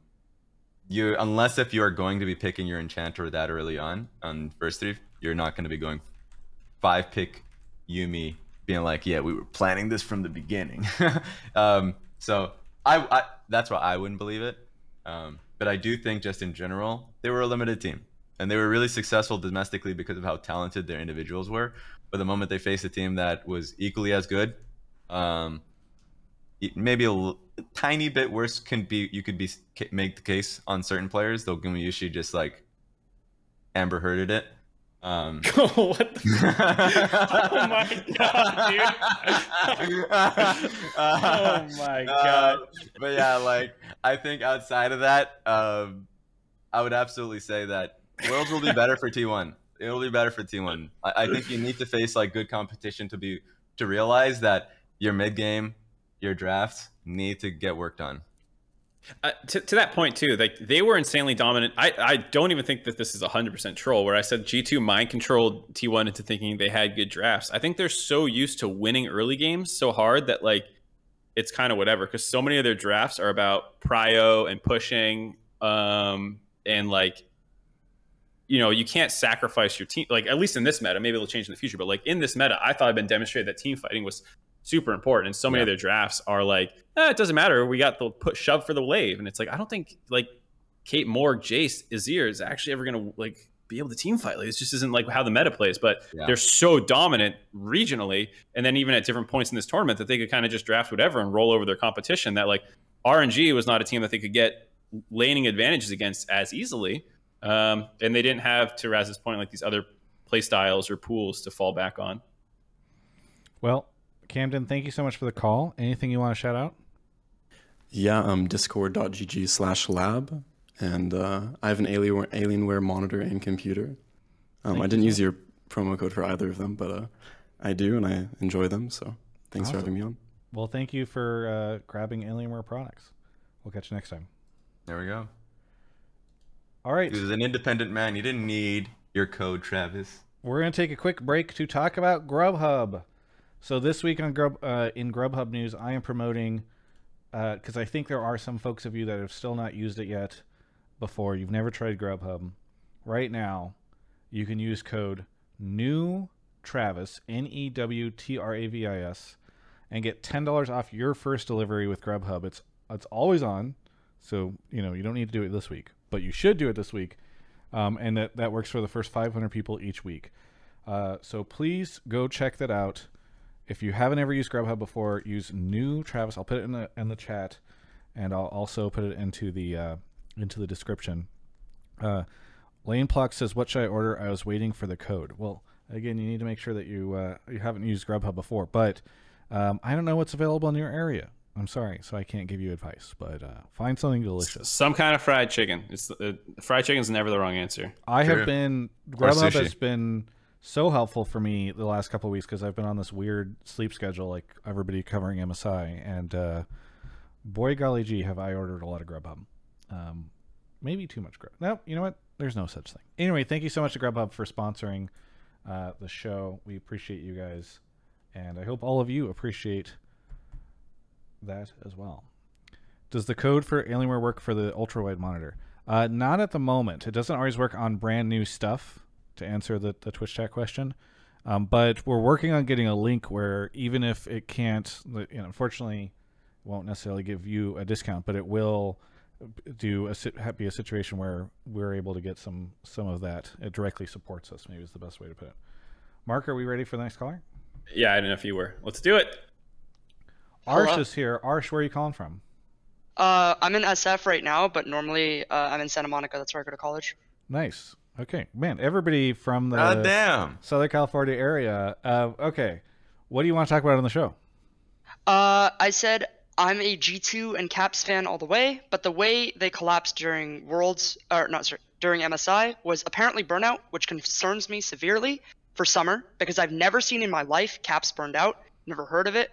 you 0.88 1.16
unless 1.18 1.58
if 1.58 1.74
you 1.74 1.82
are 1.82 1.90
going 1.90 2.20
to 2.20 2.26
be 2.26 2.34
picking 2.34 2.66
your 2.66 2.80
enchanter 2.80 3.28
that 3.30 3.50
early 3.50 3.78
on 3.78 4.08
on 4.22 4.52
first 4.58 4.80
three, 4.80 4.96
you're 5.20 5.34
not 5.34 5.54
going 5.54 5.64
to 5.64 5.70
be 5.70 5.76
going 5.76 6.00
five 6.80 7.10
pick 7.10 7.44
Yuumi 7.88 8.36
being 8.66 8.82
like, 8.82 9.06
yeah, 9.06 9.20
we 9.20 9.32
were 9.32 9.44
planning 9.44 9.88
this 9.88 10.02
from 10.02 10.22
the 10.22 10.28
beginning. 10.28 10.86
um, 11.54 11.94
so 12.18 12.52
I, 12.84 13.06
I 13.10 13.22
that's 13.48 13.70
why 13.70 13.78
I 13.78 13.96
wouldn't 13.96 14.18
believe 14.18 14.42
it. 14.42 14.56
Um, 15.04 15.38
but 15.58 15.68
I 15.68 15.76
do 15.76 15.96
think 15.96 16.22
just 16.22 16.42
in 16.42 16.54
general, 16.54 17.08
they 17.22 17.30
were 17.30 17.40
a 17.40 17.46
limited 17.46 17.80
team 17.80 18.04
and 18.38 18.50
they 18.50 18.56
were 18.56 18.68
really 18.68 18.88
successful 18.88 19.38
domestically 19.38 19.94
because 19.94 20.16
of 20.16 20.24
how 20.24 20.36
talented 20.36 20.86
their 20.86 21.00
individuals 21.00 21.50
were. 21.50 21.74
But 22.10 22.18
the 22.18 22.24
moment 22.24 22.50
they 22.50 22.58
faced 22.58 22.84
a 22.84 22.88
team 22.88 23.16
that 23.16 23.46
was 23.46 23.74
equally 23.78 24.12
as 24.12 24.26
good, 24.26 24.54
um, 25.10 25.62
maybe 26.74 27.04
a 27.04 27.10
l- 27.10 27.38
tiny 27.74 28.08
bit 28.08 28.30
worse 28.30 28.58
can 28.58 28.82
be 28.84 29.08
you 29.12 29.22
could 29.22 29.38
be 29.38 29.50
make 29.90 30.16
the 30.16 30.22
case 30.22 30.60
on 30.66 30.82
certain 30.82 31.08
players. 31.08 31.44
Though 31.44 31.56
Gumayushi 31.56 32.10
just 32.10 32.34
like 32.34 32.62
Amber 33.74 34.00
Hearded 34.00 34.30
it. 34.30 34.46
Um, 35.00 35.42
oh, 35.56 35.68
what 35.96 36.14
the? 36.14 36.20
oh 37.52 37.68
my 37.68 38.04
god, 38.16 38.68
dude! 39.88 40.06
oh 40.98 41.68
my 41.78 42.04
god. 42.04 42.58
Uh, 42.62 42.66
but 42.98 43.12
yeah, 43.12 43.36
like 43.36 43.74
I 44.02 44.16
think 44.16 44.42
outside 44.42 44.90
of 44.90 45.00
that, 45.00 45.40
um, 45.46 46.08
I 46.72 46.82
would 46.82 46.92
absolutely 46.92 47.40
say 47.40 47.66
that 47.66 48.00
Worlds 48.28 48.50
will 48.50 48.60
be 48.60 48.72
better 48.72 48.96
for 48.96 49.08
T1. 49.08 49.54
It'll 49.80 50.00
be 50.00 50.10
better 50.10 50.30
for 50.30 50.42
T1. 50.42 50.90
I, 51.04 51.12
I 51.16 51.26
think 51.26 51.50
you 51.50 51.58
need 51.58 51.78
to 51.78 51.86
face 51.86 52.16
like 52.16 52.32
good 52.32 52.48
competition 52.48 53.08
to 53.10 53.16
be 53.16 53.40
to 53.76 53.86
realize 53.86 54.40
that 54.40 54.72
your 54.98 55.12
mid 55.12 55.36
game, 55.36 55.74
your 56.20 56.34
drafts 56.34 56.88
need 57.04 57.40
to 57.40 57.50
get 57.50 57.76
work 57.76 57.96
done. 57.96 58.22
Uh, 59.22 59.30
to, 59.46 59.60
to 59.60 59.76
that 59.76 59.92
point 59.92 60.16
too, 60.16 60.36
like 60.36 60.58
they 60.60 60.82
were 60.82 60.96
insanely 60.96 61.34
dominant. 61.34 61.72
I, 61.78 61.92
I 61.96 62.16
don't 62.16 62.50
even 62.50 62.64
think 62.64 62.84
that 62.84 62.98
this 62.98 63.14
is 63.14 63.22
hundred 63.22 63.52
percent 63.52 63.76
troll. 63.76 64.04
Where 64.04 64.16
I 64.16 64.20
said 64.20 64.46
G 64.46 64.62
two 64.62 64.80
mind 64.80 65.10
controlled 65.10 65.74
T 65.74 65.88
one 65.88 66.08
into 66.08 66.22
thinking 66.22 66.58
they 66.58 66.68
had 66.68 66.94
good 66.94 67.08
drafts. 67.08 67.50
I 67.50 67.58
think 67.58 67.76
they're 67.76 67.88
so 67.88 68.26
used 68.26 68.58
to 68.60 68.68
winning 68.68 69.06
early 69.06 69.36
games 69.36 69.72
so 69.72 69.92
hard 69.92 70.26
that 70.26 70.42
like 70.42 70.66
it's 71.36 71.50
kind 71.50 71.72
of 71.72 71.78
whatever 71.78 72.04
because 72.04 72.26
so 72.26 72.42
many 72.42 72.58
of 72.58 72.64
their 72.64 72.74
drafts 72.74 73.18
are 73.18 73.28
about 73.28 73.80
prio 73.80 74.50
and 74.50 74.62
pushing, 74.62 75.36
um, 75.60 76.40
and 76.66 76.90
like 76.90 77.22
you 78.48 78.58
know 78.58 78.70
you 78.70 78.84
can't 78.84 79.12
sacrifice 79.12 79.78
your 79.78 79.86
team. 79.86 80.06
Like 80.10 80.26
at 80.26 80.38
least 80.38 80.56
in 80.56 80.64
this 80.64 80.82
meta, 80.82 80.98
maybe 80.98 81.14
it'll 81.14 81.26
change 81.26 81.46
in 81.48 81.52
the 81.52 81.58
future. 81.58 81.78
But 81.78 81.86
like 81.86 82.04
in 82.06 82.18
this 82.18 82.34
meta, 82.34 82.58
I 82.64 82.72
thought 82.72 82.88
I'd 82.88 82.94
been 82.94 83.06
demonstrated 83.06 83.46
that 83.48 83.58
team 83.58 83.76
fighting 83.76 84.02
was 84.04 84.22
super 84.62 84.92
important. 84.92 85.26
And 85.28 85.36
so 85.36 85.48
many 85.50 85.60
Yeah. 85.60 85.62
of 85.62 85.66
their 85.68 85.76
drafts 85.76 86.20
are 86.26 86.42
like, 86.42 86.72
eh, 86.96 87.10
it 87.10 87.16
doesn't 87.16 87.34
matter. 87.34 87.64
We 87.64 87.78
got 87.78 87.98
the 87.98 88.10
put 88.10 88.36
shove 88.36 88.66
for 88.66 88.74
the 88.74 88.82
wave, 88.84 89.18
and 89.20 89.28
it's 89.28 89.38
like 89.38 89.48
I 89.48 89.56
don't 89.56 89.70
think 89.70 89.96
like 90.10 90.28
Kate 90.84 91.06
Morg, 91.06 91.42
Jace, 91.42 91.86
Azir 91.92 92.28
is 92.28 92.40
actually 92.40 92.72
ever 92.72 92.84
gonna 92.84 93.12
like 93.16 93.36
be 93.68 93.76
able 93.76 93.90
to 93.90 93.94
team 93.94 94.16
fight. 94.16 94.38
Like 94.38 94.46
this 94.46 94.58
just 94.58 94.72
isn't 94.72 94.92
like 94.92 95.06
how 95.10 95.22
the 95.22 95.30
meta 95.30 95.50
plays. 95.50 95.76
But 95.76 96.02
Yeah. 96.14 96.24
they're 96.26 96.36
so 96.36 96.80
dominant 96.80 97.36
regionally, 97.54 98.28
and 98.54 98.64
then 98.64 98.76
even 98.78 98.94
at 98.94 99.04
different 99.04 99.28
points 99.28 99.50
in 99.52 99.56
this 99.56 99.66
tournament 99.66 99.98
that 99.98 100.08
they 100.08 100.16
could 100.16 100.30
kind 100.30 100.46
of 100.46 100.50
just 100.50 100.64
draft 100.64 100.90
whatever 100.90 101.20
and 101.20 101.34
roll 101.34 101.52
over 101.52 101.66
their 101.66 101.76
competition. 101.76 102.32
That 102.34 102.48
like 102.48 102.62
RNG 103.04 103.52
was 103.52 103.66
not 103.66 103.82
a 103.82 103.84
team 103.84 104.00
that 104.00 104.10
they 104.10 104.18
could 104.18 104.32
get 104.32 104.70
laning 105.10 105.46
advantages 105.46 105.90
against 105.90 106.30
as 106.30 106.54
easily, 106.54 107.04
um, 107.42 107.86
and 108.00 108.14
they 108.14 108.22
didn't 108.22 108.40
have 108.40 108.76
to 108.76 108.88
Raz's 108.88 109.18
point 109.18 109.38
like 109.38 109.50
these 109.50 109.62
other 109.62 109.84
play 110.26 110.40
styles 110.40 110.90
or 110.90 110.96
pools 110.96 111.42
to 111.42 111.50
fall 111.50 111.72
back 111.72 111.98
on. 111.98 112.20
Well, 113.60 113.86
Camden, 114.28 114.66
thank 114.66 114.84
you 114.84 114.90
so 114.90 115.02
much 115.02 115.16
for 115.16 115.24
the 115.24 115.32
call. 115.32 115.74
Anything 115.78 116.10
you 116.10 116.20
want 116.20 116.34
to 116.34 116.40
shout 116.40 116.54
out? 116.54 116.74
Yeah, 117.90 118.20
um, 118.20 118.46
discord.gg 118.46 119.48
slash 119.48 119.88
lab. 119.88 120.44
And 120.80 121.12
uh, 121.12 121.40
I 121.62 121.68
have 121.68 121.80
an 121.80 121.86
Alienware, 121.86 122.28
Alienware 122.28 122.82
monitor 122.82 123.20
and 123.20 123.42
computer. 123.42 123.96
Um, 124.64 124.80
I 124.80 124.86
didn't 124.86 125.02
so 125.02 125.06
use 125.06 125.20
your 125.20 125.34
promo 125.70 125.98
code 125.98 126.12
for 126.12 126.24
either 126.24 126.48
of 126.48 126.58
them, 126.58 126.74
but 126.74 126.90
uh, 126.90 127.06
I 127.60 127.72
do, 127.72 127.96
and 127.96 128.06
I 128.06 128.28
enjoy 128.40 128.68
them. 128.68 128.90
So 128.90 129.16
thanks 129.50 129.70
for 129.70 129.78
having 129.78 129.94
me 129.94 130.02
on. 130.02 130.16
Well, 130.52 130.66
thank 130.66 130.92
you 130.92 131.04
for 131.04 131.48
uh, 131.48 131.78
grabbing 131.86 132.22
Alienware 132.22 132.64
products. 132.64 133.10
We'll 133.64 133.72
catch 133.72 133.90
you 133.90 133.96
next 133.96 134.10
time. 134.10 134.28
There 134.86 134.98
we 134.98 135.06
go. 135.06 135.28
All 136.88 136.94
right. 136.94 137.12
He 137.12 137.20
was 137.20 137.28
an 137.28 137.42
independent 137.42 137.90
man. 137.90 138.16
You 138.16 138.22
didn't 138.22 138.46
need 138.46 138.88
your 139.12 139.26
code, 139.26 139.62
Travis. 139.62 140.20
We're 140.42 140.60
going 140.60 140.72
to 140.72 140.76
take 140.76 140.90
a 140.90 140.96
quick 140.96 141.20
break 141.20 141.52
to 141.52 141.66
talk 141.66 141.98
about 141.98 142.26
Grubhub. 142.26 143.02
So 143.60 143.78
this 143.78 144.02
week 144.02 144.22
on 144.22 144.32
Grub 144.32 144.56
uh, 144.62 144.88
in 144.94 145.12
Grubhub 145.12 145.50
news, 145.50 145.74
I 145.74 145.92
am 145.92 146.00
promoting 146.00 146.62
because 147.30 147.76
I 147.76 147.84
think 147.84 148.08
there 148.08 148.22
are 148.22 148.38
some 148.38 148.56
folks 148.56 148.86
of 148.86 148.96
you 148.96 149.04
that 149.04 149.20
have 149.20 149.30
still 149.30 149.54
not 149.54 149.74
used 149.74 149.98
it 149.98 150.06
yet. 150.06 150.40
Before 150.98 151.36
you've 151.36 151.50
never 151.50 151.70
tried 151.70 151.98
Grubhub, 151.98 152.52
right 153.04 153.30
now 153.30 153.74
you 154.30 154.46
can 154.46 154.58
use 154.58 154.82
code 154.82 155.26
New 155.58 156.30
Travis 156.62 157.20
N 157.28 157.46
E 157.48 157.68
W 157.68 158.10
T 158.10 158.38
R 158.38 158.54
A 158.54 158.66
V 158.66 158.86
I 158.86 159.02
S 159.02 159.36
and 159.90 160.02
get 160.02 160.22
ten 160.22 160.42
dollars 160.42 160.70
off 160.70 160.94
your 160.94 161.12
first 161.12 161.46
delivery 161.46 161.86
with 161.86 162.00
Grubhub. 162.00 162.46
It's 162.46 162.62
it's 162.88 163.04
always 163.10 163.42
on, 163.42 163.74
so 164.18 164.54
you 164.72 164.80
know 164.80 164.94
you 164.94 165.02
don't 165.02 165.12
need 165.12 165.30
to 165.30 165.38
do 165.38 165.42
it 165.42 165.52
this 165.52 165.68
week, 165.68 165.90
but 166.10 166.22
you 166.22 166.32
should 166.32 166.56
do 166.56 166.68
it 166.68 166.74
this 166.74 166.92
week, 166.92 167.16
um, 167.72 167.98
and 168.00 168.16
that 168.16 168.36
that 168.36 168.52
works 168.52 168.70
for 168.70 168.80
the 168.80 168.88
first 168.88 169.12
500 169.12 169.48
people 169.48 169.80
each 169.80 170.04
week. 170.04 170.30
Uh, 170.86 171.18
so 171.20 171.44
please 171.44 172.00
go 172.08 172.28
check 172.28 172.56
that 172.56 172.70
out. 172.70 173.06
If 173.66 173.82
you 173.82 173.92
haven't 173.92 174.18
ever 174.18 174.32
used 174.32 174.50
Grubhub 174.50 174.78
before, 174.78 175.22
use 175.26 175.52
new 175.52 176.02
Travis. 176.02 176.38
I'll 176.38 176.44
put 176.44 176.58
it 176.58 176.64
in 176.64 176.72
the 176.72 176.90
in 176.96 177.08
the 177.08 177.16
chat, 177.16 177.58
and 178.16 178.32
I'll 178.32 178.46
also 178.46 178.88
put 178.88 179.04
it 179.04 179.18
into 179.18 179.52
the 179.52 179.76
uh, 179.76 179.96
into 180.36 180.58
the 180.60 180.66
description. 180.66 181.28
Uh, 182.00 182.24
Lane 182.86 183.06
Plock 183.06 183.34
says, 183.34 183.54
"What 183.54 183.68
should 183.68 183.82
I 183.82 183.86
order?" 183.86 184.18
I 184.18 184.30
was 184.30 184.46
waiting 184.46 184.72
for 184.72 184.86
the 184.86 184.96
code. 184.96 185.32
Well, 185.36 185.62
again, 185.90 186.18
you 186.18 186.26
need 186.26 186.38
to 186.38 186.46
make 186.46 186.58
sure 186.58 186.72
that 186.72 186.86
you 186.86 187.12
uh, 187.14 187.36
you 187.50 187.58
haven't 187.58 187.84
used 187.84 188.06
Grubhub 188.06 188.34
before, 188.34 188.64
but 188.64 189.02
um, 189.50 189.80
I 189.82 189.94
don't 189.94 190.06
know 190.06 190.16
what's 190.16 190.34
available 190.34 190.68
in 190.70 190.74
your 190.74 190.90
area. 190.90 191.30
I'm 191.58 191.66
sorry, 191.66 191.98
so 192.02 192.16
I 192.16 192.22
can't 192.22 192.46
give 192.46 192.60
you 192.60 192.72
advice. 192.72 193.14
But 193.18 193.42
uh, 193.42 193.62
find 193.72 193.98
something 193.98 194.22
delicious. 194.22 194.68
Some 194.68 194.94
kind 194.94 195.14
of 195.14 195.20
fried 195.22 195.50
chicken. 195.50 195.84
It's 195.90 196.10
uh, 196.10 196.32
fried 196.60 196.84
chicken 196.84 197.00
is 197.00 197.10
never 197.10 197.30
the 197.30 197.38
wrong 197.38 197.56
answer. 197.56 197.92
I 198.06 198.24
True. 198.24 198.36
have 198.36 198.46
been 198.46 198.90
Grubhub 199.10 199.50
sushi. 199.50 199.62
has 199.62 199.74
been 199.74 200.28
so 200.60 200.90
helpful 200.90 201.24
for 201.24 201.40
me 201.40 201.72
the 201.72 201.84
last 201.84 202.08
couple 202.08 202.28
of 202.28 202.32
weeks 202.32 202.46
because 202.46 202.62
I've 202.62 202.76
been 202.76 202.84
on 202.84 202.96
this 202.96 203.12
weird 203.12 203.56
sleep 203.64 203.92
schedule, 203.92 204.28
like 204.28 204.46
everybody 204.64 205.02
covering 205.02 205.38
MSI, 205.40 206.00
and 206.04 206.34
uh, 206.34 206.62
boy 207.44 207.74
golly 207.74 208.04
gee, 208.04 208.22
have 208.22 208.38
I 208.38 208.54
ordered 208.54 208.82
a 208.82 208.86
lot 208.86 209.00
of 209.00 209.08
Grubhub. 209.08 209.38
Um, 209.90 210.30
maybe 210.80 211.06
too 211.06 211.20
much 211.20 211.38
Grub. 211.38 211.52
No, 211.60 211.80
you 211.86 211.96
know 211.96 212.02
what? 212.02 212.18
There's 212.38 212.54
no 212.54 212.66
such 212.66 212.92
thing. 212.92 213.02
Anyway, 213.18 213.42
thank 213.42 213.64
you 213.64 213.68
so 213.68 213.82
much 213.82 213.94
to 213.94 213.98
Grubhub 213.98 214.32
for 214.32 214.44
sponsoring 214.44 215.08
uh, 215.68 215.92
the 216.00 216.08
show. 216.08 216.60
We 216.64 216.76
appreciate 216.76 217.20
you 217.20 217.34
guys, 217.34 217.80
and 218.32 218.60
I 218.60 218.64
hope 218.64 218.84
all 218.84 219.00
of 219.00 219.10
you 219.10 219.28
appreciate 219.28 219.96
that 221.42 221.72
as 221.84 221.96
well. 221.96 222.24
Does 223.10 223.26
the 223.26 223.34
code 223.34 223.64
for 223.64 223.82
Alienware 223.84 224.20
work 224.20 224.40
for 224.40 224.54
the 224.54 224.74
ultra 224.74 225.02
wide 225.02 225.18
monitor? 225.18 225.56
Uh, 225.86 226.08
not 226.10 226.40
at 226.40 226.50
the 226.50 226.58
moment. 226.58 227.06
It 227.06 227.12
doesn't 227.12 227.34
always 227.34 227.56
work 227.56 227.74
on 227.74 227.96
brand 227.96 228.28
new 228.28 228.44
stuff. 228.44 229.00
To 229.36 229.46
answer 229.46 229.78
the, 229.78 229.94
the 230.00 230.10
Twitch 230.10 230.34
chat 230.34 230.50
question, 230.50 230.94
um, 231.46 231.66
but 231.66 232.04
we're 232.04 232.20
working 232.20 232.50
on 232.50 232.64
getting 232.64 232.88
a 232.88 232.94
link 232.96 233.30
where 233.30 233.70
even 233.72 234.02
if 234.02 234.26
it 234.26 234.48
can't, 234.48 234.98
you 235.06 235.26
know, 235.30 235.44
unfortunately, 235.44 236.12
won't 236.64 236.86
necessarily 236.86 237.22
give 237.22 237.46
you 237.46 237.78
a 237.78 237.84
discount, 237.84 238.26
but 238.26 238.34
it 238.34 238.44
will 238.44 238.98
do 239.76 240.08
a 240.08 240.52
be 240.52 240.66
a 240.66 240.70
situation 240.70 241.18
where 241.18 241.50
we're 241.64 241.94
able 241.94 242.14
to 242.14 242.20
get 242.20 242.36
some 242.36 242.72
some 242.82 243.06
of 243.06 243.20
that. 243.20 243.52
It 243.60 243.72
directly 243.72 244.06
supports 244.06 244.50
us. 244.50 244.66
Maybe 244.68 244.82
is 244.82 244.90
the 244.90 244.98
best 244.98 245.20
way 245.20 245.28
to 245.28 245.34
put 245.34 245.48
it. 245.48 245.54
Mark, 246.26 246.48
are 246.48 246.54
we 246.54 246.64
ready 246.64 246.84
for 246.84 246.96
the 246.96 247.04
next 247.04 247.16
caller? 247.16 247.40
Yeah, 247.94 248.12
I 248.12 248.16
didn't 248.16 248.30
know 248.30 248.34
if 248.34 248.44
you 248.44 248.56
were. 248.56 248.74
Let's 248.82 249.00
do 249.00 249.16
it. 249.16 249.38
Arsh 250.66 250.86
Hello? 250.86 251.00
is 251.00 251.14
here. 251.14 251.40
Arsh, 251.44 251.70
where 251.72 251.80
are 251.80 251.82
you 251.82 251.90
calling 251.90 252.12
from? 252.12 252.40
Uh, 253.16 253.54
I'm 253.60 253.74
in 253.74 253.82
SF 253.82 254.26
right 254.26 254.44
now, 254.44 254.68
but 254.68 254.86
normally 254.86 255.44
uh, 255.48 255.54
I'm 255.54 255.80
in 255.80 255.88
Santa 255.88 256.08
Monica. 256.08 256.38
That's 256.38 256.54
where 256.54 256.60
I 256.60 256.64
go 256.64 256.70
to 256.70 256.76
college. 256.76 257.16
Nice. 257.48 257.96
Okay, 258.20 258.46
man. 258.54 258.78
Everybody 258.80 259.32
from 259.32 259.70
the 259.70 259.76
God 259.76 260.02
damn. 260.04 260.58
Southern 260.60 260.88
California 260.88 261.34
area. 261.34 261.96
Uh, 262.04 262.32
okay, 262.40 262.82
what 263.28 263.42
do 263.42 263.48
you 263.48 263.54
want 263.54 263.68
to 263.68 263.74
talk 263.74 263.82
about 263.82 263.96
on 263.96 264.04
the 264.04 264.10
show? 264.10 264.34
Uh, 265.26 265.70
I 265.78 265.90
said 265.90 266.26
I'm 266.56 266.80
a 266.80 266.96
G2 266.96 267.58
and 267.58 267.70
Caps 267.70 268.02
fan 268.02 268.26
all 268.26 268.38
the 268.38 268.44
way, 268.44 268.80
but 268.90 269.02
the 269.02 269.10
way 269.10 269.52
they 269.52 269.70
collapsed 269.70 270.16
during 270.16 270.66
Worlds, 270.66 271.16
or 271.30 271.48
not 271.48 271.66
sorry, 271.66 271.80
during 272.00 272.20
MSI 272.22 272.74
was 272.82 273.02
apparently 273.06 273.44
burnout, 273.44 273.78
which 273.90 274.08
concerns 274.08 274.68
me 274.68 274.80
severely 274.80 275.40
for 275.74 275.84
summer 275.84 276.24
because 276.38 276.58
I've 276.58 276.72
never 276.72 277.00
seen 277.00 277.22
in 277.22 277.30
my 277.30 277.42
life 277.42 277.80
Caps 277.82 278.10
burned 278.12 278.36
out, 278.36 278.60
never 278.86 279.04
heard 279.04 279.28
of 279.28 279.36
it. 279.36 279.50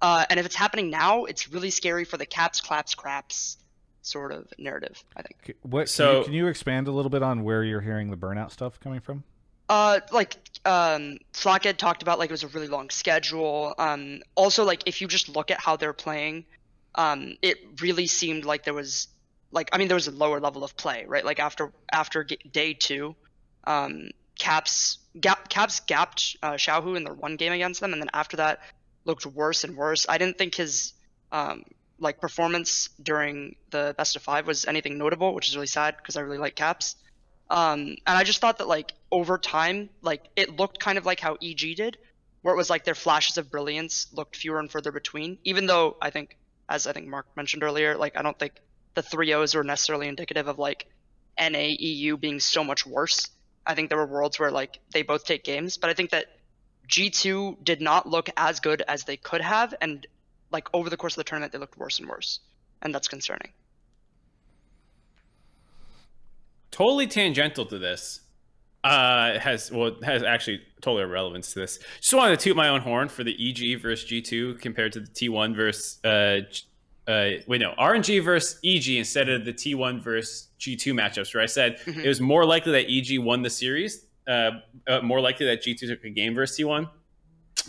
Uh, 0.00 0.24
and 0.28 0.38
if 0.38 0.46
it's 0.46 0.54
happening 0.54 0.90
now, 0.90 1.24
it's 1.24 1.50
really 1.50 1.70
scary 1.70 2.04
for 2.04 2.16
the 2.16 2.26
Caps, 2.26 2.60
Claps, 2.60 2.94
Craps 2.94 3.56
sort 4.02 4.32
of 4.32 4.46
narrative. 4.58 5.02
I 5.16 5.22
think. 5.22 5.56
What? 5.62 5.88
So- 5.88 6.06
can, 6.06 6.18
you, 6.18 6.24
can 6.24 6.34
you 6.34 6.46
expand 6.48 6.88
a 6.88 6.92
little 6.92 7.10
bit 7.10 7.22
on 7.22 7.42
where 7.44 7.64
you're 7.64 7.80
hearing 7.80 8.10
the 8.10 8.16
burnout 8.16 8.50
stuff 8.50 8.78
coming 8.80 9.00
from? 9.00 9.24
Uh, 9.68 9.98
like 10.12 10.36
um, 10.64 11.18
Flockhead 11.32 11.76
talked 11.76 12.02
about, 12.02 12.20
like 12.20 12.30
it 12.30 12.32
was 12.32 12.44
a 12.44 12.48
really 12.48 12.68
long 12.68 12.88
schedule. 12.88 13.74
Um, 13.78 14.22
also, 14.36 14.64
like 14.64 14.82
if 14.86 15.00
you 15.00 15.08
just 15.08 15.28
look 15.28 15.50
at 15.50 15.58
how 15.58 15.76
they're 15.76 15.92
playing, 15.92 16.44
um, 16.94 17.36
it 17.42 17.58
really 17.80 18.06
seemed 18.06 18.44
like 18.44 18.62
there 18.62 18.74
was, 18.74 19.08
like 19.50 19.68
I 19.72 19.78
mean, 19.78 19.88
there 19.88 19.96
was 19.96 20.06
a 20.06 20.12
lower 20.12 20.38
level 20.38 20.62
of 20.62 20.76
play, 20.76 21.04
right? 21.08 21.24
Like 21.24 21.40
after 21.40 21.72
after 21.92 22.22
g- 22.22 22.38
day 22.52 22.74
two, 22.74 23.16
um, 23.64 24.10
Caps 24.38 24.98
gap, 25.20 25.48
Caps 25.48 25.80
gapped 25.80 26.36
uh, 26.44 26.52
Xiaohu 26.52 26.96
in 26.96 27.02
their 27.02 27.14
one 27.14 27.34
game 27.34 27.52
against 27.52 27.80
them, 27.80 27.92
and 27.92 28.00
then 28.00 28.10
after 28.14 28.36
that 28.36 28.60
looked 29.06 29.24
worse 29.24 29.64
and 29.64 29.76
worse. 29.76 30.06
I 30.08 30.18
didn't 30.18 30.36
think 30.36 30.54
his 30.54 30.92
um, 31.32 31.64
like 31.98 32.20
performance 32.20 32.90
during 33.02 33.56
the 33.70 33.94
best 33.96 34.16
of 34.16 34.22
five 34.22 34.46
was 34.46 34.66
anything 34.66 34.98
notable, 34.98 35.34
which 35.34 35.48
is 35.48 35.56
really 35.56 35.66
sad 35.66 35.96
because 35.96 36.16
I 36.16 36.20
really 36.20 36.38
like 36.38 36.56
Caps. 36.56 36.96
Um, 37.48 37.80
and 37.80 38.18
I 38.18 38.24
just 38.24 38.40
thought 38.40 38.58
that 38.58 38.68
like 38.68 38.92
over 39.10 39.38
time, 39.38 39.88
like 40.02 40.24
it 40.34 40.56
looked 40.56 40.80
kind 40.80 40.98
of 40.98 41.06
like 41.06 41.20
how 41.20 41.36
EG 41.42 41.76
did, 41.76 41.96
where 42.42 42.54
it 42.54 42.56
was 42.56 42.68
like 42.68 42.84
their 42.84 42.94
flashes 42.94 43.38
of 43.38 43.50
brilliance 43.50 44.08
looked 44.12 44.36
fewer 44.36 44.58
and 44.58 44.70
further 44.70 44.92
between. 44.92 45.38
Even 45.44 45.66
though 45.66 45.96
I 46.02 46.10
think, 46.10 46.36
as 46.68 46.86
I 46.86 46.92
think 46.92 47.06
Mark 47.06 47.26
mentioned 47.36 47.62
earlier, 47.62 47.96
like 47.96 48.16
I 48.16 48.22
don't 48.22 48.38
think 48.38 48.54
the 48.94 49.02
three 49.02 49.32
O's 49.32 49.54
were 49.54 49.64
necessarily 49.64 50.08
indicative 50.08 50.48
of 50.48 50.58
like 50.58 50.86
NA 51.40 51.74
EU 51.78 52.16
being 52.16 52.40
so 52.40 52.64
much 52.64 52.84
worse. 52.84 53.28
I 53.64 53.74
think 53.74 53.88
there 53.88 53.98
were 53.98 54.06
worlds 54.06 54.38
where 54.38 54.50
like 54.50 54.80
they 54.92 55.02
both 55.02 55.24
take 55.24 55.44
games, 55.44 55.76
but 55.76 55.90
I 55.90 55.94
think 55.94 56.10
that 56.10 56.26
G2 56.88 57.64
did 57.64 57.80
not 57.80 58.08
look 58.08 58.28
as 58.36 58.60
good 58.60 58.82
as 58.88 59.04
they 59.04 59.16
could 59.16 59.40
have, 59.40 59.74
and 59.80 60.06
like 60.50 60.68
over 60.72 60.88
the 60.90 60.96
course 60.96 61.14
of 61.14 61.18
the 61.18 61.24
tournament, 61.24 61.52
they 61.52 61.58
looked 61.58 61.76
worse 61.76 61.98
and 61.98 62.08
worse, 62.08 62.40
and 62.82 62.94
that's 62.94 63.08
concerning. 63.08 63.50
Totally 66.70 67.06
tangential 67.06 67.64
to 67.66 67.78
this. 67.78 68.20
Uh, 68.84 69.36
has 69.40 69.72
well 69.72 69.96
has 70.04 70.22
actually 70.22 70.60
totally 70.80 71.04
relevance 71.04 71.52
to 71.54 71.58
this. 71.58 71.80
Just 72.00 72.14
wanted 72.14 72.38
to 72.38 72.44
toot 72.44 72.56
my 72.56 72.68
own 72.68 72.80
horn 72.82 73.08
for 73.08 73.24
the 73.24 73.32
EG 73.32 73.80
versus 73.82 74.08
G2 74.08 74.60
compared 74.60 74.92
to 74.92 75.00
the 75.00 75.08
T1 75.08 75.56
versus 75.56 75.98
uh, 76.04 76.42
uh, 77.10 77.30
wait 77.48 77.60
no 77.60 77.74
RNG 77.80 78.22
versus 78.22 78.60
EG 78.64 78.90
instead 78.90 79.28
of 79.28 79.44
the 79.44 79.52
T1 79.52 80.00
versus 80.00 80.48
G2 80.60 80.92
matchups 80.92 81.34
where 81.34 81.42
I 81.42 81.46
said 81.46 81.78
Mhm. 81.80 82.04
it 82.04 82.08
was 82.08 82.20
more 82.20 82.44
likely 82.44 82.70
that 82.72 82.88
EG 82.88 83.18
won 83.18 83.42
the 83.42 83.50
series, 83.50 84.05
uh, 84.26 84.50
uh, 84.86 85.00
more 85.02 85.20
likely 85.20 85.46
that 85.46 85.62
G2 85.62 85.88
took 85.88 86.04
a 86.04 86.10
game 86.10 86.34
versus 86.34 86.58
T1 86.58 86.88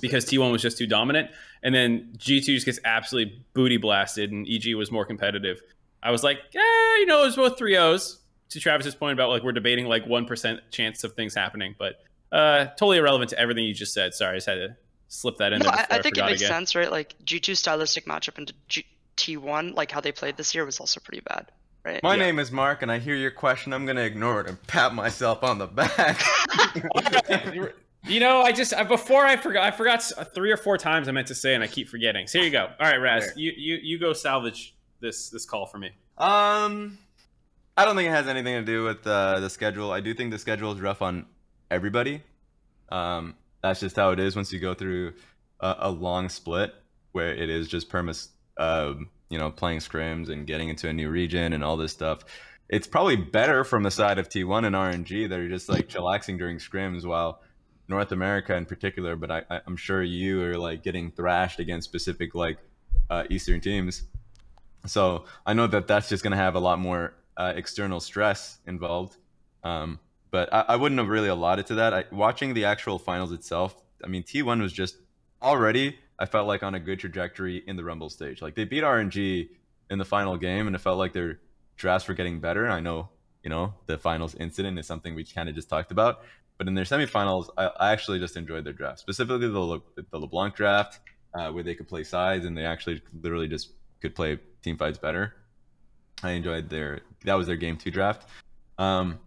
because 0.01 0.25
T1 0.25 0.51
was 0.51 0.61
just 0.61 0.77
too 0.77 0.87
dominant, 0.87 1.29
and 1.63 1.73
then 1.73 2.13
G2 2.17 2.43
just 2.45 2.65
gets 2.65 2.79
absolutely 2.85 3.43
booty 3.53 3.77
blasted, 3.77 4.31
and 4.31 4.47
EG 4.47 4.75
was 4.75 4.91
more 4.91 5.05
competitive. 5.05 5.61
I 6.03 6.11
was 6.11 6.23
like, 6.23 6.37
yeah, 6.53 6.61
you 6.99 7.05
know, 7.05 7.21
it 7.23 7.25
was 7.25 7.35
both 7.35 7.57
three 7.57 7.77
O's. 7.77 8.19
To 8.51 8.61
Travis's 8.61 8.95
point 8.95 9.11
about 9.11 9.29
like 9.29 9.43
we're 9.43 9.51
debating 9.51 9.87
like 9.87 10.05
one 10.07 10.25
percent 10.25 10.61
chance 10.71 11.03
of 11.03 11.11
things 11.13 11.35
happening, 11.35 11.75
but 11.77 11.95
uh, 12.31 12.65
totally 12.77 12.97
irrelevant 12.97 13.31
to 13.31 13.39
everything 13.39 13.65
you 13.65 13.73
just 13.73 13.93
said. 13.93 14.13
Sorry, 14.13 14.33
I 14.33 14.37
just 14.37 14.47
had 14.47 14.55
to 14.55 14.77
slip 15.09 15.35
that 15.39 15.51
in 15.51 15.59
No, 15.59 15.65
there. 15.65 15.73
I, 15.91 15.97
I 15.97 16.01
think 16.01 16.17
it 16.17 16.23
makes 16.23 16.39
again. 16.41 16.51
sense, 16.51 16.73
right? 16.73 16.89
Like 16.89 17.15
G2 17.25 17.57
stylistic 17.57 18.05
matchup 18.05 18.37
into 18.37 18.53
G- 18.69 18.85
T1, 19.17 19.73
like 19.75 19.91
how 19.91 19.99
they 19.99 20.13
played 20.13 20.37
this 20.37 20.55
year, 20.55 20.63
was 20.63 20.79
also 20.79 21.01
pretty 21.01 21.19
bad, 21.27 21.51
right? 21.87 22.03
My 22.03 22.15
Yeah. 22.15 22.23
name 22.25 22.39
is 22.39 22.51
Mark, 22.51 22.81
and 22.81 22.91
I 22.91 22.99
hear 22.99 23.15
your 23.15 23.31
question. 23.31 23.73
I'm 23.73 23.85
gonna 23.85 24.01
ignore 24.01 24.41
it 24.41 24.47
and 24.47 24.61
pat 24.67 24.93
myself 24.93 25.43
on 25.43 25.57
the 25.57 25.67
back. 25.67 26.21
You 28.07 28.21
know, 28.21 28.41
I 28.41 28.53
just 28.53 28.73
I, 28.73 28.83
before 28.83 29.25
I 29.25 29.35
forgot. 29.35 29.63
I 29.63 29.71
forgot 29.75 30.01
three 30.33 30.49
or 30.49 30.55
four 30.55 30.77
times 30.77 31.09
I 31.09 31.11
meant 31.11 31.27
to 31.27 31.35
say, 31.35 31.55
and 31.55 31.63
I 31.63 31.67
keep 31.67 31.89
forgetting. 31.89 32.25
So 32.27 32.37
here 32.39 32.45
you 32.45 32.51
go. 32.53 32.69
All 32.79 32.87
right, 32.87 32.95
Raz, 33.01 33.33
you 33.35 33.51
you 33.57 33.79
you 33.83 33.99
go 33.99 34.13
salvage 34.13 34.75
this 35.01 35.29
this 35.29 35.45
call 35.45 35.65
for 35.65 35.77
me. 35.77 35.87
Um, 36.17 36.97
I 37.75 37.83
don't 37.83 37.97
think 37.97 38.07
it 38.07 38.11
has 38.11 38.27
anything 38.27 38.55
to 38.55 38.63
do 38.63 38.85
with 38.85 39.05
uh, 39.05 39.41
the 39.41 39.49
schedule. 39.49 39.91
I 39.91 39.99
do 39.99 40.13
think 40.13 40.31
the 40.31 40.39
schedule 40.39 40.71
is 40.71 40.79
rough 40.79 41.01
on 41.01 41.25
everybody. 41.69 42.23
Um, 42.89 43.35
that's 43.61 43.81
just 43.81 43.97
how 43.97 44.11
it 44.11 44.19
is 44.21 44.37
once 44.37 44.53
you 44.53 44.59
go 44.61 44.73
through 44.73 45.13
a, 45.59 45.75
a 45.79 45.89
long 45.89 46.29
split 46.29 46.73
where 47.11 47.33
it 47.33 47.49
is 47.49 47.67
just 47.67 47.89
permis, 47.89 48.29
um, 48.57 49.09
you 49.29 49.37
know, 49.37 49.51
playing 49.51 49.79
scrims 49.79 50.29
and 50.29 50.47
getting 50.47 50.69
into 50.69 50.87
a 50.87 50.93
new 50.93 51.09
region 51.09 51.53
and 51.53 51.63
all 51.63 51.77
this 51.77 51.91
stuff. 51.91 52.23
It's 52.69 52.87
probably 52.87 53.15
better 53.15 53.63
from 53.63 53.83
the 53.83 53.91
side 53.91 54.19
of 54.19 54.29
T1 54.29 54.65
and 54.65 54.75
RNG 54.75 55.29
that 55.29 55.39
are 55.39 55.49
just 55.49 55.69
like 55.69 55.87
chillaxing 55.87 56.37
during 56.37 56.57
scrims 56.57 57.05
while 57.05 57.41
North 57.87 58.11
America 58.11 58.55
in 58.55 58.65
particular, 58.65 59.15
but 59.15 59.31
I, 59.31 59.61
I'm 59.65 59.77
sure 59.77 60.03
you 60.03 60.43
are 60.43 60.57
like 60.57 60.83
getting 60.83 61.11
thrashed 61.11 61.59
against 61.59 61.87
specific 61.87 62.35
like 62.35 62.57
uh, 63.09 63.23
Eastern 63.29 63.61
teams. 63.61 64.03
So 64.85 65.25
I 65.45 65.53
know 65.53 65.67
that 65.67 65.87
that's 65.87 66.09
just 66.09 66.23
going 66.23 66.31
to 66.31 66.37
have 66.37 66.55
a 66.55 66.59
lot 66.59 66.79
more 66.79 67.13
uh, 67.37 67.53
external 67.55 67.99
stress 67.99 68.59
involved. 68.65 69.17
Um, 69.63 69.99
but 70.31 70.53
I, 70.53 70.65
I 70.69 70.75
wouldn't 70.75 70.99
have 70.99 71.09
really 71.09 71.29
allotted 71.29 71.67
to 71.67 71.75
that. 71.75 71.93
I, 71.93 72.03
watching 72.11 72.53
the 72.53 72.65
actual 72.65 72.99
finals 72.99 73.31
itself, 73.31 73.75
I 74.03 74.07
mean, 74.07 74.23
T1 74.23 74.61
was 74.61 74.73
just 74.73 74.97
already, 75.41 75.97
I 76.19 76.25
felt 76.25 76.47
like 76.47 76.63
on 76.63 76.75
a 76.75 76.79
good 76.79 76.99
trajectory 76.99 77.63
in 77.67 77.75
the 77.75 77.83
Rumble 77.83 78.09
stage. 78.09 78.41
Like 78.41 78.55
they 78.55 78.65
beat 78.65 78.83
RNG 78.83 79.49
in 79.89 79.99
the 79.99 80.05
final 80.05 80.37
game, 80.37 80.67
and 80.67 80.75
it 80.75 80.79
felt 80.79 80.97
like 80.97 81.13
their 81.13 81.39
drafts 81.75 82.07
were 82.07 82.13
getting 82.13 82.39
better. 82.39 82.67
I 82.67 82.79
know, 82.79 83.09
you 83.43 83.49
know, 83.49 83.73
the 83.85 83.97
finals 83.97 84.35
incident 84.35 84.79
is 84.79 84.87
something 84.87 85.15
we 85.15 85.23
kind 85.23 85.47
of 85.47 85.55
just 85.55 85.69
talked 85.69 85.91
about. 85.91 86.21
But 86.57 86.67
in 86.67 86.73
their 86.73 86.85
semifinals, 86.85 87.49
I, 87.57 87.67
I 87.79 87.91
actually 87.91 88.19
just 88.19 88.35
enjoyed 88.35 88.63
their 88.63 88.73
draft, 88.73 88.99
specifically 88.99 89.47
the, 89.47 89.59
Le, 89.59 89.79
the 89.95 90.19
LeBlanc 90.19 90.55
draft, 90.55 90.99
uh, 91.35 91.51
where 91.51 91.63
they 91.63 91.75
could 91.75 91.87
play 91.87 92.03
sides 92.03 92.45
and 92.45 92.57
they 92.57 92.65
actually 92.65 93.01
literally 93.21 93.47
just 93.47 93.73
could 94.01 94.15
play 94.15 94.39
team 94.63 94.77
fights 94.77 94.97
better. 94.97 95.35
I 96.23 96.31
enjoyed 96.31 96.69
their 96.69 97.01
that 97.25 97.35
was 97.35 97.45
their 97.45 97.57
game 97.57 97.77
two 97.77 97.91
draft. 97.91 98.27
Um, 98.79 99.19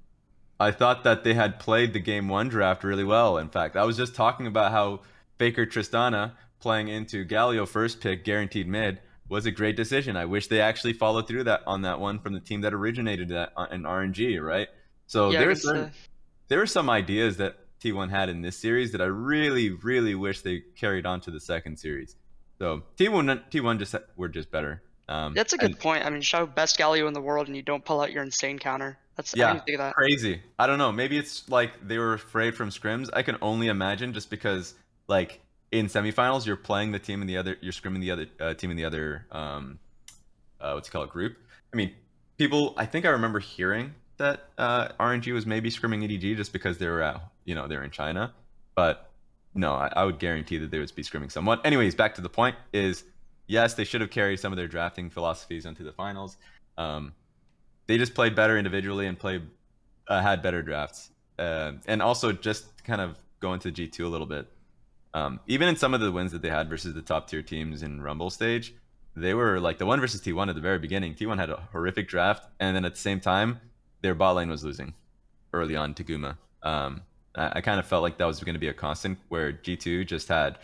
I 0.58 0.72
thought 0.72 1.04
that 1.04 1.22
they 1.24 1.34
had 1.34 1.60
played 1.60 1.92
the 1.92 2.00
game 2.00 2.28
one 2.28 2.48
draft 2.48 2.82
really 2.82 3.04
well. 3.04 3.38
In 3.38 3.48
fact, 3.48 3.76
I 3.76 3.84
was 3.84 3.96
just 3.96 4.14
talking 4.14 4.46
about 4.46 4.72
how 4.72 5.00
Baker 5.38 5.66
Tristana 5.66 6.32
playing 6.60 6.88
into 6.88 7.24
Galio 7.24 7.66
first 7.66 8.00
pick, 8.00 8.24
guaranteed 8.24 8.68
mid, 8.68 9.00
was 9.28 9.46
a 9.46 9.50
great 9.50 9.76
decision. 9.76 10.16
I 10.16 10.24
wish 10.26 10.46
they 10.48 10.60
actually 10.60 10.92
followed 10.92 11.26
through 11.28 11.44
that 11.44 11.62
on 11.66 11.82
that 11.82 12.00
one 12.00 12.18
from 12.18 12.32
the 12.34 12.40
team 12.40 12.60
that 12.62 12.74
originated 12.74 13.28
that 13.30 13.52
uh, 13.56 13.66
in 13.70 13.82
RNG, 13.82 14.42
right? 14.42 14.68
So 15.06 15.30
yeah, 15.30 15.40
there's 15.40 15.62
the- 15.62 15.90
there 16.48 16.58
were 16.58 16.66
some 16.66 16.90
ideas 16.90 17.36
that 17.38 17.56
T1 17.80 18.10
had 18.10 18.28
in 18.28 18.42
this 18.42 18.56
series 18.56 18.92
that 18.92 19.00
I 19.00 19.06
really, 19.06 19.70
really 19.70 20.14
wish 20.14 20.42
they 20.42 20.60
carried 20.76 21.06
on 21.06 21.20
to 21.22 21.30
the 21.30 21.40
second 21.40 21.78
series. 21.78 22.16
So 22.58 22.82
T1, 22.98 23.50
T1 23.50 23.78
just 23.78 23.94
were 24.16 24.28
just 24.28 24.50
better. 24.50 24.82
Um, 25.08 25.32
That's 25.34 25.52
a 25.54 25.58
good 25.58 25.70
and 25.70 25.78
point. 25.78 26.04
I 26.04 26.10
mean, 26.10 26.20
show 26.22 26.46
best 26.46 26.78
Galio 26.78 27.08
in 27.08 27.14
the 27.14 27.20
world 27.20 27.46
and 27.48 27.56
you 27.56 27.62
don't 27.62 27.84
pull 27.84 28.00
out 28.00 28.12
your 28.12 28.22
insane 28.22 28.58
counter. 28.58 28.98
That's 29.16 29.34
I 29.34 29.38
Yeah, 29.38 29.52
didn't 29.54 29.66
think 29.66 29.78
of 29.78 29.86
that. 29.86 29.94
Crazy. 29.94 30.40
I 30.58 30.66
don't 30.66 30.78
know. 30.78 30.92
Maybe 30.92 31.18
it's 31.18 31.48
like 31.48 31.72
they 31.86 31.98
were 31.98 32.14
afraid 32.14 32.54
from 32.54 32.70
scrims. 32.70 33.08
I 33.12 33.22
can 33.22 33.36
only 33.42 33.68
imagine 33.68 34.12
just 34.12 34.30
because 34.30 34.74
like 35.08 35.40
in 35.72 35.86
semifinals 35.86 36.46
you're 36.46 36.56
playing 36.56 36.92
the 36.92 36.98
team 36.98 37.20
in 37.20 37.26
the 37.26 37.36
other, 37.36 37.56
you're 37.60 37.72
scrimming 37.72 38.00
the 38.00 38.10
other 38.10 38.26
uh, 38.40 38.54
team 38.54 38.70
in 38.70 38.76
the 38.76 38.84
other, 38.84 39.26
um, 39.30 39.78
uh, 40.60 40.72
what's 40.72 40.88
it 40.88 40.90
called, 40.90 41.10
group. 41.10 41.36
I 41.72 41.76
mean, 41.76 41.92
people. 42.38 42.74
I 42.76 42.86
think 42.86 43.06
I 43.06 43.10
remember 43.10 43.38
hearing 43.38 43.94
that 44.16 44.48
uh, 44.58 44.88
RNG 44.98 45.32
was 45.32 45.46
maybe 45.46 45.70
scrimming 45.70 46.04
EDG 46.04 46.36
just 46.36 46.52
because 46.52 46.78
they 46.78 46.88
were 46.88 47.02
at, 47.02 47.22
you 47.44 47.54
know, 47.54 47.66
they're 47.68 47.84
in 47.84 47.90
China, 47.90 48.34
but 48.74 49.10
no, 49.54 49.72
I, 49.72 49.90
I 49.96 50.04
would 50.04 50.18
guarantee 50.18 50.58
that 50.58 50.70
they 50.70 50.78
would 50.78 50.94
be 50.94 51.02
scrimming 51.02 51.32
someone. 51.32 51.58
Anyways, 51.64 51.94
back 51.94 52.14
to 52.16 52.20
the 52.20 52.28
point 52.28 52.56
is, 52.72 53.04
yes, 53.46 53.74
they 53.74 53.84
should 53.84 54.00
have 54.00 54.10
carried 54.10 54.38
some 54.38 54.52
of 54.52 54.56
their 54.56 54.68
drafting 54.68 55.10
philosophies 55.10 55.64
into 55.64 55.82
the 55.82 55.92
finals. 55.92 56.36
Um, 56.76 57.14
they 57.86 57.98
just 57.98 58.14
played 58.14 58.36
better 58.36 58.58
individually 58.58 59.06
and 59.06 59.18
played 59.18 59.42
uh, 60.06 60.20
had 60.20 60.42
better 60.42 60.62
drafts, 60.62 61.10
uh, 61.38 61.72
and 61.86 62.02
also 62.02 62.32
just 62.32 62.84
kind 62.84 63.00
of 63.00 63.16
go 63.40 63.54
into 63.54 63.70
G 63.70 63.88
two 63.88 64.06
a 64.06 64.10
little 64.10 64.26
bit. 64.26 64.46
Um, 65.12 65.40
even 65.46 65.68
in 65.68 65.76
some 65.76 65.94
of 65.94 66.00
the 66.00 66.12
wins 66.12 66.32
that 66.32 66.42
they 66.42 66.50
had 66.50 66.68
versus 66.68 66.94
the 66.94 67.02
top 67.02 67.28
tier 67.28 67.42
teams 67.42 67.82
in 67.82 68.00
Rumble 68.00 68.30
stage, 68.30 68.74
they 69.16 69.34
were 69.34 69.58
like 69.58 69.78
the 69.78 69.86
one 69.86 70.00
versus 70.00 70.20
T1 70.20 70.48
at 70.48 70.54
the 70.54 70.60
very 70.60 70.78
beginning. 70.78 71.14
T1 71.14 71.38
had 71.38 71.50
a 71.50 71.68
horrific 71.72 72.08
draft, 72.08 72.48
and 72.60 72.76
then 72.76 72.84
at 72.84 72.94
the 72.94 73.00
same 73.00 73.20
time, 73.20 73.60
their 74.02 74.14
bot 74.14 74.36
lane 74.36 74.48
was 74.48 74.64
losing 74.64 74.94
early 75.52 75.76
on 75.76 75.94
to 75.94 76.04
Guma. 76.04 76.36
Um, 76.62 77.02
I, 77.34 77.52
I 77.56 77.60
kind 77.60 77.80
of 77.80 77.86
felt 77.86 78.02
like 78.02 78.18
that 78.18 78.24
was 78.24 78.40
going 78.40 78.54
to 78.54 78.60
be 78.60 78.68
a 78.68 78.74
constant 78.74 79.18
where 79.28 79.52
G2 79.52 80.06
just 80.06 80.28
had 80.28 80.58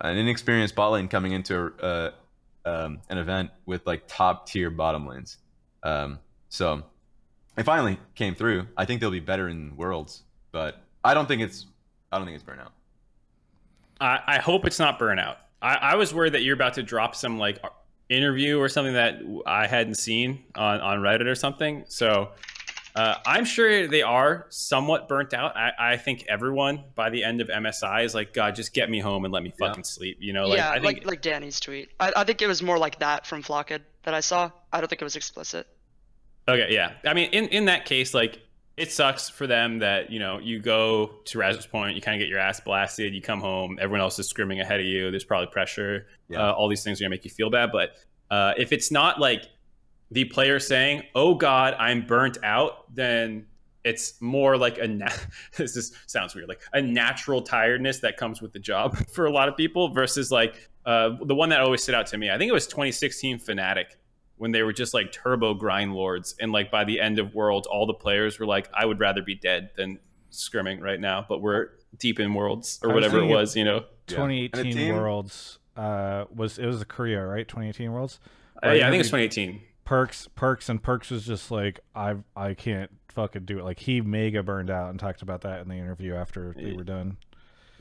an 0.00 0.16
inexperienced 0.16 0.74
bot 0.74 0.92
lane 0.92 1.08
coming 1.08 1.32
into 1.32 1.72
a, 1.80 1.84
uh, 1.84 2.10
um, 2.66 3.00
an 3.10 3.18
event 3.18 3.50
with 3.66 3.86
like 3.86 4.04
top 4.08 4.46
tier 4.46 4.70
bottom 4.70 5.06
lanes. 5.06 5.36
Um, 5.82 6.18
so 6.48 6.82
it 7.56 7.64
finally 7.64 7.98
came 8.14 8.34
through. 8.34 8.66
I 8.76 8.86
think 8.86 9.00
they'll 9.00 9.10
be 9.10 9.20
better 9.20 9.48
in 9.48 9.76
Worlds, 9.76 10.22
but 10.50 10.80
I 11.04 11.14
don't 11.14 11.26
think 11.26 11.42
it's 11.42 11.66
I 12.10 12.16
don't 12.16 12.26
think 12.26 12.36
it's 12.36 12.44
burnout. 12.44 12.70
I, 14.00 14.20
I 14.26 14.38
hope 14.38 14.66
it's 14.66 14.78
not 14.78 14.98
burnout. 14.98 15.36
I, 15.62 15.74
I 15.76 15.94
was 15.96 16.12
worried 16.12 16.34
that 16.34 16.42
you're 16.42 16.54
about 16.54 16.74
to 16.74 16.82
drop 16.82 17.14
some 17.14 17.38
like 17.38 17.58
interview 18.08 18.58
or 18.58 18.68
something 18.68 18.94
that 18.94 19.20
I 19.46 19.66
hadn't 19.66 19.94
seen 19.94 20.44
on, 20.54 20.80
on 20.80 20.98
Reddit 20.98 21.26
or 21.26 21.34
something. 21.34 21.84
So 21.88 22.30
uh, 22.96 23.14
I'm 23.26 23.44
sure 23.44 23.88
they 23.88 24.02
are 24.02 24.46
somewhat 24.50 25.08
burnt 25.08 25.32
out. 25.34 25.56
I, 25.56 25.72
I 25.78 25.96
think 25.96 26.24
everyone 26.28 26.84
by 26.94 27.10
the 27.10 27.24
end 27.24 27.40
of 27.40 27.48
MSI 27.48 28.04
is 28.04 28.14
like, 28.14 28.32
God, 28.34 28.54
just 28.54 28.72
get 28.74 28.90
me 28.90 29.00
home 29.00 29.24
and 29.24 29.32
let 29.32 29.42
me 29.42 29.52
Yeah. 29.58 29.68
fucking 29.68 29.84
sleep. 29.84 30.18
You 30.20 30.32
know, 30.32 30.46
like 30.48 30.58
yeah, 30.58 30.70
I 30.70 30.74
think 30.74 30.84
like 30.98 31.06
like 31.06 31.22
Danny's 31.22 31.58
tweet. 31.60 31.90
I, 31.98 32.12
I 32.14 32.24
think 32.24 32.42
it 32.42 32.46
was 32.46 32.62
more 32.62 32.78
like 32.78 32.98
that 33.00 33.26
from 33.26 33.42
Flocked 33.42 33.80
that 34.02 34.14
I 34.14 34.20
saw. 34.20 34.50
I 34.72 34.80
don't 34.80 34.88
think 34.88 35.00
it 35.00 35.04
was 35.04 35.16
explicit. 35.16 35.66
Okay, 36.46 36.68
yeah. 36.74 36.92
I 37.06 37.14
mean, 37.14 37.30
in 37.30 37.46
in 37.48 37.64
that 37.64 37.86
case, 37.86 38.12
like 38.12 38.38
it 38.76 38.90
sucks 38.90 39.28
for 39.28 39.46
them 39.46 39.78
that 39.78 40.10
you 40.10 40.18
know 40.18 40.38
you 40.38 40.58
go 40.58 41.20
to 41.26 41.38
Razor's 41.38 41.66
Point, 41.66 41.94
you 41.94 42.02
kind 42.02 42.16
of 42.16 42.20
get 42.20 42.28
your 42.28 42.40
ass 42.40 42.60
blasted, 42.60 43.14
you 43.14 43.22
come 43.22 43.40
home, 43.40 43.78
everyone 43.80 44.00
else 44.00 44.18
is 44.18 44.28
screaming 44.28 44.60
ahead 44.60 44.80
of 44.80 44.86
you. 44.86 45.10
There's 45.10 45.24
probably 45.24 45.46
pressure. 45.48 46.06
Yeah. 46.28 46.48
Uh, 46.48 46.52
all 46.52 46.68
these 46.68 46.82
things 46.82 47.00
are 47.00 47.04
gonna 47.04 47.10
make 47.10 47.24
you 47.24 47.30
feel 47.30 47.50
bad. 47.50 47.70
But 47.72 47.96
uh, 48.30 48.54
if 48.56 48.72
it's 48.72 48.90
not 48.90 49.20
like 49.20 49.44
the 50.10 50.24
player 50.24 50.58
saying, 50.58 51.02
"Oh 51.14 51.34
God, 51.34 51.74
I'm 51.78 52.06
burnt 52.06 52.38
out," 52.42 52.94
then 52.94 53.46
it's 53.84 54.20
more 54.20 54.56
like 54.56 54.78
a 54.78 54.88
na- 54.88 55.08
this 55.56 55.76
is, 55.76 55.92
sounds 56.06 56.34
weird 56.34 56.48
like 56.48 56.60
a 56.72 56.82
natural 56.82 57.42
tiredness 57.42 58.00
that 58.00 58.16
comes 58.16 58.42
with 58.42 58.52
the 58.52 58.58
job 58.58 58.96
for 59.12 59.26
a 59.26 59.30
lot 59.30 59.48
of 59.48 59.56
people 59.56 59.92
versus 59.92 60.32
like 60.32 60.68
uh, 60.86 61.10
the 61.24 61.34
one 61.34 61.48
that 61.50 61.60
always 61.60 61.82
stood 61.82 61.94
out 61.94 62.06
to 62.06 62.18
me 62.18 62.30
i 62.30 62.38
think 62.38 62.48
it 62.48 62.52
was 62.52 62.66
2016 62.66 63.38
fnatic 63.38 63.96
when 64.36 64.50
they 64.52 64.62
were 64.62 64.72
just 64.72 64.92
like 64.94 65.12
turbo 65.12 65.54
grind 65.54 65.94
lords 65.94 66.34
and 66.40 66.50
like 66.52 66.70
by 66.70 66.84
the 66.84 67.00
end 67.00 67.18
of 67.18 67.34
worlds 67.34 67.66
all 67.66 67.86
the 67.86 67.94
players 67.94 68.38
were 68.38 68.46
like 68.46 68.68
i 68.74 68.84
would 68.84 68.98
rather 69.00 69.22
be 69.22 69.34
dead 69.34 69.70
than 69.76 69.98
scrimming 70.32 70.80
right 70.80 71.00
now 71.00 71.24
but 71.28 71.40
we're 71.40 71.68
deep 71.98 72.18
in 72.18 72.34
worlds 72.34 72.80
or 72.82 72.92
whatever 72.92 73.18
it 73.20 73.26
was 73.26 73.54
you 73.56 73.64
know 73.64 73.84
Yeah. 74.08 74.20
And 74.22 74.32
a 74.32 74.48
2018 74.48 74.72
team- 74.72 74.94
Worlds 74.96 75.58
uh, 75.76 76.24
was 76.34 76.58
it 76.58 76.66
was 76.66 76.78
the 76.80 76.84
Korea 76.84 77.24
right? 77.24 77.46
2018 77.48 77.92
Worlds. 77.92 78.18
Uh, 78.62 78.68
yeah 78.68 78.72
i 78.72 78.74
think 78.74 78.84
every- 78.86 78.98
it's 79.00 79.08
2018 79.10 79.60
Perkz, 79.86 80.28
Perkz, 80.34 80.70
and 80.70 80.82
Perkz 80.82 81.10
was 81.10 81.26
just 81.26 81.50
like, 81.50 81.78
I, 81.94 82.14
I 82.34 82.54
can't 82.54 82.90
fucking 83.10 83.44
do 83.44 83.58
it. 83.58 83.64
Like 83.64 83.78
he 83.78 84.00
mega 84.00 84.42
burned 84.42 84.70
out 84.70 84.88
and 84.88 84.98
talked 84.98 85.20
about 85.20 85.42
that 85.42 85.60
in 85.60 85.68
the 85.68 85.74
interview 85.74 86.14
after 86.14 86.54
they 86.56 86.72
were 86.72 86.84
done, 86.84 87.18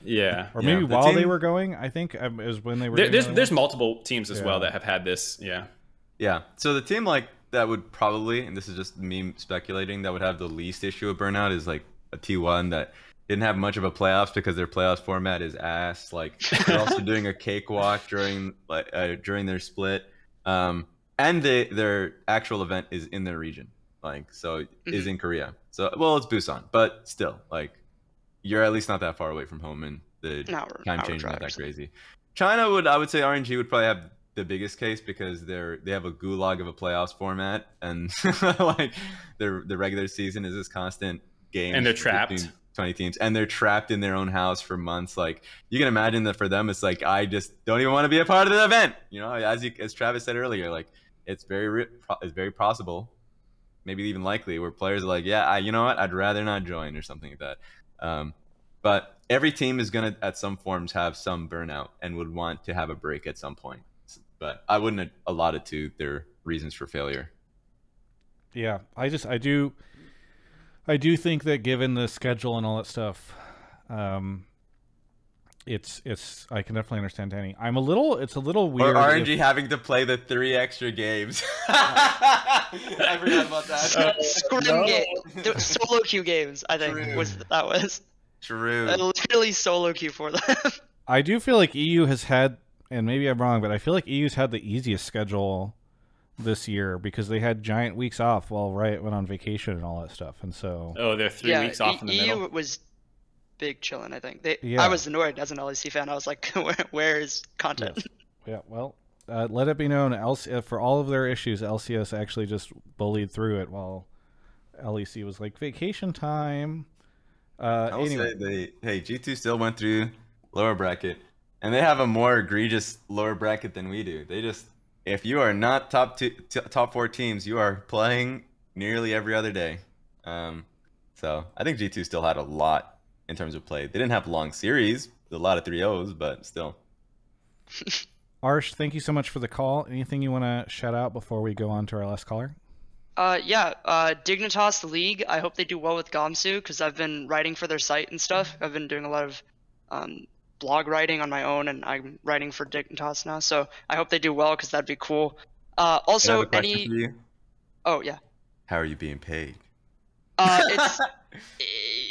Yeah. 0.03 0.49
or 0.53 0.61
Yeah, 0.61 0.67
maybe 0.67 0.85
the 0.85 0.93
while 0.93 1.13
they 1.13 1.25
were 1.25 1.39
going. 1.39 1.75
I 1.75 1.87
think 1.87 2.21
um, 2.21 2.41
is 2.41 2.61
when 2.61 2.79
they 2.79 2.89
were. 2.89 2.97
There, 2.97 3.07
there's 3.07 3.27
there's 3.29 3.51
multiple 3.51 4.01
teams 4.03 4.29
as 4.31 4.41
well 4.41 4.59
that 4.59 4.73
have 4.73 4.83
had 4.83 5.05
this. 5.05 5.37
Yeah. 5.41 5.67
Yeah. 6.17 6.41
So 6.57 6.73
the 6.73 6.81
team 6.81 7.05
like 7.05 7.27
that 7.51 7.67
would 7.67 7.91
probably, 7.91 8.45
and 8.45 8.55
this 8.57 8.67
is 8.67 8.75
just 8.75 8.97
me 8.97 9.33
speculating, 9.37 10.01
that 10.03 10.13
would 10.13 10.21
have 10.21 10.39
the 10.39 10.47
least 10.47 10.83
issue 10.83 11.09
of 11.09 11.17
burnout 11.17 11.51
is 11.51 11.67
like 11.67 11.83
a 12.11 12.17
T1 12.17 12.71
that 12.71 12.93
didn't 13.27 13.43
have 13.43 13.57
much 13.57 13.77
of 13.77 13.83
a 13.83 13.91
playoffs 13.91 14.33
because 14.33 14.55
their 14.55 14.67
playoffs 14.67 14.99
format 14.99 15.41
is 15.41 15.55
ass. 15.55 16.13
Like 16.13 16.39
they're 16.39 16.79
also 16.79 16.99
doing 17.11 17.27
a 17.27 17.33
cakewalk 17.33 18.07
during 18.07 18.53
like 18.67 18.89
uh, 18.93 19.15
during 19.23 19.45
their 19.45 19.59
split, 19.59 20.03
um, 20.45 20.87
and 21.17 21.41
they, 21.41 21.65
their 21.65 22.15
actual 22.27 22.61
event 22.63 22.87
is 22.91 23.05
in 23.07 23.23
their 23.23 23.37
region, 23.37 23.69
like 24.03 24.33
so 24.33 24.65
is 24.85 25.07
in 25.07 25.17
Korea. 25.17 25.55
So 25.71 25.93
well, 25.97 26.17
it's 26.17 26.25
Busan, 26.25 26.63
but 26.71 27.07
still, 27.07 27.39
like 27.51 27.71
you're 28.41 28.63
at 28.63 28.73
least 28.73 28.89
not 28.89 28.99
that 28.99 29.17
far 29.17 29.31
away 29.31 29.45
from 29.45 29.59
home, 29.59 29.83
and 29.83 30.01
the 30.21 30.45
hour- 30.53 30.81
time 30.85 31.01
change 31.05 31.23
not 31.23 31.39
that 31.39 31.55
crazy. 31.55 31.89
China 32.35 32.69
would, 32.69 32.87
I 32.87 32.97
would 32.97 33.09
say, 33.09 33.21
RNG 33.21 33.55
would 33.57 33.69
probably 33.69 33.85
have 33.85 34.09
the 34.35 34.45
biggest 34.45 34.79
case 34.79 34.99
because 35.01 35.45
they're 35.45 35.77
they 35.77 35.91
have 35.91 36.05
a 36.05 36.11
gulag 36.11 36.59
of 36.61 36.67
a 36.67 36.73
playoffs 36.73 37.15
format, 37.15 37.67
and 37.81 38.11
like 38.59 38.93
their 39.37 39.63
the 39.65 39.77
regular 39.77 40.07
season 40.07 40.45
is 40.45 40.53
this 40.53 40.67
constant 40.67 41.21
game, 41.51 41.75
And 41.75 41.85
they're 41.85 41.93
trapped. 41.93 42.31
between 42.31 42.51
Twenty 42.73 42.93
teams, 42.93 43.17
and 43.17 43.35
they're 43.35 43.45
trapped 43.45 43.91
in 43.91 43.99
their 43.99 44.15
own 44.15 44.29
house 44.29 44.59
for 44.59 44.75
months. 44.77 45.15
Like 45.15 45.43
you 45.69 45.77
can 45.77 45.87
imagine 45.87 46.23
that 46.23 46.37
for 46.37 46.47
them, 46.49 46.71
it's 46.71 46.81
like 46.81 47.03
I 47.03 47.27
just 47.27 47.51
don't 47.65 47.79
even 47.79 47.93
want 47.93 48.05
to 48.05 48.09
be 48.09 48.17
a 48.17 48.25
part 48.25 48.47
of 48.47 48.53
the 48.53 48.65
event. 48.65 48.95
You 49.11 49.19
know, 49.19 49.31
as 49.31 49.63
you, 49.63 49.71
as 49.79 49.93
Travis 49.93 50.23
said 50.23 50.35
earlier, 50.35 50.71
like 50.71 50.87
it's 51.27 51.43
very 51.43 51.85
it's 52.23 52.33
very 52.33 52.49
possible, 52.49 53.11
maybe 53.85 54.01
even 54.05 54.23
likely, 54.23 54.57
where 54.57 54.71
players 54.71 55.03
are 55.03 55.07
like, 55.07 55.23
yeah, 55.23 55.45
I, 55.45 55.59
you 55.59 55.71
know 55.71 55.83
what, 55.83 55.99
I'd 55.99 56.13
rather 56.13 56.43
not 56.43 56.63
join 56.63 56.97
or 56.97 57.03
something 57.03 57.29
like 57.29 57.39
that. 57.39 57.57
Um, 57.99 58.33
but 58.81 59.19
every 59.29 59.51
team 59.51 59.79
is 59.79 59.91
going 59.91 60.13
to, 60.15 60.25
at 60.25 60.37
some 60.39 60.57
forms, 60.57 60.93
have 60.93 61.15
some 61.15 61.47
burnout 61.47 61.89
and 62.01 62.15
would 62.17 62.33
want 62.33 62.63
to 62.63 62.73
have 62.73 62.89
a 62.89 62.95
break 62.95 63.27
at 63.27 63.37
some 63.37 63.55
point. 63.55 63.81
But 64.43 64.61
I 64.67 64.77
wouldn't 64.77 65.09
allot 65.25 65.55
it 65.55 65.65
to 65.67 65.89
their 65.97 66.25
reasons 66.43 66.73
for 66.73 66.85
failure. 66.85 67.31
Yeah, 68.53 68.79
I 68.97 69.07
just 69.07 69.25
I 69.25 69.37
do 69.37 69.71
I 70.85 70.97
do 70.97 71.15
think 71.15 71.45
that 71.45 71.59
given 71.59 71.93
the 71.93 72.09
schedule 72.09 72.57
and 72.57 72.65
all 72.65 72.75
that 72.75 72.85
stuff, 72.85 73.33
um 73.89 74.43
it's 75.65 76.01
it's 76.03 76.45
I 76.51 76.61
can 76.61 76.75
definitely 76.75 76.97
understand 76.97 77.31
Danny. 77.31 77.55
I'm 77.57 77.77
a 77.77 77.79
little 77.79 78.17
it's 78.17 78.35
a 78.35 78.41
little 78.41 78.63
Or 78.63 78.69
weird. 78.71 78.95
RNG 78.97 79.29
if- 79.29 79.39
having 79.39 79.69
to 79.69 79.77
play 79.77 80.03
the 80.03 80.17
three 80.17 80.55
extra 80.55 80.91
games. 80.91 81.41
I 81.69 83.17
forgot 83.21 83.45
about 83.47 83.65
that. 83.67 84.15
Scrim 84.19 84.85
game, 84.85 85.05
solo 85.57 86.01
queue 86.01 86.23
games. 86.23 86.65
I 86.69 86.77
think 86.77 86.97
True. 86.97 87.15
was 87.15 87.37
that 87.49 87.65
was 87.65 88.01
True. 88.41 88.89
uh, 88.89 88.97
literally 88.97 89.53
solo 89.53 89.93
queue 89.93 90.09
for 90.09 90.31
them. 90.31 90.41
I 91.07 91.21
do 91.21 91.39
feel 91.39 91.55
like 91.55 91.73
EU 91.75 92.07
has 92.07 92.25
had 92.25 92.57
and 92.93 93.05
maybe 93.05 93.27
I'm 93.27 93.41
wrong, 93.41 93.61
but 93.61 93.71
I 93.71 93.77
feel 93.77 93.93
like 93.93 94.07
EU's 94.07 94.35
had 94.35 94.51
the 94.51 94.61
easiest 94.73 95.05
schedule 95.05 95.75
this 96.39 96.67
year 96.67 96.97
because 96.97 97.27
they 97.27 97.39
had 97.39 97.61
giant 97.63 97.95
weeks 97.95 98.19
off 98.19 98.49
while 98.49 98.71
Riot 98.71 99.03
went 99.03 99.13
on 99.15 99.25
vacation 99.25 99.73
and 99.75 99.83
all 99.85 100.01
that 100.01 100.11
stuff. 100.11 100.37
And 100.41 100.53
so 100.53 100.93
Oh, 100.97 101.15
they're 101.15 101.29
three 101.29 101.51
yeah, 101.51 101.61
weeks 101.61 101.79
off 101.81 101.95
E- 101.95 101.97
in 102.01 102.07
the 102.07 102.13
EU 102.15 102.21
middle. 102.35 102.49
was 102.49 102.79
big 103.59 103.81
chilling. 103.81 104.13
I 104.13 104.19
think 104.19 104.41
they. 104.41 104.57
Yeah. 104.61 104.81
I 104.81 104.87
was 104.87 105.05
annoyed 105.07 105.37
as 105.39 105.51
an 105.51 105.57
LEC 105.57 105.91
fan. 105.91 106.09
I 106.09 106.15
was 106.15 106.25
like, 106.27 106.47
where, 106.53 106.75
where 106.91 107.19
is 107.19 107.43
content? 107.57 107.93
Yes. 107.97 108.07
Yeah, 108.45 108.59
well, 108.67 108.95
uh, 109.29 109.47
let 109.49 109.67
it 109.69 109.77
be 109.77 109.87
known, 109.87 110.11
LC- 110.11 110.53
uh, 110.53 110.61
for 110.61 110.79
all 110.79 110.99
of 110.99 111.07
their 111.07 111.27
issues, 111.27 111.61
LCS 111.61 112.17
actually 112.17 112.45
just 112.45 112.71
bullied 112.97 113.31
through 113.31 113.61
it 113.61 113.69
while 113.69 114.05
LEC 114.83 115.23
was 115.23 115.39
like 115.39 115.57
vacation 115.57 116.11
time. 116.11 116.85
Uh, 117.59 117.89
I 117.93 117.95
will 117.95 118.05
anyway, 118.07 118.31
say 118.31 118.69
they 118.81 118.87
hey 118.87 119.01
G2 119.01 119.37
still 119.37 119.57
went 119.57 119.77
through 119.77 120.09
lower 120.51 120.73
bracket, 120.75 121.19
and 121.63 121.73
they 121.73 121.81
have 121.81 121.99
a 121.99 122.05
more 122.05 122.37
egregious 122.37 122.99
lower 123.07 123.33
bracket 123.33 123.73
than 123.73 123.89
we 123.89 124.03
do. 124.03 124.25
They 124.25 124.41
just 124.41 124.65
if 125.05 125.25
you 125.25 125.39
are 125.39 125.53
not 125.53 125.89
top 125.89 126.17
two, 126.17 126.29
t- 126.29 126.59
top 126.69 126.93
four 126.93 127.07
teams, 127.07 127.47
you 127.47 127.57
are 127.57 127.83
playing 127.87 128.43
nearly 128.75 129.13
every 129.13 129.33
other 129.33 129.51
day. 129.51 129.79
Um, 130.25 130.65
so 131.15 131.45
I 131.57 131.63
think 131.63 131.79
G2 131.79 132.05
still 132.05 132.21
had 132.21 132.37
a 132.37 132.41
lot 132.41 132.97
in 133.27 133.35
terms 133.35 133.55
of 133.55 133.65
play. 133.65 133.87
They 133.87 133.99
didn't 133.99 134.11
have 134.11 134.27
long 134.27 134.51
series, 134.51 135.09
a 135.31 135.37
lot 135.37 135.57
of 135.57 135.63
3-0s, 135.63 136.17
but 136.17 136.45
still. 136.45 136.75
Arsh, 138.43 138.73
thank 138.73 138.93
you 138.93 138.99
so 138.99 139.13
much 139.13 139.29
for 139.29 139.39
the 139.39 139.47
call. 139.47 139.87
Anything 139.89 140.21
you 140.21 140.31
want 140.31 140.43
to 140.43 140.69
shout 140.69 140.93
out 140.93 141.13
before 141.13 141.41
we 141.41 141.53
go 141.53 141.69
on 141.69 141.85
to 141.87 141.95
our 141.95 142.05
last 142.05 142.25
caller? 142.25 142.55
Uh, 143.15 143.39
yeah, 143.43 143.73
uh, 143.85 144.15
Dignitas 144.25 144.89
League. 144.89 145.23
I 145.29 145.39
hope 145.39 145.55
they 145.55 145.65
do 145.65 145.77
well 145.77 145.95
with 145.95 146.11
Gamsu 146.11 146.57
because 146.57 146.81
I've 146.81 146.97
been 146.97 147.27
writing 147.27 147.55
for 147.55 147.67
their 147.67 147.79
site 147.79 148.09
and 148.11 148.19
stuff. 148.19 148.57
I've 148.59 148.73
been 148.73 148.87
doing 148.87 149.05
a 149.05 149.09
lot 149.09 149.23
of 149.25 149.43
um, 149.91 150.27
blog 150.59 150.87
writing 150.87 151.21
on 151.21 151.29
my 151.29 151.43
own, 151.43 151.67
and 151.67 151.83
I'm 151.85 152.19
writing 152.23 152.51
for 152.51 152.65
Dignitas 152.65 153.25
now. 153.25 153.39
So 153.39 153.67
I 153.89 153.95
hope 153.95 154.09
they 154.09 154.19
do 154.19 154.33
well 154.33 154.55
because 154.55 154.69
that'd 154.69 154.85
be 154.85 154.95
cool. 154.97 155.37
Uh, 155.77 155.81
I 155.81 155.91
have 155.93 156.01
also, 156.07 156.41
a 156.43 156.47
any 156.53 156.87
for 156.87 156.93
you. 156.93 157.13
oh 157.85 158.01
yeah, 158.01 158.17
How 158.65 158.77
are 158.77 158.85
you 158.85 158.95
being 158.95 159.19
paid? 159.19 159.55
uh, 160.37 160.61
it's 160.67 160.99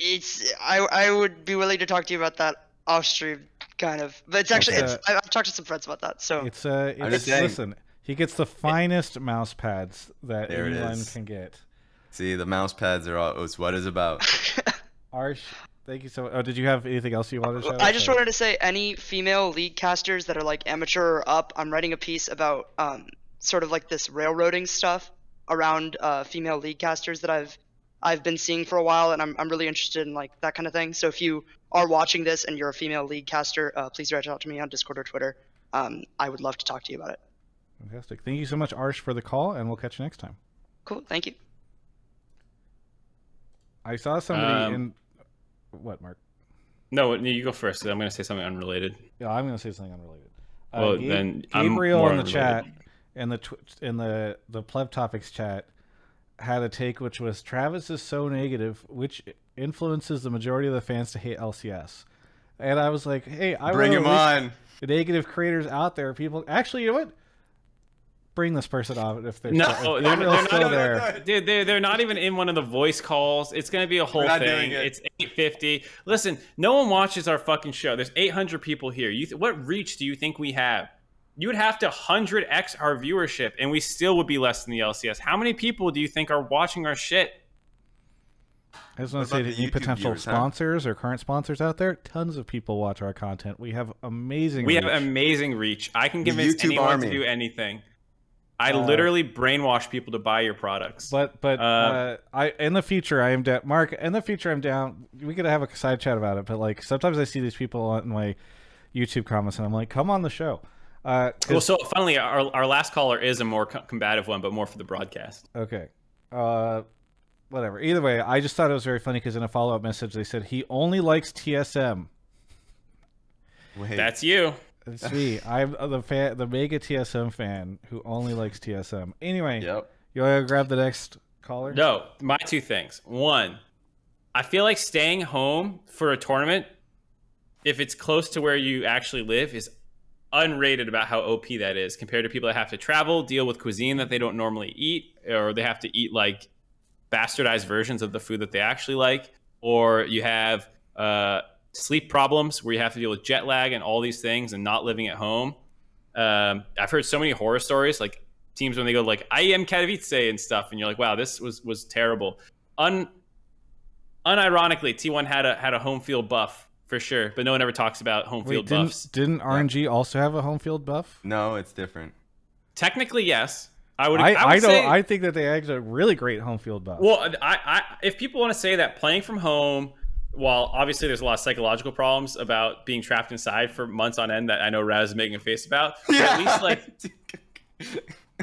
it's 0.05 0.53
I 0.61 0.79
I 0.81 1.11
would 1.11 1.45
be 1.45 1.55
willing 1.55 1.79
to 1.79 1.87
talk 1.87 2.07
to 2.07 2.13
you 2.13 2.19
about 2.19 2.37
that 2.39 2.67
off 2.87 3.07
stream, 3.07 3.47
kind 3.79 4.01
of. 4.01 4.21
But 4.29 4.41
it's 4.43 4.51
actually 4.51 4.79
Okay. 4.79 4.93
it's 4.95 5.09
I- 5.09 5.15
I've 5.17 5.31
talked 5.31 5.47
to 5.47 5.53
some 5.53 5.65
friends 5.65 5.87
about 5.87 6.01
that. 6.01 6.21
So 6.23 6.45
It's 6.45 6.67
uh, 6.67 6.95
I'm 6.99 7.07
it's 7.07 7.15
just 7.17 7.27
saying. 7.27 7.43
listen. 7.45 7.75
He 8.05 8.17
gets 8.17 8.35
the 8.35 8.47
finest 8.47 9.21
mouse 9.21 9.55
pads 9.55 10.11
that 10.25 10.51
anyone 10.51 11.05
can 11.05 11.25
get. 11.25 11.61
See, 12.11 12.35
the 12.35 12.45
mouse 12.45 12.73
pads 12.73 13.07
are 13.07 13.17
all 13.17 13.45
it's 13.45 13.57
what 13.59 13.75
is 13.75 13.87
about. 13.87 14.21
Arsh, 15.15 15.43
thank 15.87 16.03
you 16.03 16.09
so 16.09 16.25
much. 16.25 16.33
Oh, 16.35 16.43
did 16.43 16.57
you 16.57 16.67
have 16.67 16.87
anything 16.87 17.15
else 17.15 17.33
you 17.33 17.41
wanted 17.41 17.63
to 17.63 17.69
shout 17.69 17.75
out? 17.75 17.83
I 17.83 17.93
just 17.93 18.09
wanted 18.09 18.27
to 18.27 18.33
say 18.33 18.57
any 18.61 18.95
female 18.95 19.51
league 19.51 19.77
casters 19.77 20.27
that 20.27 20.37
are 20.37 20.43
like 20.45 20.63
amateur 20.67 21.19
or 21.19 21.29
up. 21.29 21.53
I'm 21.57 21.73
writing 21.73 21.93
a 21.93 21.97
piece 21.97 22.29
about 22.29 22.71
um, 22.79 23.07
sort 23.39 23.63
of 23.63 23.71
like 23.71 23.89
this 23.89 24.09
railroading 24.11 24.67
stuff 24.67 25.11
around 25.49 25.97
uh, 26.01 26.25
female 26.25 26.59
league 26.59 26.79
casters 26.79 27.21
that 27.21 27.31
I've 27.31 27.57
I've 28.03 28.23
been 28.23 28.39
seeing 28.39 28.65
for 28.65 28.79
a 28.79 28.83
while, 28.83 29.13
and 29.13 29.21
I'm 29.23 29.37
I'm 29.39 29.49
really 29.49 29.69
interested 29.69 30.07
in 30.07 30.15
like 30.15 30.33
that 30.41 30.55
kind 30.55 30.67
of 30.67 30.73
thing. 30.73 30.93
So 30.95 31.09
if 31.09 31.21
you 31.21 31.45
are 31.71 31.87
watching 31.89 32.25
this 32.25 32.45
and 32.45 32.59
you're 32.59 32.69
a 32.69 32.75
female 32.75 33.05
league 33.05 33.27
caster, 33.27 33.73
uh, 33.77 33.91
please 33.91 34.13
reach 34.13 34.29
out 34.29 34.41
to 34.43 34.49
me 34.49 34.61
on 34.61 34.69
Discord 34.69 34.99
or 34.99 35.05
Twitter. 35.05 35.37
Um, 35.73 36.05
I 36.19 36.29
would 36.29 36.41
love 36.41 36.57
to 36.59 36.65
talk 36.65 36.83
to 36.85 36.93
you 36.93 36.99
about 36.99 37.11
it. 37.13 37.21
Fantastic. 37.81 38.23
Thank 38.25 38.39
you 38.39 38.47
so 38.47 38.57
much, 38.57 38.75
Arsh, 38.75 38.99
for 38.99 39.15
the 39.15 39.23
call, 39.23 39.53
and 39.53 39.69
we'll 39.69 39.77
catch 39.77 39.99
you 39.99 40.05
next 40.05 40.19
time. 40.19 40.37
Cool, 40.85 41.03
thank 41.09 41.27
you. 41.27 41.35
I 43.85 43.97
saw 43.97 44.19
somebody 44.19 44.65
Um, 44.65 44.75
in. 44.75 44.95
What, 45.73 46.01
Mark? 46.01 46.19
No, 46.91 47.15
you 47.15 47.43
go 47.43 47.53
first. 47.53 47.85
I'm 47.87 47.99
going 47.99 48.11
to 48.11 48.15
say 48.15 48.23
something 48.23 48.45
unrelated. 48.45 48.97
Yeah, 49.19 49.31
I'm 49.31 49.47
going 49.47 49.57
to 49.57 49.63
say 49.63 49.73
something 49.73 49.95
unrelated. 49.95 50.29
Uh, 50.73 50.79
Well, 50.81 50.97
Gabe- 50.99 51.09
then 51.09 51.45
I'm 51.53 51.69
Gabriel 51.71 51.99
more 52.01 52.11
in 52.11 52.17
the 52.19 52.23
unrelated. 52.23 52.33
chat 52.33 52.67
in 53.15 53.29
the 53.31 53.39
tw- 53.39 53.83
in 53.83 53.97
the 53.97 54.39
the 54.49 54.63
pleb 54.63 54.91
topics 54.91 55.31
chat 55.31 55.67
had 56.39 56.63
a 56.63 56.69
take 56.69 57.01
which 57.01 57.21
was 57.21 57.41
Travis 57.43 57.89
is 57.91 58.03
so 58.03 58.29
negative, 58.29 58.85
which 58.89 59.23
influences 59.57 60.23
the 60.23 60.31
majority 60.31 60.67
of 60.69 60.75
the 60.75 60.81
fans 60.81 61.13
to 61.13 61.19
hate 61.19 61.39
LCS. 61.39 62.05
And 62.59 62.79
I 62.81 62.89
was 62.91 63.07
like, 63.07 63.25
hey, 63.27 63.55
I 63.57 63.73
Bring 63.73 63.93
him 63.93 64.07
on. 64.07 64.53
The 64.81 64.87
negative 64.89 65.27
creators 65.27 65.67
out 65.67 65.95
there, 65.97 66.13
people 66.15 66.45
actually, 66.49 66.83
you 66.83 66.89
know 66.93 66.99
what? 66.99 67.13
Bring 68.35 68.55
this 68.55 68.67
person 68.67 68.97
on 68.97 69.27
if 69.27 69.43
they're 69.43 69.53
No, 69.53 69.65
still, 69.65 69.75
if 69.75 69.87
oh, 69.87 69.93
they're- 70.01 70.03
Gabriel's 70.17 70.33
they're 70.35 70.43
not 70.43 70.49
still 70.49 70.61
even- 70.61 70.73
there. 70.73 71.23
Dude, 71.25 71.47
they're, 71.47 71.65
they're 71.67 71.81
not 71.81 72.01
even 72.01 72.17
in 72.17 72.35
one 72.35 72.49
of 72.49 72.55
the 72.55 72.63
voice 72.63 72.99
calls. 73.01 73.53
It's 73.53 73.69
going 73.69 73.85
to 73.85 73.89
be 73.89 73.99
a 73.99 74.07
whole 74.07 74.25
not 74.25 74.41
thing. 74.41 74.49
doing 74.49 74.71
it. 74.73 74.87
It's 74.87 75.01
850. 75.21 75.85
Listen, 76.07 76.39
no 76.57 76.75
one 76.75 76.89
watches 76.89 77.29
our 77.29 77.39
fucking 77.39 77.73
show. 77.73 77.95
There's 77.95 78.11
800 78.17 78.61
people 78.63 78.89
here. 78.89 79.11
You 79.11 79.27
th- 79.27 79.39
what 79.39 79.67
reach 79.67 79.99
do 79.99 80.07
you 80.07 80.15
think 80.15 80.39
we 80.39 80.53
have? 80.53 80.89
You 81.37 81.49
would 81.49 81.57
have 81.57 81.79
to 81.81 81.89
100x 81.89 82.77
our 82.81 82.97
viewership, 82.97 83.53
and 83.59 83.71
we 83.71 83.81
still 83.81 84.17
would 84.17 84.27
be 84.27 84.39
less 84.39 84.65
than 84.65 84.73
the 84.73 84.79
LCS. 84.81 85.19
How 85.19 85.37
many 85.37 85.53
people 85.53 85.91
do 85.91 86.01
you 86.01 86.09
think 86.09 86.31
are 86.31 86.43
watching 86.43 86.87
our 86.87 86.95
shit? 86.95 87.33
I 88.99 89.03
just 89.03 89.15
want 89.15 89.27
to 89.27 89.31
say 89.35 89.41
about 89.41 89.49
to 89.51 89.55
the 89.57 89.63
any 89.63 89.69
YouTube 89.69 89.73
potential 89.73 90.11
viewers, 90.11 90.25
huh? 90.25 90.33
sponsors 90.33 90.87
or 90.87 90.95
current 90.95 91.21
sponsors 91.21 91.61
out 91.61 91.79
there, 91.79 91.95
tons 91.97 92.37
of 92.37 92.47
people 92.47 92.79
watch 92.79 93.01
our 93.03 93.13
content. 93.15 93.59
We 93.59 93.73
have 93.73 93.93
amazing. 94.03 94.67
We 94.67 94.75
reach. 94.77 94.85
have 94.85 95.03
amazing 95.03 95.55
reach. 95.55 95.91
I 95.95 96.09
can 96.09 96.25
The 96.25 96.31
convince 96.31 96.57
YouTube 96.57 96.65
anyone 96.67 96.89
army. 96.89 97.07
to 97.09 97.13
do 97.13 97.23
anything. 97.23 97.83
I 98.63 98.73
Uh, 98.73 98.87
literally 98.87 99.25
brainwash 99.25 99.91
people 99.91 100.13
to 100.13 100.19
buy 100.19 100.41
your 100.43 100.55
products. 100.55 101.11
But 101.11 101.41
but 101.41 101.59
uh, 101.61 101.63
Uh, 101.63 102.17
I 102.33 102.51
in 102.61 102.73
the 102.73 102.83
future 102.83 103.21
I 103.23 103.31
am 103.31 103.43
down. 103.43 103.61
Mark, 103.65 103.93
in 103.93 104.13
the 104.13 104.23
future 104.23 104.51
I'm 104.51 104.61
down. 104.61 105.07
We 105.21 105.35
could 105.35 105.45
have 105.47 105.63
a 105.63 105.77
side 105.77 106.01
chat 106.01 106.17
about 106.17 106.39
it. 106.39 106.47
But 106.47 106.59
like 106.59 106.83
sometimes 106.83 107.19
I 107.19 107.25
see 107.25 107.41
these 107.41 107.57
people 107.57 107.83
on 107.83 108.09
my 108.09 108.35
YouTube 108.95 109.25
comments 109.27 109.59
and 109.59 109.67
I'm 109.67 109.73
like, 109.73 109.89
come 109.89 110.11
on 110.11 110.23
the 110.23 110.31
show. 110.31 110.61
Uh, 111.05 111.33
'cause- 111.33 111.51
well, 111.51 111.61
so 111.61 111.77
funnily, 111.79 112.17
our, 112.19 112.49
our 112.55 112.67
last 112.67 112.93
caller 112.93 113.19
is 113.19 113.41
a 113.41 113.45
more 113.45 113.67
co- 113.67 113.81
combative 113.83 114.29
one, 114.29 114.41
but 114.41 114.53
more 114.53 114.67
for 114.67 114.79
the 114.79 114.85
broadcast. 114.85 115.49
okay. 115.57 115.89
Uh, 116.31 116.83
whatever. 117.51 117.81
Either 117.81 118.01
way, 118.01 118.21
I 118.21 118.41
just 118.41 118.55
thought 118.57 118.71
it 118.71 118.75
was 118.75 118.85
very 118.85 119.01
funny 119.01 119.19
because 119.19 119.35
in 119.37 119.43
a 119.43 119.49
follow 119.49 119.75
up 119.75 119.83
message 119.83 120.15
they 120.15 120.23
said 120.25 120.45
he 120.45 120.65
only 120.71 121.01
likes 121.01 121.33
TSM. 121.33 122.07
Wait, 123.77 123.97
That's 123.97 124.23
you. 124.23 124.55
It's 124.87 125.13
me. 125.13 125.41
I'm 125.47 125.77
the 125.91 126.03
fan, 126.03 126.37
the 126.37 126.47
mega 126.47 126.79
TSM 126.79 127.33
fan 127.33 127.79
who 127.89 128.03
only 128.05 128.35
likes 128.35 128.59
TSM. 128.59 129.13
Anyway, 129.23 129.63
Yep. 129.63 129.91
you 130.15 130.23
want 130.23 130.43
to 130.43 130.47
grab 130.47 130.69
the 130.69 130.77
next 130.77 131.19
caller? 131.43 131.73
No, 131.73 132.07
my 132.21 132.37
two 132.39 132.61
things. 132.61 133.01
One, 133.05 133.59
I 134.35 134.43
feel 134.43 134.65
like 134.65 134.79
staying 134.79 135.21
home 135.23 135.81
for 135.87 136.13
a 136.13 136.17
tournament, 136.17 136.67
if 137.65 137.79
it's 137.81 137.95
close 137.95 138.31
to 138.31 138.41
where 138.41 138.57
you 138.57 138.85
actually 138.85 139.23
live, 139.23 139.55
is 139.55 139.71
unrated 140.33 140.89
about 140.89 141.07
how 141.07 141.21
OP 141.21 141.47
that 141.59 141.77
is 141.77 141.97
compared 141.97 142.25
to 142.25 142.29
people 142.31 142.47
that 142.49 142.57
have 142.57 142.71
to 142.71 142.77
travel, 142.77 143.23
deal 143.23 143.47
with 143.47 143.59
cuisine 143.59 143.99
that 143.99 144.09
they 144.09 144.19
don't 144.19 144.37
normally 144.37 144.71
eat, 144.75 145.15
or 145.29 145.53
they 145.53 145.63
have 145.63 145.79
to 145.81 145.97
eat 145.97 146.13
like 146.13 146.49
bastardized 147.13 147.67
versions 147.67 148.01
of 148.03 148.13
the 148.13 148.19
food 148.21 148.41
that 148.41 148.51
they 148.51 148.61
actually 148.61 148.95
like, 148.95 149.31
or 149.61 150.03
you 150.05 150.23
have 150.23 150.67
uh, 150.97 151.43
sleep 151.73 152.09
problems 152.09 152.63
where 152.63 152.75
you 152.75 152.81
have 152.81 152.93
to 152.95 153.01
deal 153.01 153.11
with 153.11 153.23
jet 153.25 153.47
lag 153.47 153.73
and 153.73 153.83
all 153.83 154.01
these 154.01 154.21
things 154.21 154.53
and 154.53 154.63
not 154.63 154.85
living 154.85 155.09
at 155.09 155.17
home. 155.17 155.55
Um, 156.15 156.65
I've 156.79 156.91
heard 156.91 157.05
so 157.05 157.19
many 157.19 157.31
horror 157.31 157.59
stories, 157.59 158.01
like 158.01 158.25
teams 158.55 158.77
when 158.77 158.87
they 158.87 158.93
go 158.93 159.03
like 159.03 159.29
IEM 159.31 159.67
Katowice 159.67 160.29
and 160.29 160.39
stuff, 160.39 160.69
and 160.71 160.79
you're 160.79 160.89
like, 160.89 160.99
wow, 160.99 161.15
this 161.17 161.41
was 161.41 161.63
was 161.65 161.85
terrible. 161.85 162.39
Un 162.79 163.09
unironically, 164.27 164.95
T1 164.95 165.27
had 165.27 165.47
a 165.47 165.55
had 165.55 165.75
a 165.75 165.79
home 165.79 166.01
field 166.01 166.29
buff 166.29 166.69
for 166.87 167.01
sure, 167.01 167.33
but 167.35 167.45
no 167.45 167.53
one 167.53 167.63
ever 167.63 167.73
talks 167.73 168.03
about 168.03 168.27
home 168.27 168.45
Wait, 168.45 168.55
field 168.55 168.67
didn't 168.67 168.85
buffs. 168.87 169.05
didn't 169.05 169.41
RNG 169.41 169.91
also 169.91 170.19
have 170.19 170.35
a 170.35 170.43
home 170.43 170.59
field 170.59 170.85
buff? 170.85 171.21
No, 171.25 171.55
it's 171.55 171.73
different. 171.73 172.13
Technically, 172.75 173.25
yes. 173.25 173.71
I 173.99 174.09
would. 174.09 174.21
I, 174.21 174.33
I, 174.33 174.45
I, 174.45 174.59
don't. 174.59 174.71
say, 174.71 174.87
I 174.87 175.03
think 175.03 175.23
that 175.23 175.33
they 175.35 175.47
actually 175.47 175.75
have 175.75 175.87
a 175.87 175.91
really 175.91 176.15
great 176.15 176.41
home 176.41 176.59
field 176.59 176.85
buff. 176.85 176.99
Well, 177.01 177.33
I, 177.41 177.59
I, 177.65 177.83
if 178.03 178.19
people 178.19 178.41
want 178.41 178.53
to 178.53 178.59
say 178.59 178.77
that 178.77 178.97
playing 178.97 179.23
from 179.23 179.37
home, 179.37 179.93
while 180.33 180.71
obviously 180.73 181.09
there's 181.09 181.21
a 181.21 181.25
lot 181.25 181.35
of 181.35 181.41
psychological 181.41 181.93
problems 181.93 182.37
about 182.37 182.87
being 182.87 183.03
trapped 183.03 183.33
inside 183.33 183.71
for 183.71 183.87
months 183.87 184.19
on 184.19 184.31
end 184.31 184.49
that 184.49 184.63
I 184.63 184.71
know 184.71 184.81
Raz 184.81 185.11
is 185.11 185.15
making 185.15 185.37
a 185.37 185.41
face 185.41 185.67
about, 185.67 185.95
but 186.07 186.17
at 186.17 186.39
least 186.39 186.63
like 186.63 186.83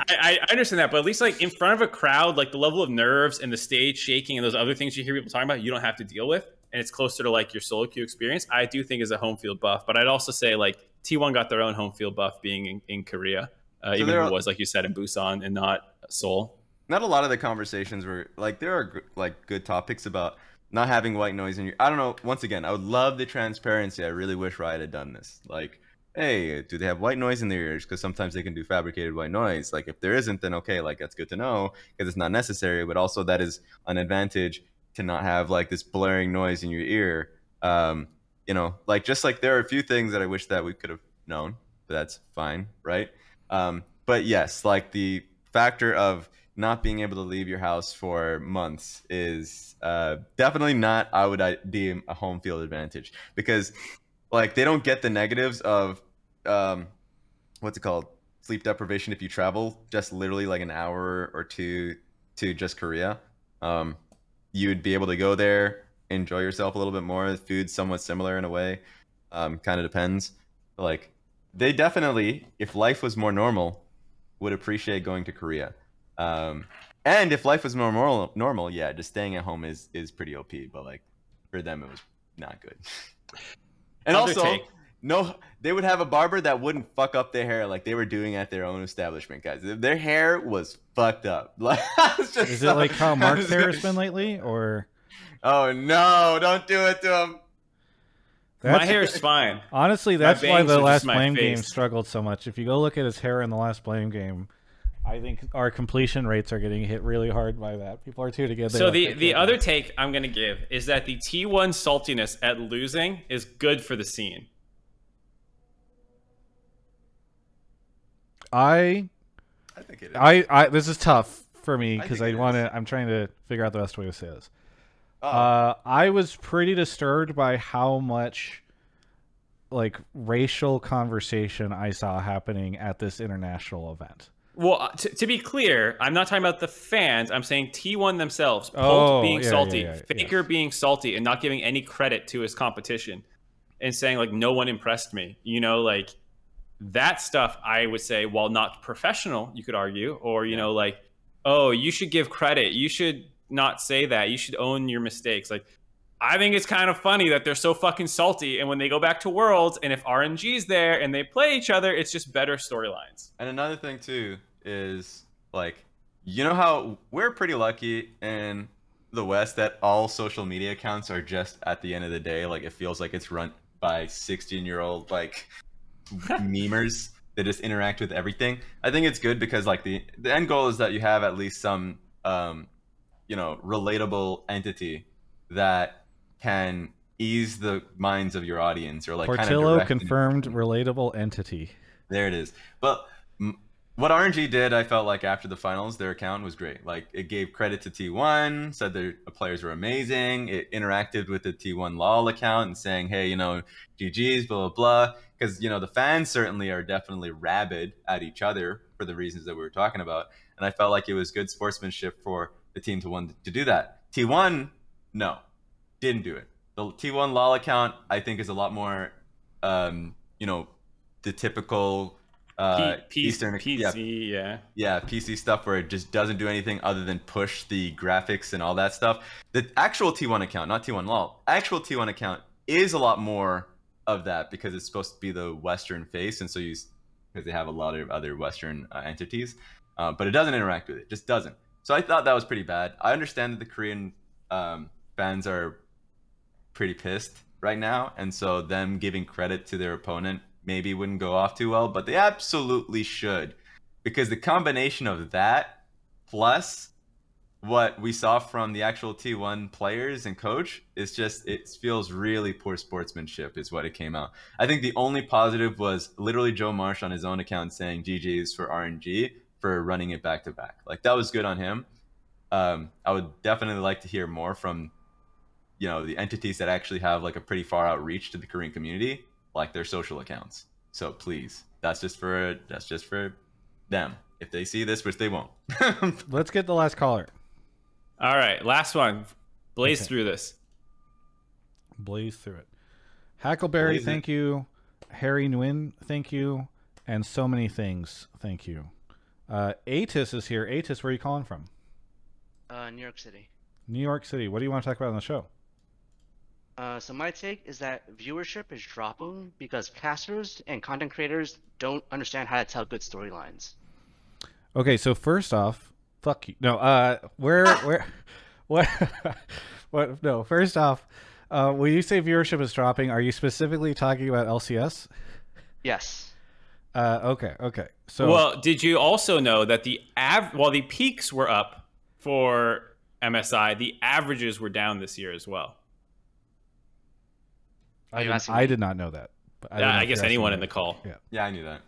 I, 0.07 0.37
I 0.41 0.51
understand 0.51 0.79
that, 0.79 0.91
but 0.91 0.97
at 0.97 1.05
least 1.05 1.21
like 1.21 1.41
in 1.41 1.49
front 1.49 1.73
of 1.73 1.81
a 1.81 1.87
crowd, 1.87 2.37
like 2.37 2.51
the 2.51 2.57
level 2.57 2.81
of 2.81 2.89
nerves 2.89 3.39
and 3.39 3.51
the 3.51 3.57
stage 3.57 3.97
shaking 3.97 4.37
and 4.37 4.45
those 4.45 4.55
other 4.55 4.75
things 4.75 4.95
you 4.97 5.03
hear 5.03 5.15
people 5.15 5.29
talking 5.29 5.47
about, 5.47 5.61
you 5.61 5.71
don't 5.71 5.81
have 5.81 5.95
to 5.97 6.03
deal 6.03 6.27
with, 6.27 6.45
and 6.71 6.79
it's 6.79 6.91
closer 6.91 7.23
to 7.23 7.31
like 7.31 7.53
your 7.53 7.61
solo 7.61 7.85
queue 7.87 8.03
experience. 8.03 8.45
I 8.51 8.65
do 8.65 8.83
think 8.83 9.01
is 9.01 9.11
a 9.11 9.17
home 9.17 9.37
field 9.37 9.59
buff, 9.59 9.85
but 9.85 9.97
I'd 9.97 10.07
also 10.07 10.31
say 10.31 10.55
like 10.55 10.77
T1 11.03 11.33
got 11.33 11.49
their 11.49 11.61
own 11.61 11.73
home 11.73 11.91
field 11.91 12.15
buff 12.15 12.41
being 12.41 12.65
in, 12.67 12.81
in 12.87 13.03
Korea, 13.03 13.49
uh, 13.83 13.93
even 13.95 14.07
there 14.07 14.21
if 14.21 14.27
it 14.27 14.33
was 14.33 14.47
like 14.47 14.59
you 14.59 14.65
said 14.65 14.85
in 14.85 14.93
Busan 14.93 15.43
and 15.43 15.53
not 15.53 15.81
Seoul. 16.09 16.55
not 16.87 17.01
a 17.01 17.07
lot 17.07 17.23
of 17.23 17.29
the 17.29 17.37
conversations 17.37 18.05
were 18.05 18.27
like 18.37 18.59
there 18.59 18.75
are 18.75 19.03
like 19.15 19.45
good 19.47 19.65
topics 19.65 20.05
about 20.05 20.37
not 20.71 20.87
having 20.87 21.13
white 21.15 21.35
noise 21.35 21.57
in 21.57 21.65
your 21.65 21.75
i 21.79 21.89
don't 21.89 21.97
know 21.97 22.15
once 22.23 22.43
again 22.43 22.65
i 22.65 22.71
would 22.71 22.83
love 22.83 23.17
the 23.17 23.25
transparency. 23.25 24.03
I 24.03 24.09
really 24.09 24.35
wish 24.35 24.59
riot 24.59 24.81
had 24.81 24.91
done 24.91 25.13
this. 25.13 25.39
Like 25.47 25.79
hey 26.15 26.61
do 26.63 26.77
they 26.77 26.85
have 26.85 26.99
white 26.99 27.17
noise 27.17 27.41
in 27.41 27.49
their 27.49 27.61
ears? 27.61 27.85
Because 27.85 28.01
sometimes 28.01 28.33
they 28.33 28.43
can 28.43 28.53
do 28.53 28.63
fabricated 28.63 29.13
white 29.13 29.31
noise. 29.31 29.71
Like 29.73 29.87
if 29.87 29.99
there 29.99 30.15
isn't 30.15 30.41
then 30.41 30.53
okay 30.55 30.81
like 30.81 30.97
that's 30.97 31.15
good 31.15 31.29
to 31.29 31.35
know 31.35 31.73
because 31.97 32.09
it's 32.09 32.17
not 32.17 32.31
necessary 32.31 32.85
but 32.85 32.97
also 32.97 33.23
that 33.23 33.41
is 33.41 33.61
an 33.87 33.97
advantage 33.97 34.63
to 34.95 35.03
not 35.03 35.23
have 35.23 35.49
like 35.49 35.69
this 35.69 35.83
blaring 35.83 36.31
noise 36.31 36.63
in 36.63 36.69
your 36.69 36.81
ear. 36.81 37.29
Um 37.61 38.07
you 38.47 38.53
know 38.53 38.75
like 38.87 39.03
just 39.03 39.23
like 39.23 39.41
there 39.41 39.55
are 39.57 39.59
a 39.59 39.67
few 39.67 39.81
things 39.83 40.11
that 40.11 40.21
i 40.23 40.25
wish 40.25 40.47
that 40.47 40.65
we 40.65 40.73
could 40.73 40.89
have 40.89 40.99
known 41.27 41.55
but 41.87 41.93
that's 41.95 42.19
fine 42.35 42.67
right? 42.83 43.09
Um 43.49 43.83
but 44.05 44.25
yes 44.25 44.65
like 44.65 44.91
the 44.91 45.23
factor 45.51 45.93
of 45.93 46.29
not 46.59 46.83
being 46.83 46.99
able 46.99 47.15
to 47.15 47.21
leave 47.21 47.47
your 47.47 47.57
house 47.57 47.93
for 47.93 48.39
months 48.39 49.01
is 49.09 49.75
uh, 49.81 50.17
definitely 50.35 50.73
not 50.73 51.07
i 51.13 51.25
would 51.25 51.39
uh, 51.39 51.55
deem 51.69 52.03
a 52.07 52.13
home 52.13 52.39
field 52.41 52.61
advantage. 52.61 53.13
Because 53.33 53.71
like 54.31 54.55
they 54.55 54.65
don't 54.65 54.83
get 54.83 55.01
the 55.01 55.09
negatives 55.09 55.61
of 55.61 56.01
um, 56.45 56.87
what's 57.61 57.77
it 57.77 57.81
called? 57.81 58.05
Sleep 58.41 58.63
deprivation 58.63 59.13
if 59.13 59.21
you 59.21 59.29
travel 59.29 59.79
just 59.89 60.11
literally 60.11 60.45
like 60.45 60.61
an 60.61 60.71
hour 60.71 61.31
or 61.33 61.43
two 61.43 61.95
to 62.35 62.53
just 62.53 62.77
korea. 62.77 63.19
Um, 63.61 63.95
you'd 64.51 64.83
be 64.83 64.93
able 64.93 65.07
to 65.07 65.17
go 65.17 65.35
there 65.35 65.85
enjoy 66.11 66.39
yourself 66.39 66.73
a 66.73 66.77
little 66.77 66.91
bit 66.93 67.03
more. 67.03 67.29
The 67.31 67.37
food's 67.37 67.71
somewhat 67.71 68.01
similar 68.01 68.37
in 68.37 68.43
a 68.43 68.49
way 68.49 68.81
um, 69.31 69.59
kind 69.59 69.79
of 69.79 69.85
depends. 69.85 70.31
Like 70.77 71.11
they 71.53 71.71
definitely 71.71 72.47
if 72.57 72.75
life 72.75 73.01
was 73.01 73.15
more 73.15 73.31
normal 73.31 73.83
would 74.39 74.53
appreciate 74.53 75.03
going 75.03 75.23
to 75.25 75.31
korea 75.31 75.73
um, 76.19 76.65
and 77.05 77.31
if 77.31 77.45
life 77.45 77.63
was 77.63 77.75
more 77.75 77.91
normal, 77.91 78.31
normal, 78.35 78.69
yeah, 78.69 78.91
just 78.93 79.09
staying 79.09 79.35
at 79.35 79.43
home 79.43 79.65
is 79.65 79.89
is 79.93 80.11
pretty 80.11 80.35
OP. 80.35 80.51
But 80.71 80.85
like 80.85 81.01
for 81.49 81.61
them, 81.61 81.81
it 81.83 81.89
was 81.89 81.99
not 82.37 82.61
good. 82.61 82.75
and 84.05 84.15
Other 84.15 84.31
also, 84.33 84.43
take. 84.43 84.61
no, 85.01 85.35
they 85.61 85.71
would 85.71 85.83
have 85.83 86.01
a 86.01 86.05
barber 86.05 86.41
that 86.41 86.61
wouldn't 86.61 86.93
fuck 86.95 87.15
up 87.15 87.33
their 87.33 87.45
hair 87.45 87.65
like 87.65 87.85
they 87.85 87.95
were 87.95 88.05
doing 88.05 88.35
at 88.35 88.51
their 88.51 88.65
own 88.65 88.83
establishment, 88.83 89.43
guys. 89.43 89.61
Their 89.63 89.97
hair 89.97 90.39
was 90.39 90.77
fucked 90.95 91.25
up. 91.25 91.53
Like, 91.59 91.79
just 92.17 92.37
Is 92.37 92.51
it 92.51 92.57
so- 92.59 92.75
like 92.75 92.91
how 92.91 93.15
Mark's 93.15 93.49
hair 93.49 93.71
has 93.71 93.81
been 93.81 93.95
lately, 93.95 94.39
or 94.39 94.87
Oh 95.41 95.71
no! 95.71 96.37
Don't 96.41 96.67
do 96.67 96.81
it 96.87 97.01
to 97.01 97.23
him. 97.23 97.35
My 98.61 98.85
hair 98.85 99.01
is 99.03 99.17
fine. 99.17 99.61
Honestly, 99.71 100.17
that's 100.17 100.43
why 100.43 100.63
the 100.63 100.79
last 100.79 100.97
just 100.97 101.05
my 101.05 101.15
blame 101.15 101.33
game 101.33 101.57
struggled 101.57 102.07
so 102.07 102.21
much. 102.21 102.45
If 102.45 102.57
you 102.57 102.65
go 102.65 102.81
look 102.81 102.97
at 102.97 103.05
his 103.05 103.19
hair 103.19 103.41
in 103.41 103.49
the 103.49 103.55
last 103.55 103.85
blame 103.85 104.09
game, 104.09 104.49
I 105.05 105.19
think 105.19 105.39
our 105.53 105.71
completion 105.71 106.27
rates 106.27 106.53
are 106.53 106.59
getting 106.59 106.83
hit 106.83 107.01
really 107.01 107.29
hard 107.29 107.59
by 107.59 107.77
that. 107.77 108.05
People 108.05 108.23
are 108.23 108.31
too 108.31 108.47
together. 108.47 108.77
So 108.77 108.91
the 108.91 109.13
the 109.13 109.33
other 109.33 109.57
take 109.57 109.91
I'm 109.97 110.11
gonna 110.11 110.27
give 110.27 110.59
is 110.69 110.85
that 110.85 111.05
the 111.05 111.17
T1 111.17 111.69
saltiness 111.69 112.37
at 112.41 112.59
losing 112.59 113.21
is 113.29 113.45
good 113.45 113.83
for 113.83 113.95
the 113.95 114.05
scene. 114.05 114.47
I 118.51 119.09
I 119.75 119.81
think 119.81 120.01
it 120.03 120.11
is. 120.11 120.15
I 120.15 120.45
I 120.49 120.67
this 120.67 120.87
is 120.87 120.97
tough 120.97 121.43
for 121.63 121.77
me 121.77 121.97
because 121.97 122.19
think 122.19 122.37
I, 122.37 122.39
want 122.39 122.55
to. 122.55 122.73
I'm 122.73 122.85
trying 122.85 123.07
to 123.07 123.29
figure 123.47 123.65
out 123.65 123.73
the 123.73 123.79
best 123.79 123.97
way 123.97 124.05
to 124.05 124.13
say 124.13 124.27
this. 124.27 124.49
Uh, 125.21 125.73
I 125.85 126.11
was 126.11 126.35
pretty 126.37 126.75
disturbed 126.75 127.35
by 127.35 127.57
how 127.57 127.99
much 127.99 128.63
like 129.69 129.97
racial 130.13 130.79
conversation 130.79 131.73
I 131.73 131.91
saw 131.91 132.19
happening 132.19 132.77
at 132.77 132.99
this 132.99 133.19
international 133.19 133.91
event. 133.91 134.29
Well, 134.59 134.81
uh, 134.81 134.89
to, 134.89 135.15
to 135.15 135.25
be 135.25 135.39
clear, 135.39 135.95
I'm 136.01 136.13
not 136.13 136.27
talking 136.27 136.43
about 136.43 136.59
the 136.59 136.67
fans. 136.67 137.31
I'm 137.31 137.43
saying 137.43 137.67
T1 137.67 138.17
themselves, 138.17 138.69
Polt 138.69 139.09
Oh, 139.09 139.21
being 139.21 139.41
yeah, 139.41 139.49
salty, 139.49 139.79
yeah, 139.79 139.95
yeah, 139.95 140.01
Faker 140.05 140.39
yes. 140.39 140.47
being 140.47 140.71
salty, 140.73 141.15
and 141.15 141.23
not 141.23 141.39
giving 141.39 141.63
any 141.63 141.81
credit 141.81 142.27
to 142.27 142.41
his 142.41 142.53
competition, 142.53 143.23
and 143.79 143.95
saying 143.95 144.17
like 144.17 144.33
no 144.33 144.51
one 144.51 144.67
impressed 144.67 145.13
me. 145.13 145.37
You 145.43 145.61
know, 145.61 145.79
like 145.79 146.09
that 146.81 147.21
stuff. 147.21 147.55
I 147.65 147.85
would 147.85 148.01
say, 148.01 148.25
while 148.25 148.49
not 148.49 148.81
professional, 148.81 149.49
you 149.55 149.63
could 149.63 149.75
argue, 149.75 150.15
or 150.15 150.45
you 150.45 150.57
know, 150.57 150.73
like 150.73 150.97
oh, 151.45 151.71
you 151.71 151.89
should 151.89 152.11
give 152.11 152.29
credit. 152.29 152.73
You 152.73 152.89
should 152.89 153.23
not 153.49 153.79
say 153.79 154.07
that. 154.07 154.27
You 154.27 154.37
should 154.37 154.57
own 154.57 154.89
your 154.89 154.99
mistakes. 154.99 155.49
Like 155.49 155.63
I 156.19 156.37
think 156.37 156.53
it's 156.53 156.65
kind 156.65 156.89
of 156.89 156.97
funny 156.97 157.29
that 157.29 157.45
they're 157.45 157.55
so 157.55 157.73
fucking 157.73 158.07
salty, 158.07 158.59
and 158.59 158.67
when 158.67 158.77
they 158.77 158.89
go 158.89 158.99
back 158.99 159.21
to 159.21 159.29
Worlds, 159.29 159.79
and 159.81 159.93
if 159.93 160.03
RNG's 160.03 160.65
there 160.65 160.99
and 160.99 161.15
they 161.15 161.23
play 161.23 161.55
each 161.55 161.69
other, 161.69 161.95
it's 161.95 162.11
just 162.11 162.33
better 162.33 162.57
storylines. 162.57 163.31
And 163.39 163.47
another 163.47 163.77
thing 163.77 163.99
too 163.99 164.35
is 164.69 165.23
like 165.53 165.83
you 166.23 166.43
know 166.43 166.53
how 166.53 166.97
we're 167.11 167.31
pretty 167.31 167.55
lucky 167.55 168.13
in 168.21 168.67
the 169.11 169.25
West 169.25 169.55
that 169.55 169.79
all 169.81 170.07
social 170.07 170.45
media 170.45 170.71
accounts 170.71 171.09
are 171.09 171.21
just 171.21 171.57
at 171.63 171.81
the 171.81 171.93
end 171.95 172.05
of 172.05 172.11
the 172.11 172.19
day 172.19 172.45
like 172.45 172.63
it 172.63 172.71
feels 172.71 172.99
like 172.99 173.13
it's 173.13 173.31
run 173.31 173.51
by 173.79 174.05
16 174.05 174.65
year 174.65 174.79
old 174.79 175.09
like 175.09 175.47
memers 176.11 177.09
that 177.35 177.45
just 177.45 177.61
interact 177.61 178.01
with 178.01 178.11
everything. 178.11 178.59
I 178.83 178.91
think 178.91 179.05
it's 179.05 179.19
good 179.19 179.39
because 179.39 179.65
like 179.65 179.83
the 179.83 180.03
the 180.17 180.33
end 180.33 180.47
goal 180.47 180.67
is 180.67 180.77
that 180.77 180.91
you 180.91 180.99
have 180.99 181.23
at 181.23 181.37
least 181.37 181.61
some 181.61 181.99
um 182.25 182.67
you 183.27 183.35
know 183.35 183.59
relatable 183.63 184.43
entity 184.49 185.05
that 185.51 186.03
can 186.41 186.89
ease 187.17 187.59
the 187.59 187.81
minds 187.97 188.35
of 188.35 188.43
your 188.43 188.59
audience 188.59 189.07
or 189.07 189.15
like 189.15 189.27
kind 189.27 189.39
of 189.39 189.47
Portillo 189.47 189.85
confirmed 189.85 190.45
relatable 190.45 191.15
entity. 191.15 191.71
there 192.09 192.27
it 192.27 192.33
is. 192.33 192.53
But 192.81 193.05
what 193.99 194.11
RNG 194.11 194.49
did, 194.49 194.71
I 194.71 194.85
felt 194.85 195.05
like 195.05 195.25
after 195.25 195.49
the 195.49 195.57
finals, 195.57 195.97
their 195.97 196.11
account 196.11 196.41
was 196.41 196.55
great. 196.55 196.85
Like 196.85 197.07
it 197.11 197.27
gave 197.27 197.51
credit 197.51 197.81
to 197.81 197.89
T1, 197.89 198.73
said 198.73 198.93
their 198.93 199.15
players 199.33 199.61
were 199.61 199.71
amazing. 199.71 200.47
It 200.47 200.71
interacted 200.71 201.27
with 201.27 201.43
the 201.43 201.51
T1 201.51 201.97
LOL 201.97 202.29
account 202.29 202.67
and 202.67 202.77
saying, 202.77 203.09
hey, 203.09 203.27
you 203.27 203.35
know, 203.35 203.61
GG's, 203.99 204.47
blah, 204.47 204.69
blah, 204.69 204.69
blah. 204.69 205.13
Because, 205.37 205.61
you 205.61 205.69
know, 205.69 205.81
the 205.81 205.87
fans 205.87 206.29
certainly 206.29 206.69
are 206.69 206.81
definitely 206.81 207.31
rabid 207.31 207.91
at 208.07 208.23
each 208.23 208.41
other 208.41 208.81
for 208.97 209.03
the 209.03 209.15
reasons 209.15 209.45
that 209.45 209.55
we 209.55 209.61
were 209.61 209.69
talking 209.69 209.99
about. 209.99 210.27
And 210.55 210.65
I 210.65 210.71
felt 210.71 210.91
like 210.91 211.09
it 211.09 211.13
was 211.13 211.31
good 211.31 211.49
sportsmanship 211.49 212.23
for 212.23 212.53
the 212.73 212.79
team 212.79 213.01
to 213.01 213.09
want 213.09 213.43
to 213.43 213.51
do 213.51 213.65
that. 213.65 214.01
T1, 214.13 214.69
no, 215.13 215.39
didn't 215.99 216.23
do 216.23 216.37
it. 216.37 216.47
The 216.75 216.85
T1 216.85 217.33
LOL 217.33 217.53
account, 217.53 217.95
I 218.09 218.21
think, 218.21 218.39
is 218.39 218.47
a 218.47 218.53
lot 218.53 218.71
more, 218.71 219.11
um, 219.61 220.15
you 220.39 220.47
know, 220.47 220.69
the 221.23 221.33
typical 221.33 222.18
uh, 222.59 222.97
P- 223.07 223.21
Eastern, 223.21 223.53
yeah, 223.53 223.91
PC, 223.91 224.29
yeah. 224.29 224.57
yeah, 224.75 224.99
PC 224.99 225.37
stuff 225.37 225.65
where 225.65 225.77
it 225.77 225.89
just 225.89 226.11
doesn't 226.11 226.37
do 226.37 226.47
anything 226.47 226.81
other 226.83 227.05
than 227.05 227.19
push 227.19 227.63
the 227.63 227.93
graphics 227.95 228.51
and 228.51 228.61
all 228.61 228.75
that 228.75 228.93
stuff. 228.93 229.23
The 229.53 229.65
actual 229.77 230.11
T1 230.11 230.43
account, 230.43 230.67
not 230.67 230.83
T1 230.83 231.07
LOL, 231.07 231.41
actual 231.47 231.79
T1 231.79 232.09
account 232.09 232.41
is 232.67 232.91
a 232.91 232.99
lot 232.99 233.17
more 233.17 233.69
of 234.07 234.25
that 234.25 234.51
because 234.51 234.75
it's 234.75 234.85
supposed 234.85 235.13
to 235.13 235.19
be 235.21 235.31
the 235.31 235.55
Western 235.55 236.03
face, 236.03 236.41
and 236.41 236.51
so 236.51 236.59
you 236.59 236.75
because 237.31 237.45
they 237.45 237.51
have 237.51 237.67
a 237.67 237.71
lot 237.71 237.95
of 237.95 238.11
other 238.11 238.35
Western 238.35 238.87
uh, 238.91 239.03
entities, 239.05 239.55
uh, 239.97 240.11
but 240.11 240.27
it 240.27 240.31
doesn't 240.31 240.53
interact 240.53 240.89
with 240.89 240.97
it. 240.97 241.09
Just 241.09 241.27
doesn't. 241.27 241.55
So 241.83 241.95
I 241.95 242.01
thought 242.01 242.25
that 242.25 242.33
was 242.33 242.43
pretty 242.43 242.63
bad. 242.63 242.93
I 242.99 243.13
understand 243.13 243.53
that 243.53 243.59
the 243.59 243.65
Korean 243.65 244.11
um, 244.51 244.89
fans 245.15 245.47
are 245.47 245.77
pretty 246.73 246.93
pissed 246.93 247.37
right 247.61 247.77
now, 247.77 248.11
and 248.17 248.33
so 248.33 248.61
them 248.61 248.99
giving 248.99 249.23
credit 249.23 249.65
to 249.67 249.77
their 249.77 249.93
opponent 249.93 250.41
maybe 250.65 250.93
wouldn't 250.93 251.19
go 251.19 251.33
off 251.33 251.55
too 251.55 251.71
well, 251.71 251.87
but 251.87 252.05
they 252.05 252.15
absolutely 252.15 253.03
should, 253.03 253.55
because 254.03 254.29
the 254.29 254.37
combination 254.37 255.07
of 255.07 255.31
that 255.31 255.83
plus 256.27 256.89
what 257.61 257.99
we 257.99 258.13
saw 258.13 258.39
from 258.39 258.71
the 258.71 258.83
actual 258.83 259.13
T1 259.13 259.71
players 259.71 260.25
and 260.25 260.37
coach 260.37 260.81
is 260.95 261.13
just 261.13 261.47
it 261.47 261.67
feels 261.67 262.11
really 262.11 262.53
poor 262.53 262.77
sportsmanship 262.77 263.57
is 263.57 263.71
what 263.71 263.85
it 263.85 263.93
came 263.93 264.15
out. 264.15 264.31
I 264.57 264.65
think 264.65 264.81
the 264.81 264.93
only 264.95 265.21
positive 265.21 265.77
was 265.77 266.11
literally 266.17 266.53
Joe 266.53 266.71
Marsh 266.71 267.03
on 267.03 267.11
his 267.11 267.25
own 267.25 267.39
account 267.39 267.73
saying 267.73 268.03
GG's 268.03 268.53
for 268.53 268.67
RNG 268.67 269.31
for 269.59 269.83
running 269.83 270.11
it 270.11 270.23
back 270.23 270.45
to 270.45 270.51
back. 270.51 270.77
Like 270.87 271.03
that 271.03 271.13
was 271.13 271.31
good 271.31 271.43
on 271.43 271.57
him. 271.57 271.85
Um, 272.51 272.91
I 273.05 273.11
would 273.11 273.29
definitely 273.41 273.81
like 273.81 274.01
to 274.01 274.07
hear 274.07 274.25
more 274.25 274.55
from 274.55 274.91
you 275.79 275.87
know 275.89 276.05
the 276.05 276.17
entities 276.17 276.59
that 276.59 276.69
actually 276.69 276.99
have 276.99 277.23
like 277.23 277.35
a 277.35 277.41
pretty 277.41 277.63
far 277.63 277.85
out 277.85 278.03
reach 278.03 278.31
to 278.31 278.37
the 278.37 278.47
Korean 278.47 278.71
community, 278.71 279.25
like 279.55 279.73
their 279.73 279.85
social 279.85 280.19
accounts. 280.19 280.65
So 280.91 281.11
please, 281.11 281.63
that's 281.81 282.01
just 282.01 282.17
for 282.17 282.57
that's 282.67 282.87
just 282.87 283.05
for 283.05 283.35
them. 283.89 284.15
If 284.39 284.51
they 284.51 284.63
see 284.65 284.83
this, 284.85 285.03
which 285.03 285.17
they 285.17 285.27
won't. 285.29 285.49
Let's 286.29 286.51
get 286.51 286.65
the 286.65 286.73
last 286.73 286.95
caller. 286.95 287.27
All 288.19 288.35
right, 288.35 288.63
last 288.63 288.95
one. 288.95 289.25
Blaze 289.75 290.01
Okay. 290.01 290.07
through 290.07 290.23
this. 290.25 290.53
Blaze 291.97 292.37
through 292.37 292.55
it. 292.55 292.67
Hackleberry, 293.43 293.89
Blaze 293.91 294.01
it. 294.01 294.05
thank 294.05 294.27
you. 294.27 294.65
Harry 295.11 295.47
Nguyen, 295.47 295.93
thank 296.03 296.31
you. 296.31 296.67
And 297.07 297.25
so 297.25 297.47
many 297.47 297.67
things, 297.67 298.27
thank 298.39 298.67
you. 298.67 298.89
Uh, 299.49 299.73
Atis 299.87 300.33
is 300.33 300.47
here. 300.47 300.65
Atis, 300.65 301.01
where 301.03 301.09
are 301.09 301.13
you 301.13 301.19
calling 301.19 301.43
from? 301.43 301.65
Uh, 302.69 302.89
New 302.91 303.01
York 303.01 303.17
City. 303.17 303.49
New 303.87 304.01
York 304.01 304.23
City. 304.25 304.47
What 304.47 304.59
do 304.59 304.65
you 304.65 304.71
want 304.71 304.83
to 304.83 304.89
talk 304.89 304.97
about 304.97 305.09
on 305.09 305.15
the 305.15 305.21
show? 305.21 305.45
Uh, 306.79 306.97
so 306.97 307.11
my 307.11 307.29
take 307.29 307.61
is 307.65 307.77
that 307.77 308.09
viewership 308.15 308.63
is 308.71 308.81
dropping 308.81 309.51
because 309.59 309.89
casters 309.89 310.61
and 310.65 310.81
content 310.81 311.11
creators 311.11 311.57
don't 311.77 312.01
understand 312.09 312.47
how 312.47 312.57
to 312.57 312.63
tell 312.63 312.85
good 312.85 313.01
storylines. 313.01 313.73
Okay, 314.77 314.95
so 314.95 315.13
first 315.13 315.53
off, 315.53 315.91
fuck 316.21 316.47
you. 316.47 316.55
No, 316.61 316.77
uh, 316.77 317.17
where, 317.35 317.67
where, 317.79 318.05
what, 318.67 318.87
what? 319.89 320.23
No, 320.23 320.45
first 320.45 320.77
off, 320.77 321.05
uh, 321.51 321.73
when 321.73 321.91
you 321.91 322.01
say 322.01 322.21
viewership 322.21 322.61
is 322.61 322.71
dropping, 322.71 323.11
are 323.11 323.19
you 323.19 323.33
specifically 323.33 323.93
talking 323.93 324.29
about 324.29 324.47
LCS? 324.47 325.07
Yes. 325.83 326.31
Uh, 326.95 327.19
okay, 327.23 327.55
okay. 327.59 327.87
So, 328.07 328.31
well, 328.31 328.57
did 328.57 328.81
you 328.81 328.97
also 328.97 329.41
know 329.41 329.65
that 329.65 329.83
the 329.83 329.99
av- 330.15 330.53
while 330.53 330.71
the 330.71 330.83
peaks 330.83 331.33
were 331.33 331.49
up 331.49 331.87
for 332.19 332.95
MSI, 333.21 333.77
the 333.77 333.95
averages 334.01 334.61
were 334.61 334.69
down 334.69 335.01
this 335.01 335.17
year 335.17 335.33
as 335.33 335.45
well. 335.45 335.75
I, 338.11 338.23
didn't- 338.23 338.49
I 338.49 338.65
did 338.65 338.79
not 338.79 338.97
know 338.97 339.09
that. 339.11 339.31
But 339.61 339.73
I, 339.73 339.77
didn't 339.77 339.93
know 339.93 339.99
I 339.99 340.05
guess 340.05 340.21
anyone 340.23 340.53
in 340.53 340.59
the 340.59 340.67
call. 340.67 340.97
Yeah. 341.05 341.15
yeah, 341.31 341.45
I 341.45 341.51
knew 341.51 341.63
that. 341.65 341.81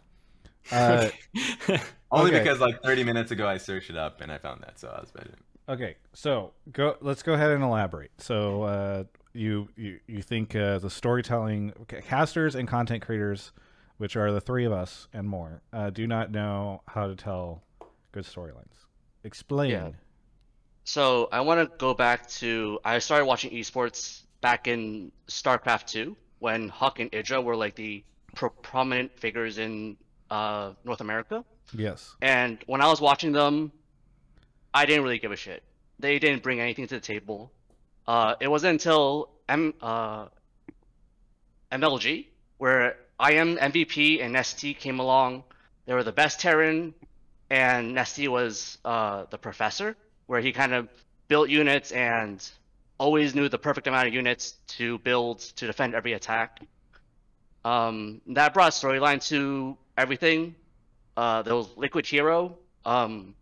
Uh, 0.71 1.09
Only 2.11 2.31
Okay. 2.31 2.39
because 2.43 2.59
like 2.59 2.83
30 2.83 3.03
minutes 3.05 3.31
ago 3.31 3.47
I 3.47 3.57
searched 3.57 3.89
it 3.89 3.95
up 3.97 4.21
and 4.21 4.31
I 4.31 4.37
found 4.37 4.61
that, 4.61 4.79
so 4.79 4.89
I 4.89 4.99
was 4.99 5.09
better. 5.11 5.31
Okay, 5.69 5.95
so 6.13 6.51
go. 6.73 6.97
Let's 7.01 7.23
go 7.23 7.33
ahead 7.33 7.51
and 7.51 7.63
elaborate. 7.63 8.11
So, 8.17 8.63
uh, 8.63 9.03
you 9.33 9.69
you 9.77 9.99
you 10.07 10.21
think 10.21 10.53
uh, 10.55 10.79
the 10.79 10.89
storytelling 10.89 11.71
okay, 11.83 12.01
casters 12.01 12.55
and 12.55 12.67
content 12.67 13.01
creators, 13.03 13.53
which 13.97 14.17
are 14.17 14.31
the 14.33 14.41
three 14.41 14.65
of 14.65 14.73
us 14.73 15.07
and 15.13 15.25
more, 15.29 15.61
uh, 15.71 15.89
do 15.91 16.07
not 16.07 16.31
know 16.31 16.81
how 16.87 17.07
to 17.07 17.15
tell 17.15 17.63
good 18.11 18.25
storylines. 18.25 18.85
Explain. 19.23 19.71
Yeah. 19.71 19.89
So 20.83 21.29
I 21.31 21.39
want 21.41 21.61
to 21.69 21.77
go 21.77 21.93
back 21.93 22.27
to 22.31 22.79
I 22.83 22.99
started 22.99 23.25
watching 23.25 23.51
esports 23.51 24.23
back 24.41 24.67
in 24.67 25.11
StarCraft 25.27 25.85
2 25.87 26.17
when 26.39 26.69
HuK 26.69 26.99
and 26.99 27.11
Idra 27.11 27.43
were 27.43 27.55
like 27.55 27.75
the 27.75 28.03
pro- 28.35 28.49
prominent 28.49 29.19
figures 29.19 29.57
in 29.57 29.97
uh, 30.29 30.73
North 30.83 31.01
America. 31.01 31.45
Yes. 31.73 32.15
And 32.21 32.57
when 32.65 32.81
I 32.81 32.87
was 32.87 32.99
watching 32.99 33.31
them, 33.31 33.71
I 34.73 34.85
didn't 34.85 35.03
really 35.03 35.19
give 35.19 35.31
a 35.31 35.35
shit. 35.35 35.63
They 35.99 36.19
didn't 36.19 36.43
bring 36.43 36.59
anything 36.59 36.87
to 36.87 36.95
the 36.95 37.01
table. 37.01 37.51
Uh, 38.07 38.35
it 38.39 38.47
wasn't 38.49 38.73
until 38.73 39.29
M 39.47 39.73
uh, 39.81 40.27
MLG 41.71 42.25
where 42.57 42.97
IM 43.19 43.57
MVP 43.57 44.23
and 44.23 44.35
NesTea 44.35 44.77
came 44.77 44.99
along. 44.99 45.43
They 45.87 45.93
were 45.95 46.03
the 46.03 46.11
best 46.11 46.39
Terran, 46.39 46.93
and 47.49 47.95
NesTea 47.95 48.27
was 48.27 48.77
uh, 48.85 49.25
the 49.31 49.39
professor, 49.39 49.95
where 50.27 50.41
he 50.41 50.51
kind 50.51 50.71
of 50.73 50.87
built 51.27 51.49
units 51.49 51.91
and 51.91 52.47
always 53.01 53.33
knew 53.33 53.49
the 53.49 53.57
perfect 53.57 53.87
amount 53.87 54.07
of 54.07 54.13
units 54.13 54.43
to 54.67 54.99
build 54.99 55.39
to 55.39 55.65
defend 55.65 55.95
every 55.95 56.13
attack. 56.13 56.61
Um, 57.65 58.21
that 58.27 58.53
brought 58.53 58.73
storyline 58.73 59.19
to 59.29 59.75
everything. 59.97 60.53
Uh, 61.17 61.41
there 61.41 61.55
was 61.55 61.67
Liquid 61.75 62.05
Hero. 62.05 62.59
Um, 62.85 63.33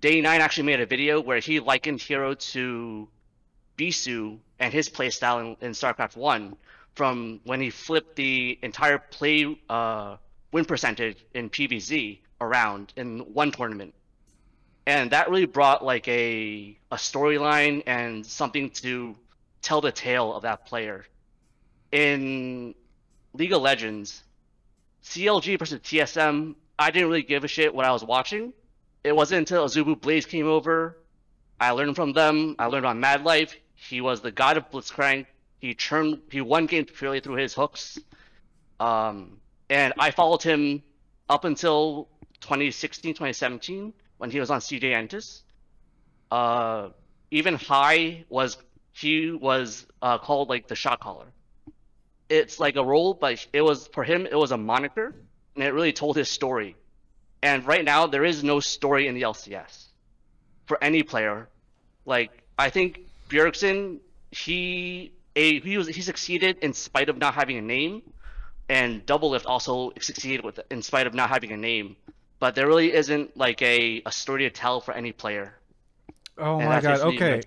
Day 0.00 0.22
Nine 0.22 0.40
actually 0.40 0.64
made 0.64 0.80
a 0.80 0.86
video 0.86 1.20
where 1.20 1.40
he 1.40 1.60
likened 1.60 2.00
Hero 2.00 2.32
to 2.54 3.06
Bisu 3.76 4.38
and 4.58 4.72
his 4.72 4.88
playstyle 4.88 5.38
in, 5.42 5.66
in 5.66 5.72
StarCraft 5.72 6.16
One, 6.16 6.56
from 6.94 7.40
when 7.44 7.60
he 7.60 7.68
flipped 7.68 8.16
the 8.16 8.58
entire 8.62 8.98
play 8.98 9.58
uh, 9.68 10.16
win 10.52 10.64
percentage 10.64 11.18
in 11.34 11.50
PVZ 11.50 12.18
around 12.40 12.94
in 12.96 13.20
one 13.34 13.50
tournament, 13.52 13.94
and 14.86 15.10
that 15.12 15.30
really 15.30 15.46
brought 15.46 15.84
like 15.84 16.08
a 16.08 16.76
a 16.90 16.96
storyline 16.96 17.82
and 17.86 18.24
something 18.24 18.70
to 18.70 19.16
tell 19.60 19.80
the 19.80 19.92
tale 19.92 20.34
of 20.34 20.42
that 20.42 20.66
player. 20.66 21.04
In 21.92 22.74
League 23.34 23.52
of 23.52 23.62
Legends, 23.62 24.22
CLG 25.04 25.58
versus 25.58 25.80
TSM, 25.80 26.54
I 26.78 26.90
didn't 26.90 27.08
really 27.08 27.22
give 27.22 27.44
a 27.44 27.48
shit 27.48 27.74
what 27.74 27.84
I 27.84 27.92
was 27.92 28.04
watching. 28.04 28.52
It 29.04 29.14
wasn't 29.14 29.40
until 29.40 29.66
Azubu 29.66 30.00
Blaze 30.00 30.26
came 30.26 30.46
over, 30.46 30.96
I 31.62 31.70
learned 31.70 31.94
from 31.94 32.12
them. 32.12 32.56
I 32.58 32.66
learned 32.66 32.86
on 32.86 32.98
Mad 32.98 33.22
Life. 33.22 33.54
He 33.76 34.00
was 34.00 34.20
the 34.20 34.32
god 34.32 34.56
of 34.56 34.68
Blitzcrank. 34.68 35.26
He 35.60 35.74
turned, 35.74 36.20
he 36.28 36.40
won 36.40 36.66
games 36.66 36.90
purely 36.92 37.20
through 37.20 37.36
his 37.36 37.54
hooks. 37.54 38.00
Um, 38.80 39.38
and 39.70 39.92
I 39.96 40.10
followed 40.10 40.42
him 40.42 40.82
up 41.28 41.44
until 41.44 42.08
2016, 42.40 43.14
2017 43.14 43.92
when 44.22 44.30
he 44.30 44.38
was 44.38 44.52
on 44.52 44.60
CJ 44.60 44.84
Entus. 44.92 45.42
Uh, 46.30 46.90
even 47.32 47.54
High 47.54 48.24
was 48.28 48.56
he 48.92 49.32
was 49.32 49.84
uh, 50.00 50.18
called 50.18 50.48
like 50.48 50.68
the 50.68 50.76
shot 50.76 51.00
caller. 51.00 51.26
It's 52.28 52.60
like 52.60 52.76
a 52.76 52.84
role, 52.84 53.14
but 53.14 53.44
it 53.52 53.62
was 53.62 53.88
for 53.88 54.04
him 54.04 54.26
it 54.26 54.36
was 54.36 54.52
a 54.52 54.56
moniker, 54.56 55.12
and 55.56 55.64
it 55.64 55.74
really 55.74 55.92
told 55.92 56.14
his 56.16 56.28
story. 56.28 56.76
And 57.42 57.66
right 57.66 57.84
now 57.84 58.06
there 58.06 58.24
is 58.24 58.44
no 58.44 58.60
story 58.60 59.08
in 59.08 59.16
the 59.16 59.22
LCS 59.22 59.86
for 60.66 60.78
any 60.80 61.02
player. 61.02 61.48
Like 62.06 62.30
I 62.56 62.70
think 62.70 63.00
Bjergsen, 63.28 63.98
he 64.30 65.14
a 65.34 65.58
he 65.58 65.76
was 65.76 65.88
he 65.88 66.00
succeeded 66.00 66.58
in 66.62 66.74
spite 66.74 67.08
of 67.08 67.18
not 67.18 67.34
having 67.34 67.56
a 67.58 67.62
name, 67.76 68.02
and 68.68 69.04
Doublelift 69.04 69.46
also 69.46 69.90
succeeded 70.00 70.44
with 70.44 70.60
in 70.70 70.80
spite 70.80 71.08
of 71.08 71.12
not 71.12 71.28
having 71.28 71.50
a 71.50 71.56
name. 71.56 71.96
But 72.42 72.56
there 72.56 72.66
really 72.66 72.92
isn't 72.92 73.36
like 73.36 73.62
a, 73.62 74.02
a 74.04 74.10
story 74.10 74.42
to 74.42 74.50
tell 74.50 74.80
for 74.80 74.92
any 74.92 75.12
player. 75.12 75.54
Oh 76.36 76.58
And 76.58 76.68
my 76.70 76.80
god. 76.80 76.98
Okay. 76.98 77.40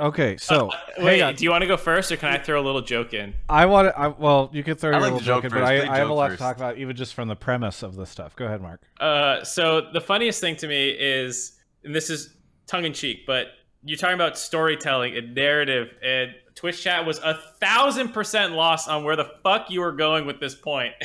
Okay. 0.00 0.36
So, 0.36 0.68
Uh, 0.68 0.76
Wait, 0.98 1.20
hang 1.20 1.36
do 1.36 1.44
you 1.44 1.50
want 1.50 1.62
to 1.62 1.68
go 1.68 1.76
first, 1.76 2.10
or 2.10 2.16
can 2.16 2.28
I 2.28 2.38
throw 2.38 2.60
a 2.60 2.64
little 2.64 2.80
joke 2.80 3.14
in? 3.14 3.34
I 3.48 3.66
want 3.66 3.86
to. 3.86 3.96
I, 3.96 4.08
well, 4.08 4.50
you 4.52 4.64
could 4.64 4.80
throw 4.80 4.90
I 4.90 4.94
your 4.94 5.00
like 5.00 5.12
little 5.12 5.20
to 5.20 5.24
joke 5.24 5.42
joke 5.42 5.44
in, 5.44 5.50
but 5.50 5.68
first. 5.68 5.88
I, 5.88 5.94
I 5.94 5.98
have 5.98 6.08
a 6.08 6.10
joke 6.10 6.16
lot 6.16 6.30
to 6.32 6.36
talk 6.36 6.56
about, 6.56 6.76
even 6.76 6.96
just 6.96 7.14
from 7.14 7.28
the 7.28 7.36
premise 7.36 7.84
of 7.84 7.94
this 7.94 8.10
stuff. 8.10 8.34
Go 8.34 8.46
ahead, 8.46 8.60
Mark. 8.60 8.82
Uh, 8.98 9.44
so 9.44 9.92
the 9.92 10.00
funniest 10.00 10.40
thing 10.40 10.56
to 10.56 10.66
me 10.66 10.90
is, 10.90 11.60
and 11.84 11.94
this 11.94 12.10
is 12.10 12.34
tongue 12.66 12.84
in 12.84 12.94
cheek, 12.94 13.20
but 13.28 13.46
you're 13.84 13.96
talking 13.96 14.16
about 14.16 14.36
storytelling 14.36 15.16
and 15.16 15.36
narrative, 15.36 15.90
and 16.02 16.34
Twitch 16.56 16.82
chat 16.82 17.06
was 17.06 17.20
a 17.20 17.38
thousand 17.60 18.08
percent 18.08 18.54
lost 18.54 18.88
on 18.88 19.04
where 19.04 19.14
the 19.14 19.30
fuck 19.44 19.70
you 19.70 19.82
were 19.82 19.92
going 19.92 20.26
with 20.26 20.40
this 20.40 20.56
point. 20.56 20.94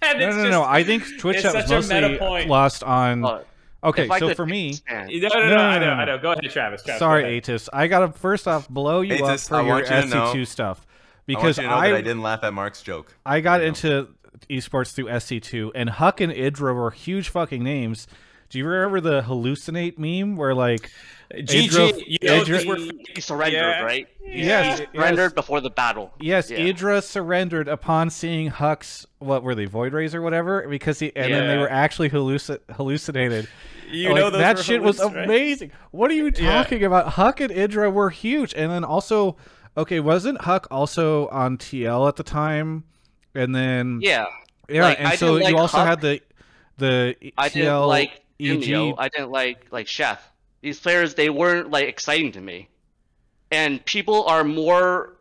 and 0.02 0.18
No, 0.18 0.28
it's 0.28 0.36
no, 0.36 0.42
just, 0.42 0.50
no. 0.52 0.62
I 0.64 0.84
think 0.84 1.04
Twitch 1.18 1.42
chat 1.42 1.54
was 1.54 1.64
such 1.66 1.90
a 1.90 2.00
mostly 2.00 2.18
point. 2.18 2.48
lost 2.48 2.82
on. 2.84 3.24
Uh, 3.24 3.42
okay, 3.84 4.04
if 4.06 4.12
so 4.18 4.28
could 4.28 4.36
for 4.36 4.46
me, 4.46 4.74
No, 4.88 5.04
no, 5.04 5.06
no, 5.06 5.28
No, 5.28 5.48
no, 5.48 5.56
I 5.58 5.78
know. 5.78 5.90
I 5.90 6.04
know. 6.04 6.18
Go 6.18 6.32
ahead, 6.32 6.50
Travis. 6.50 6.82
Travis 6.82 6.98
sorry, 6.98 7.22
go 7.22 7.28
ahead. 7.28 7.36
Atis. 7.48 7.68
I 7.72 7.86
gotta 7.86 8.12
first 8.12 8.48
off 8.48 8.68
blow 8.68 9.00
you 9.02 9.24
up 9.24 9.40
for 9.40 9.54
I 9.56 9.62
your 9.66 9.78
you 9.80 9.84
SC2 9.84 10.34
know- 10.34 10.44
stuff 10.44 10.86
I 10.88 11.22
because 11.26 11.58
want 11.58 11.58
you 11.58 11.62
to 11.62 11.68
know 11.68 11.80
that 11.80 11.94
I 11.94 11.98
I 11.98 12.00
didn't 12.00 12.22
laugh 12.22 12.44
at 12.44 12.52
Mark's 12.54 12.82
joke. 12.82 13.14
I 13.24 13.40
got 13.40 13.60
I 13.60 13.64
into 13.64 14.08
esports 14.48 14.92
through 14.92 15.06
SC2, 15.06 15.72
and 15.74 15.90
HuK 15.90 16.20
and 16.22 16.32
Idra 16.32 16.74
were 16.74 16.90
huge 16.90 17.28
fucking 17.28 17.62
names. 17.62 18.06
Do 18.50 18.58
you 18.58 18.66
remember 18.66 19.00
the 19.00 19.22
hallucinate 19.22 19.96
meme 19.98 20.36
where 20.36 20.54
like 20.54 20.90
GG, 21.32 21.68
Idra- 21.68 22.02
you 22.06 22.18
know, 22.22 22.42
Idra- 22.42 22.46
this 22.46 22.64
were 22.64 23.20
surrendered, 23.20 23.52
Yeah. 23.60 23.82
right? 23.82 24.08
Yes, 24.26 24.80
He 24.80 24.86
yes. 24.92 25.32
before 25.32 25.60
the 25.60 25.70
battle. 25.70 26.12
Yes, 26.20 26.50
Yeah. 26.50 26.58
Idra 26.58 27.02
surrendered 27.02 27.68
upon 27.68 28.10
seeing 28.10 28.50
Hux. 28.50 29.06
What 29.20 29.44
were 29.44 29.54
they, 29.54 29.66
Void 29.66 29.92
Rays 29.92 30.14
or 30.14 30.22
whatever? 30.22 30.66
Because 30.68 30.98
he 30.98 31.12
and 31.14 31.32
then 31.32 31.46
they 31.46 31.56
were 31.58 31.70
actually 31.70 32.10
halluci- 32.10 32.58
hallucinated. 32.72 33.48
you 33.88 34.08
Like, 34.08 34.16
know 34.18 34.30
that 34.30 34.56
were 34.56 34.62
shit 34.62 34.82
was 34.82 34.98
halluc- 34.98 35.14
right? 35.14 35.24
amazing. 35.24 35.70
What 35.92 36.10
are 36.10 36.14
you 36.14 36.32
Yeah. 36.36 36.52
talking 36.62 36.84
about? 36.84 37.12
HuK 37.14 37.40
and 37.40 37.52
Idra 37.52 37.92
were 37.92 38.10
huge, 38.10 38.52
and 38.56 38.70
then 38.70 38.82
also, 38.84 39.36
okay, 39.76 40.00
wasn't 40.00 40.40
HuK 40.42 40.66
also 40.72 41.28
on 41.28 41.56
TL 41.58 42.08
at 42.08 42.16
the 42.16 42.22
time? 42.24 42.82
And 43.36 43.54
then 43.54 44.00
Yeah. 44.02 44.26
yeah, 44.68 44.82
like, 44.82 44.98
and 44.98 45.08
I 45.08 45.14
so 45.16 45.38
didn't 45.38 45.50
you 45.52 45.58
also 45.58 45.78
HuK. 45.78 45.86
had 45.86 46.00
the 46.00 46.20
the 46.78 47.14
I 47.38 47.48
didn't 47.50 47.86
like 47.86 48.19
Junio. 48.40 48.94
I 48.98 49.08
didn't 49.08 49.30
like 49.30 49.66
like 49.70 49.86
Chef. 49.86 50.20
These 50.62 50.80
players 50.80 51.14
they 51.14 51.30
weren't 51.30 51.70
like 51.70 51.86
exciting 51.86 52.32
to 52.32 52.40
me. 52.40 52.68
And 53.50 53.84
people 53.84 54.24
are 54.26 54.44
more 54.44 55.16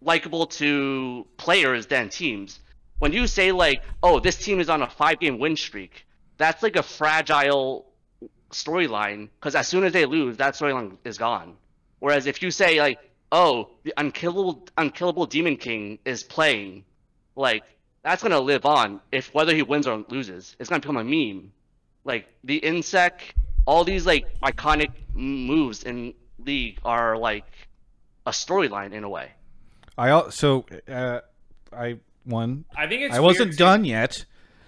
likable 0.00 0.46
to 0.46 1.26
players 1.36 1.86
than 1.86 2.08
teams. 2.08 2.60
When 2.98 3.12
you 3.12 3.26
say 3.26 3.52
like, 3.52 3.82
"Oh, 4.02 4.20
this 4.20 4.36
team 4.36 4.60
is 4.60 4.68
on 4.68 4.82
a 4.82 4.88
five-game 4.88 5.38
win 5.38 5.56
streak," 5.56 6.06
that's 6.38 6.62
like 6.62 6.76
a 6.76 6.82
fragile 6.82 7.86
storyline 8.50 9.28
because 9.38 9.54
as 9.54 9.68
soon 9.68 9.84
as 9.84 9.92
they 9.92 10.06
lose, 10.06 10.36
that 10.38 10.54
storyline 10.54 10.96
is 11.04 11.18
gone. 11.18 11.56
Whereas 11.98 12.26
if 12.26 12.42
you 12.42 12.50
say 12.50 12.80
like, 12.80 12.98
"Oh, 13.32 13.70
the 13.82 13.92
unkillable 13.96 14.66
unkillable 14.78 15.26
Demon 15.26 15.56
King 15.56 15.98
is 16.04 16.22
playing," 16.22 16.84
like 17.34 17.64
that's 18.02 18.22
gonna 18.22 18.40
live 18.40 18.64
on 18.64 19.00
if 19.12 19.34
whether 19.34 19.54
he 19.54 19.62
wins 19.62 19.86
or 19.86 20.04
loses. 20.08 20.56
It's 20.58 20.70
gonna 20.70 20.80
become 20.80 20.96
a 20.96 21.04
meme. 21.04 21.52
Like 22.06 22.28
the 22.44 22.60
Insec, 22.60 23.12
all 23.66 23.84
these 23.84 24.06
like 24.06 24.26
iconic 24.40 24.92
moves 25.12 25.82
in 25.82 26.14
League 26.38 26.78
are 26.84 27.18
like 27.18 27.44
a 28.24 28.30
storyline 28.30 28.92
in 28.92 29.04
a 29.04 29.08
way. 29.08 29.32
I 29.98 30.10
also 30.10 30.64
uh, 30.88 31.20
I 31.72 31.98
won. 32.24 32.64
I 32.76 32.86
think 32.86 33.02
it's 33.02 33.14
I 33.14 33.20
wasn't 33.20 33.52
too. 33.52 33.58
done 33.58 33.84
yet. 33.84 34.24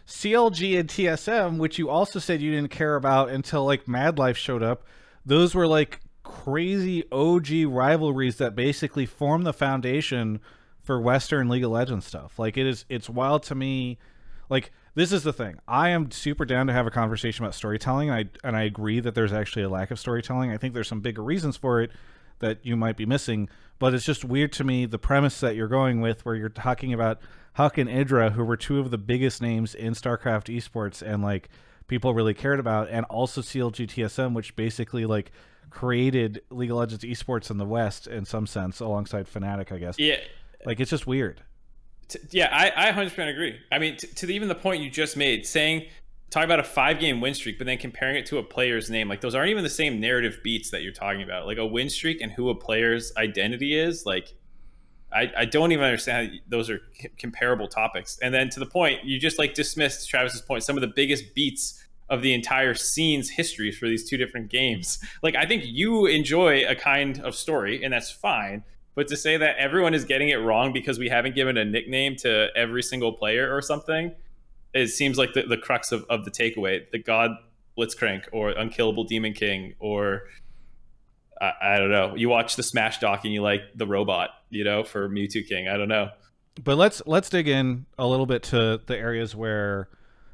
CLG 0.06 0.80
and 0.80 0.88
TSM, 0.88 1.58
which 1.58 1.78
you 1.78 1.90
also 1.90 2.18
said 2.18 2.40
you 2.40 2.50
didn't 2.50 2.70
care 2.70 2.96
about 2.96 3.28
until 3.28 3.64
like 3.64 3.86
Mad 3.86 4.18
Life 4.18 4.38
showed 4.38 4.62
up, 4.62 4.84
those 5.24 5.54
were 5.54 5.66
like 5.66 6.00
crazy 6.22 7.04
OG 7.12 7.48
rivalries 7.66 8.36
that 8.36 8.54
basically 8.54 9.04
form 9.04 9.42
the 9.42 9.52
foundation 9.52 10.40
for 10.82 10.98
Western 10.98 11.50
League 11.50 11.64
of 11.64 11.70
Legends 11.70 12.06
stuff. 12.06 12.38
Like 12.38 12.56
it 12.56 12.66
is, 12.66 12.86
it's 12.88 13.10
wild 13.10 13.42
to 13.44 13.54
me. 13.54 13.98
Like 14.48 14.72
this 14.98 15.12
is 15.12 15.22
the 15.22 15.32
thing. 15.32 15.60
I 15.68 15.90
am 15.90 16.10
super 16.10 16.44
down 16.44 16.66
to 16.66 16.72
have 16.72 16.84
a 16.84 16.90
conversation 16.90 17.44
about 17.44 17.54
storytelling, 17.54 18.10
and 18.10 18.18
I 18.18 18.46
and 18.46 18.56
I 18.56 18.62
agree 18.62 18.98
that 18.98 19.14
there's 19.14 19.32
actually 19.32 19.62
a 19.62 19.68
lack 19.68 19.92
of 19.92 19.98
storytelling. 19.98 20.50
I 20.50 20.56
think 20.56 20.74
there's 20.74 20.88
some 20.88 21.00
bigger 21.00 21.22
reasons 21.22 21.56
for 21.56 21.80
it 21.80 21.92
that 22.40 22.58
you 22.66 22.76
might 22.76 22.96
be 22.96 23.06
missing, 23.06 23.48
but 23.78 23.94
it's 23.94 24.04
just 24.04 24.24
weird 24.24 24.52
to 24.54 24.64
me 24.64 24.86
the 24.86 24.98
premise 24.98 25.38
that 25.38 25.54
you're 25.54 25.68
going 25.68 26.00
with, 26.00 26.24
where 26.24 26.34
you're 26.34 26.48
talking 26.48 26.92
about 26.92 27.20
HuK 27.56 27.78
and 27.78 27.88
Idra, 27.88 28.32
who 28.32 28.44
were 28.44 28.56
two 28.56 28.80
of 28.80 28.90
the 28.90 28.98
biggest 28.98 29.40
names 29.40 29.72
in 29.72 29.92
StarCraft 29.92 30.52
esports, 30.54 31.00
and 31.00 31.22
like 31.22 31.48
people 31.86 32.12
really 32.12 32.34
cared 32.34 32.58
about, 32.58 32.88
and 32.90 33.06
also 33.06 33.40
CLG 33.40 33.86
TSM, 33.86 34.34
which 34.34 34.56
basically 34.56 35.06
like 35.06 35.30
created 35.70 36.42
League 36.50 36.72
of 36.72 36.76
Legends 36.76 37.04
esports 37.04 37.52
in 37.52 37.58
the 37.58 37.64
West 37.64 38.08
in 38.08 38.24
some 38.24 38.48
sense, 38.48 38.80
alongside 38.80 39.28
Fnatic, 39.28 39.70
I 39.70 39.78
guess. 39.78 39.96
Yeah, 39.96 40.18
Like 40.64 40.80
it's 40.80 40.90
just 40.90 41.06
weird. 41.06 41.42
Yeah, 42.30 42.48
I, 42.52 42.88
I 42.88 42.92
100% 42.92 43.28
agree. 43.28 43.58
I 43.70 43.78
mean, 43.78 43.96
t- 43.96 44.06
to 44.06 44.26
the, 44.26 44.34
even 44.34 44.48
the 44.48 44.54
point 44.54 44.82
you 44.82 44.90
just 44.90 45.16
made, 45.16 45.46
saying 45.46 45.86
talking 46.30 46.44
about 46.44 46.60
a 46.60 46.64
five 46.64 47.00
game 47.00 47.20
win 47.20 47.34
streak, 47.34 47.58
but 47.58 47.66
then 47.66 47.78
comparing 47.78 48.16
it 48.16 48.26
to 48.26 48.38
a 48.38 48.42
player's 48.42 48.90
name, 48.90 49.08
like 49.08 49.20
those 49.20 49.34
aren't 49.34 49.50
even 49.50 49.64
the 49.64 49.70
same 49.70 50.00
narrative 50.00 50.38
beats 50.42 50.70
that 50.70 50.82
you're 50.82 50.92
talking 50.92 51.22
about. 51.22 51.46
Like 51.46 51.58
a 51.58 51.66
win 51.66 51.88
streak 51.90 52.20
and 52.20 52.32
who 52.32 52.50
a 52.50 52.54
player's 52.54 53.12
identity 53.16 53.78
is, 53.78 54.04
like 54.06 54.34
I, 55.12 55.32
I 55.36 55.44
don't 55.46 55.72
even 55.72 55.84
understand 55.84 56.28
how 56.28 56.38
those 56.48 56.68
are 56.70 56.80
c- 56.98 57.08
comparable 57.18 57.68
topics. 57.68 58.18
And 58.20 58.32
then 58.32 58.50
to 58.50 58.60
the 58.60 58.66
point, 58.66 59.04
you 59.04 59.18
just 59.18 59.38
like 59.38 59.54
dismissed 59.54 60.08
Travis's 60.08 60.42
point, 60.42 60.64
some 60.64 60.76
of 60.76 60.82
the 60.82 60.92
biggest 60.94 61.34
beats 61.34 61.82
of 62.10 62.22
the 62.22 62.32
entire 62.32 62.74
scene's 62.74 63.30
history 63.30 63.70
for 63.70 63.86
these 63.86 64.08
two 64.08 64.16
different 64.16 64.50
games. 64.50 64.98
Like 65.22 65.34
I 65.34 65.46
think 65.46 65.64
you 65.64 66.06
enjoy 66.06 66.66
a 66.66 66.74
kind 66.74 67.20
of 67.20 67.34
story, 67.34 67.82
and 67.82 67.92
that's 67.92 68.10
fine. 68.10 68.64
But 68.98 69.06
to 69.08 69.16
say 69.16 69.36
that 69.36 69.58
everyone 69.58 69.94
is 69.94 70.04
getting 70.04 70.30
it 70.30 70.38
wrong 70.38 70.72
because 70.72 70.98
we 70.98 71.08
haven't 71.08 71.36
given 71.36 71.56
a 71.56 71.64
nickname 71.64 72.16
to 72.16 72.48
every 72.56 72.82
single 72.82 73.12
player 73.12 73.54
or 73.54 73.62
something, 73.62 74.12
it 74.74 74.88
seems 74.88 75.16
like 75.16 75.34
the, 75.34 75.42
the 75.44 75.56
crux 75.56 75.92
of, 75.92 76.04
of 76.10 76.24
the 76.24 76.32
takeaway. 76.32 76.80
The 76.90 76.98
God 76.98 77.30
Blitzcrank 77.78 78.24
or 78.32 78.50
Unkillable 78.50 79.04
Demon 79.04 79.34
King 79.34 79.74
or 79.78 80.22
I, 81.40 81.52
I 81.62 81.78
don't 81.78 81.92
know. 81.92 82.16
You 82.16 82.28
watch 82.28 82.56
the 82.56 82.64
Smash 82.64 82.98
doc 82.98 83.20
and 83.22 83.32
you 83.32 83.40
like 83.40 83.60
the 83.76 83.86
robot, 83.86 84.30
you 84.50 84.64
know, 84.64 84.82
for 84.82 85.08
Mew2King. 85.08 85.72
I 85.72 85.76
don't 85.76 85.86
know. 85.86 86.10
but 86.64 86.76
let's 86.76 87.00
let's 87.06 87.30
dig 87.30 87.46
in 87.46 87.86
a 88.00 88.06
little 88.08 88.26
bit 88.26 88.42
to 88.44 88.80
the 88.84 88.98
areas 88.98 89.32
where 89.32 89.90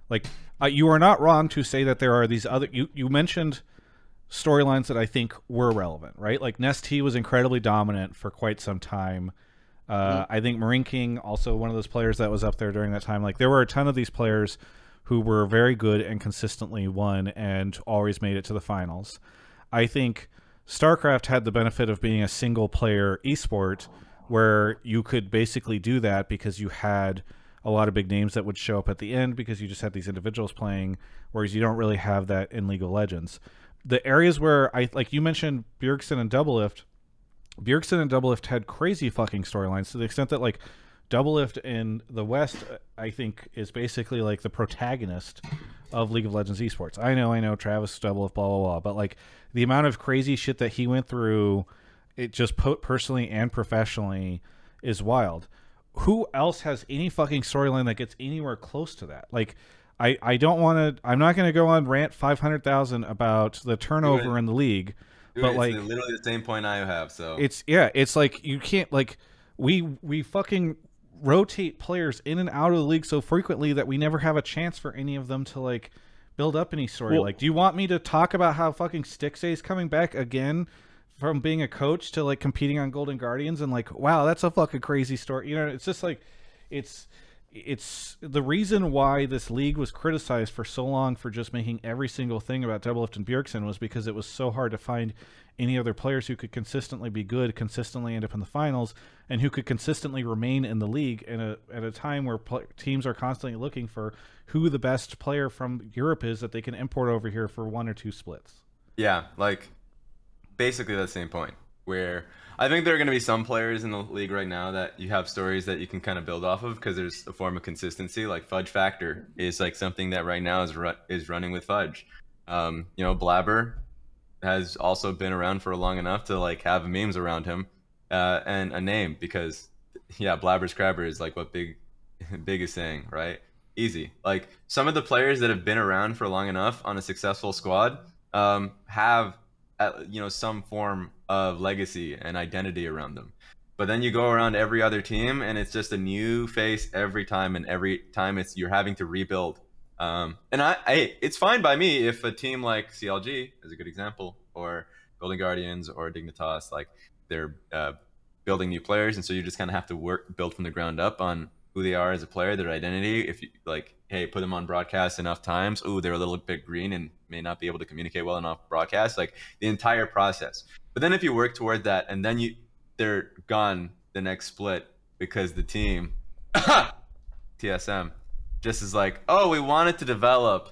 like 0.08 0.24
uh, 0.62 0.68
you 0.68 0.88
are 0.88 0.98
not 0.98 1.20
wrong 1.20 1.50
to 1.50 1.64
say 1.64 1.84
that 1.84 1.98
there 1.98 2.14
are 2.14 2.26
these 2.26 2.46
other 2.46 2.68
you 2.72 2.88
you 2.94 3.10
mentioned 3.10 3.60
storylines 4.34 4.88
that 4.88 4.96
I 4.96 5.06
think 5.06 5.32
were 5.48 5.70
relevant, 5.70 6.14
right? 6.18 6.40
Like 6.40 6.58
NesTea 6.58 7.02
was 7.02 7.14
incredibly 7.14 7.60
dominant 7.60 8.16
for 8.16 8.32
quite 8.32 8.60
some 8.60 8.80
time. 8.80 9.30
Uh, 9.88 10.26
I 10.28 10.40
think 10.40 10.58
Marine 10.58 10.82
King 10.82 11.18
also 11.18 11.54
one 11.54 11.70
of 11.70 11.76
those 11.76 11.86
players 11.86 12.18
that 12.18 12.32
was 12.32 12.42
up 12.42 12.56
there 12.56 12.72
during 12.72 12.90
that 12.92 13.02
time. 13.02 13.22
Like 13.22 13.38
there 13.38 13.48
were 13.48 13.60
a 13.60 13.66
ton 13.66 13.86
of 13.86 13.94
these 13.94 14.10
players 14.10 14.58
who 15.04 15.20
were 15.20 15.46
very 15.46 15.76
good 15.76 16.00
and 16.00 16.20
consistently 16.20 16.88
won 16.88 17.28
and 17.28 17.78
always 17.86 18.20
made 18.20 18.36
it 18.36 18.44
to 18.46 18.52
the 18.52 18.60
finals. 18.60 19.20
I 19.70 19.86
think 19.86 20.28
StarCraft 20.66 21.26
had 21.26 21.44
the 21.44 21.52
benefit 21.52 21.88
of 21.88 22.00
being 22.00 22.22
a 22.22 22.28
single 22.28 22.68
player 22.68 23.20
esport 23.24 23.86
where 24.26 24.80
you 24.82 25.04
could 25.04 25.30
basically 25.30 25.78
do 25.78 26.00
that 26.00 26.28
because 26.28 26.58
you 26.58 26.70
had 26.70 27.22
a 27.64 27.70
lot 27.70 27.86
of 27.86 27.94
big 27.94 28.10
names 28.10 28.34
that 28.34 28.44
would 28.44 28.58
show 28.58 28.78
up 28.80 28.88
at 28.88 28.98
the 28.98 29.14
end 29.14 29.36
because 29.36 29.62
you 29.62 29.68
just 29.68 29.82
had 29.82 29.92
these 29.92 30.08
individuals 30.08 30.52
playing, 30.52 30.98
whereas 31.30 31.54
you 31.54 31.60
don't 31.60 31.76
really 31.76 31.96
have 31.96 32.26
that 32.26 32.50
in 32.50 32.66
League 32.66 32.82
of 32.82 32.90
Legends. 32.90 33.38
The 33.84 34.04
areas 34.06 34.40
where 34.40 34.74
I 34.74 34.88
like 34.92 35.12
you 35.12 35.20
mentioned 35.20 35.64
Bjergsen 35.80 36.18
and 36.18 36.30
Doublelift, 36.30 36.82
Bjergsen 37.60 38.00
and 38.00 38.10
Doublelift 38.10 38.46
had 38.46 38.66
crazy 38.66 39.10
fucking 39.10 39.42
storylines 39.42 39.90
to 39.92 39.98
the 39.98 40.04
extent 40.04 40.30
that 40.30 40.40
like 40.40 40.58
Doublelift 41.10 41.58
in 41.58 42.02
the 42.08 42.24
West, 42.24 42.64
I 42.96 43.10
think, 43.10 43.48
is 43.54 43.70
basically 43.70 44.22
like 44.22 44.42
the 44.42 44.50
protagonist 44.50 45.42
of 45.92 46.10
League 46.10 46.26
of 46.26 46.34
Legends 46.34 46.60
esports. 46.60 46.98
I 46.98 47.14
know, 47.14 47.32
I 47.32 47.40
know, 47.40 47.56
Travis 47.56 47.98
Doublelift, 47.98 48.34
blah 48.34 48.48
blah 48.48 48.58
blah, 48.58 48.80
but 48.80 48.96
like 48.96 49.16
the 49.52 49.62
amount 49.62 49.86
of 49.86 49.98
crazy 49.98 50.34
shit 50.34 50.58
that 50.58 50.72
he 50.72 50.86
went 50.86 51.06
through, 51.06 51.66
it 52.16 52.32
just 52.32 52.56
put 52.56 52.82
personally 52.82 53.28
and 53.28 53.52
professionally 53.52 54.42
is 54.82 55.02
wild. 55.02 55.46
Who 55.98 56.26
else 56.34 56.62
has 56.62 56.84
any 56.88 57.08
fucking 57.08 57.42
storyline 57.42 57.84
that 57.84 57.94
gets 57.94 58.16
anywhere 58.18 58.56
close 58.56 58.94
to 58.96 59.06
that? 59.06 59.26
Like, 59.30 59.54
I 59.98 60.18
I 60.22 60.36
don't 60.36 60.60
want 60.60 60.96
to. 60.96 61.02
I'm 61.08 61.18
not 61.18 61.36
going 61.36 61.48
to 61.48 61.52
go 61.52 61.66
on 61.68 61.86
rant 61.86 62.12
five 62.12 62.40
hundred 62.40 62.64
thousand 62.64 63.04
about 63.04 63.54
the 63.64 63.76
turnover 63.76 64.36
in 64.38 64.46
the 64.46 64.52
league, 64.52 64.94
Dude, 65.34 65.42
but 65.42 65.48
it's 65.50 65.58
like 65.58 65.74
literally 65.74 66.16
the 66.16 66.24
same 66.24 66.42
point 66.42 66.66
I 66.66 66.84
have. 66.84 67.12
So 67.12 67.36
it's 67.38 67.62
yeah, 67.66 67.90
it's 67.94 68.16
like 68.16 68.44
you 68.44 68.58
can't 68.58 68.92
like 68.92 69.18
we 69.56 69.82
we 70.02 70.22
fucking 70.22 70.76
rotate 71.22 71.78
players 71.78 72.20
in 72.24 72.38
and 72.38 72.50
out 72.50 72.72
of 72.72 72.78
the 72.78 72.84
league 72.84 73.06
so 73.06 73.20
frequently 73.20 73.72
that 73.72 73.86
we 73.86 73.96
never 73.96 74.18
have 74.18 74.36
a 74.36 74.42
chance 74.42 74.78
for 74.78 74.92
any 74.94 75.16
of 75.16 75.28
them 75.28 75.44
to 75.44 75.60
like 75.60 75.90
build 76.36 76.56
up 76.56 76.72
any 76.72 76.86
story. 76.86 77.14
Well- 77.14 77.22
like, 77.22 77.38
do 77.38 77.46
you 77.46 77.52
want 77.52 77.76
me 77.76 77.86
to 77.86 77.98
talk 77.98 78.34
about 78.34 78.56
how 78.56 78.72
fucking 78.72 79.04
Stixxay 79.04 79.52
is 79.52 79.62
coming 79.62 79.88
back 79.88 80.14
again 80.14 80.66
from 81.18 81.40
being 81.40 81.62
a 81.62 81.68
coach 81.68 82.10
to 82.12 82.24
like 82.24 82.40
competing 82.40 82.78
on 82.78 82.90
Golden 82.90 83.16
Guardians 83.16 83.60
and 83.60 83.70
like, 83.72 83.94
wow, 83.94 84.24
that's 84.24 84.42
a 84.42 84.50
fucking 84.50 84.80
crazy 84.80 85.16
story. 85.16 85.48
You 85.48 85.56
know, 85.56 85.68
it's 85.68 85.84
just 85.84 86.02
like 86.02 86.20
it's 86.70 87.06
it's 87.54 88.16
the 88.20 88.42
reason 88.42 88.90
why 88.90 89.26
this 89.26 89.48
league 89.48 89.76
was 89.76 89.92
criticized 89.92 90.52
for 90.52 90.64
so 90.64 90.84
long 90.84 91.14
for 91.14 91.30
just 91.30 91.52
making 91.52 91.80
every 91.84 92.08
single 92.08 92.40
thing 92.40 92.64
about 92.64 92.82
Doublelift 92.82 93.16
and 93.16 93.24
Bjergsen 93.24 93.64
was 93.64 93.78
because 93.78 94.08
it 94.08 94.14
was 94.14 94.26
so 94.26 94.50
hard 94.50 94.72
to 94.72 94.78
find 94.78 95.14
any 95.56 95.78
other 95.78 95.94
players 95.94 96.26
who 96.26 96.34
could 96.34 96.50
consistently 96.50 97.08
be 97.08 97.22
good, 97.22 97.54
consistently 97.54 98.16
end 98.16 98.24
up 98.24 98.34
in 98.34 98.40
the 98.40 98.46
finals, 98.46 98.92
and 99.28 99.40
who 99.40 99.50
could 99.50 99.66
consistently 99.66 100.24
remain 100.24 100.64
in 100.64 100.80
the 100.80 100.88
league 100.88 101.22
in 101.22 101.40
a, 101.40 101.56
at 101.72 101.84
a 101.84 101.92
time 101.92 102.24
where 102.24 102.40
teams 102.76 103.06
are 103.06 103.14
constantly 103.14 103.56
looking 103.56 103.86
for 103.86 104.12
who 104.46 104.68
the 104.68 104.80
best 104.80 105.20
player 105.20 105.48
from 105.48 105.92
Europe 105.94 106.24
is 106.24 106.40
that 106.40 106.50
they 106.50 106.60
can 106.60 106.74
import 106.74 107.08
over 107.08 107.30
here 107.30 107.46
for 107.46 107.68
one 107.68 107.88
or 107.88 107.94
two 107.94 108.10
splits. 108.10 108.62
Yeah, 108.96 109.26
like 109.36 109.68
basically 110.56 110.96
the 110.96 111.06
same 111.06 111.28
point 111.28 111.54
where 111.84 112.26
I 112.58 112.68
think 112.68 112.84
there 112.84 112.94
are 112.94 112.98
going 112.98 113.06
to 113.06 113.12
be 113.12 113.20
some 113.20 113.44
players 113.44 113.84
in 113.84 113.90
the 113.90 113.98
league 113.98 114.30
right 114.30 114.46
now 114.46 114.72
that 114.72 114.98
you 114.98 115.08
have 115.10 115.28
stories 115.28 115.66
that 115.66 115.78
you 115.78 115.86
can 115.86 116.00
kind 116.00 116.18
of 116.18 116.24
build 116.24 116.44
off 116.44 116.62
of 116.62 116.76
because 116.76 116.96
there's 116.96 117.26
a 117.26 117.32
form 117.32 117.56
of 117.56 117.62
consistency. 117.62 118.26
Like 118.26 118.46
Fudge 118.46 118.68
Factor 118.68 119.26
is 119.36 119.60
like 119.60 119.74
something 119.76 120.10
that 120.10 120.24
right 120.24 120.42
now 120.42 120.62
is 120.62 120.76
ru- 120.76 120.92
is 121.08 121.28
running 121.28 121.52
with 121.52 121.64
Fudge. 121.64 122.06
Um, 122.46 122.86
you 122.96 123.04
know, 123.04 123.14
Blabber 123.14 123.78
has 124.42 124.76
also 124.76 125.12
been 125.12 125.32
around 125.32 125.62
for 125.62 125.74
long 125.74 125.98
enough 125.98 126.24
to 126.24 126.38
like 126.38 126.62
have 126.62 126.86
memes 126.86 127.16
around 127.16 127.46
him 127.46 127.66
uh, 128.10 128.40
and 128.46 128.72
a 128.72 128.80
name 128.80 129.16
because 129.18 129.68
yeah, 130.18 130.36
Blabber's 130.36 130.74
Crabber 130.74 131.04
is 131.04 131.20
like 131.20 131.34
what 131.36 131.52
Big 131.52 131.76
Big 132.44 132.62
is 132.62 132.72
saying, 132.72 133.06
right? 133.10 133.40
easy. 133.76 134.12
Like 134.24 134.48
some 134.66 134.88
of 134.88 134.94
the 134.94 135.02
players 135.02 135.40
that 135.40 135.50
have 135.50 135.64
been 135.64 135.78
around 135.78 136.14
for 136.14 136.28
long 136.28 136.48
enough 136.48 136.82
on 136.84 136.96
a 136.96 137.02
successful 137.02 137.52
squad 137.52 137.98
um, 138.32 138.72
have, 138.86 139.36
you 140.08 140.20
know, 140.20 140.28
some 140.28 140.62
form 140.62 141.10
of 141.28 141.60
legacy 141.60 142.14
and 142.14 142.36
identity 142.36 142.86
around 142.86 143.14
them. 143.14 143.32
But 143.76 143.88
then 143.88 144.02
you 144.02 144.12
go 144.12 144.30
around 144.30 144.54
every 144.54 144.82
other 144.82 145.02
team, 145.02 145.42
and 145.42 145.58
it's 145.58 145.72
just 145.72 145.92
a 145.92 145.96
new 145.96 146.46
face 146.46 146.88
every 146.94 147.24
time, 147.24 147.56
and 147.56 147.66
every 147.66 147.98
time 148.12 148.38
it's 148.38 148.56
you're 148.56 148.68
having 148.68 148.94
to 148.96 149.06
rebuild. 149.06 149.60
Um, 149.98 150.38
and 150.52 150.62
I, 150.62 150.76
I, 150.86 151.14
it's 151.20 151.36
fine 151.36 151.60
by 151.60 151.74
me 151.76 152.06
if 152.06 152.22
a 152.24 152.30
team 152.32 152.62
like 152.62 152.92
CLG 152.92 153.52
is 153.64 153.72
a 153.72 153.76
good 153.76 153.88
example, 153.88 154.36
or 154.54 154.86
Golden 155.18 155.38
Guardians 155.38 155.88
or 155.88 156.10
Dignitas, 156.10 156.70
like 156.70 156.88
they're 157.28 157.56
uh, 157.72 157.92
building 158.44 158.68
new 158.68 158.80
players, 158.80 159.16
and 159.16 159.24
so 159.24 159.32
you 159.32 159.42
just 159.42 159.58
kind 159.58 159.70
of 159.70 159.74
have 159.74 159.86
to 159.86 159.96
work 159.96 160.36
build 160.36 160.54
from 160.54 160.64
the 160.64 160.70
ground 160.70 161.00
up 161.00 161.20
on 161.20 161.50
who 161.74 161.82
they 161.82 161.94
are 161.94 162.12
as 162.12 162.22
a 162.22 162.26
player, 162.26 162.54
their 162.56 162.70
identity. 162.70 163.26
If 163.26 163.42
you 163.42 163.48
like, 163.64 163.94
hey, 164.06 164.26
put 164.26 164.40
them 164.40 164.54
on 164.54 164.66
broadcast 164.66 165.18
enough 165.18 165.42
times, 165.42 165.82
ooh, 165.84 166.00
they're 166.00 166.12
a 166.12 166.18
little 166.18 166.36
bit 166.36 166.64
green 166.64 166.92
and 166.92 167.10
may 167.28 167.42
not 167.42 167.58
be 167.58 167.66
able 167.66 167.80
to 167.80 167.84
communicate 167.84 168.24
well 168.24 168.36
enough 168.36 168.68
broadcast. 168.68 169.18
Like 169.18 169.34
the 169.60 169.66
entire 169.66 170.06
process. 170.06 170.64
But 170.94 171.00
then 171.00 171.12
if 171.12 171.22
you 171.22 171.34
work 171.34 171.54
toward 171.54 171.84
that, 171.84 172.06
and 172.08 172.24
then 172.24 172.38
you 172.38 172.54
they're 172.96 173.32
gone 173.46 173.90
the 174.12 174.22
next 174.22 174.46
split 174.46 174.86
because 175.18 175.52
the 175.52 175.62
team 175.62 176.12
TSM 177.58 178.12
just 178.60 178.82
is 178.82 178.94
like, 178.94 179.20
oh, 179.28 179.48
we 179.48 179.60
wanted 179.60 179.98
to 179.98 180.04
develop 180.04 180.70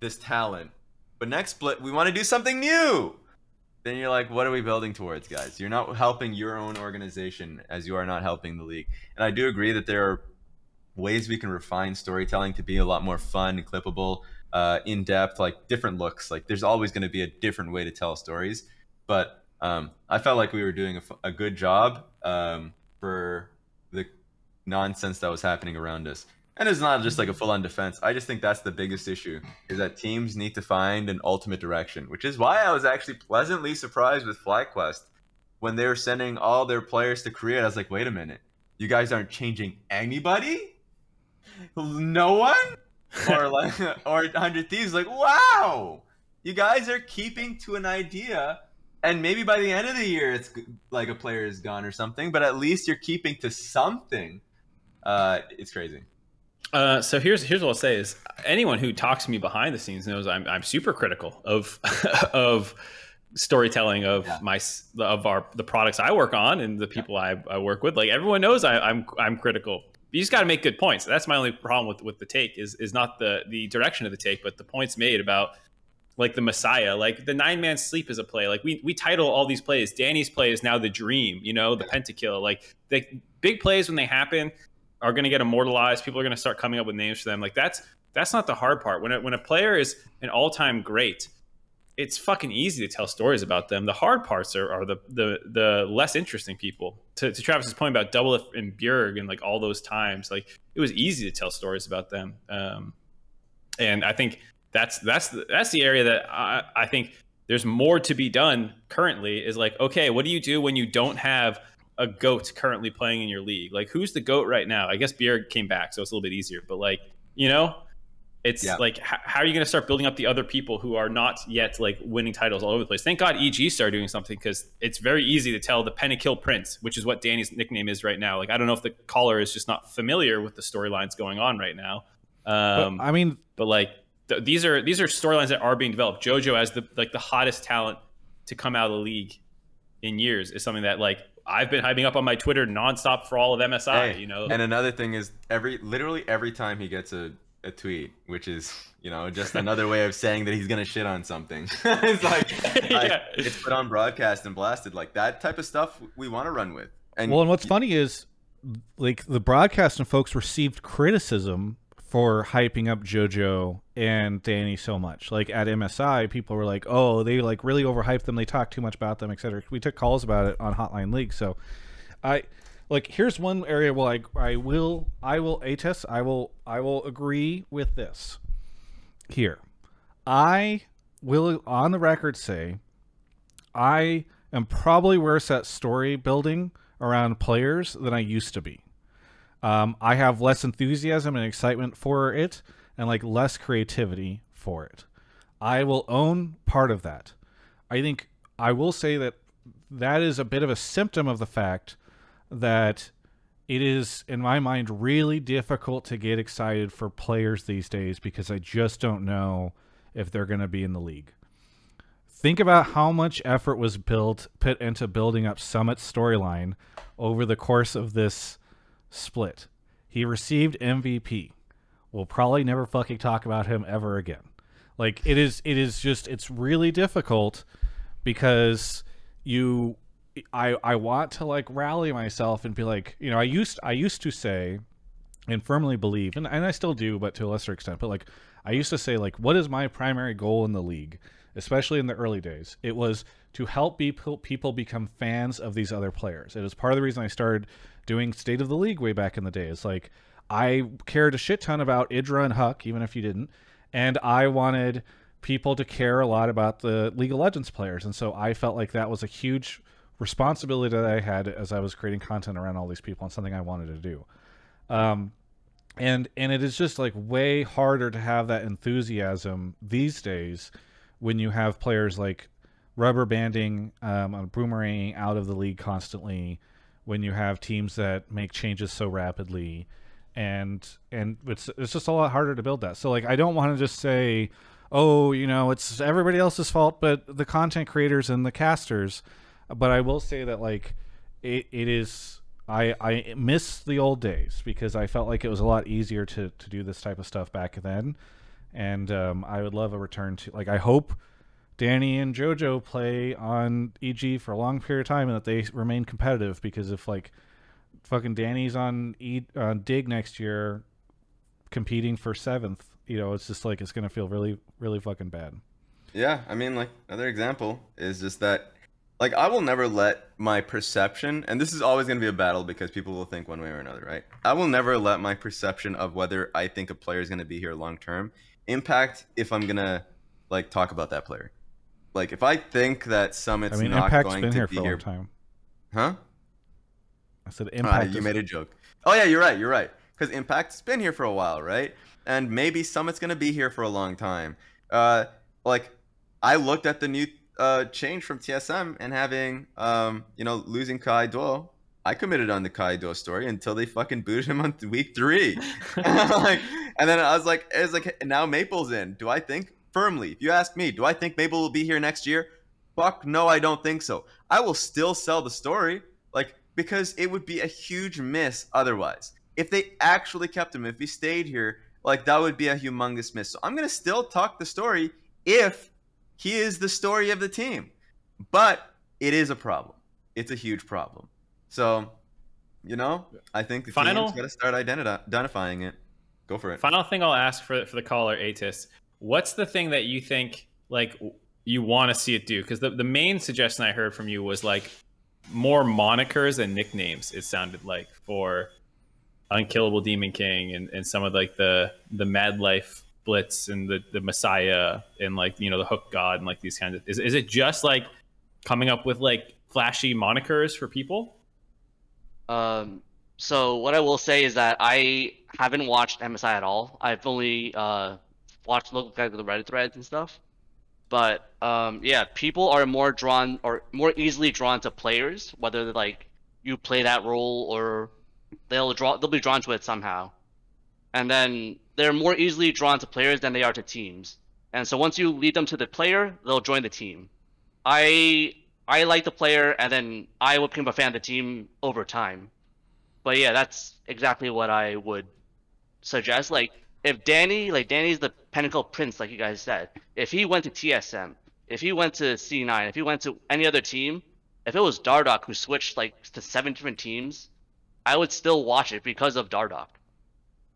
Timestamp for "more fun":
13.02-13.56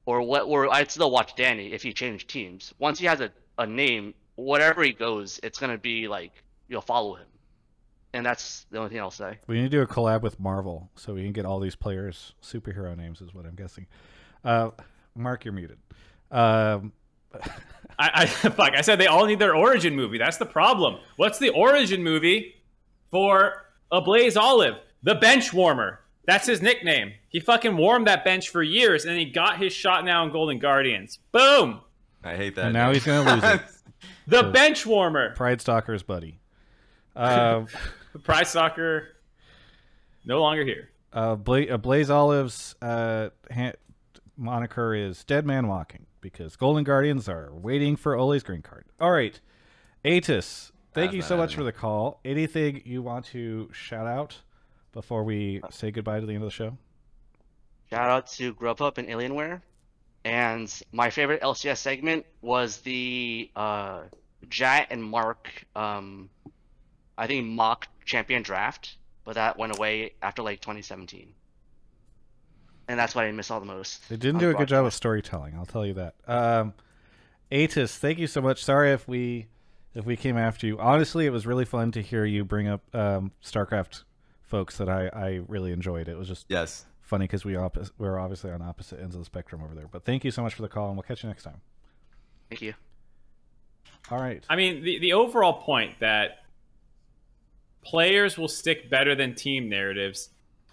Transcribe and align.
Or 0.04 0.22
what? 0.22 0.42
Or 0.42 0.72
I'd 0.72 0.90
still 0.90 1.10
watch 1.10 1.36
Danny 1.36 1.72
if 1.72 1.82
he 1.82 1.92
changed 1.92 2.28
teams. 2.28 2.74
Once 2.78 2.98
he 2.98 3.06
has 3.06 3.20
a, 3.20 3.30
a 3.58 3.66
name, 3.66 4.14
wherever 4.36 4.82
he 4.82 4.92
goes, 4.92 5.40
it's 5.42 5.58
gonna 5.58 5.78
be 5.78 6.08
like 6.08 6.32
you'll 6.68 6.80
follow 6.82 7.14
him. 7.14 7.26
And 8.14 8.26
that's 8.26 8.66
the 8.70 8.78
only 8.78 8.90
thing 8.90 9.00
I'll 9.00 9.10
say. 9.10 9.38
We 9.46 9.56
need 9.56 9.62
to 9.62 9.68
do 9.68 9.80
a 9.80 9.86
collab 9.86 10.20
with 10.20 10.38
Marvel 10.38 10.90
so 10.96 11.14
we 11.14 11.22
can 11.22 11.32
get 11.32 11.46
all 11.46 11.60
these 11.60 11.76
players 11.76 12.34
superhero 12.42 12.94
names, 12.96 13.22
is 13.22 13.32
what 13.32 13.46
I'm 13.46 13.54
guessing. 13.54 13.86
Uh, 14.44 14.70
Mark, 15.14 15.44
you're 15.44 15.54
muted. 15.54 15.78
Um, 16.30 16.92
I, 17.98 18.10
I 18.14 18.26
fuck. 18.26 18.74
I 18.74 18.80
said 18.80 18.98
they 18.98 19.06
all 19.06 19.26
need 19.26 19.38
their 19.38 19.54
origin 19.54 19.94
movie. 19.94 20.18
That's 20.18 20.36
the 20.38 20.46
problem. 20.46 20.96
What's 21.16 21.38
the 21.38 21.50
origin 21.50 22.02
movie 22.02 22.54
for 23.10 23.66
Ablazeolive? 23.92 24.78
The 25.02 25.14
bench 25.16 25.52
warmer. 25.52 26.00
That's 26.26 26.46
his 26.46 26.62
nickname. 26.62 27.12
He 27.28 27.40
fucking 27.40 27.76
warmed 27.76 28.06
that 28.06 28.24
bench 28.24 28.48
for 28.50 28.62
years, 28.62 29.04
and 29.04 29.18
he 29.18 29.24
got 29.24 29.58
his 29.58 29.72
shot 29.72 30.04
now 30.04 30.24
in 30.24 30.30
Golden 30.32 30.58
Guardians. 30.58 31.18
Boom. 31.32 31.80
I 32.22 32.36
hate 32.36 32.54
that. 32.54 32.66
and 32.66 32.72
now 32.74 32.92
he's 32.92 33.04
gonna 33.04 33.34
lose 33.34 33.42
it. 33.44 33.60
The 34.28 34.44
bench 34.44 34.86
warmer. 34.86 35.34
Pridestalkr's 35.34 36.02
buddy. 36.02 36.38
Uh, 37.16 37.66
Pridestalkr. 38.20 39.06
No 40.24 40.40
longer 40.40 40.64
here. 40.64 40.88
uh, 41.12 41.34
Bla- 41.34 41.66
uh, 41.66 41.76
Blaze 41.76 42.08
Olive's 42.08 42.74
uh, 42.80 43.28
ha- 43.52 43.72
moniker 44.36 44.94
is 44.94 45.22
Dead 45.24 45.44
Man 45.44 45.66
Walking 45.68 46.06
because 46.22 46.56
Golden 46.56 46.84
Guardians 46.84 47.28
are 47.28 47.50
waiting 47.52 47.96
for 47.96 48.16
Ole's 48.16 48.42
green 48.42 48.62
card. 48.62 48.86
All 48.98 49.10
right, 49.10 49.38
Atis, 50.02 50.72
thank 50.94 51.08
That's 51.10 51.16
you 51.16 51.22
so 51.22 51.36
much 51.36 51.50
happening. 51.50 51.56
for 51.56 51.64
the 51.64 51.72
call. 51.78 52.20
Anything 52.24 52.80
you 52.86 53.02
want 53.02 53.26
to 53.26 53.68
shout 53.72 54.06
out 54.06 54.38
before 54.92 55.24
we 55.24 55.60
say 55.70 55.90
goodbye 55.90 56.20
to 56.20 56.26
the 56.26 56.32
end 56.32 56.42
of 56.42 56.48
the 56.48 56.54
show? 56.54 56.78
Shout 57.90 58.08
out 58.08 58.28
to 58.28 58.54
Grubhub 58.54 58.96
and 58.96 59.08
Alienware. 59.08 59.60
And 60.24 60.72
my 60.92 61.10
favorite 61.10 61.42
LCS 61.42 61.78
segment 61.78 62.24
was 62.40 62.78
the 62.78 63.50
uh, 63.56 64.02
Jatt 64.48 64.86
and 64.90 65.02
Mark, 65.02 65.66
um, 65.74 66.30
I 67.18 67.26
think 67.26 67.46
mock 67.46 67.88
champion 68.04 68.42
draft, 68.42 68.96
but 69.24 69.34
that 69.34 69.58
went 69.58 69.76
away 69.76 70.14
after 70.22 70.42
like 70.42 70.60
2017. 70.60 71.34
And 72.88 72.98
that's 72.98 73.14
what 73.14 73.24
I 73.24 73.32
miss 73.32 73.50
all 73.50 73.60
the 73.60 73.66
most. 73.66 74.08
They 74.08 74.16
didn't 74.16 74.40
do 74.40 74.50
a 74.50 74.54
good 74.54 74.68
job 74.68 74.84
of 74.84 74.92
storytelling. 74.92 75.54
I'll 75.54 75.66
tell 75.66 75.86
you 75.86 75.94
that. 75.94 76.14
Um, 76.26 76.74
Atis, 77.50 77.96
thank 77.96 78.18
you 78.18 78.26
so 78.26 78.40
much. 78.40 78.64
Sorry 78.64 78.92
if 78.92 79.06
we 79.06 79.46
if 79.94 80.04
we 80.04 80.16
came 80.16 80.36
after 80.36 80.66
you. 80.66 80.78
Honestly, 80.78 81.26
it 81.26 81.30
was 81.30 81.46
really 81.46 81.64
fun 81.64 81.92
to 81.92 82.02
hear 82.02 82.24
you 82.24 82.44
bring 82.44 82.68
up 82.68 82.82
um, 82.94 83.32
StarCraft 83.44 84.04
folks 84.42 84.78
that 84.78 84.88
I, 84.88 85.08
I 85.08 85.40
really 85.48 85.72
enjoyed. 85.72 86.08
It 86.08 86.16
was 86.16 86.28
just 86.28 86.46
yes. 86.48 86.86
funny 87.00 87.24
because 87.24 87.44
we 87.44 87.52
oppos- 87.52 87.90
we're 87.98 88.18
obviously 88.18 88.50
on 88.50 88.62
opposite 88.62 89.00
ends 89.00 89.14
of 89.14 89.20
the 89.20 89.24
spectrum 89.24 89.62
over 89.62 89.74
there. 89.74 89.86
But 89.90 90.04
thank 90.04 90.24
you 90.24 90.30
so 90.30 90.42
much 90.42 90.54
for 90.54 90.62
the 90.62 90.68
call, 90.68 90.88
and 90.88 90.96
we'll 90.96 91.04
catch 91.04 91.22
you 91.22 91.28
next 91.28 91.44
time. 91.44 91.60
Thank 92.48 92.62
you. 92.62 92.74
All 94.10 94.18
right. 94.18 94.44
I 94.48 94.56
mean, 94.56 94.82
the, 94.82 94.98
the 94.98 95.12
overall 95.12 95.54
point 95.54 96.00
that 96.00 96.42
players 97.82 98.38
will 98.38 98.48
stick 98.48 98.90
better 98.90 99.14
than 99.14 99.34
team 99.34 99.68
narratives 99.68 100.30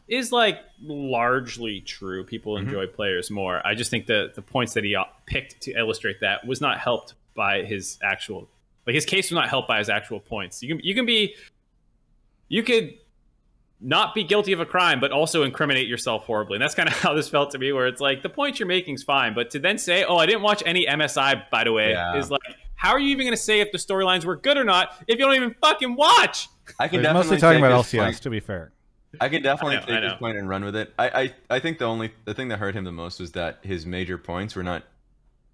is 0.09 0.31
like 0.31 0.59
largely 0.81 1.81
true. 1.81 2.23
People 2.23 2.55
Mhm. 2.55 2.61
enjoy 2.63 2.87
players 2.87 3.29
more. 3.31 3.65
I 3.65 3.75
just 3.75 3.89
think 3.91 4.05
the 4.07 4.31
the 4.35 4.41
points 4.41 4.73
that 4.73 4.83
he 4.83 4.95
uh, 4.95 5.03
picked 5.25 5.61
to 5.61 5.71
illustrate 5.71 6.19
that 6.21 6.45
was 6.45 6.59
not 6.61 6.79
helped 6.79 7.13
by 7.35 7.63
his 7.63 7.97
actual 8.03 8.49
like 8.87 8.95
his 8.95 9.05
case 9.05 9.29
was 9.29 9.35
not 9.35 9.49
helped 9.49 9.67
by 9.67 9.77
his 9.79 9.89
actual 9.89 10.19
points. 10.19 10.61
You 10.63 10.75
can 10.75 10.83
you 10.85 10.95
can 10.95 11.05
be 11.05 11.35
you 12.47 12.63
could 12.63 12.95
not 13.81 14.13
be 14.13 14.23
guilty 14.25 14.51
of 14.51 14.59
a 14.59 14.65
crime, 14.65 14.99
but 14.99 15.11
also 15.11 15.43
incriminate 15.43 15.87
yourself 15.87 16.25
horribly. 16.25 16.55
And 16.55 16.61
that's 16.61 16.75
kind 16.75 16.89
of 16.89 16.95
how 16.99 17.13
this 17.13 17.29
felt 17.29 17.51
to 17.51 17.57
me, 17.57 17.71
where 17.71 17.87
it's 17.87 18.01
like 18.01 18.23
the 18.23 18.29
point 18.29 18.59
you're 18.59 18.67
making 18.67 18.95
is 18.95 19.03
fine, 19.03 19.33
but 19.33 19.51
to 19.51 19.59
then 19.59 19.77
say, 19.77 20.03
"Oh, 20.03 20.17
I 20.17 20.25
didn't 20.25 20.41
watch 20.41 20.61
any 20.65 20.85
MSI," 20.85 21.49
by 21.49 21.63
the 21.63 21.71
way, 21.71 21.91
Yeah. 21.91 22.17
is 22.17 22.29
like, 22.29 22.41
how 22.75 22.91
are 22.91 22.99
you 22.99 23.09
even 23.09 23.25
going 23.25 23.35
to 23.37 23.41
say 23.41 23.59
if 23.61 23.71
the 23.71 23.77
storylines 23.77 24.25
were 24.25 24.35
good 24.35 24.57
or 24.57 24.63
not 24.63 24.93
if 25.07 25.17
you 25.19 25.25
don't 25.25 25.35
even 25.35 25.55
fucking 25.61 25.95
watch? 25.95 26.47
I 26.79 26.87
can 26.87 26.99
He's 26.99 27.03
definitely 27.05 27.13
mostly 27.31 27.37
talking 27.37 27.59
about 27.63 27.71
LCS, 27.85 28.03
point. 28.03 28.21
to 28.23 28.29
be 28.29 28.39
fair. 28.39 28.71
I 29.19 29.29
can 29.29 29.41
definitely 29.41 29.77
I 29.77 29.79
know, 29.79 29.85
take 29.85 30.03
his 30.03 30.13
point 30.13 30.37
and 30.37 30.47
run 30.47 30.63
with 30.63 30.75
it. 30.75 30.93
I, 30.99 31.09
I 31.49 31.55
I 31.55 31.59
think 31.59 31.79
the 31.79 31.85
only 31.85 32.11
the 32.25 32.33
thing 32.33 32.49
that 32.49 32.59
hurt 32.59 32.75
him 32.75 32.83
the 32.83 32.91
most 32.91 33.19
was 33.19 33.31
that 33.33 33.59
his 33.63 33.85
major 33.85 34.17
points 34.17 34.55
were 34.55 34.63
not. 34.63 34.83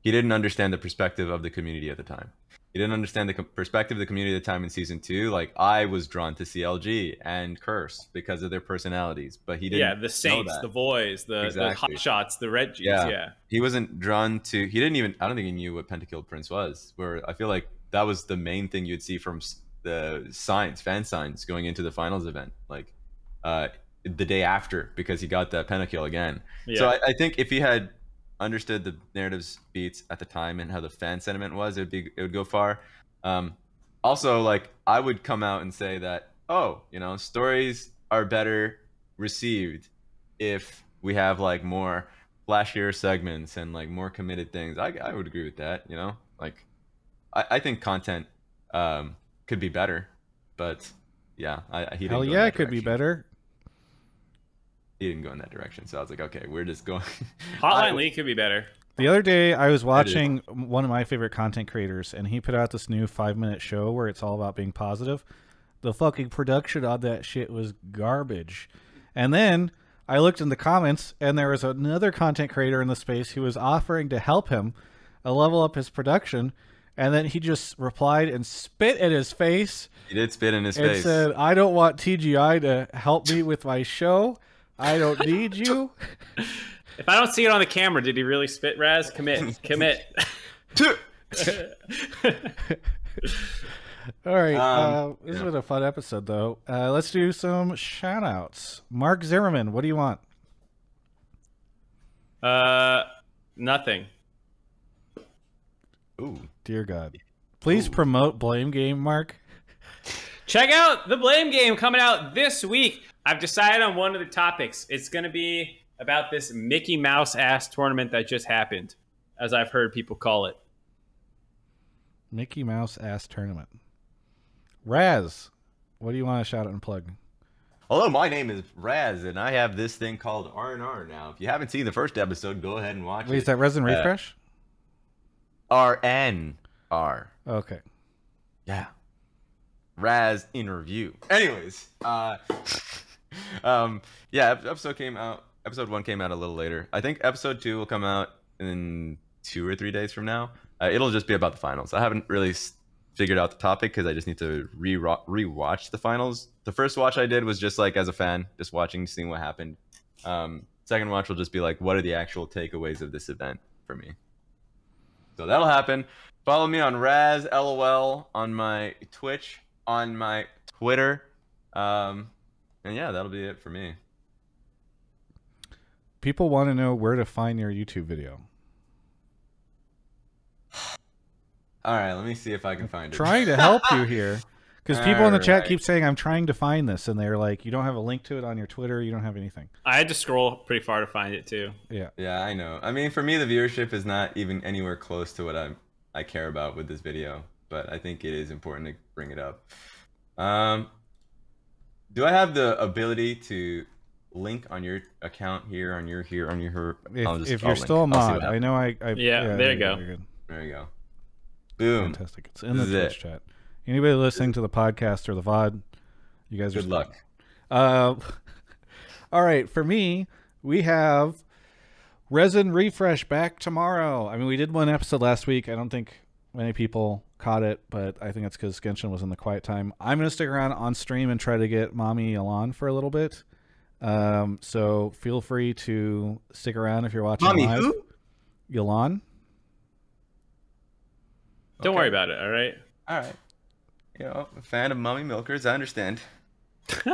He 0.02 0.12
didn't 0.12 0.32
understand 0.32 0.72
the 0.74 0.78
perspective 0.78 1.30
of 1.30 1.42
the 1.42 1.50
community 1.50 1.90
at 1.90 1.98
the 1.98 2.04
time. 2.04 2.32
He 2.74 2.80
didn't 2.80 2.94
understand 2.94 3.30
the 3.30 3.42
perspective 3.42 3.96
of 3.96 4.00
the 4.00 4.06
community 4.06 4.36
at 4.36 4.44
the 4.44 4.52
time 4.52 4.66
in 4.66 4.70
season 4.70 5.00
two. 5.00 5.32
Like 5.32 5.54
I 5.56 5.86
was 5.86 6.08
drawn 6.08 6.36
to 6.36 6.44
CLG 6.44 7.16
and 7.22 7.58
Curse 7.60 8.10
because 8.12 8.44
of 8.44 8.52
their 8.52 8.60
personalities, 8.60 9.38
but 9.38 9.60
he 9.60 9.70
didn't. 9.70 9.80
Yeah, 9.80 9.96
the 9.96 10.02
know 10.02 10.08
Saints, 10.10 10.60
the 10.62 10.68
Boys, 10.68 11.24
the, 11.24 11.46
Exactly. 11.46 11.70
the 11.70 11.76
Hot 11.76 12.00
Shots, 12.00 12.36
the 12.36 12.50
Red 12.50 12.76
G's. 12.76 12.86
Yeah. 12.86 13.08
Yeah. 13.08 13.30
he 13.48 13.62
wasn't 13.62 14.00
drawn 14.00 14.42
to. 14.42 14.68
He 14.68 14.80
didn't 14.80 14.98
even. 14.98 15.16
I 15.22 15.28
don't 15.28 15.38
think 15.38 15.46
he 15.46 15.54
knew 15.54 15.74
what 15.74 15.88
Pentakilled 15.88 16.28
Prince 16.28 16.50
was. 16.50 16.92
Where 16.98 17.28
I 17.30 17.34
feel 17.34 17.48
like 17.48 17.70
that 17.92 18.02
was 18.02 18.26
the 18.26 18.36
main 18.36 18.68
thing 18.68 18.86
you'd 18.86 19.02
see 19.02 19.18
from 19.18 19.40
the 19.84 20.28
signs, 20.32 20.82
fan 20.82 21.06
signs, 21.06 21.46
going 21.46 21.66
into 21.66 21.82
the 21.82 21.92
finals 21.92 22.26
event, 22.26 22.52
like 22.68 22.92
uh, 23.46 23.70
the 24.04 24.26
day 24.26 24.44
after, 24.44 24.92
because 24.96 25.22
he 25.22 25.28
got 25.28 25.52
that 25.52 25.68
pentakill 25.68 26.06
again. 26.06 26.42
yeah. 26.66 26.80
So 26.80 26.88
I, 26.90 27.00
I 27.08 27.14
think 27.14 27.36
if 27.38 27.50
he 27.50 27.62
had 27.62 27.90
understood 28.40 28.84
the 28.84 28.96
narrative's 29.14 29.60
beats 29.72 30.04
at 30.10 30.20
the 30.20 30.26
time 30.26 30.60
and 30.60 30.70
how 30.72 30.82
the 30.82 30.90
fan 30.90 31.22
sentiment 31.22 31.54
was, 31.54 31.78
it 31.78 31.82
would 31.82 31.92
be 31.92 32.12
it 32.18 32.22
would 32.22 32.34
go 32.34 32.44
far. 32.44 32.82
Um, 33.24 33.56
also, 34.04 34.42
like 34.42 34.70
I 34.86 35.00
would 35.00 35.24
come 35.24 35.44
out 35.44 35.62
and 35.62 35.74
say 35.74 36.00
that, 36.00 36.32
oh, 36.50 36.82
you 36.92 37.00
know, 37.00 37.18
stories 37.18 37.92
are 38.12 38.26
better 38.26 38.80
received 39.18 39.90
if 40.40 40.84
we 41.02 41.14
have 41.14 41.40
like 41.40 41.64
more 41.64 42.08
flashier 42.48 42.94
segments 42.94 43.58
and 43.58 43.74
like 43.74 43.90
more 43.90 44.10
committed 44.10 44.52
things. 44.52 44.78
I, 44.78 44.94
I 45.02 45.14
would 45.14 45.28
agree 45.28 45.46
with 45.46 45.58
that. 45.58 45.84
You 45.88 45.96
know, 45.96 46.18
like 46.42 46.66
I, 47.34 47.46
I 47.52 47.60
think 47.60 47.82
content 47.82 48.26
um, 48.74 49.16
could 49.46 49.60
be 49.60 49.70
better, 49.70 50.08
but 50.58 50.92
yeah, 51.38 51.62
I, 51.72 51.96
he 51.96 52.06
didn't 52.06 52.12
Hell 52.12 52.26
yeah, 52.26 52.44
that 52.44 52.48
it 52.48 52.56
could 52.56 52.70
be 52.70 52.82
better. 52.82 53.26
He 55.00 55.10
didn't 55.10 55.24
go 55.24 55.32
in 55.32 55.40
that 55.40 55.52
direction, 55.52 55.88
so 55.88 55.98
I 55.98 56.02
was 56.02 56.10
like, 56.10 56.22
okay, 56.22 56.46
we're 56.48 56.64
just 56.66 56.86
going. 56.86 57.02
Hotline 57.62 57.64
I- 57.64 57.92
League 57.92 58.16
could 58.16 58.26
be 58.26 58.34
better. 58.34 58.66
The 58.98 59.10
other 59.10 59.22
day, 59.22 59.54
I 59.54 59.68
was 59.68 59.84
watching 59.84 60.38
one 60.48 60.86
of 60.86 60.90
my 60.90 61.04
favorite 61.04 61.34
content 61.34 61.70
creators, 61.70 62.14
and 62.14 62.30
he 62.30 62.40
put 62.40 62.56
out 62.56 62.72
this 62.72 62.88
new 62.90 63.08
five 63.08 63.36
minute 63.36 63.62
show 63.62 63.92
where 63.92 64.08
it's 64.08 64.24
all 64.24 64.36
about 64.36 64.56
being 64.56 64.72
positive. 64.72 65.26
The 65.82 65.94
fucking 65.94 66.30
production 66.30 66.86
on 66.86 67.02
that 67.02 67.26
shit 67.26 67.50
was 67.50 67.74
garbage. 67.92 68.70
And 69.14 69.34
then 69.34 69.72
I 70.08 70.20
looked 70.20 70.40
in 70.40 70.48
the 70.48 70.56
comments, 70.56 71.14
and 71.20 71.38
there 71.38 71.50
was 71.50 71.62
another 71.66 72.14
content 72.14 72.52
creator 72.54 72.82
in 72.82 72.88
the 72.88 72.96
space 72.96 73.32
who 73.32 73.42
was 73.42 73.58
offering 73.58 74.08
to 74.10 74.20
help 74.20 74.48
him 74.48 74.74
uh, 75.26 75.34
level 75.34 75.62
up 75.62 75.76
his 75.76 75.90
production. 75.90 76.54
And 76.96 77.14
then 77.14 77.26
he 77.26 77.42
just 77.42 77.78
replied 77.78 78.30
and 78.30 78.46
spit 78.46 78.96
in 78.98 79.12
his 79.12 79.34
face 79.34 79.90
He 80.08 80.16
did 80.16 80.32
spit 80.32 80.54
in 80.54 80.64
his 80.64 80.78
and 80.78 80.92
face. 80.92 81.04
said, 81.04 81.34
I 81.34 81.54
don't 81.54 81.74
want 81.74 81.98
TGI 81.98 82.62
to 82.62 82.88
help 82.98 83.30
me 83.30 83.44
with 83.44 83.66
my 83.66 83.84
show. 83.84 84.38
I 84.78 84.98
don't 84.98 85.26
need 85.26 85.56
you. 85.56 85.92
If 86.98 87.10
I 87.10 87.16
don't 87.16 87.34
see 87.34 87.44
it 87.46 87.52
on 87.52 87.60
the 87.60 87.66
camera, 87.66 88.02
did 88.02 88.16
he 88.16 88.24
really 88.24 88.48
spit 88.48 88.78
Raz? 88.78 89.10
Commit. 89.10 89.62
Commit. 89.64 90.00
All 94.26 94.34
right. 94.34 94.56
Um, 94.56 95.12
uh, 95.12 95.14
this 95.26 95.34
has 95.34 95.40
yeah. 95.40 95.44
been 95.44 95.56
a 95.56 95.62
fun 95.62 95.84
episode, 95.84 96.26
though. 96.26 96.60
Uh, 96.70 96.92
let's 96.92 97.12
do 97.12 97.32
some 97.32 97.76
shout 97.76 98.24
outs. 98.24 98.82
Mark 98.90 99.24
Zimmerman, 99.24 99.72
what 99.74 99.82
do 99.82 99.88
you 99.88 99.96
want? 99.96 100.20
uh, 102.42 103.04
nothing. 103.56 104.06
Ooh. 106.22 106.40
Dear 106.64 106.84
God. 106.84 107.18
Please 107.60 107.88
Ooh. 107.88 107.92
promote 107.92 108.40
Blame 108.40 108.72
Game, 108.72 109.00
Mark. 109.00 109.36
Check 110.46 110.72
out 110.72 111.10
the 111.10 111.18
Blame 111.18 111.52
Game 111.52 111.76
coming 111.76 112.00
out 112.00 112.36
this 112.36 112.64
week. 112.64 113.04
I've 113.26 113.40
decided 113.40 113.82
on 113.82 113.96
one 113.96 114.14
of 114.16 114.20
the 114.20 114.28
topics. 114.28 114.86
It's 114.90 115.10
going 115.10 115.24
to 115.24 115.30
be 115.32 115.80
about 116.00 116.30
this 116.32 116.54
Mickey 116.54 116.98
Mouse 116.98 117.36
ass 117.36 117.68
tournament 117.68 118.12
that 118.12 118.28
just 118.28 118.46
happened, 118.46 118.96
as 119.40 119.54
I've 119.54 119.72
heard 119.72 119.94
people 119.94 120.16
call 120.16 120.46
it. 120.46 120.58
Mickey 122.32 122.64
Mouse 122.64 122.98
Ass 122.98 123.28
Tournament. 123.28 123.70
Raz, 124.86 125.50
what 126.00 126.12
do 126.12 126.18
you 126.18 126.26
want 126.26 126.46
to 126.46 126.50
shout 126.50 126.66
out 126.68 126.74
and 126.74 126.82
plug? 126.82 127.06
Hello, 127.90 128.10
my 128.10 128.28
name 128.28 128.50
is 128.50 128.64
Raz, 128.76 129.24
and 129.24 129.40
I 129.40 129.52
have 129.52 129.78
this 129.78 129.96
thing 129.96 130.18
called 130.18 130.52
R 130.54 130.74
and 130.74 130.84
R. 130.84 131.06
Now, 131.06 131.30
if 131.30 131.40
you 131.40 131.48
haven't 131.48 131.72
seen 131.72 131.86
the 131.86 131.92
first 131.92 132.18
episode, 132.18 132.62
go 132.62 132.78
ahead 132.78 132.96
and 132.96 133.06
watch 133.06 133.28
Wait, 133.28 133.36
it. 133.36 133.40
is 133.40 133.46
that 133.46 133.56
Resin 133.58 133.84
Uh, 133.84 133.88
Refresh? 133.88 134.36
R 135.72 136.00
N 136.04 136.58
R. 136.92 137.32
Okay. 137.48 137.80
Yeah. 138.66 138.88
Raz 139.98 140.46
in 140.54 140.70
review. 140.70 141.16
Anyways, 141.30 141.88
uh, 142.04 142.38
um, 143.64 144.02
yeah, 144.32 144.52
episode 144.52 144.98
came 144.98 145.18
out. 145.18 145.44
Episode 145.66 145.90
one 145.90 146.04
came 146.04 146.22
out 146.22 146.32
a 146.32 146.36
little 146.36 146.56
later. 146.56 146.88
I 146.94 147.02
think 147.02 147.20
episode 147.22 147.62
two 147.62 147.78
will 147.78 147.86
come 147.86 148.04
out 148.04 148.30
in 148.60 149.18
two 149.44 149.68
or 149.68 149.76
three 149.76 149.92
days 149.92 150.14
from 150.14 150.26
now. 150.26 150.52
Uh, 150.82 150.90
it'll 150.92 151.12
just 151.12 151.28
be 151.28 151.34
about 151.34 151.54
the 151.54 151.58
finals. 151.58 151.94
I 151.94 152.02
haven't 152.02 152.26
really 152.28 152.54
figured 153.16 153.38
out 153.38 153.52
the 153.52 153.58
topic 153.58 153.92
because 153.92 154.06
I 154.06 154.14
just 154.14 154.28
need 154.28 154.38
to 154.40 154.70
re 154.76 154.96
rewatch 154.96 155.90
the 155.90 155.98
finals. 155.98 156.50
The 156.66 156.72
first 156.72 156.98
watch 156.98 157.18
I 157.18 157.26
did 157.26 157.44
was 157.44 157.60
just 157.60 157.80
like 157.80 157.98
as 157.98 158.08
a 158.08 158.14
fan, 158.14 158.46
just 158.58 158.74
watching, 158.74 159.08
seeing 159.08 159.30
what 159.30 159.40
happened. 159.40 159.78
Um, 160.24 160.66
second 160.84 161.10
watch 161.10 161.30
will 161.30 161.36
just 161.36 161.52
be 161.52 161.62
like, 161.62 161.80
what 161.80 161.96
are 161.96 162.02
the 162.02 162.14
actual 162.14 162.48
takeaways 162.48 163.02
of 163.02 163.12
this 163.12 163.30
event 163.30 163.60
for 163.86 163.96
me? 163.96 164.14
So 165.38 165.46
that'll 165.46 165.68
happen. 165.68 166.06
Follow 166.44 166.68
me 166.68 166.80
on 166.80 166.96
Raz 166.96 167.48
LOL 167.52 168.30
on 168.36 168.54
my 168.54 168.94
Twitch, 169.12 169.60
on 169.88 170.16
my 170.16 170.46
Twitter. 170.68 171.24
Um, 171.74 172.30
and 172.86 172.96
yeah, 172.96 173.12
that'll 173.12 173.32
be 173.32 173.44
it 173.44 173.60
for 173.60 173.70
me. 173.70 173.96
People 176.22 176.50
want 176.50 176.70
to 176.70 176.74
know 176.74 176.96
where 176.96 177.16
to 177.16 177.26
find 177.26 177.60
your 177.60 177.72
YouTube 177.72 178.06
video. 178.06 178.40
All 181.84 181.94
right, 181.94 182.14
let 182.14 182.26
me 182.26 182.34
see 182.34 182.54
if 182.54 182.66
I 182.66 182.76
can 182.76 182.88
find 182.88 183.14
it. 183.14 183.18
Trying 183.18 183.46
to 183.48 183.56
help 183.56 183.84
you 183.92 184.04
here. 184.06 184.40
Because 184.84 185.04
people 185.04 185.26
in 185.26 185.34
the 185.34 185.40
chat 185.40 185.56
Alright. 185.56 185.68
keep 185.68 185.82
saying, 185.82 186.04
I'm 186.04 186.16
trying 186.16 186.46
to 186.46 186.54
find 186.54 186.88
this. 186.88 187.08
And 187.08 187.20
they're 187.20 187.38
like, 187.38 187.66
you 187.66 187.72
don't 187.72 187.86
have 187.86 187.96
a 187.96 188.00
link 188.00 188.22
to 188.24 188.38
it 188.38 188.44
on 188.44 188.58
your 188.58 188.68
Twitter. 188.68 189.02
You 189.02 189.12
don't 189.12 189.24
have 189.24 189.36
anything. 189.36 189.70
I 189.84 189.98
had 189.98 190.08
to 190.10 190.14
scroll 190.14 190.58
pretty 190.58 190.84
far 190.84 191.00
to 191.02 191.08
find 191.08 191.34
it 191.34 191.48
too. 191.48 191.72
Yeah. 191.90 192.10
Yeah, 192.18 192.42
I 192.42 192.54
know. 192.54 192.80
I 192.82 192.92
mean, 192.92 193.10
for 193.10 193.24
me, 193.24 193.38
the 193.38 193.46
viewership 193.46 193.94
is 193.94 194.06
not 194.06 194.36
even 194.38 194.64
anywhere 194.64 194.96
close 194.96 195.34
to 195.34 195.44
what 195.44 195.56
I 195.56 195.72
I 196.14 196.24
care 196.24 196.48
about 196.48 196.76
with 196.76 196.88
this 196.88 197.02
video, 197.02 197.44
but 197.68 197.92
I 197.92 197.98
think 197.98 198.24
it 198.24 198.34
is 198.34 198.50
important 198.50 198.88
to 198.88 198.96
bring 199.16 199.32
it 199.32 199.40
up. 199.40 199.66
Um, 200.38 200.88
do 202.16 202.26
I 202.26 202.32
have 202.32 202.54
the 202.56 202.82
ability 202.82 203.36
to 203.36 203.86
link 204.34 204.66
on 204.70 204.84
your 204.84 205.02
account 205.22 205.66
here, 205.70 205.94
on 205.94 206.08
your 206.08 206.24
here, 206.24 206.50
on 206.50 206.60
your 206.60 206.72
her? 206.72 206.98
If, 207.14 207.28
I'll 207.28 207.38
just- 207.40 207.52
if 207.52 207.64
I'll 207.64 207.68
you're 207.70 207.76
link. 207.76 207.86
still 207.86 207.98
a 207.98 208.00
I'll 208.02 208.06
see 208.28 208.34
what 208.34 208.42
mod, 208.42 208.44
I 208.44 208.60
know 208.60 208.74
I. 208.76 208.98
I 209.02 209.12
Yeah, 209.12 209.56
there 209.56 209.74
you 209.74 209.80
go. 209.80 209.98
you're 209.98 210.08
good. 210.08 210.22
There 210.48 210.64
you 210.64 210.72
go. 210.72 210.88
Boom. 211.78 212.14
Fantastic. 212.14 212.50
It's 212.52 212.64
in 212.64 212.78
the 212.78 212.86
This 212.86 212.88
is 212.88 213.14
Twitch 213.14 213.26
it. 213.26 213.30
chat. 213.30 213.42
Anybody 213.88 214.14
listening 214.14 214.54
to 214.54 214.62
the 214.62 214.70
podcast 214.70 215.30
or 215.30 215.36
the 215.36 215.42
VOD, 215.44 215.82
you 216.50 216.58
guys 216.58 216.76
are 216.76 216.82
Good 216.82 216.90
luck. 216.90 217.16
Uh, 217.70 218.16
all 219.32 219.44
right, 219.44 219.70
for 219.70 219.84
me, 219.84 220.26
we 220.64 220.82
have 220.84 221.44
Resin 222.30 222.72
Refresh 222.72 223.26
back 223.26 223.60
tomorrow. 223.60 224.28
I 224.28 224.38
mean, 224.38 224.48
we 224.48 224.58
did 224.58 224.72
one 224.72 224.90
episode 224.90 225.22
last 225.22 225.46
week. 225.48 225.68
I 225.70 225.76
don't 225.76 225.90
think 225.90 226.22
many 226.54 226.74
people 226.74 227.24
caught 227.46 227.62
it, 227.64 227.80
but 227.92 228.18
I 228.22 228.32
think 228.32 228.48
it's 228.48 228.58
because 228.58 228.80
Genshin 228.80 229.12
was 229.12 229.22
in 229.22 229.30
the 229.30 229.36
quiet 229.36 229.62
time. 229.64 229.94
I'm 230.02 230.18
going 230.18 230.26
to 230.28 230.32
stick 230.34 230.50
around 230.50 230.74
on 230.74 230.96
stream 230.96 231.30
and 231.30 231.40
try 231.40 231.58
to 231.58 231.68
get 231.68 231.94
Mommy 231.96 232.34
Yelan 232.34 232.74
for 232.74 232.88
a 232.88 232.94
little 232.94 233.12
bit. 233.12 233.44
Um, 234.02 234.58
so 234.62 235.12
feel 235.12 235.42
free 235.42 235.74
to 235.76 236.42
stick 236.54 236.76
around 236.76 237.06
if 237.06 237.14
you're 237.14 237.24
watching 237.24 237.48
Mommy 237.48 237.68
live. 237.68 237.80
who? 237.84 238.04
Yelan. 238.72 239.22
Don't 241.82 241.92
Okay. 241.92 241.96
worry 241.96 242.08
about 242.08 242.30
it. 242.30 242.40
All 242.40 242.50
right. 242.50 242.76
All 243.08 243.20
right. 243.20 243.36
You 244.20 244.26
know, 244.26 244.48
a 244.58 244.62
fan 244.64 244.92
of 244.92 244.98
Mommy 244.98 245.24
milkers. 245.24 245.66
I 245.68 245.74
understand. 245.76 246.20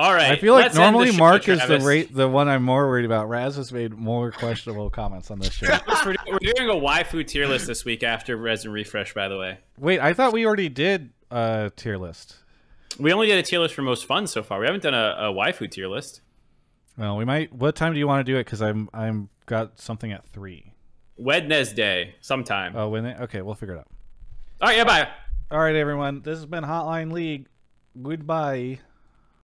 All 0.00 0.14
right. 0.14 0.30
I 0.30 0.36
feel 0.36 0.54
like 0.54 0.62
let's 0.62 0.76
end 0.76 0.82
the 0.82 0.90
normally 0.92 1.12
show, 1.12 1.18
Mark 1.18 1.46
is 1.46 1.60
the 1.68 1.78
rate 1.78 2.14
the 2.14 2.26
one 2.26 2.48
I'm 2.48 2.62
more 2.62 2.88
worried 2.88 3.04
about. 3.04 3.28
Raz 3.28 3.56
has 3.56 3.70
made 3.70 3.92
more 3.92 4.32
questionable 4.32 4.88
comments 4.88 5.30
on 5.30 5.40
this 5.40 5.52
show. 5.52 5.66
We're, 6.06 6.14
we're 6.26 6.38
doing 6.38 6.70
a 6.70 6.74
waifu 6.74 7.26
tier 7.26 7.46
list 7.46 7.66
this 7.66 7.84
week 7.84 8.02
after 8.02 8.34
Resin 8.38 8.72
Refresh, 8.72 9.12
by 9.12 9.28
the 9.28 9.36
way. 9.36 9.58
Wait, 9.76 10.00
I 10.00 10.14
thought 10.14 10.32
we 10.32 10.46
already 10.46 10.70
did 10.70 11.10
a 11.30 11.70
tier 11.76 11.98
list. 11.98 12.36
We 12.98 13.12
only 13.12 13.26
did 13.26 13.38
a 13.40 13.42
tier 13.42 13.58
list 13.58 13.74
for 13.74 13.82
most 13.82 14.06
fun 14.06 14.26
so 14.26 14.42
far. 14.42 14.58
We 14.60 14.64
haven't 14.64 14.84
done 14.84 14.94
a, 14.94 15.16
a 15.18 15.34
waifu 15.34 15.70
tier 15.70 15.86
list. 15.86 16.22
Well, 16.96 17.18
we 17.18 17.26
might. 17.26 17.52
What 17.52 17.76
time 17.76 17.92
do 17.92 17.98
you 17.98 18.08
want 18.08 18.24
to 18.24 18.32
do 18.32 18.38
it? 18.38 18.44
Because 18.44 18.62
I'm 18.62 18.88
I'm 18.94 19.28
got 19.44 19.78
something 19.78 20.10
at 20.12 20.24
three. 20.24 20.72
Wednesday, 21.18 22.14
sometime. 22.22 22.74
Oh, 22.74 22.88
when? 22.88 23.04
It, 23.04 23.20
okay, 23.24 23.42
we'll 23.42 23.54
figure 23.54 23.74
it 23.74 23.80
out. 23.80 23.88
All 24.62 24.68
right, 24.68 24.78
yeah, 24.78 24.84
bye. 24.84 25.08
All 25.50 25.58
right, 25.60 25.76
everyone. 25.76 26.22
This 26.22 26.38
has 26.38 26.46
been 26.46 26.64
Hotline 26.64 27.12
League. 27.12 27.48
Goodbye. 28.00 28.78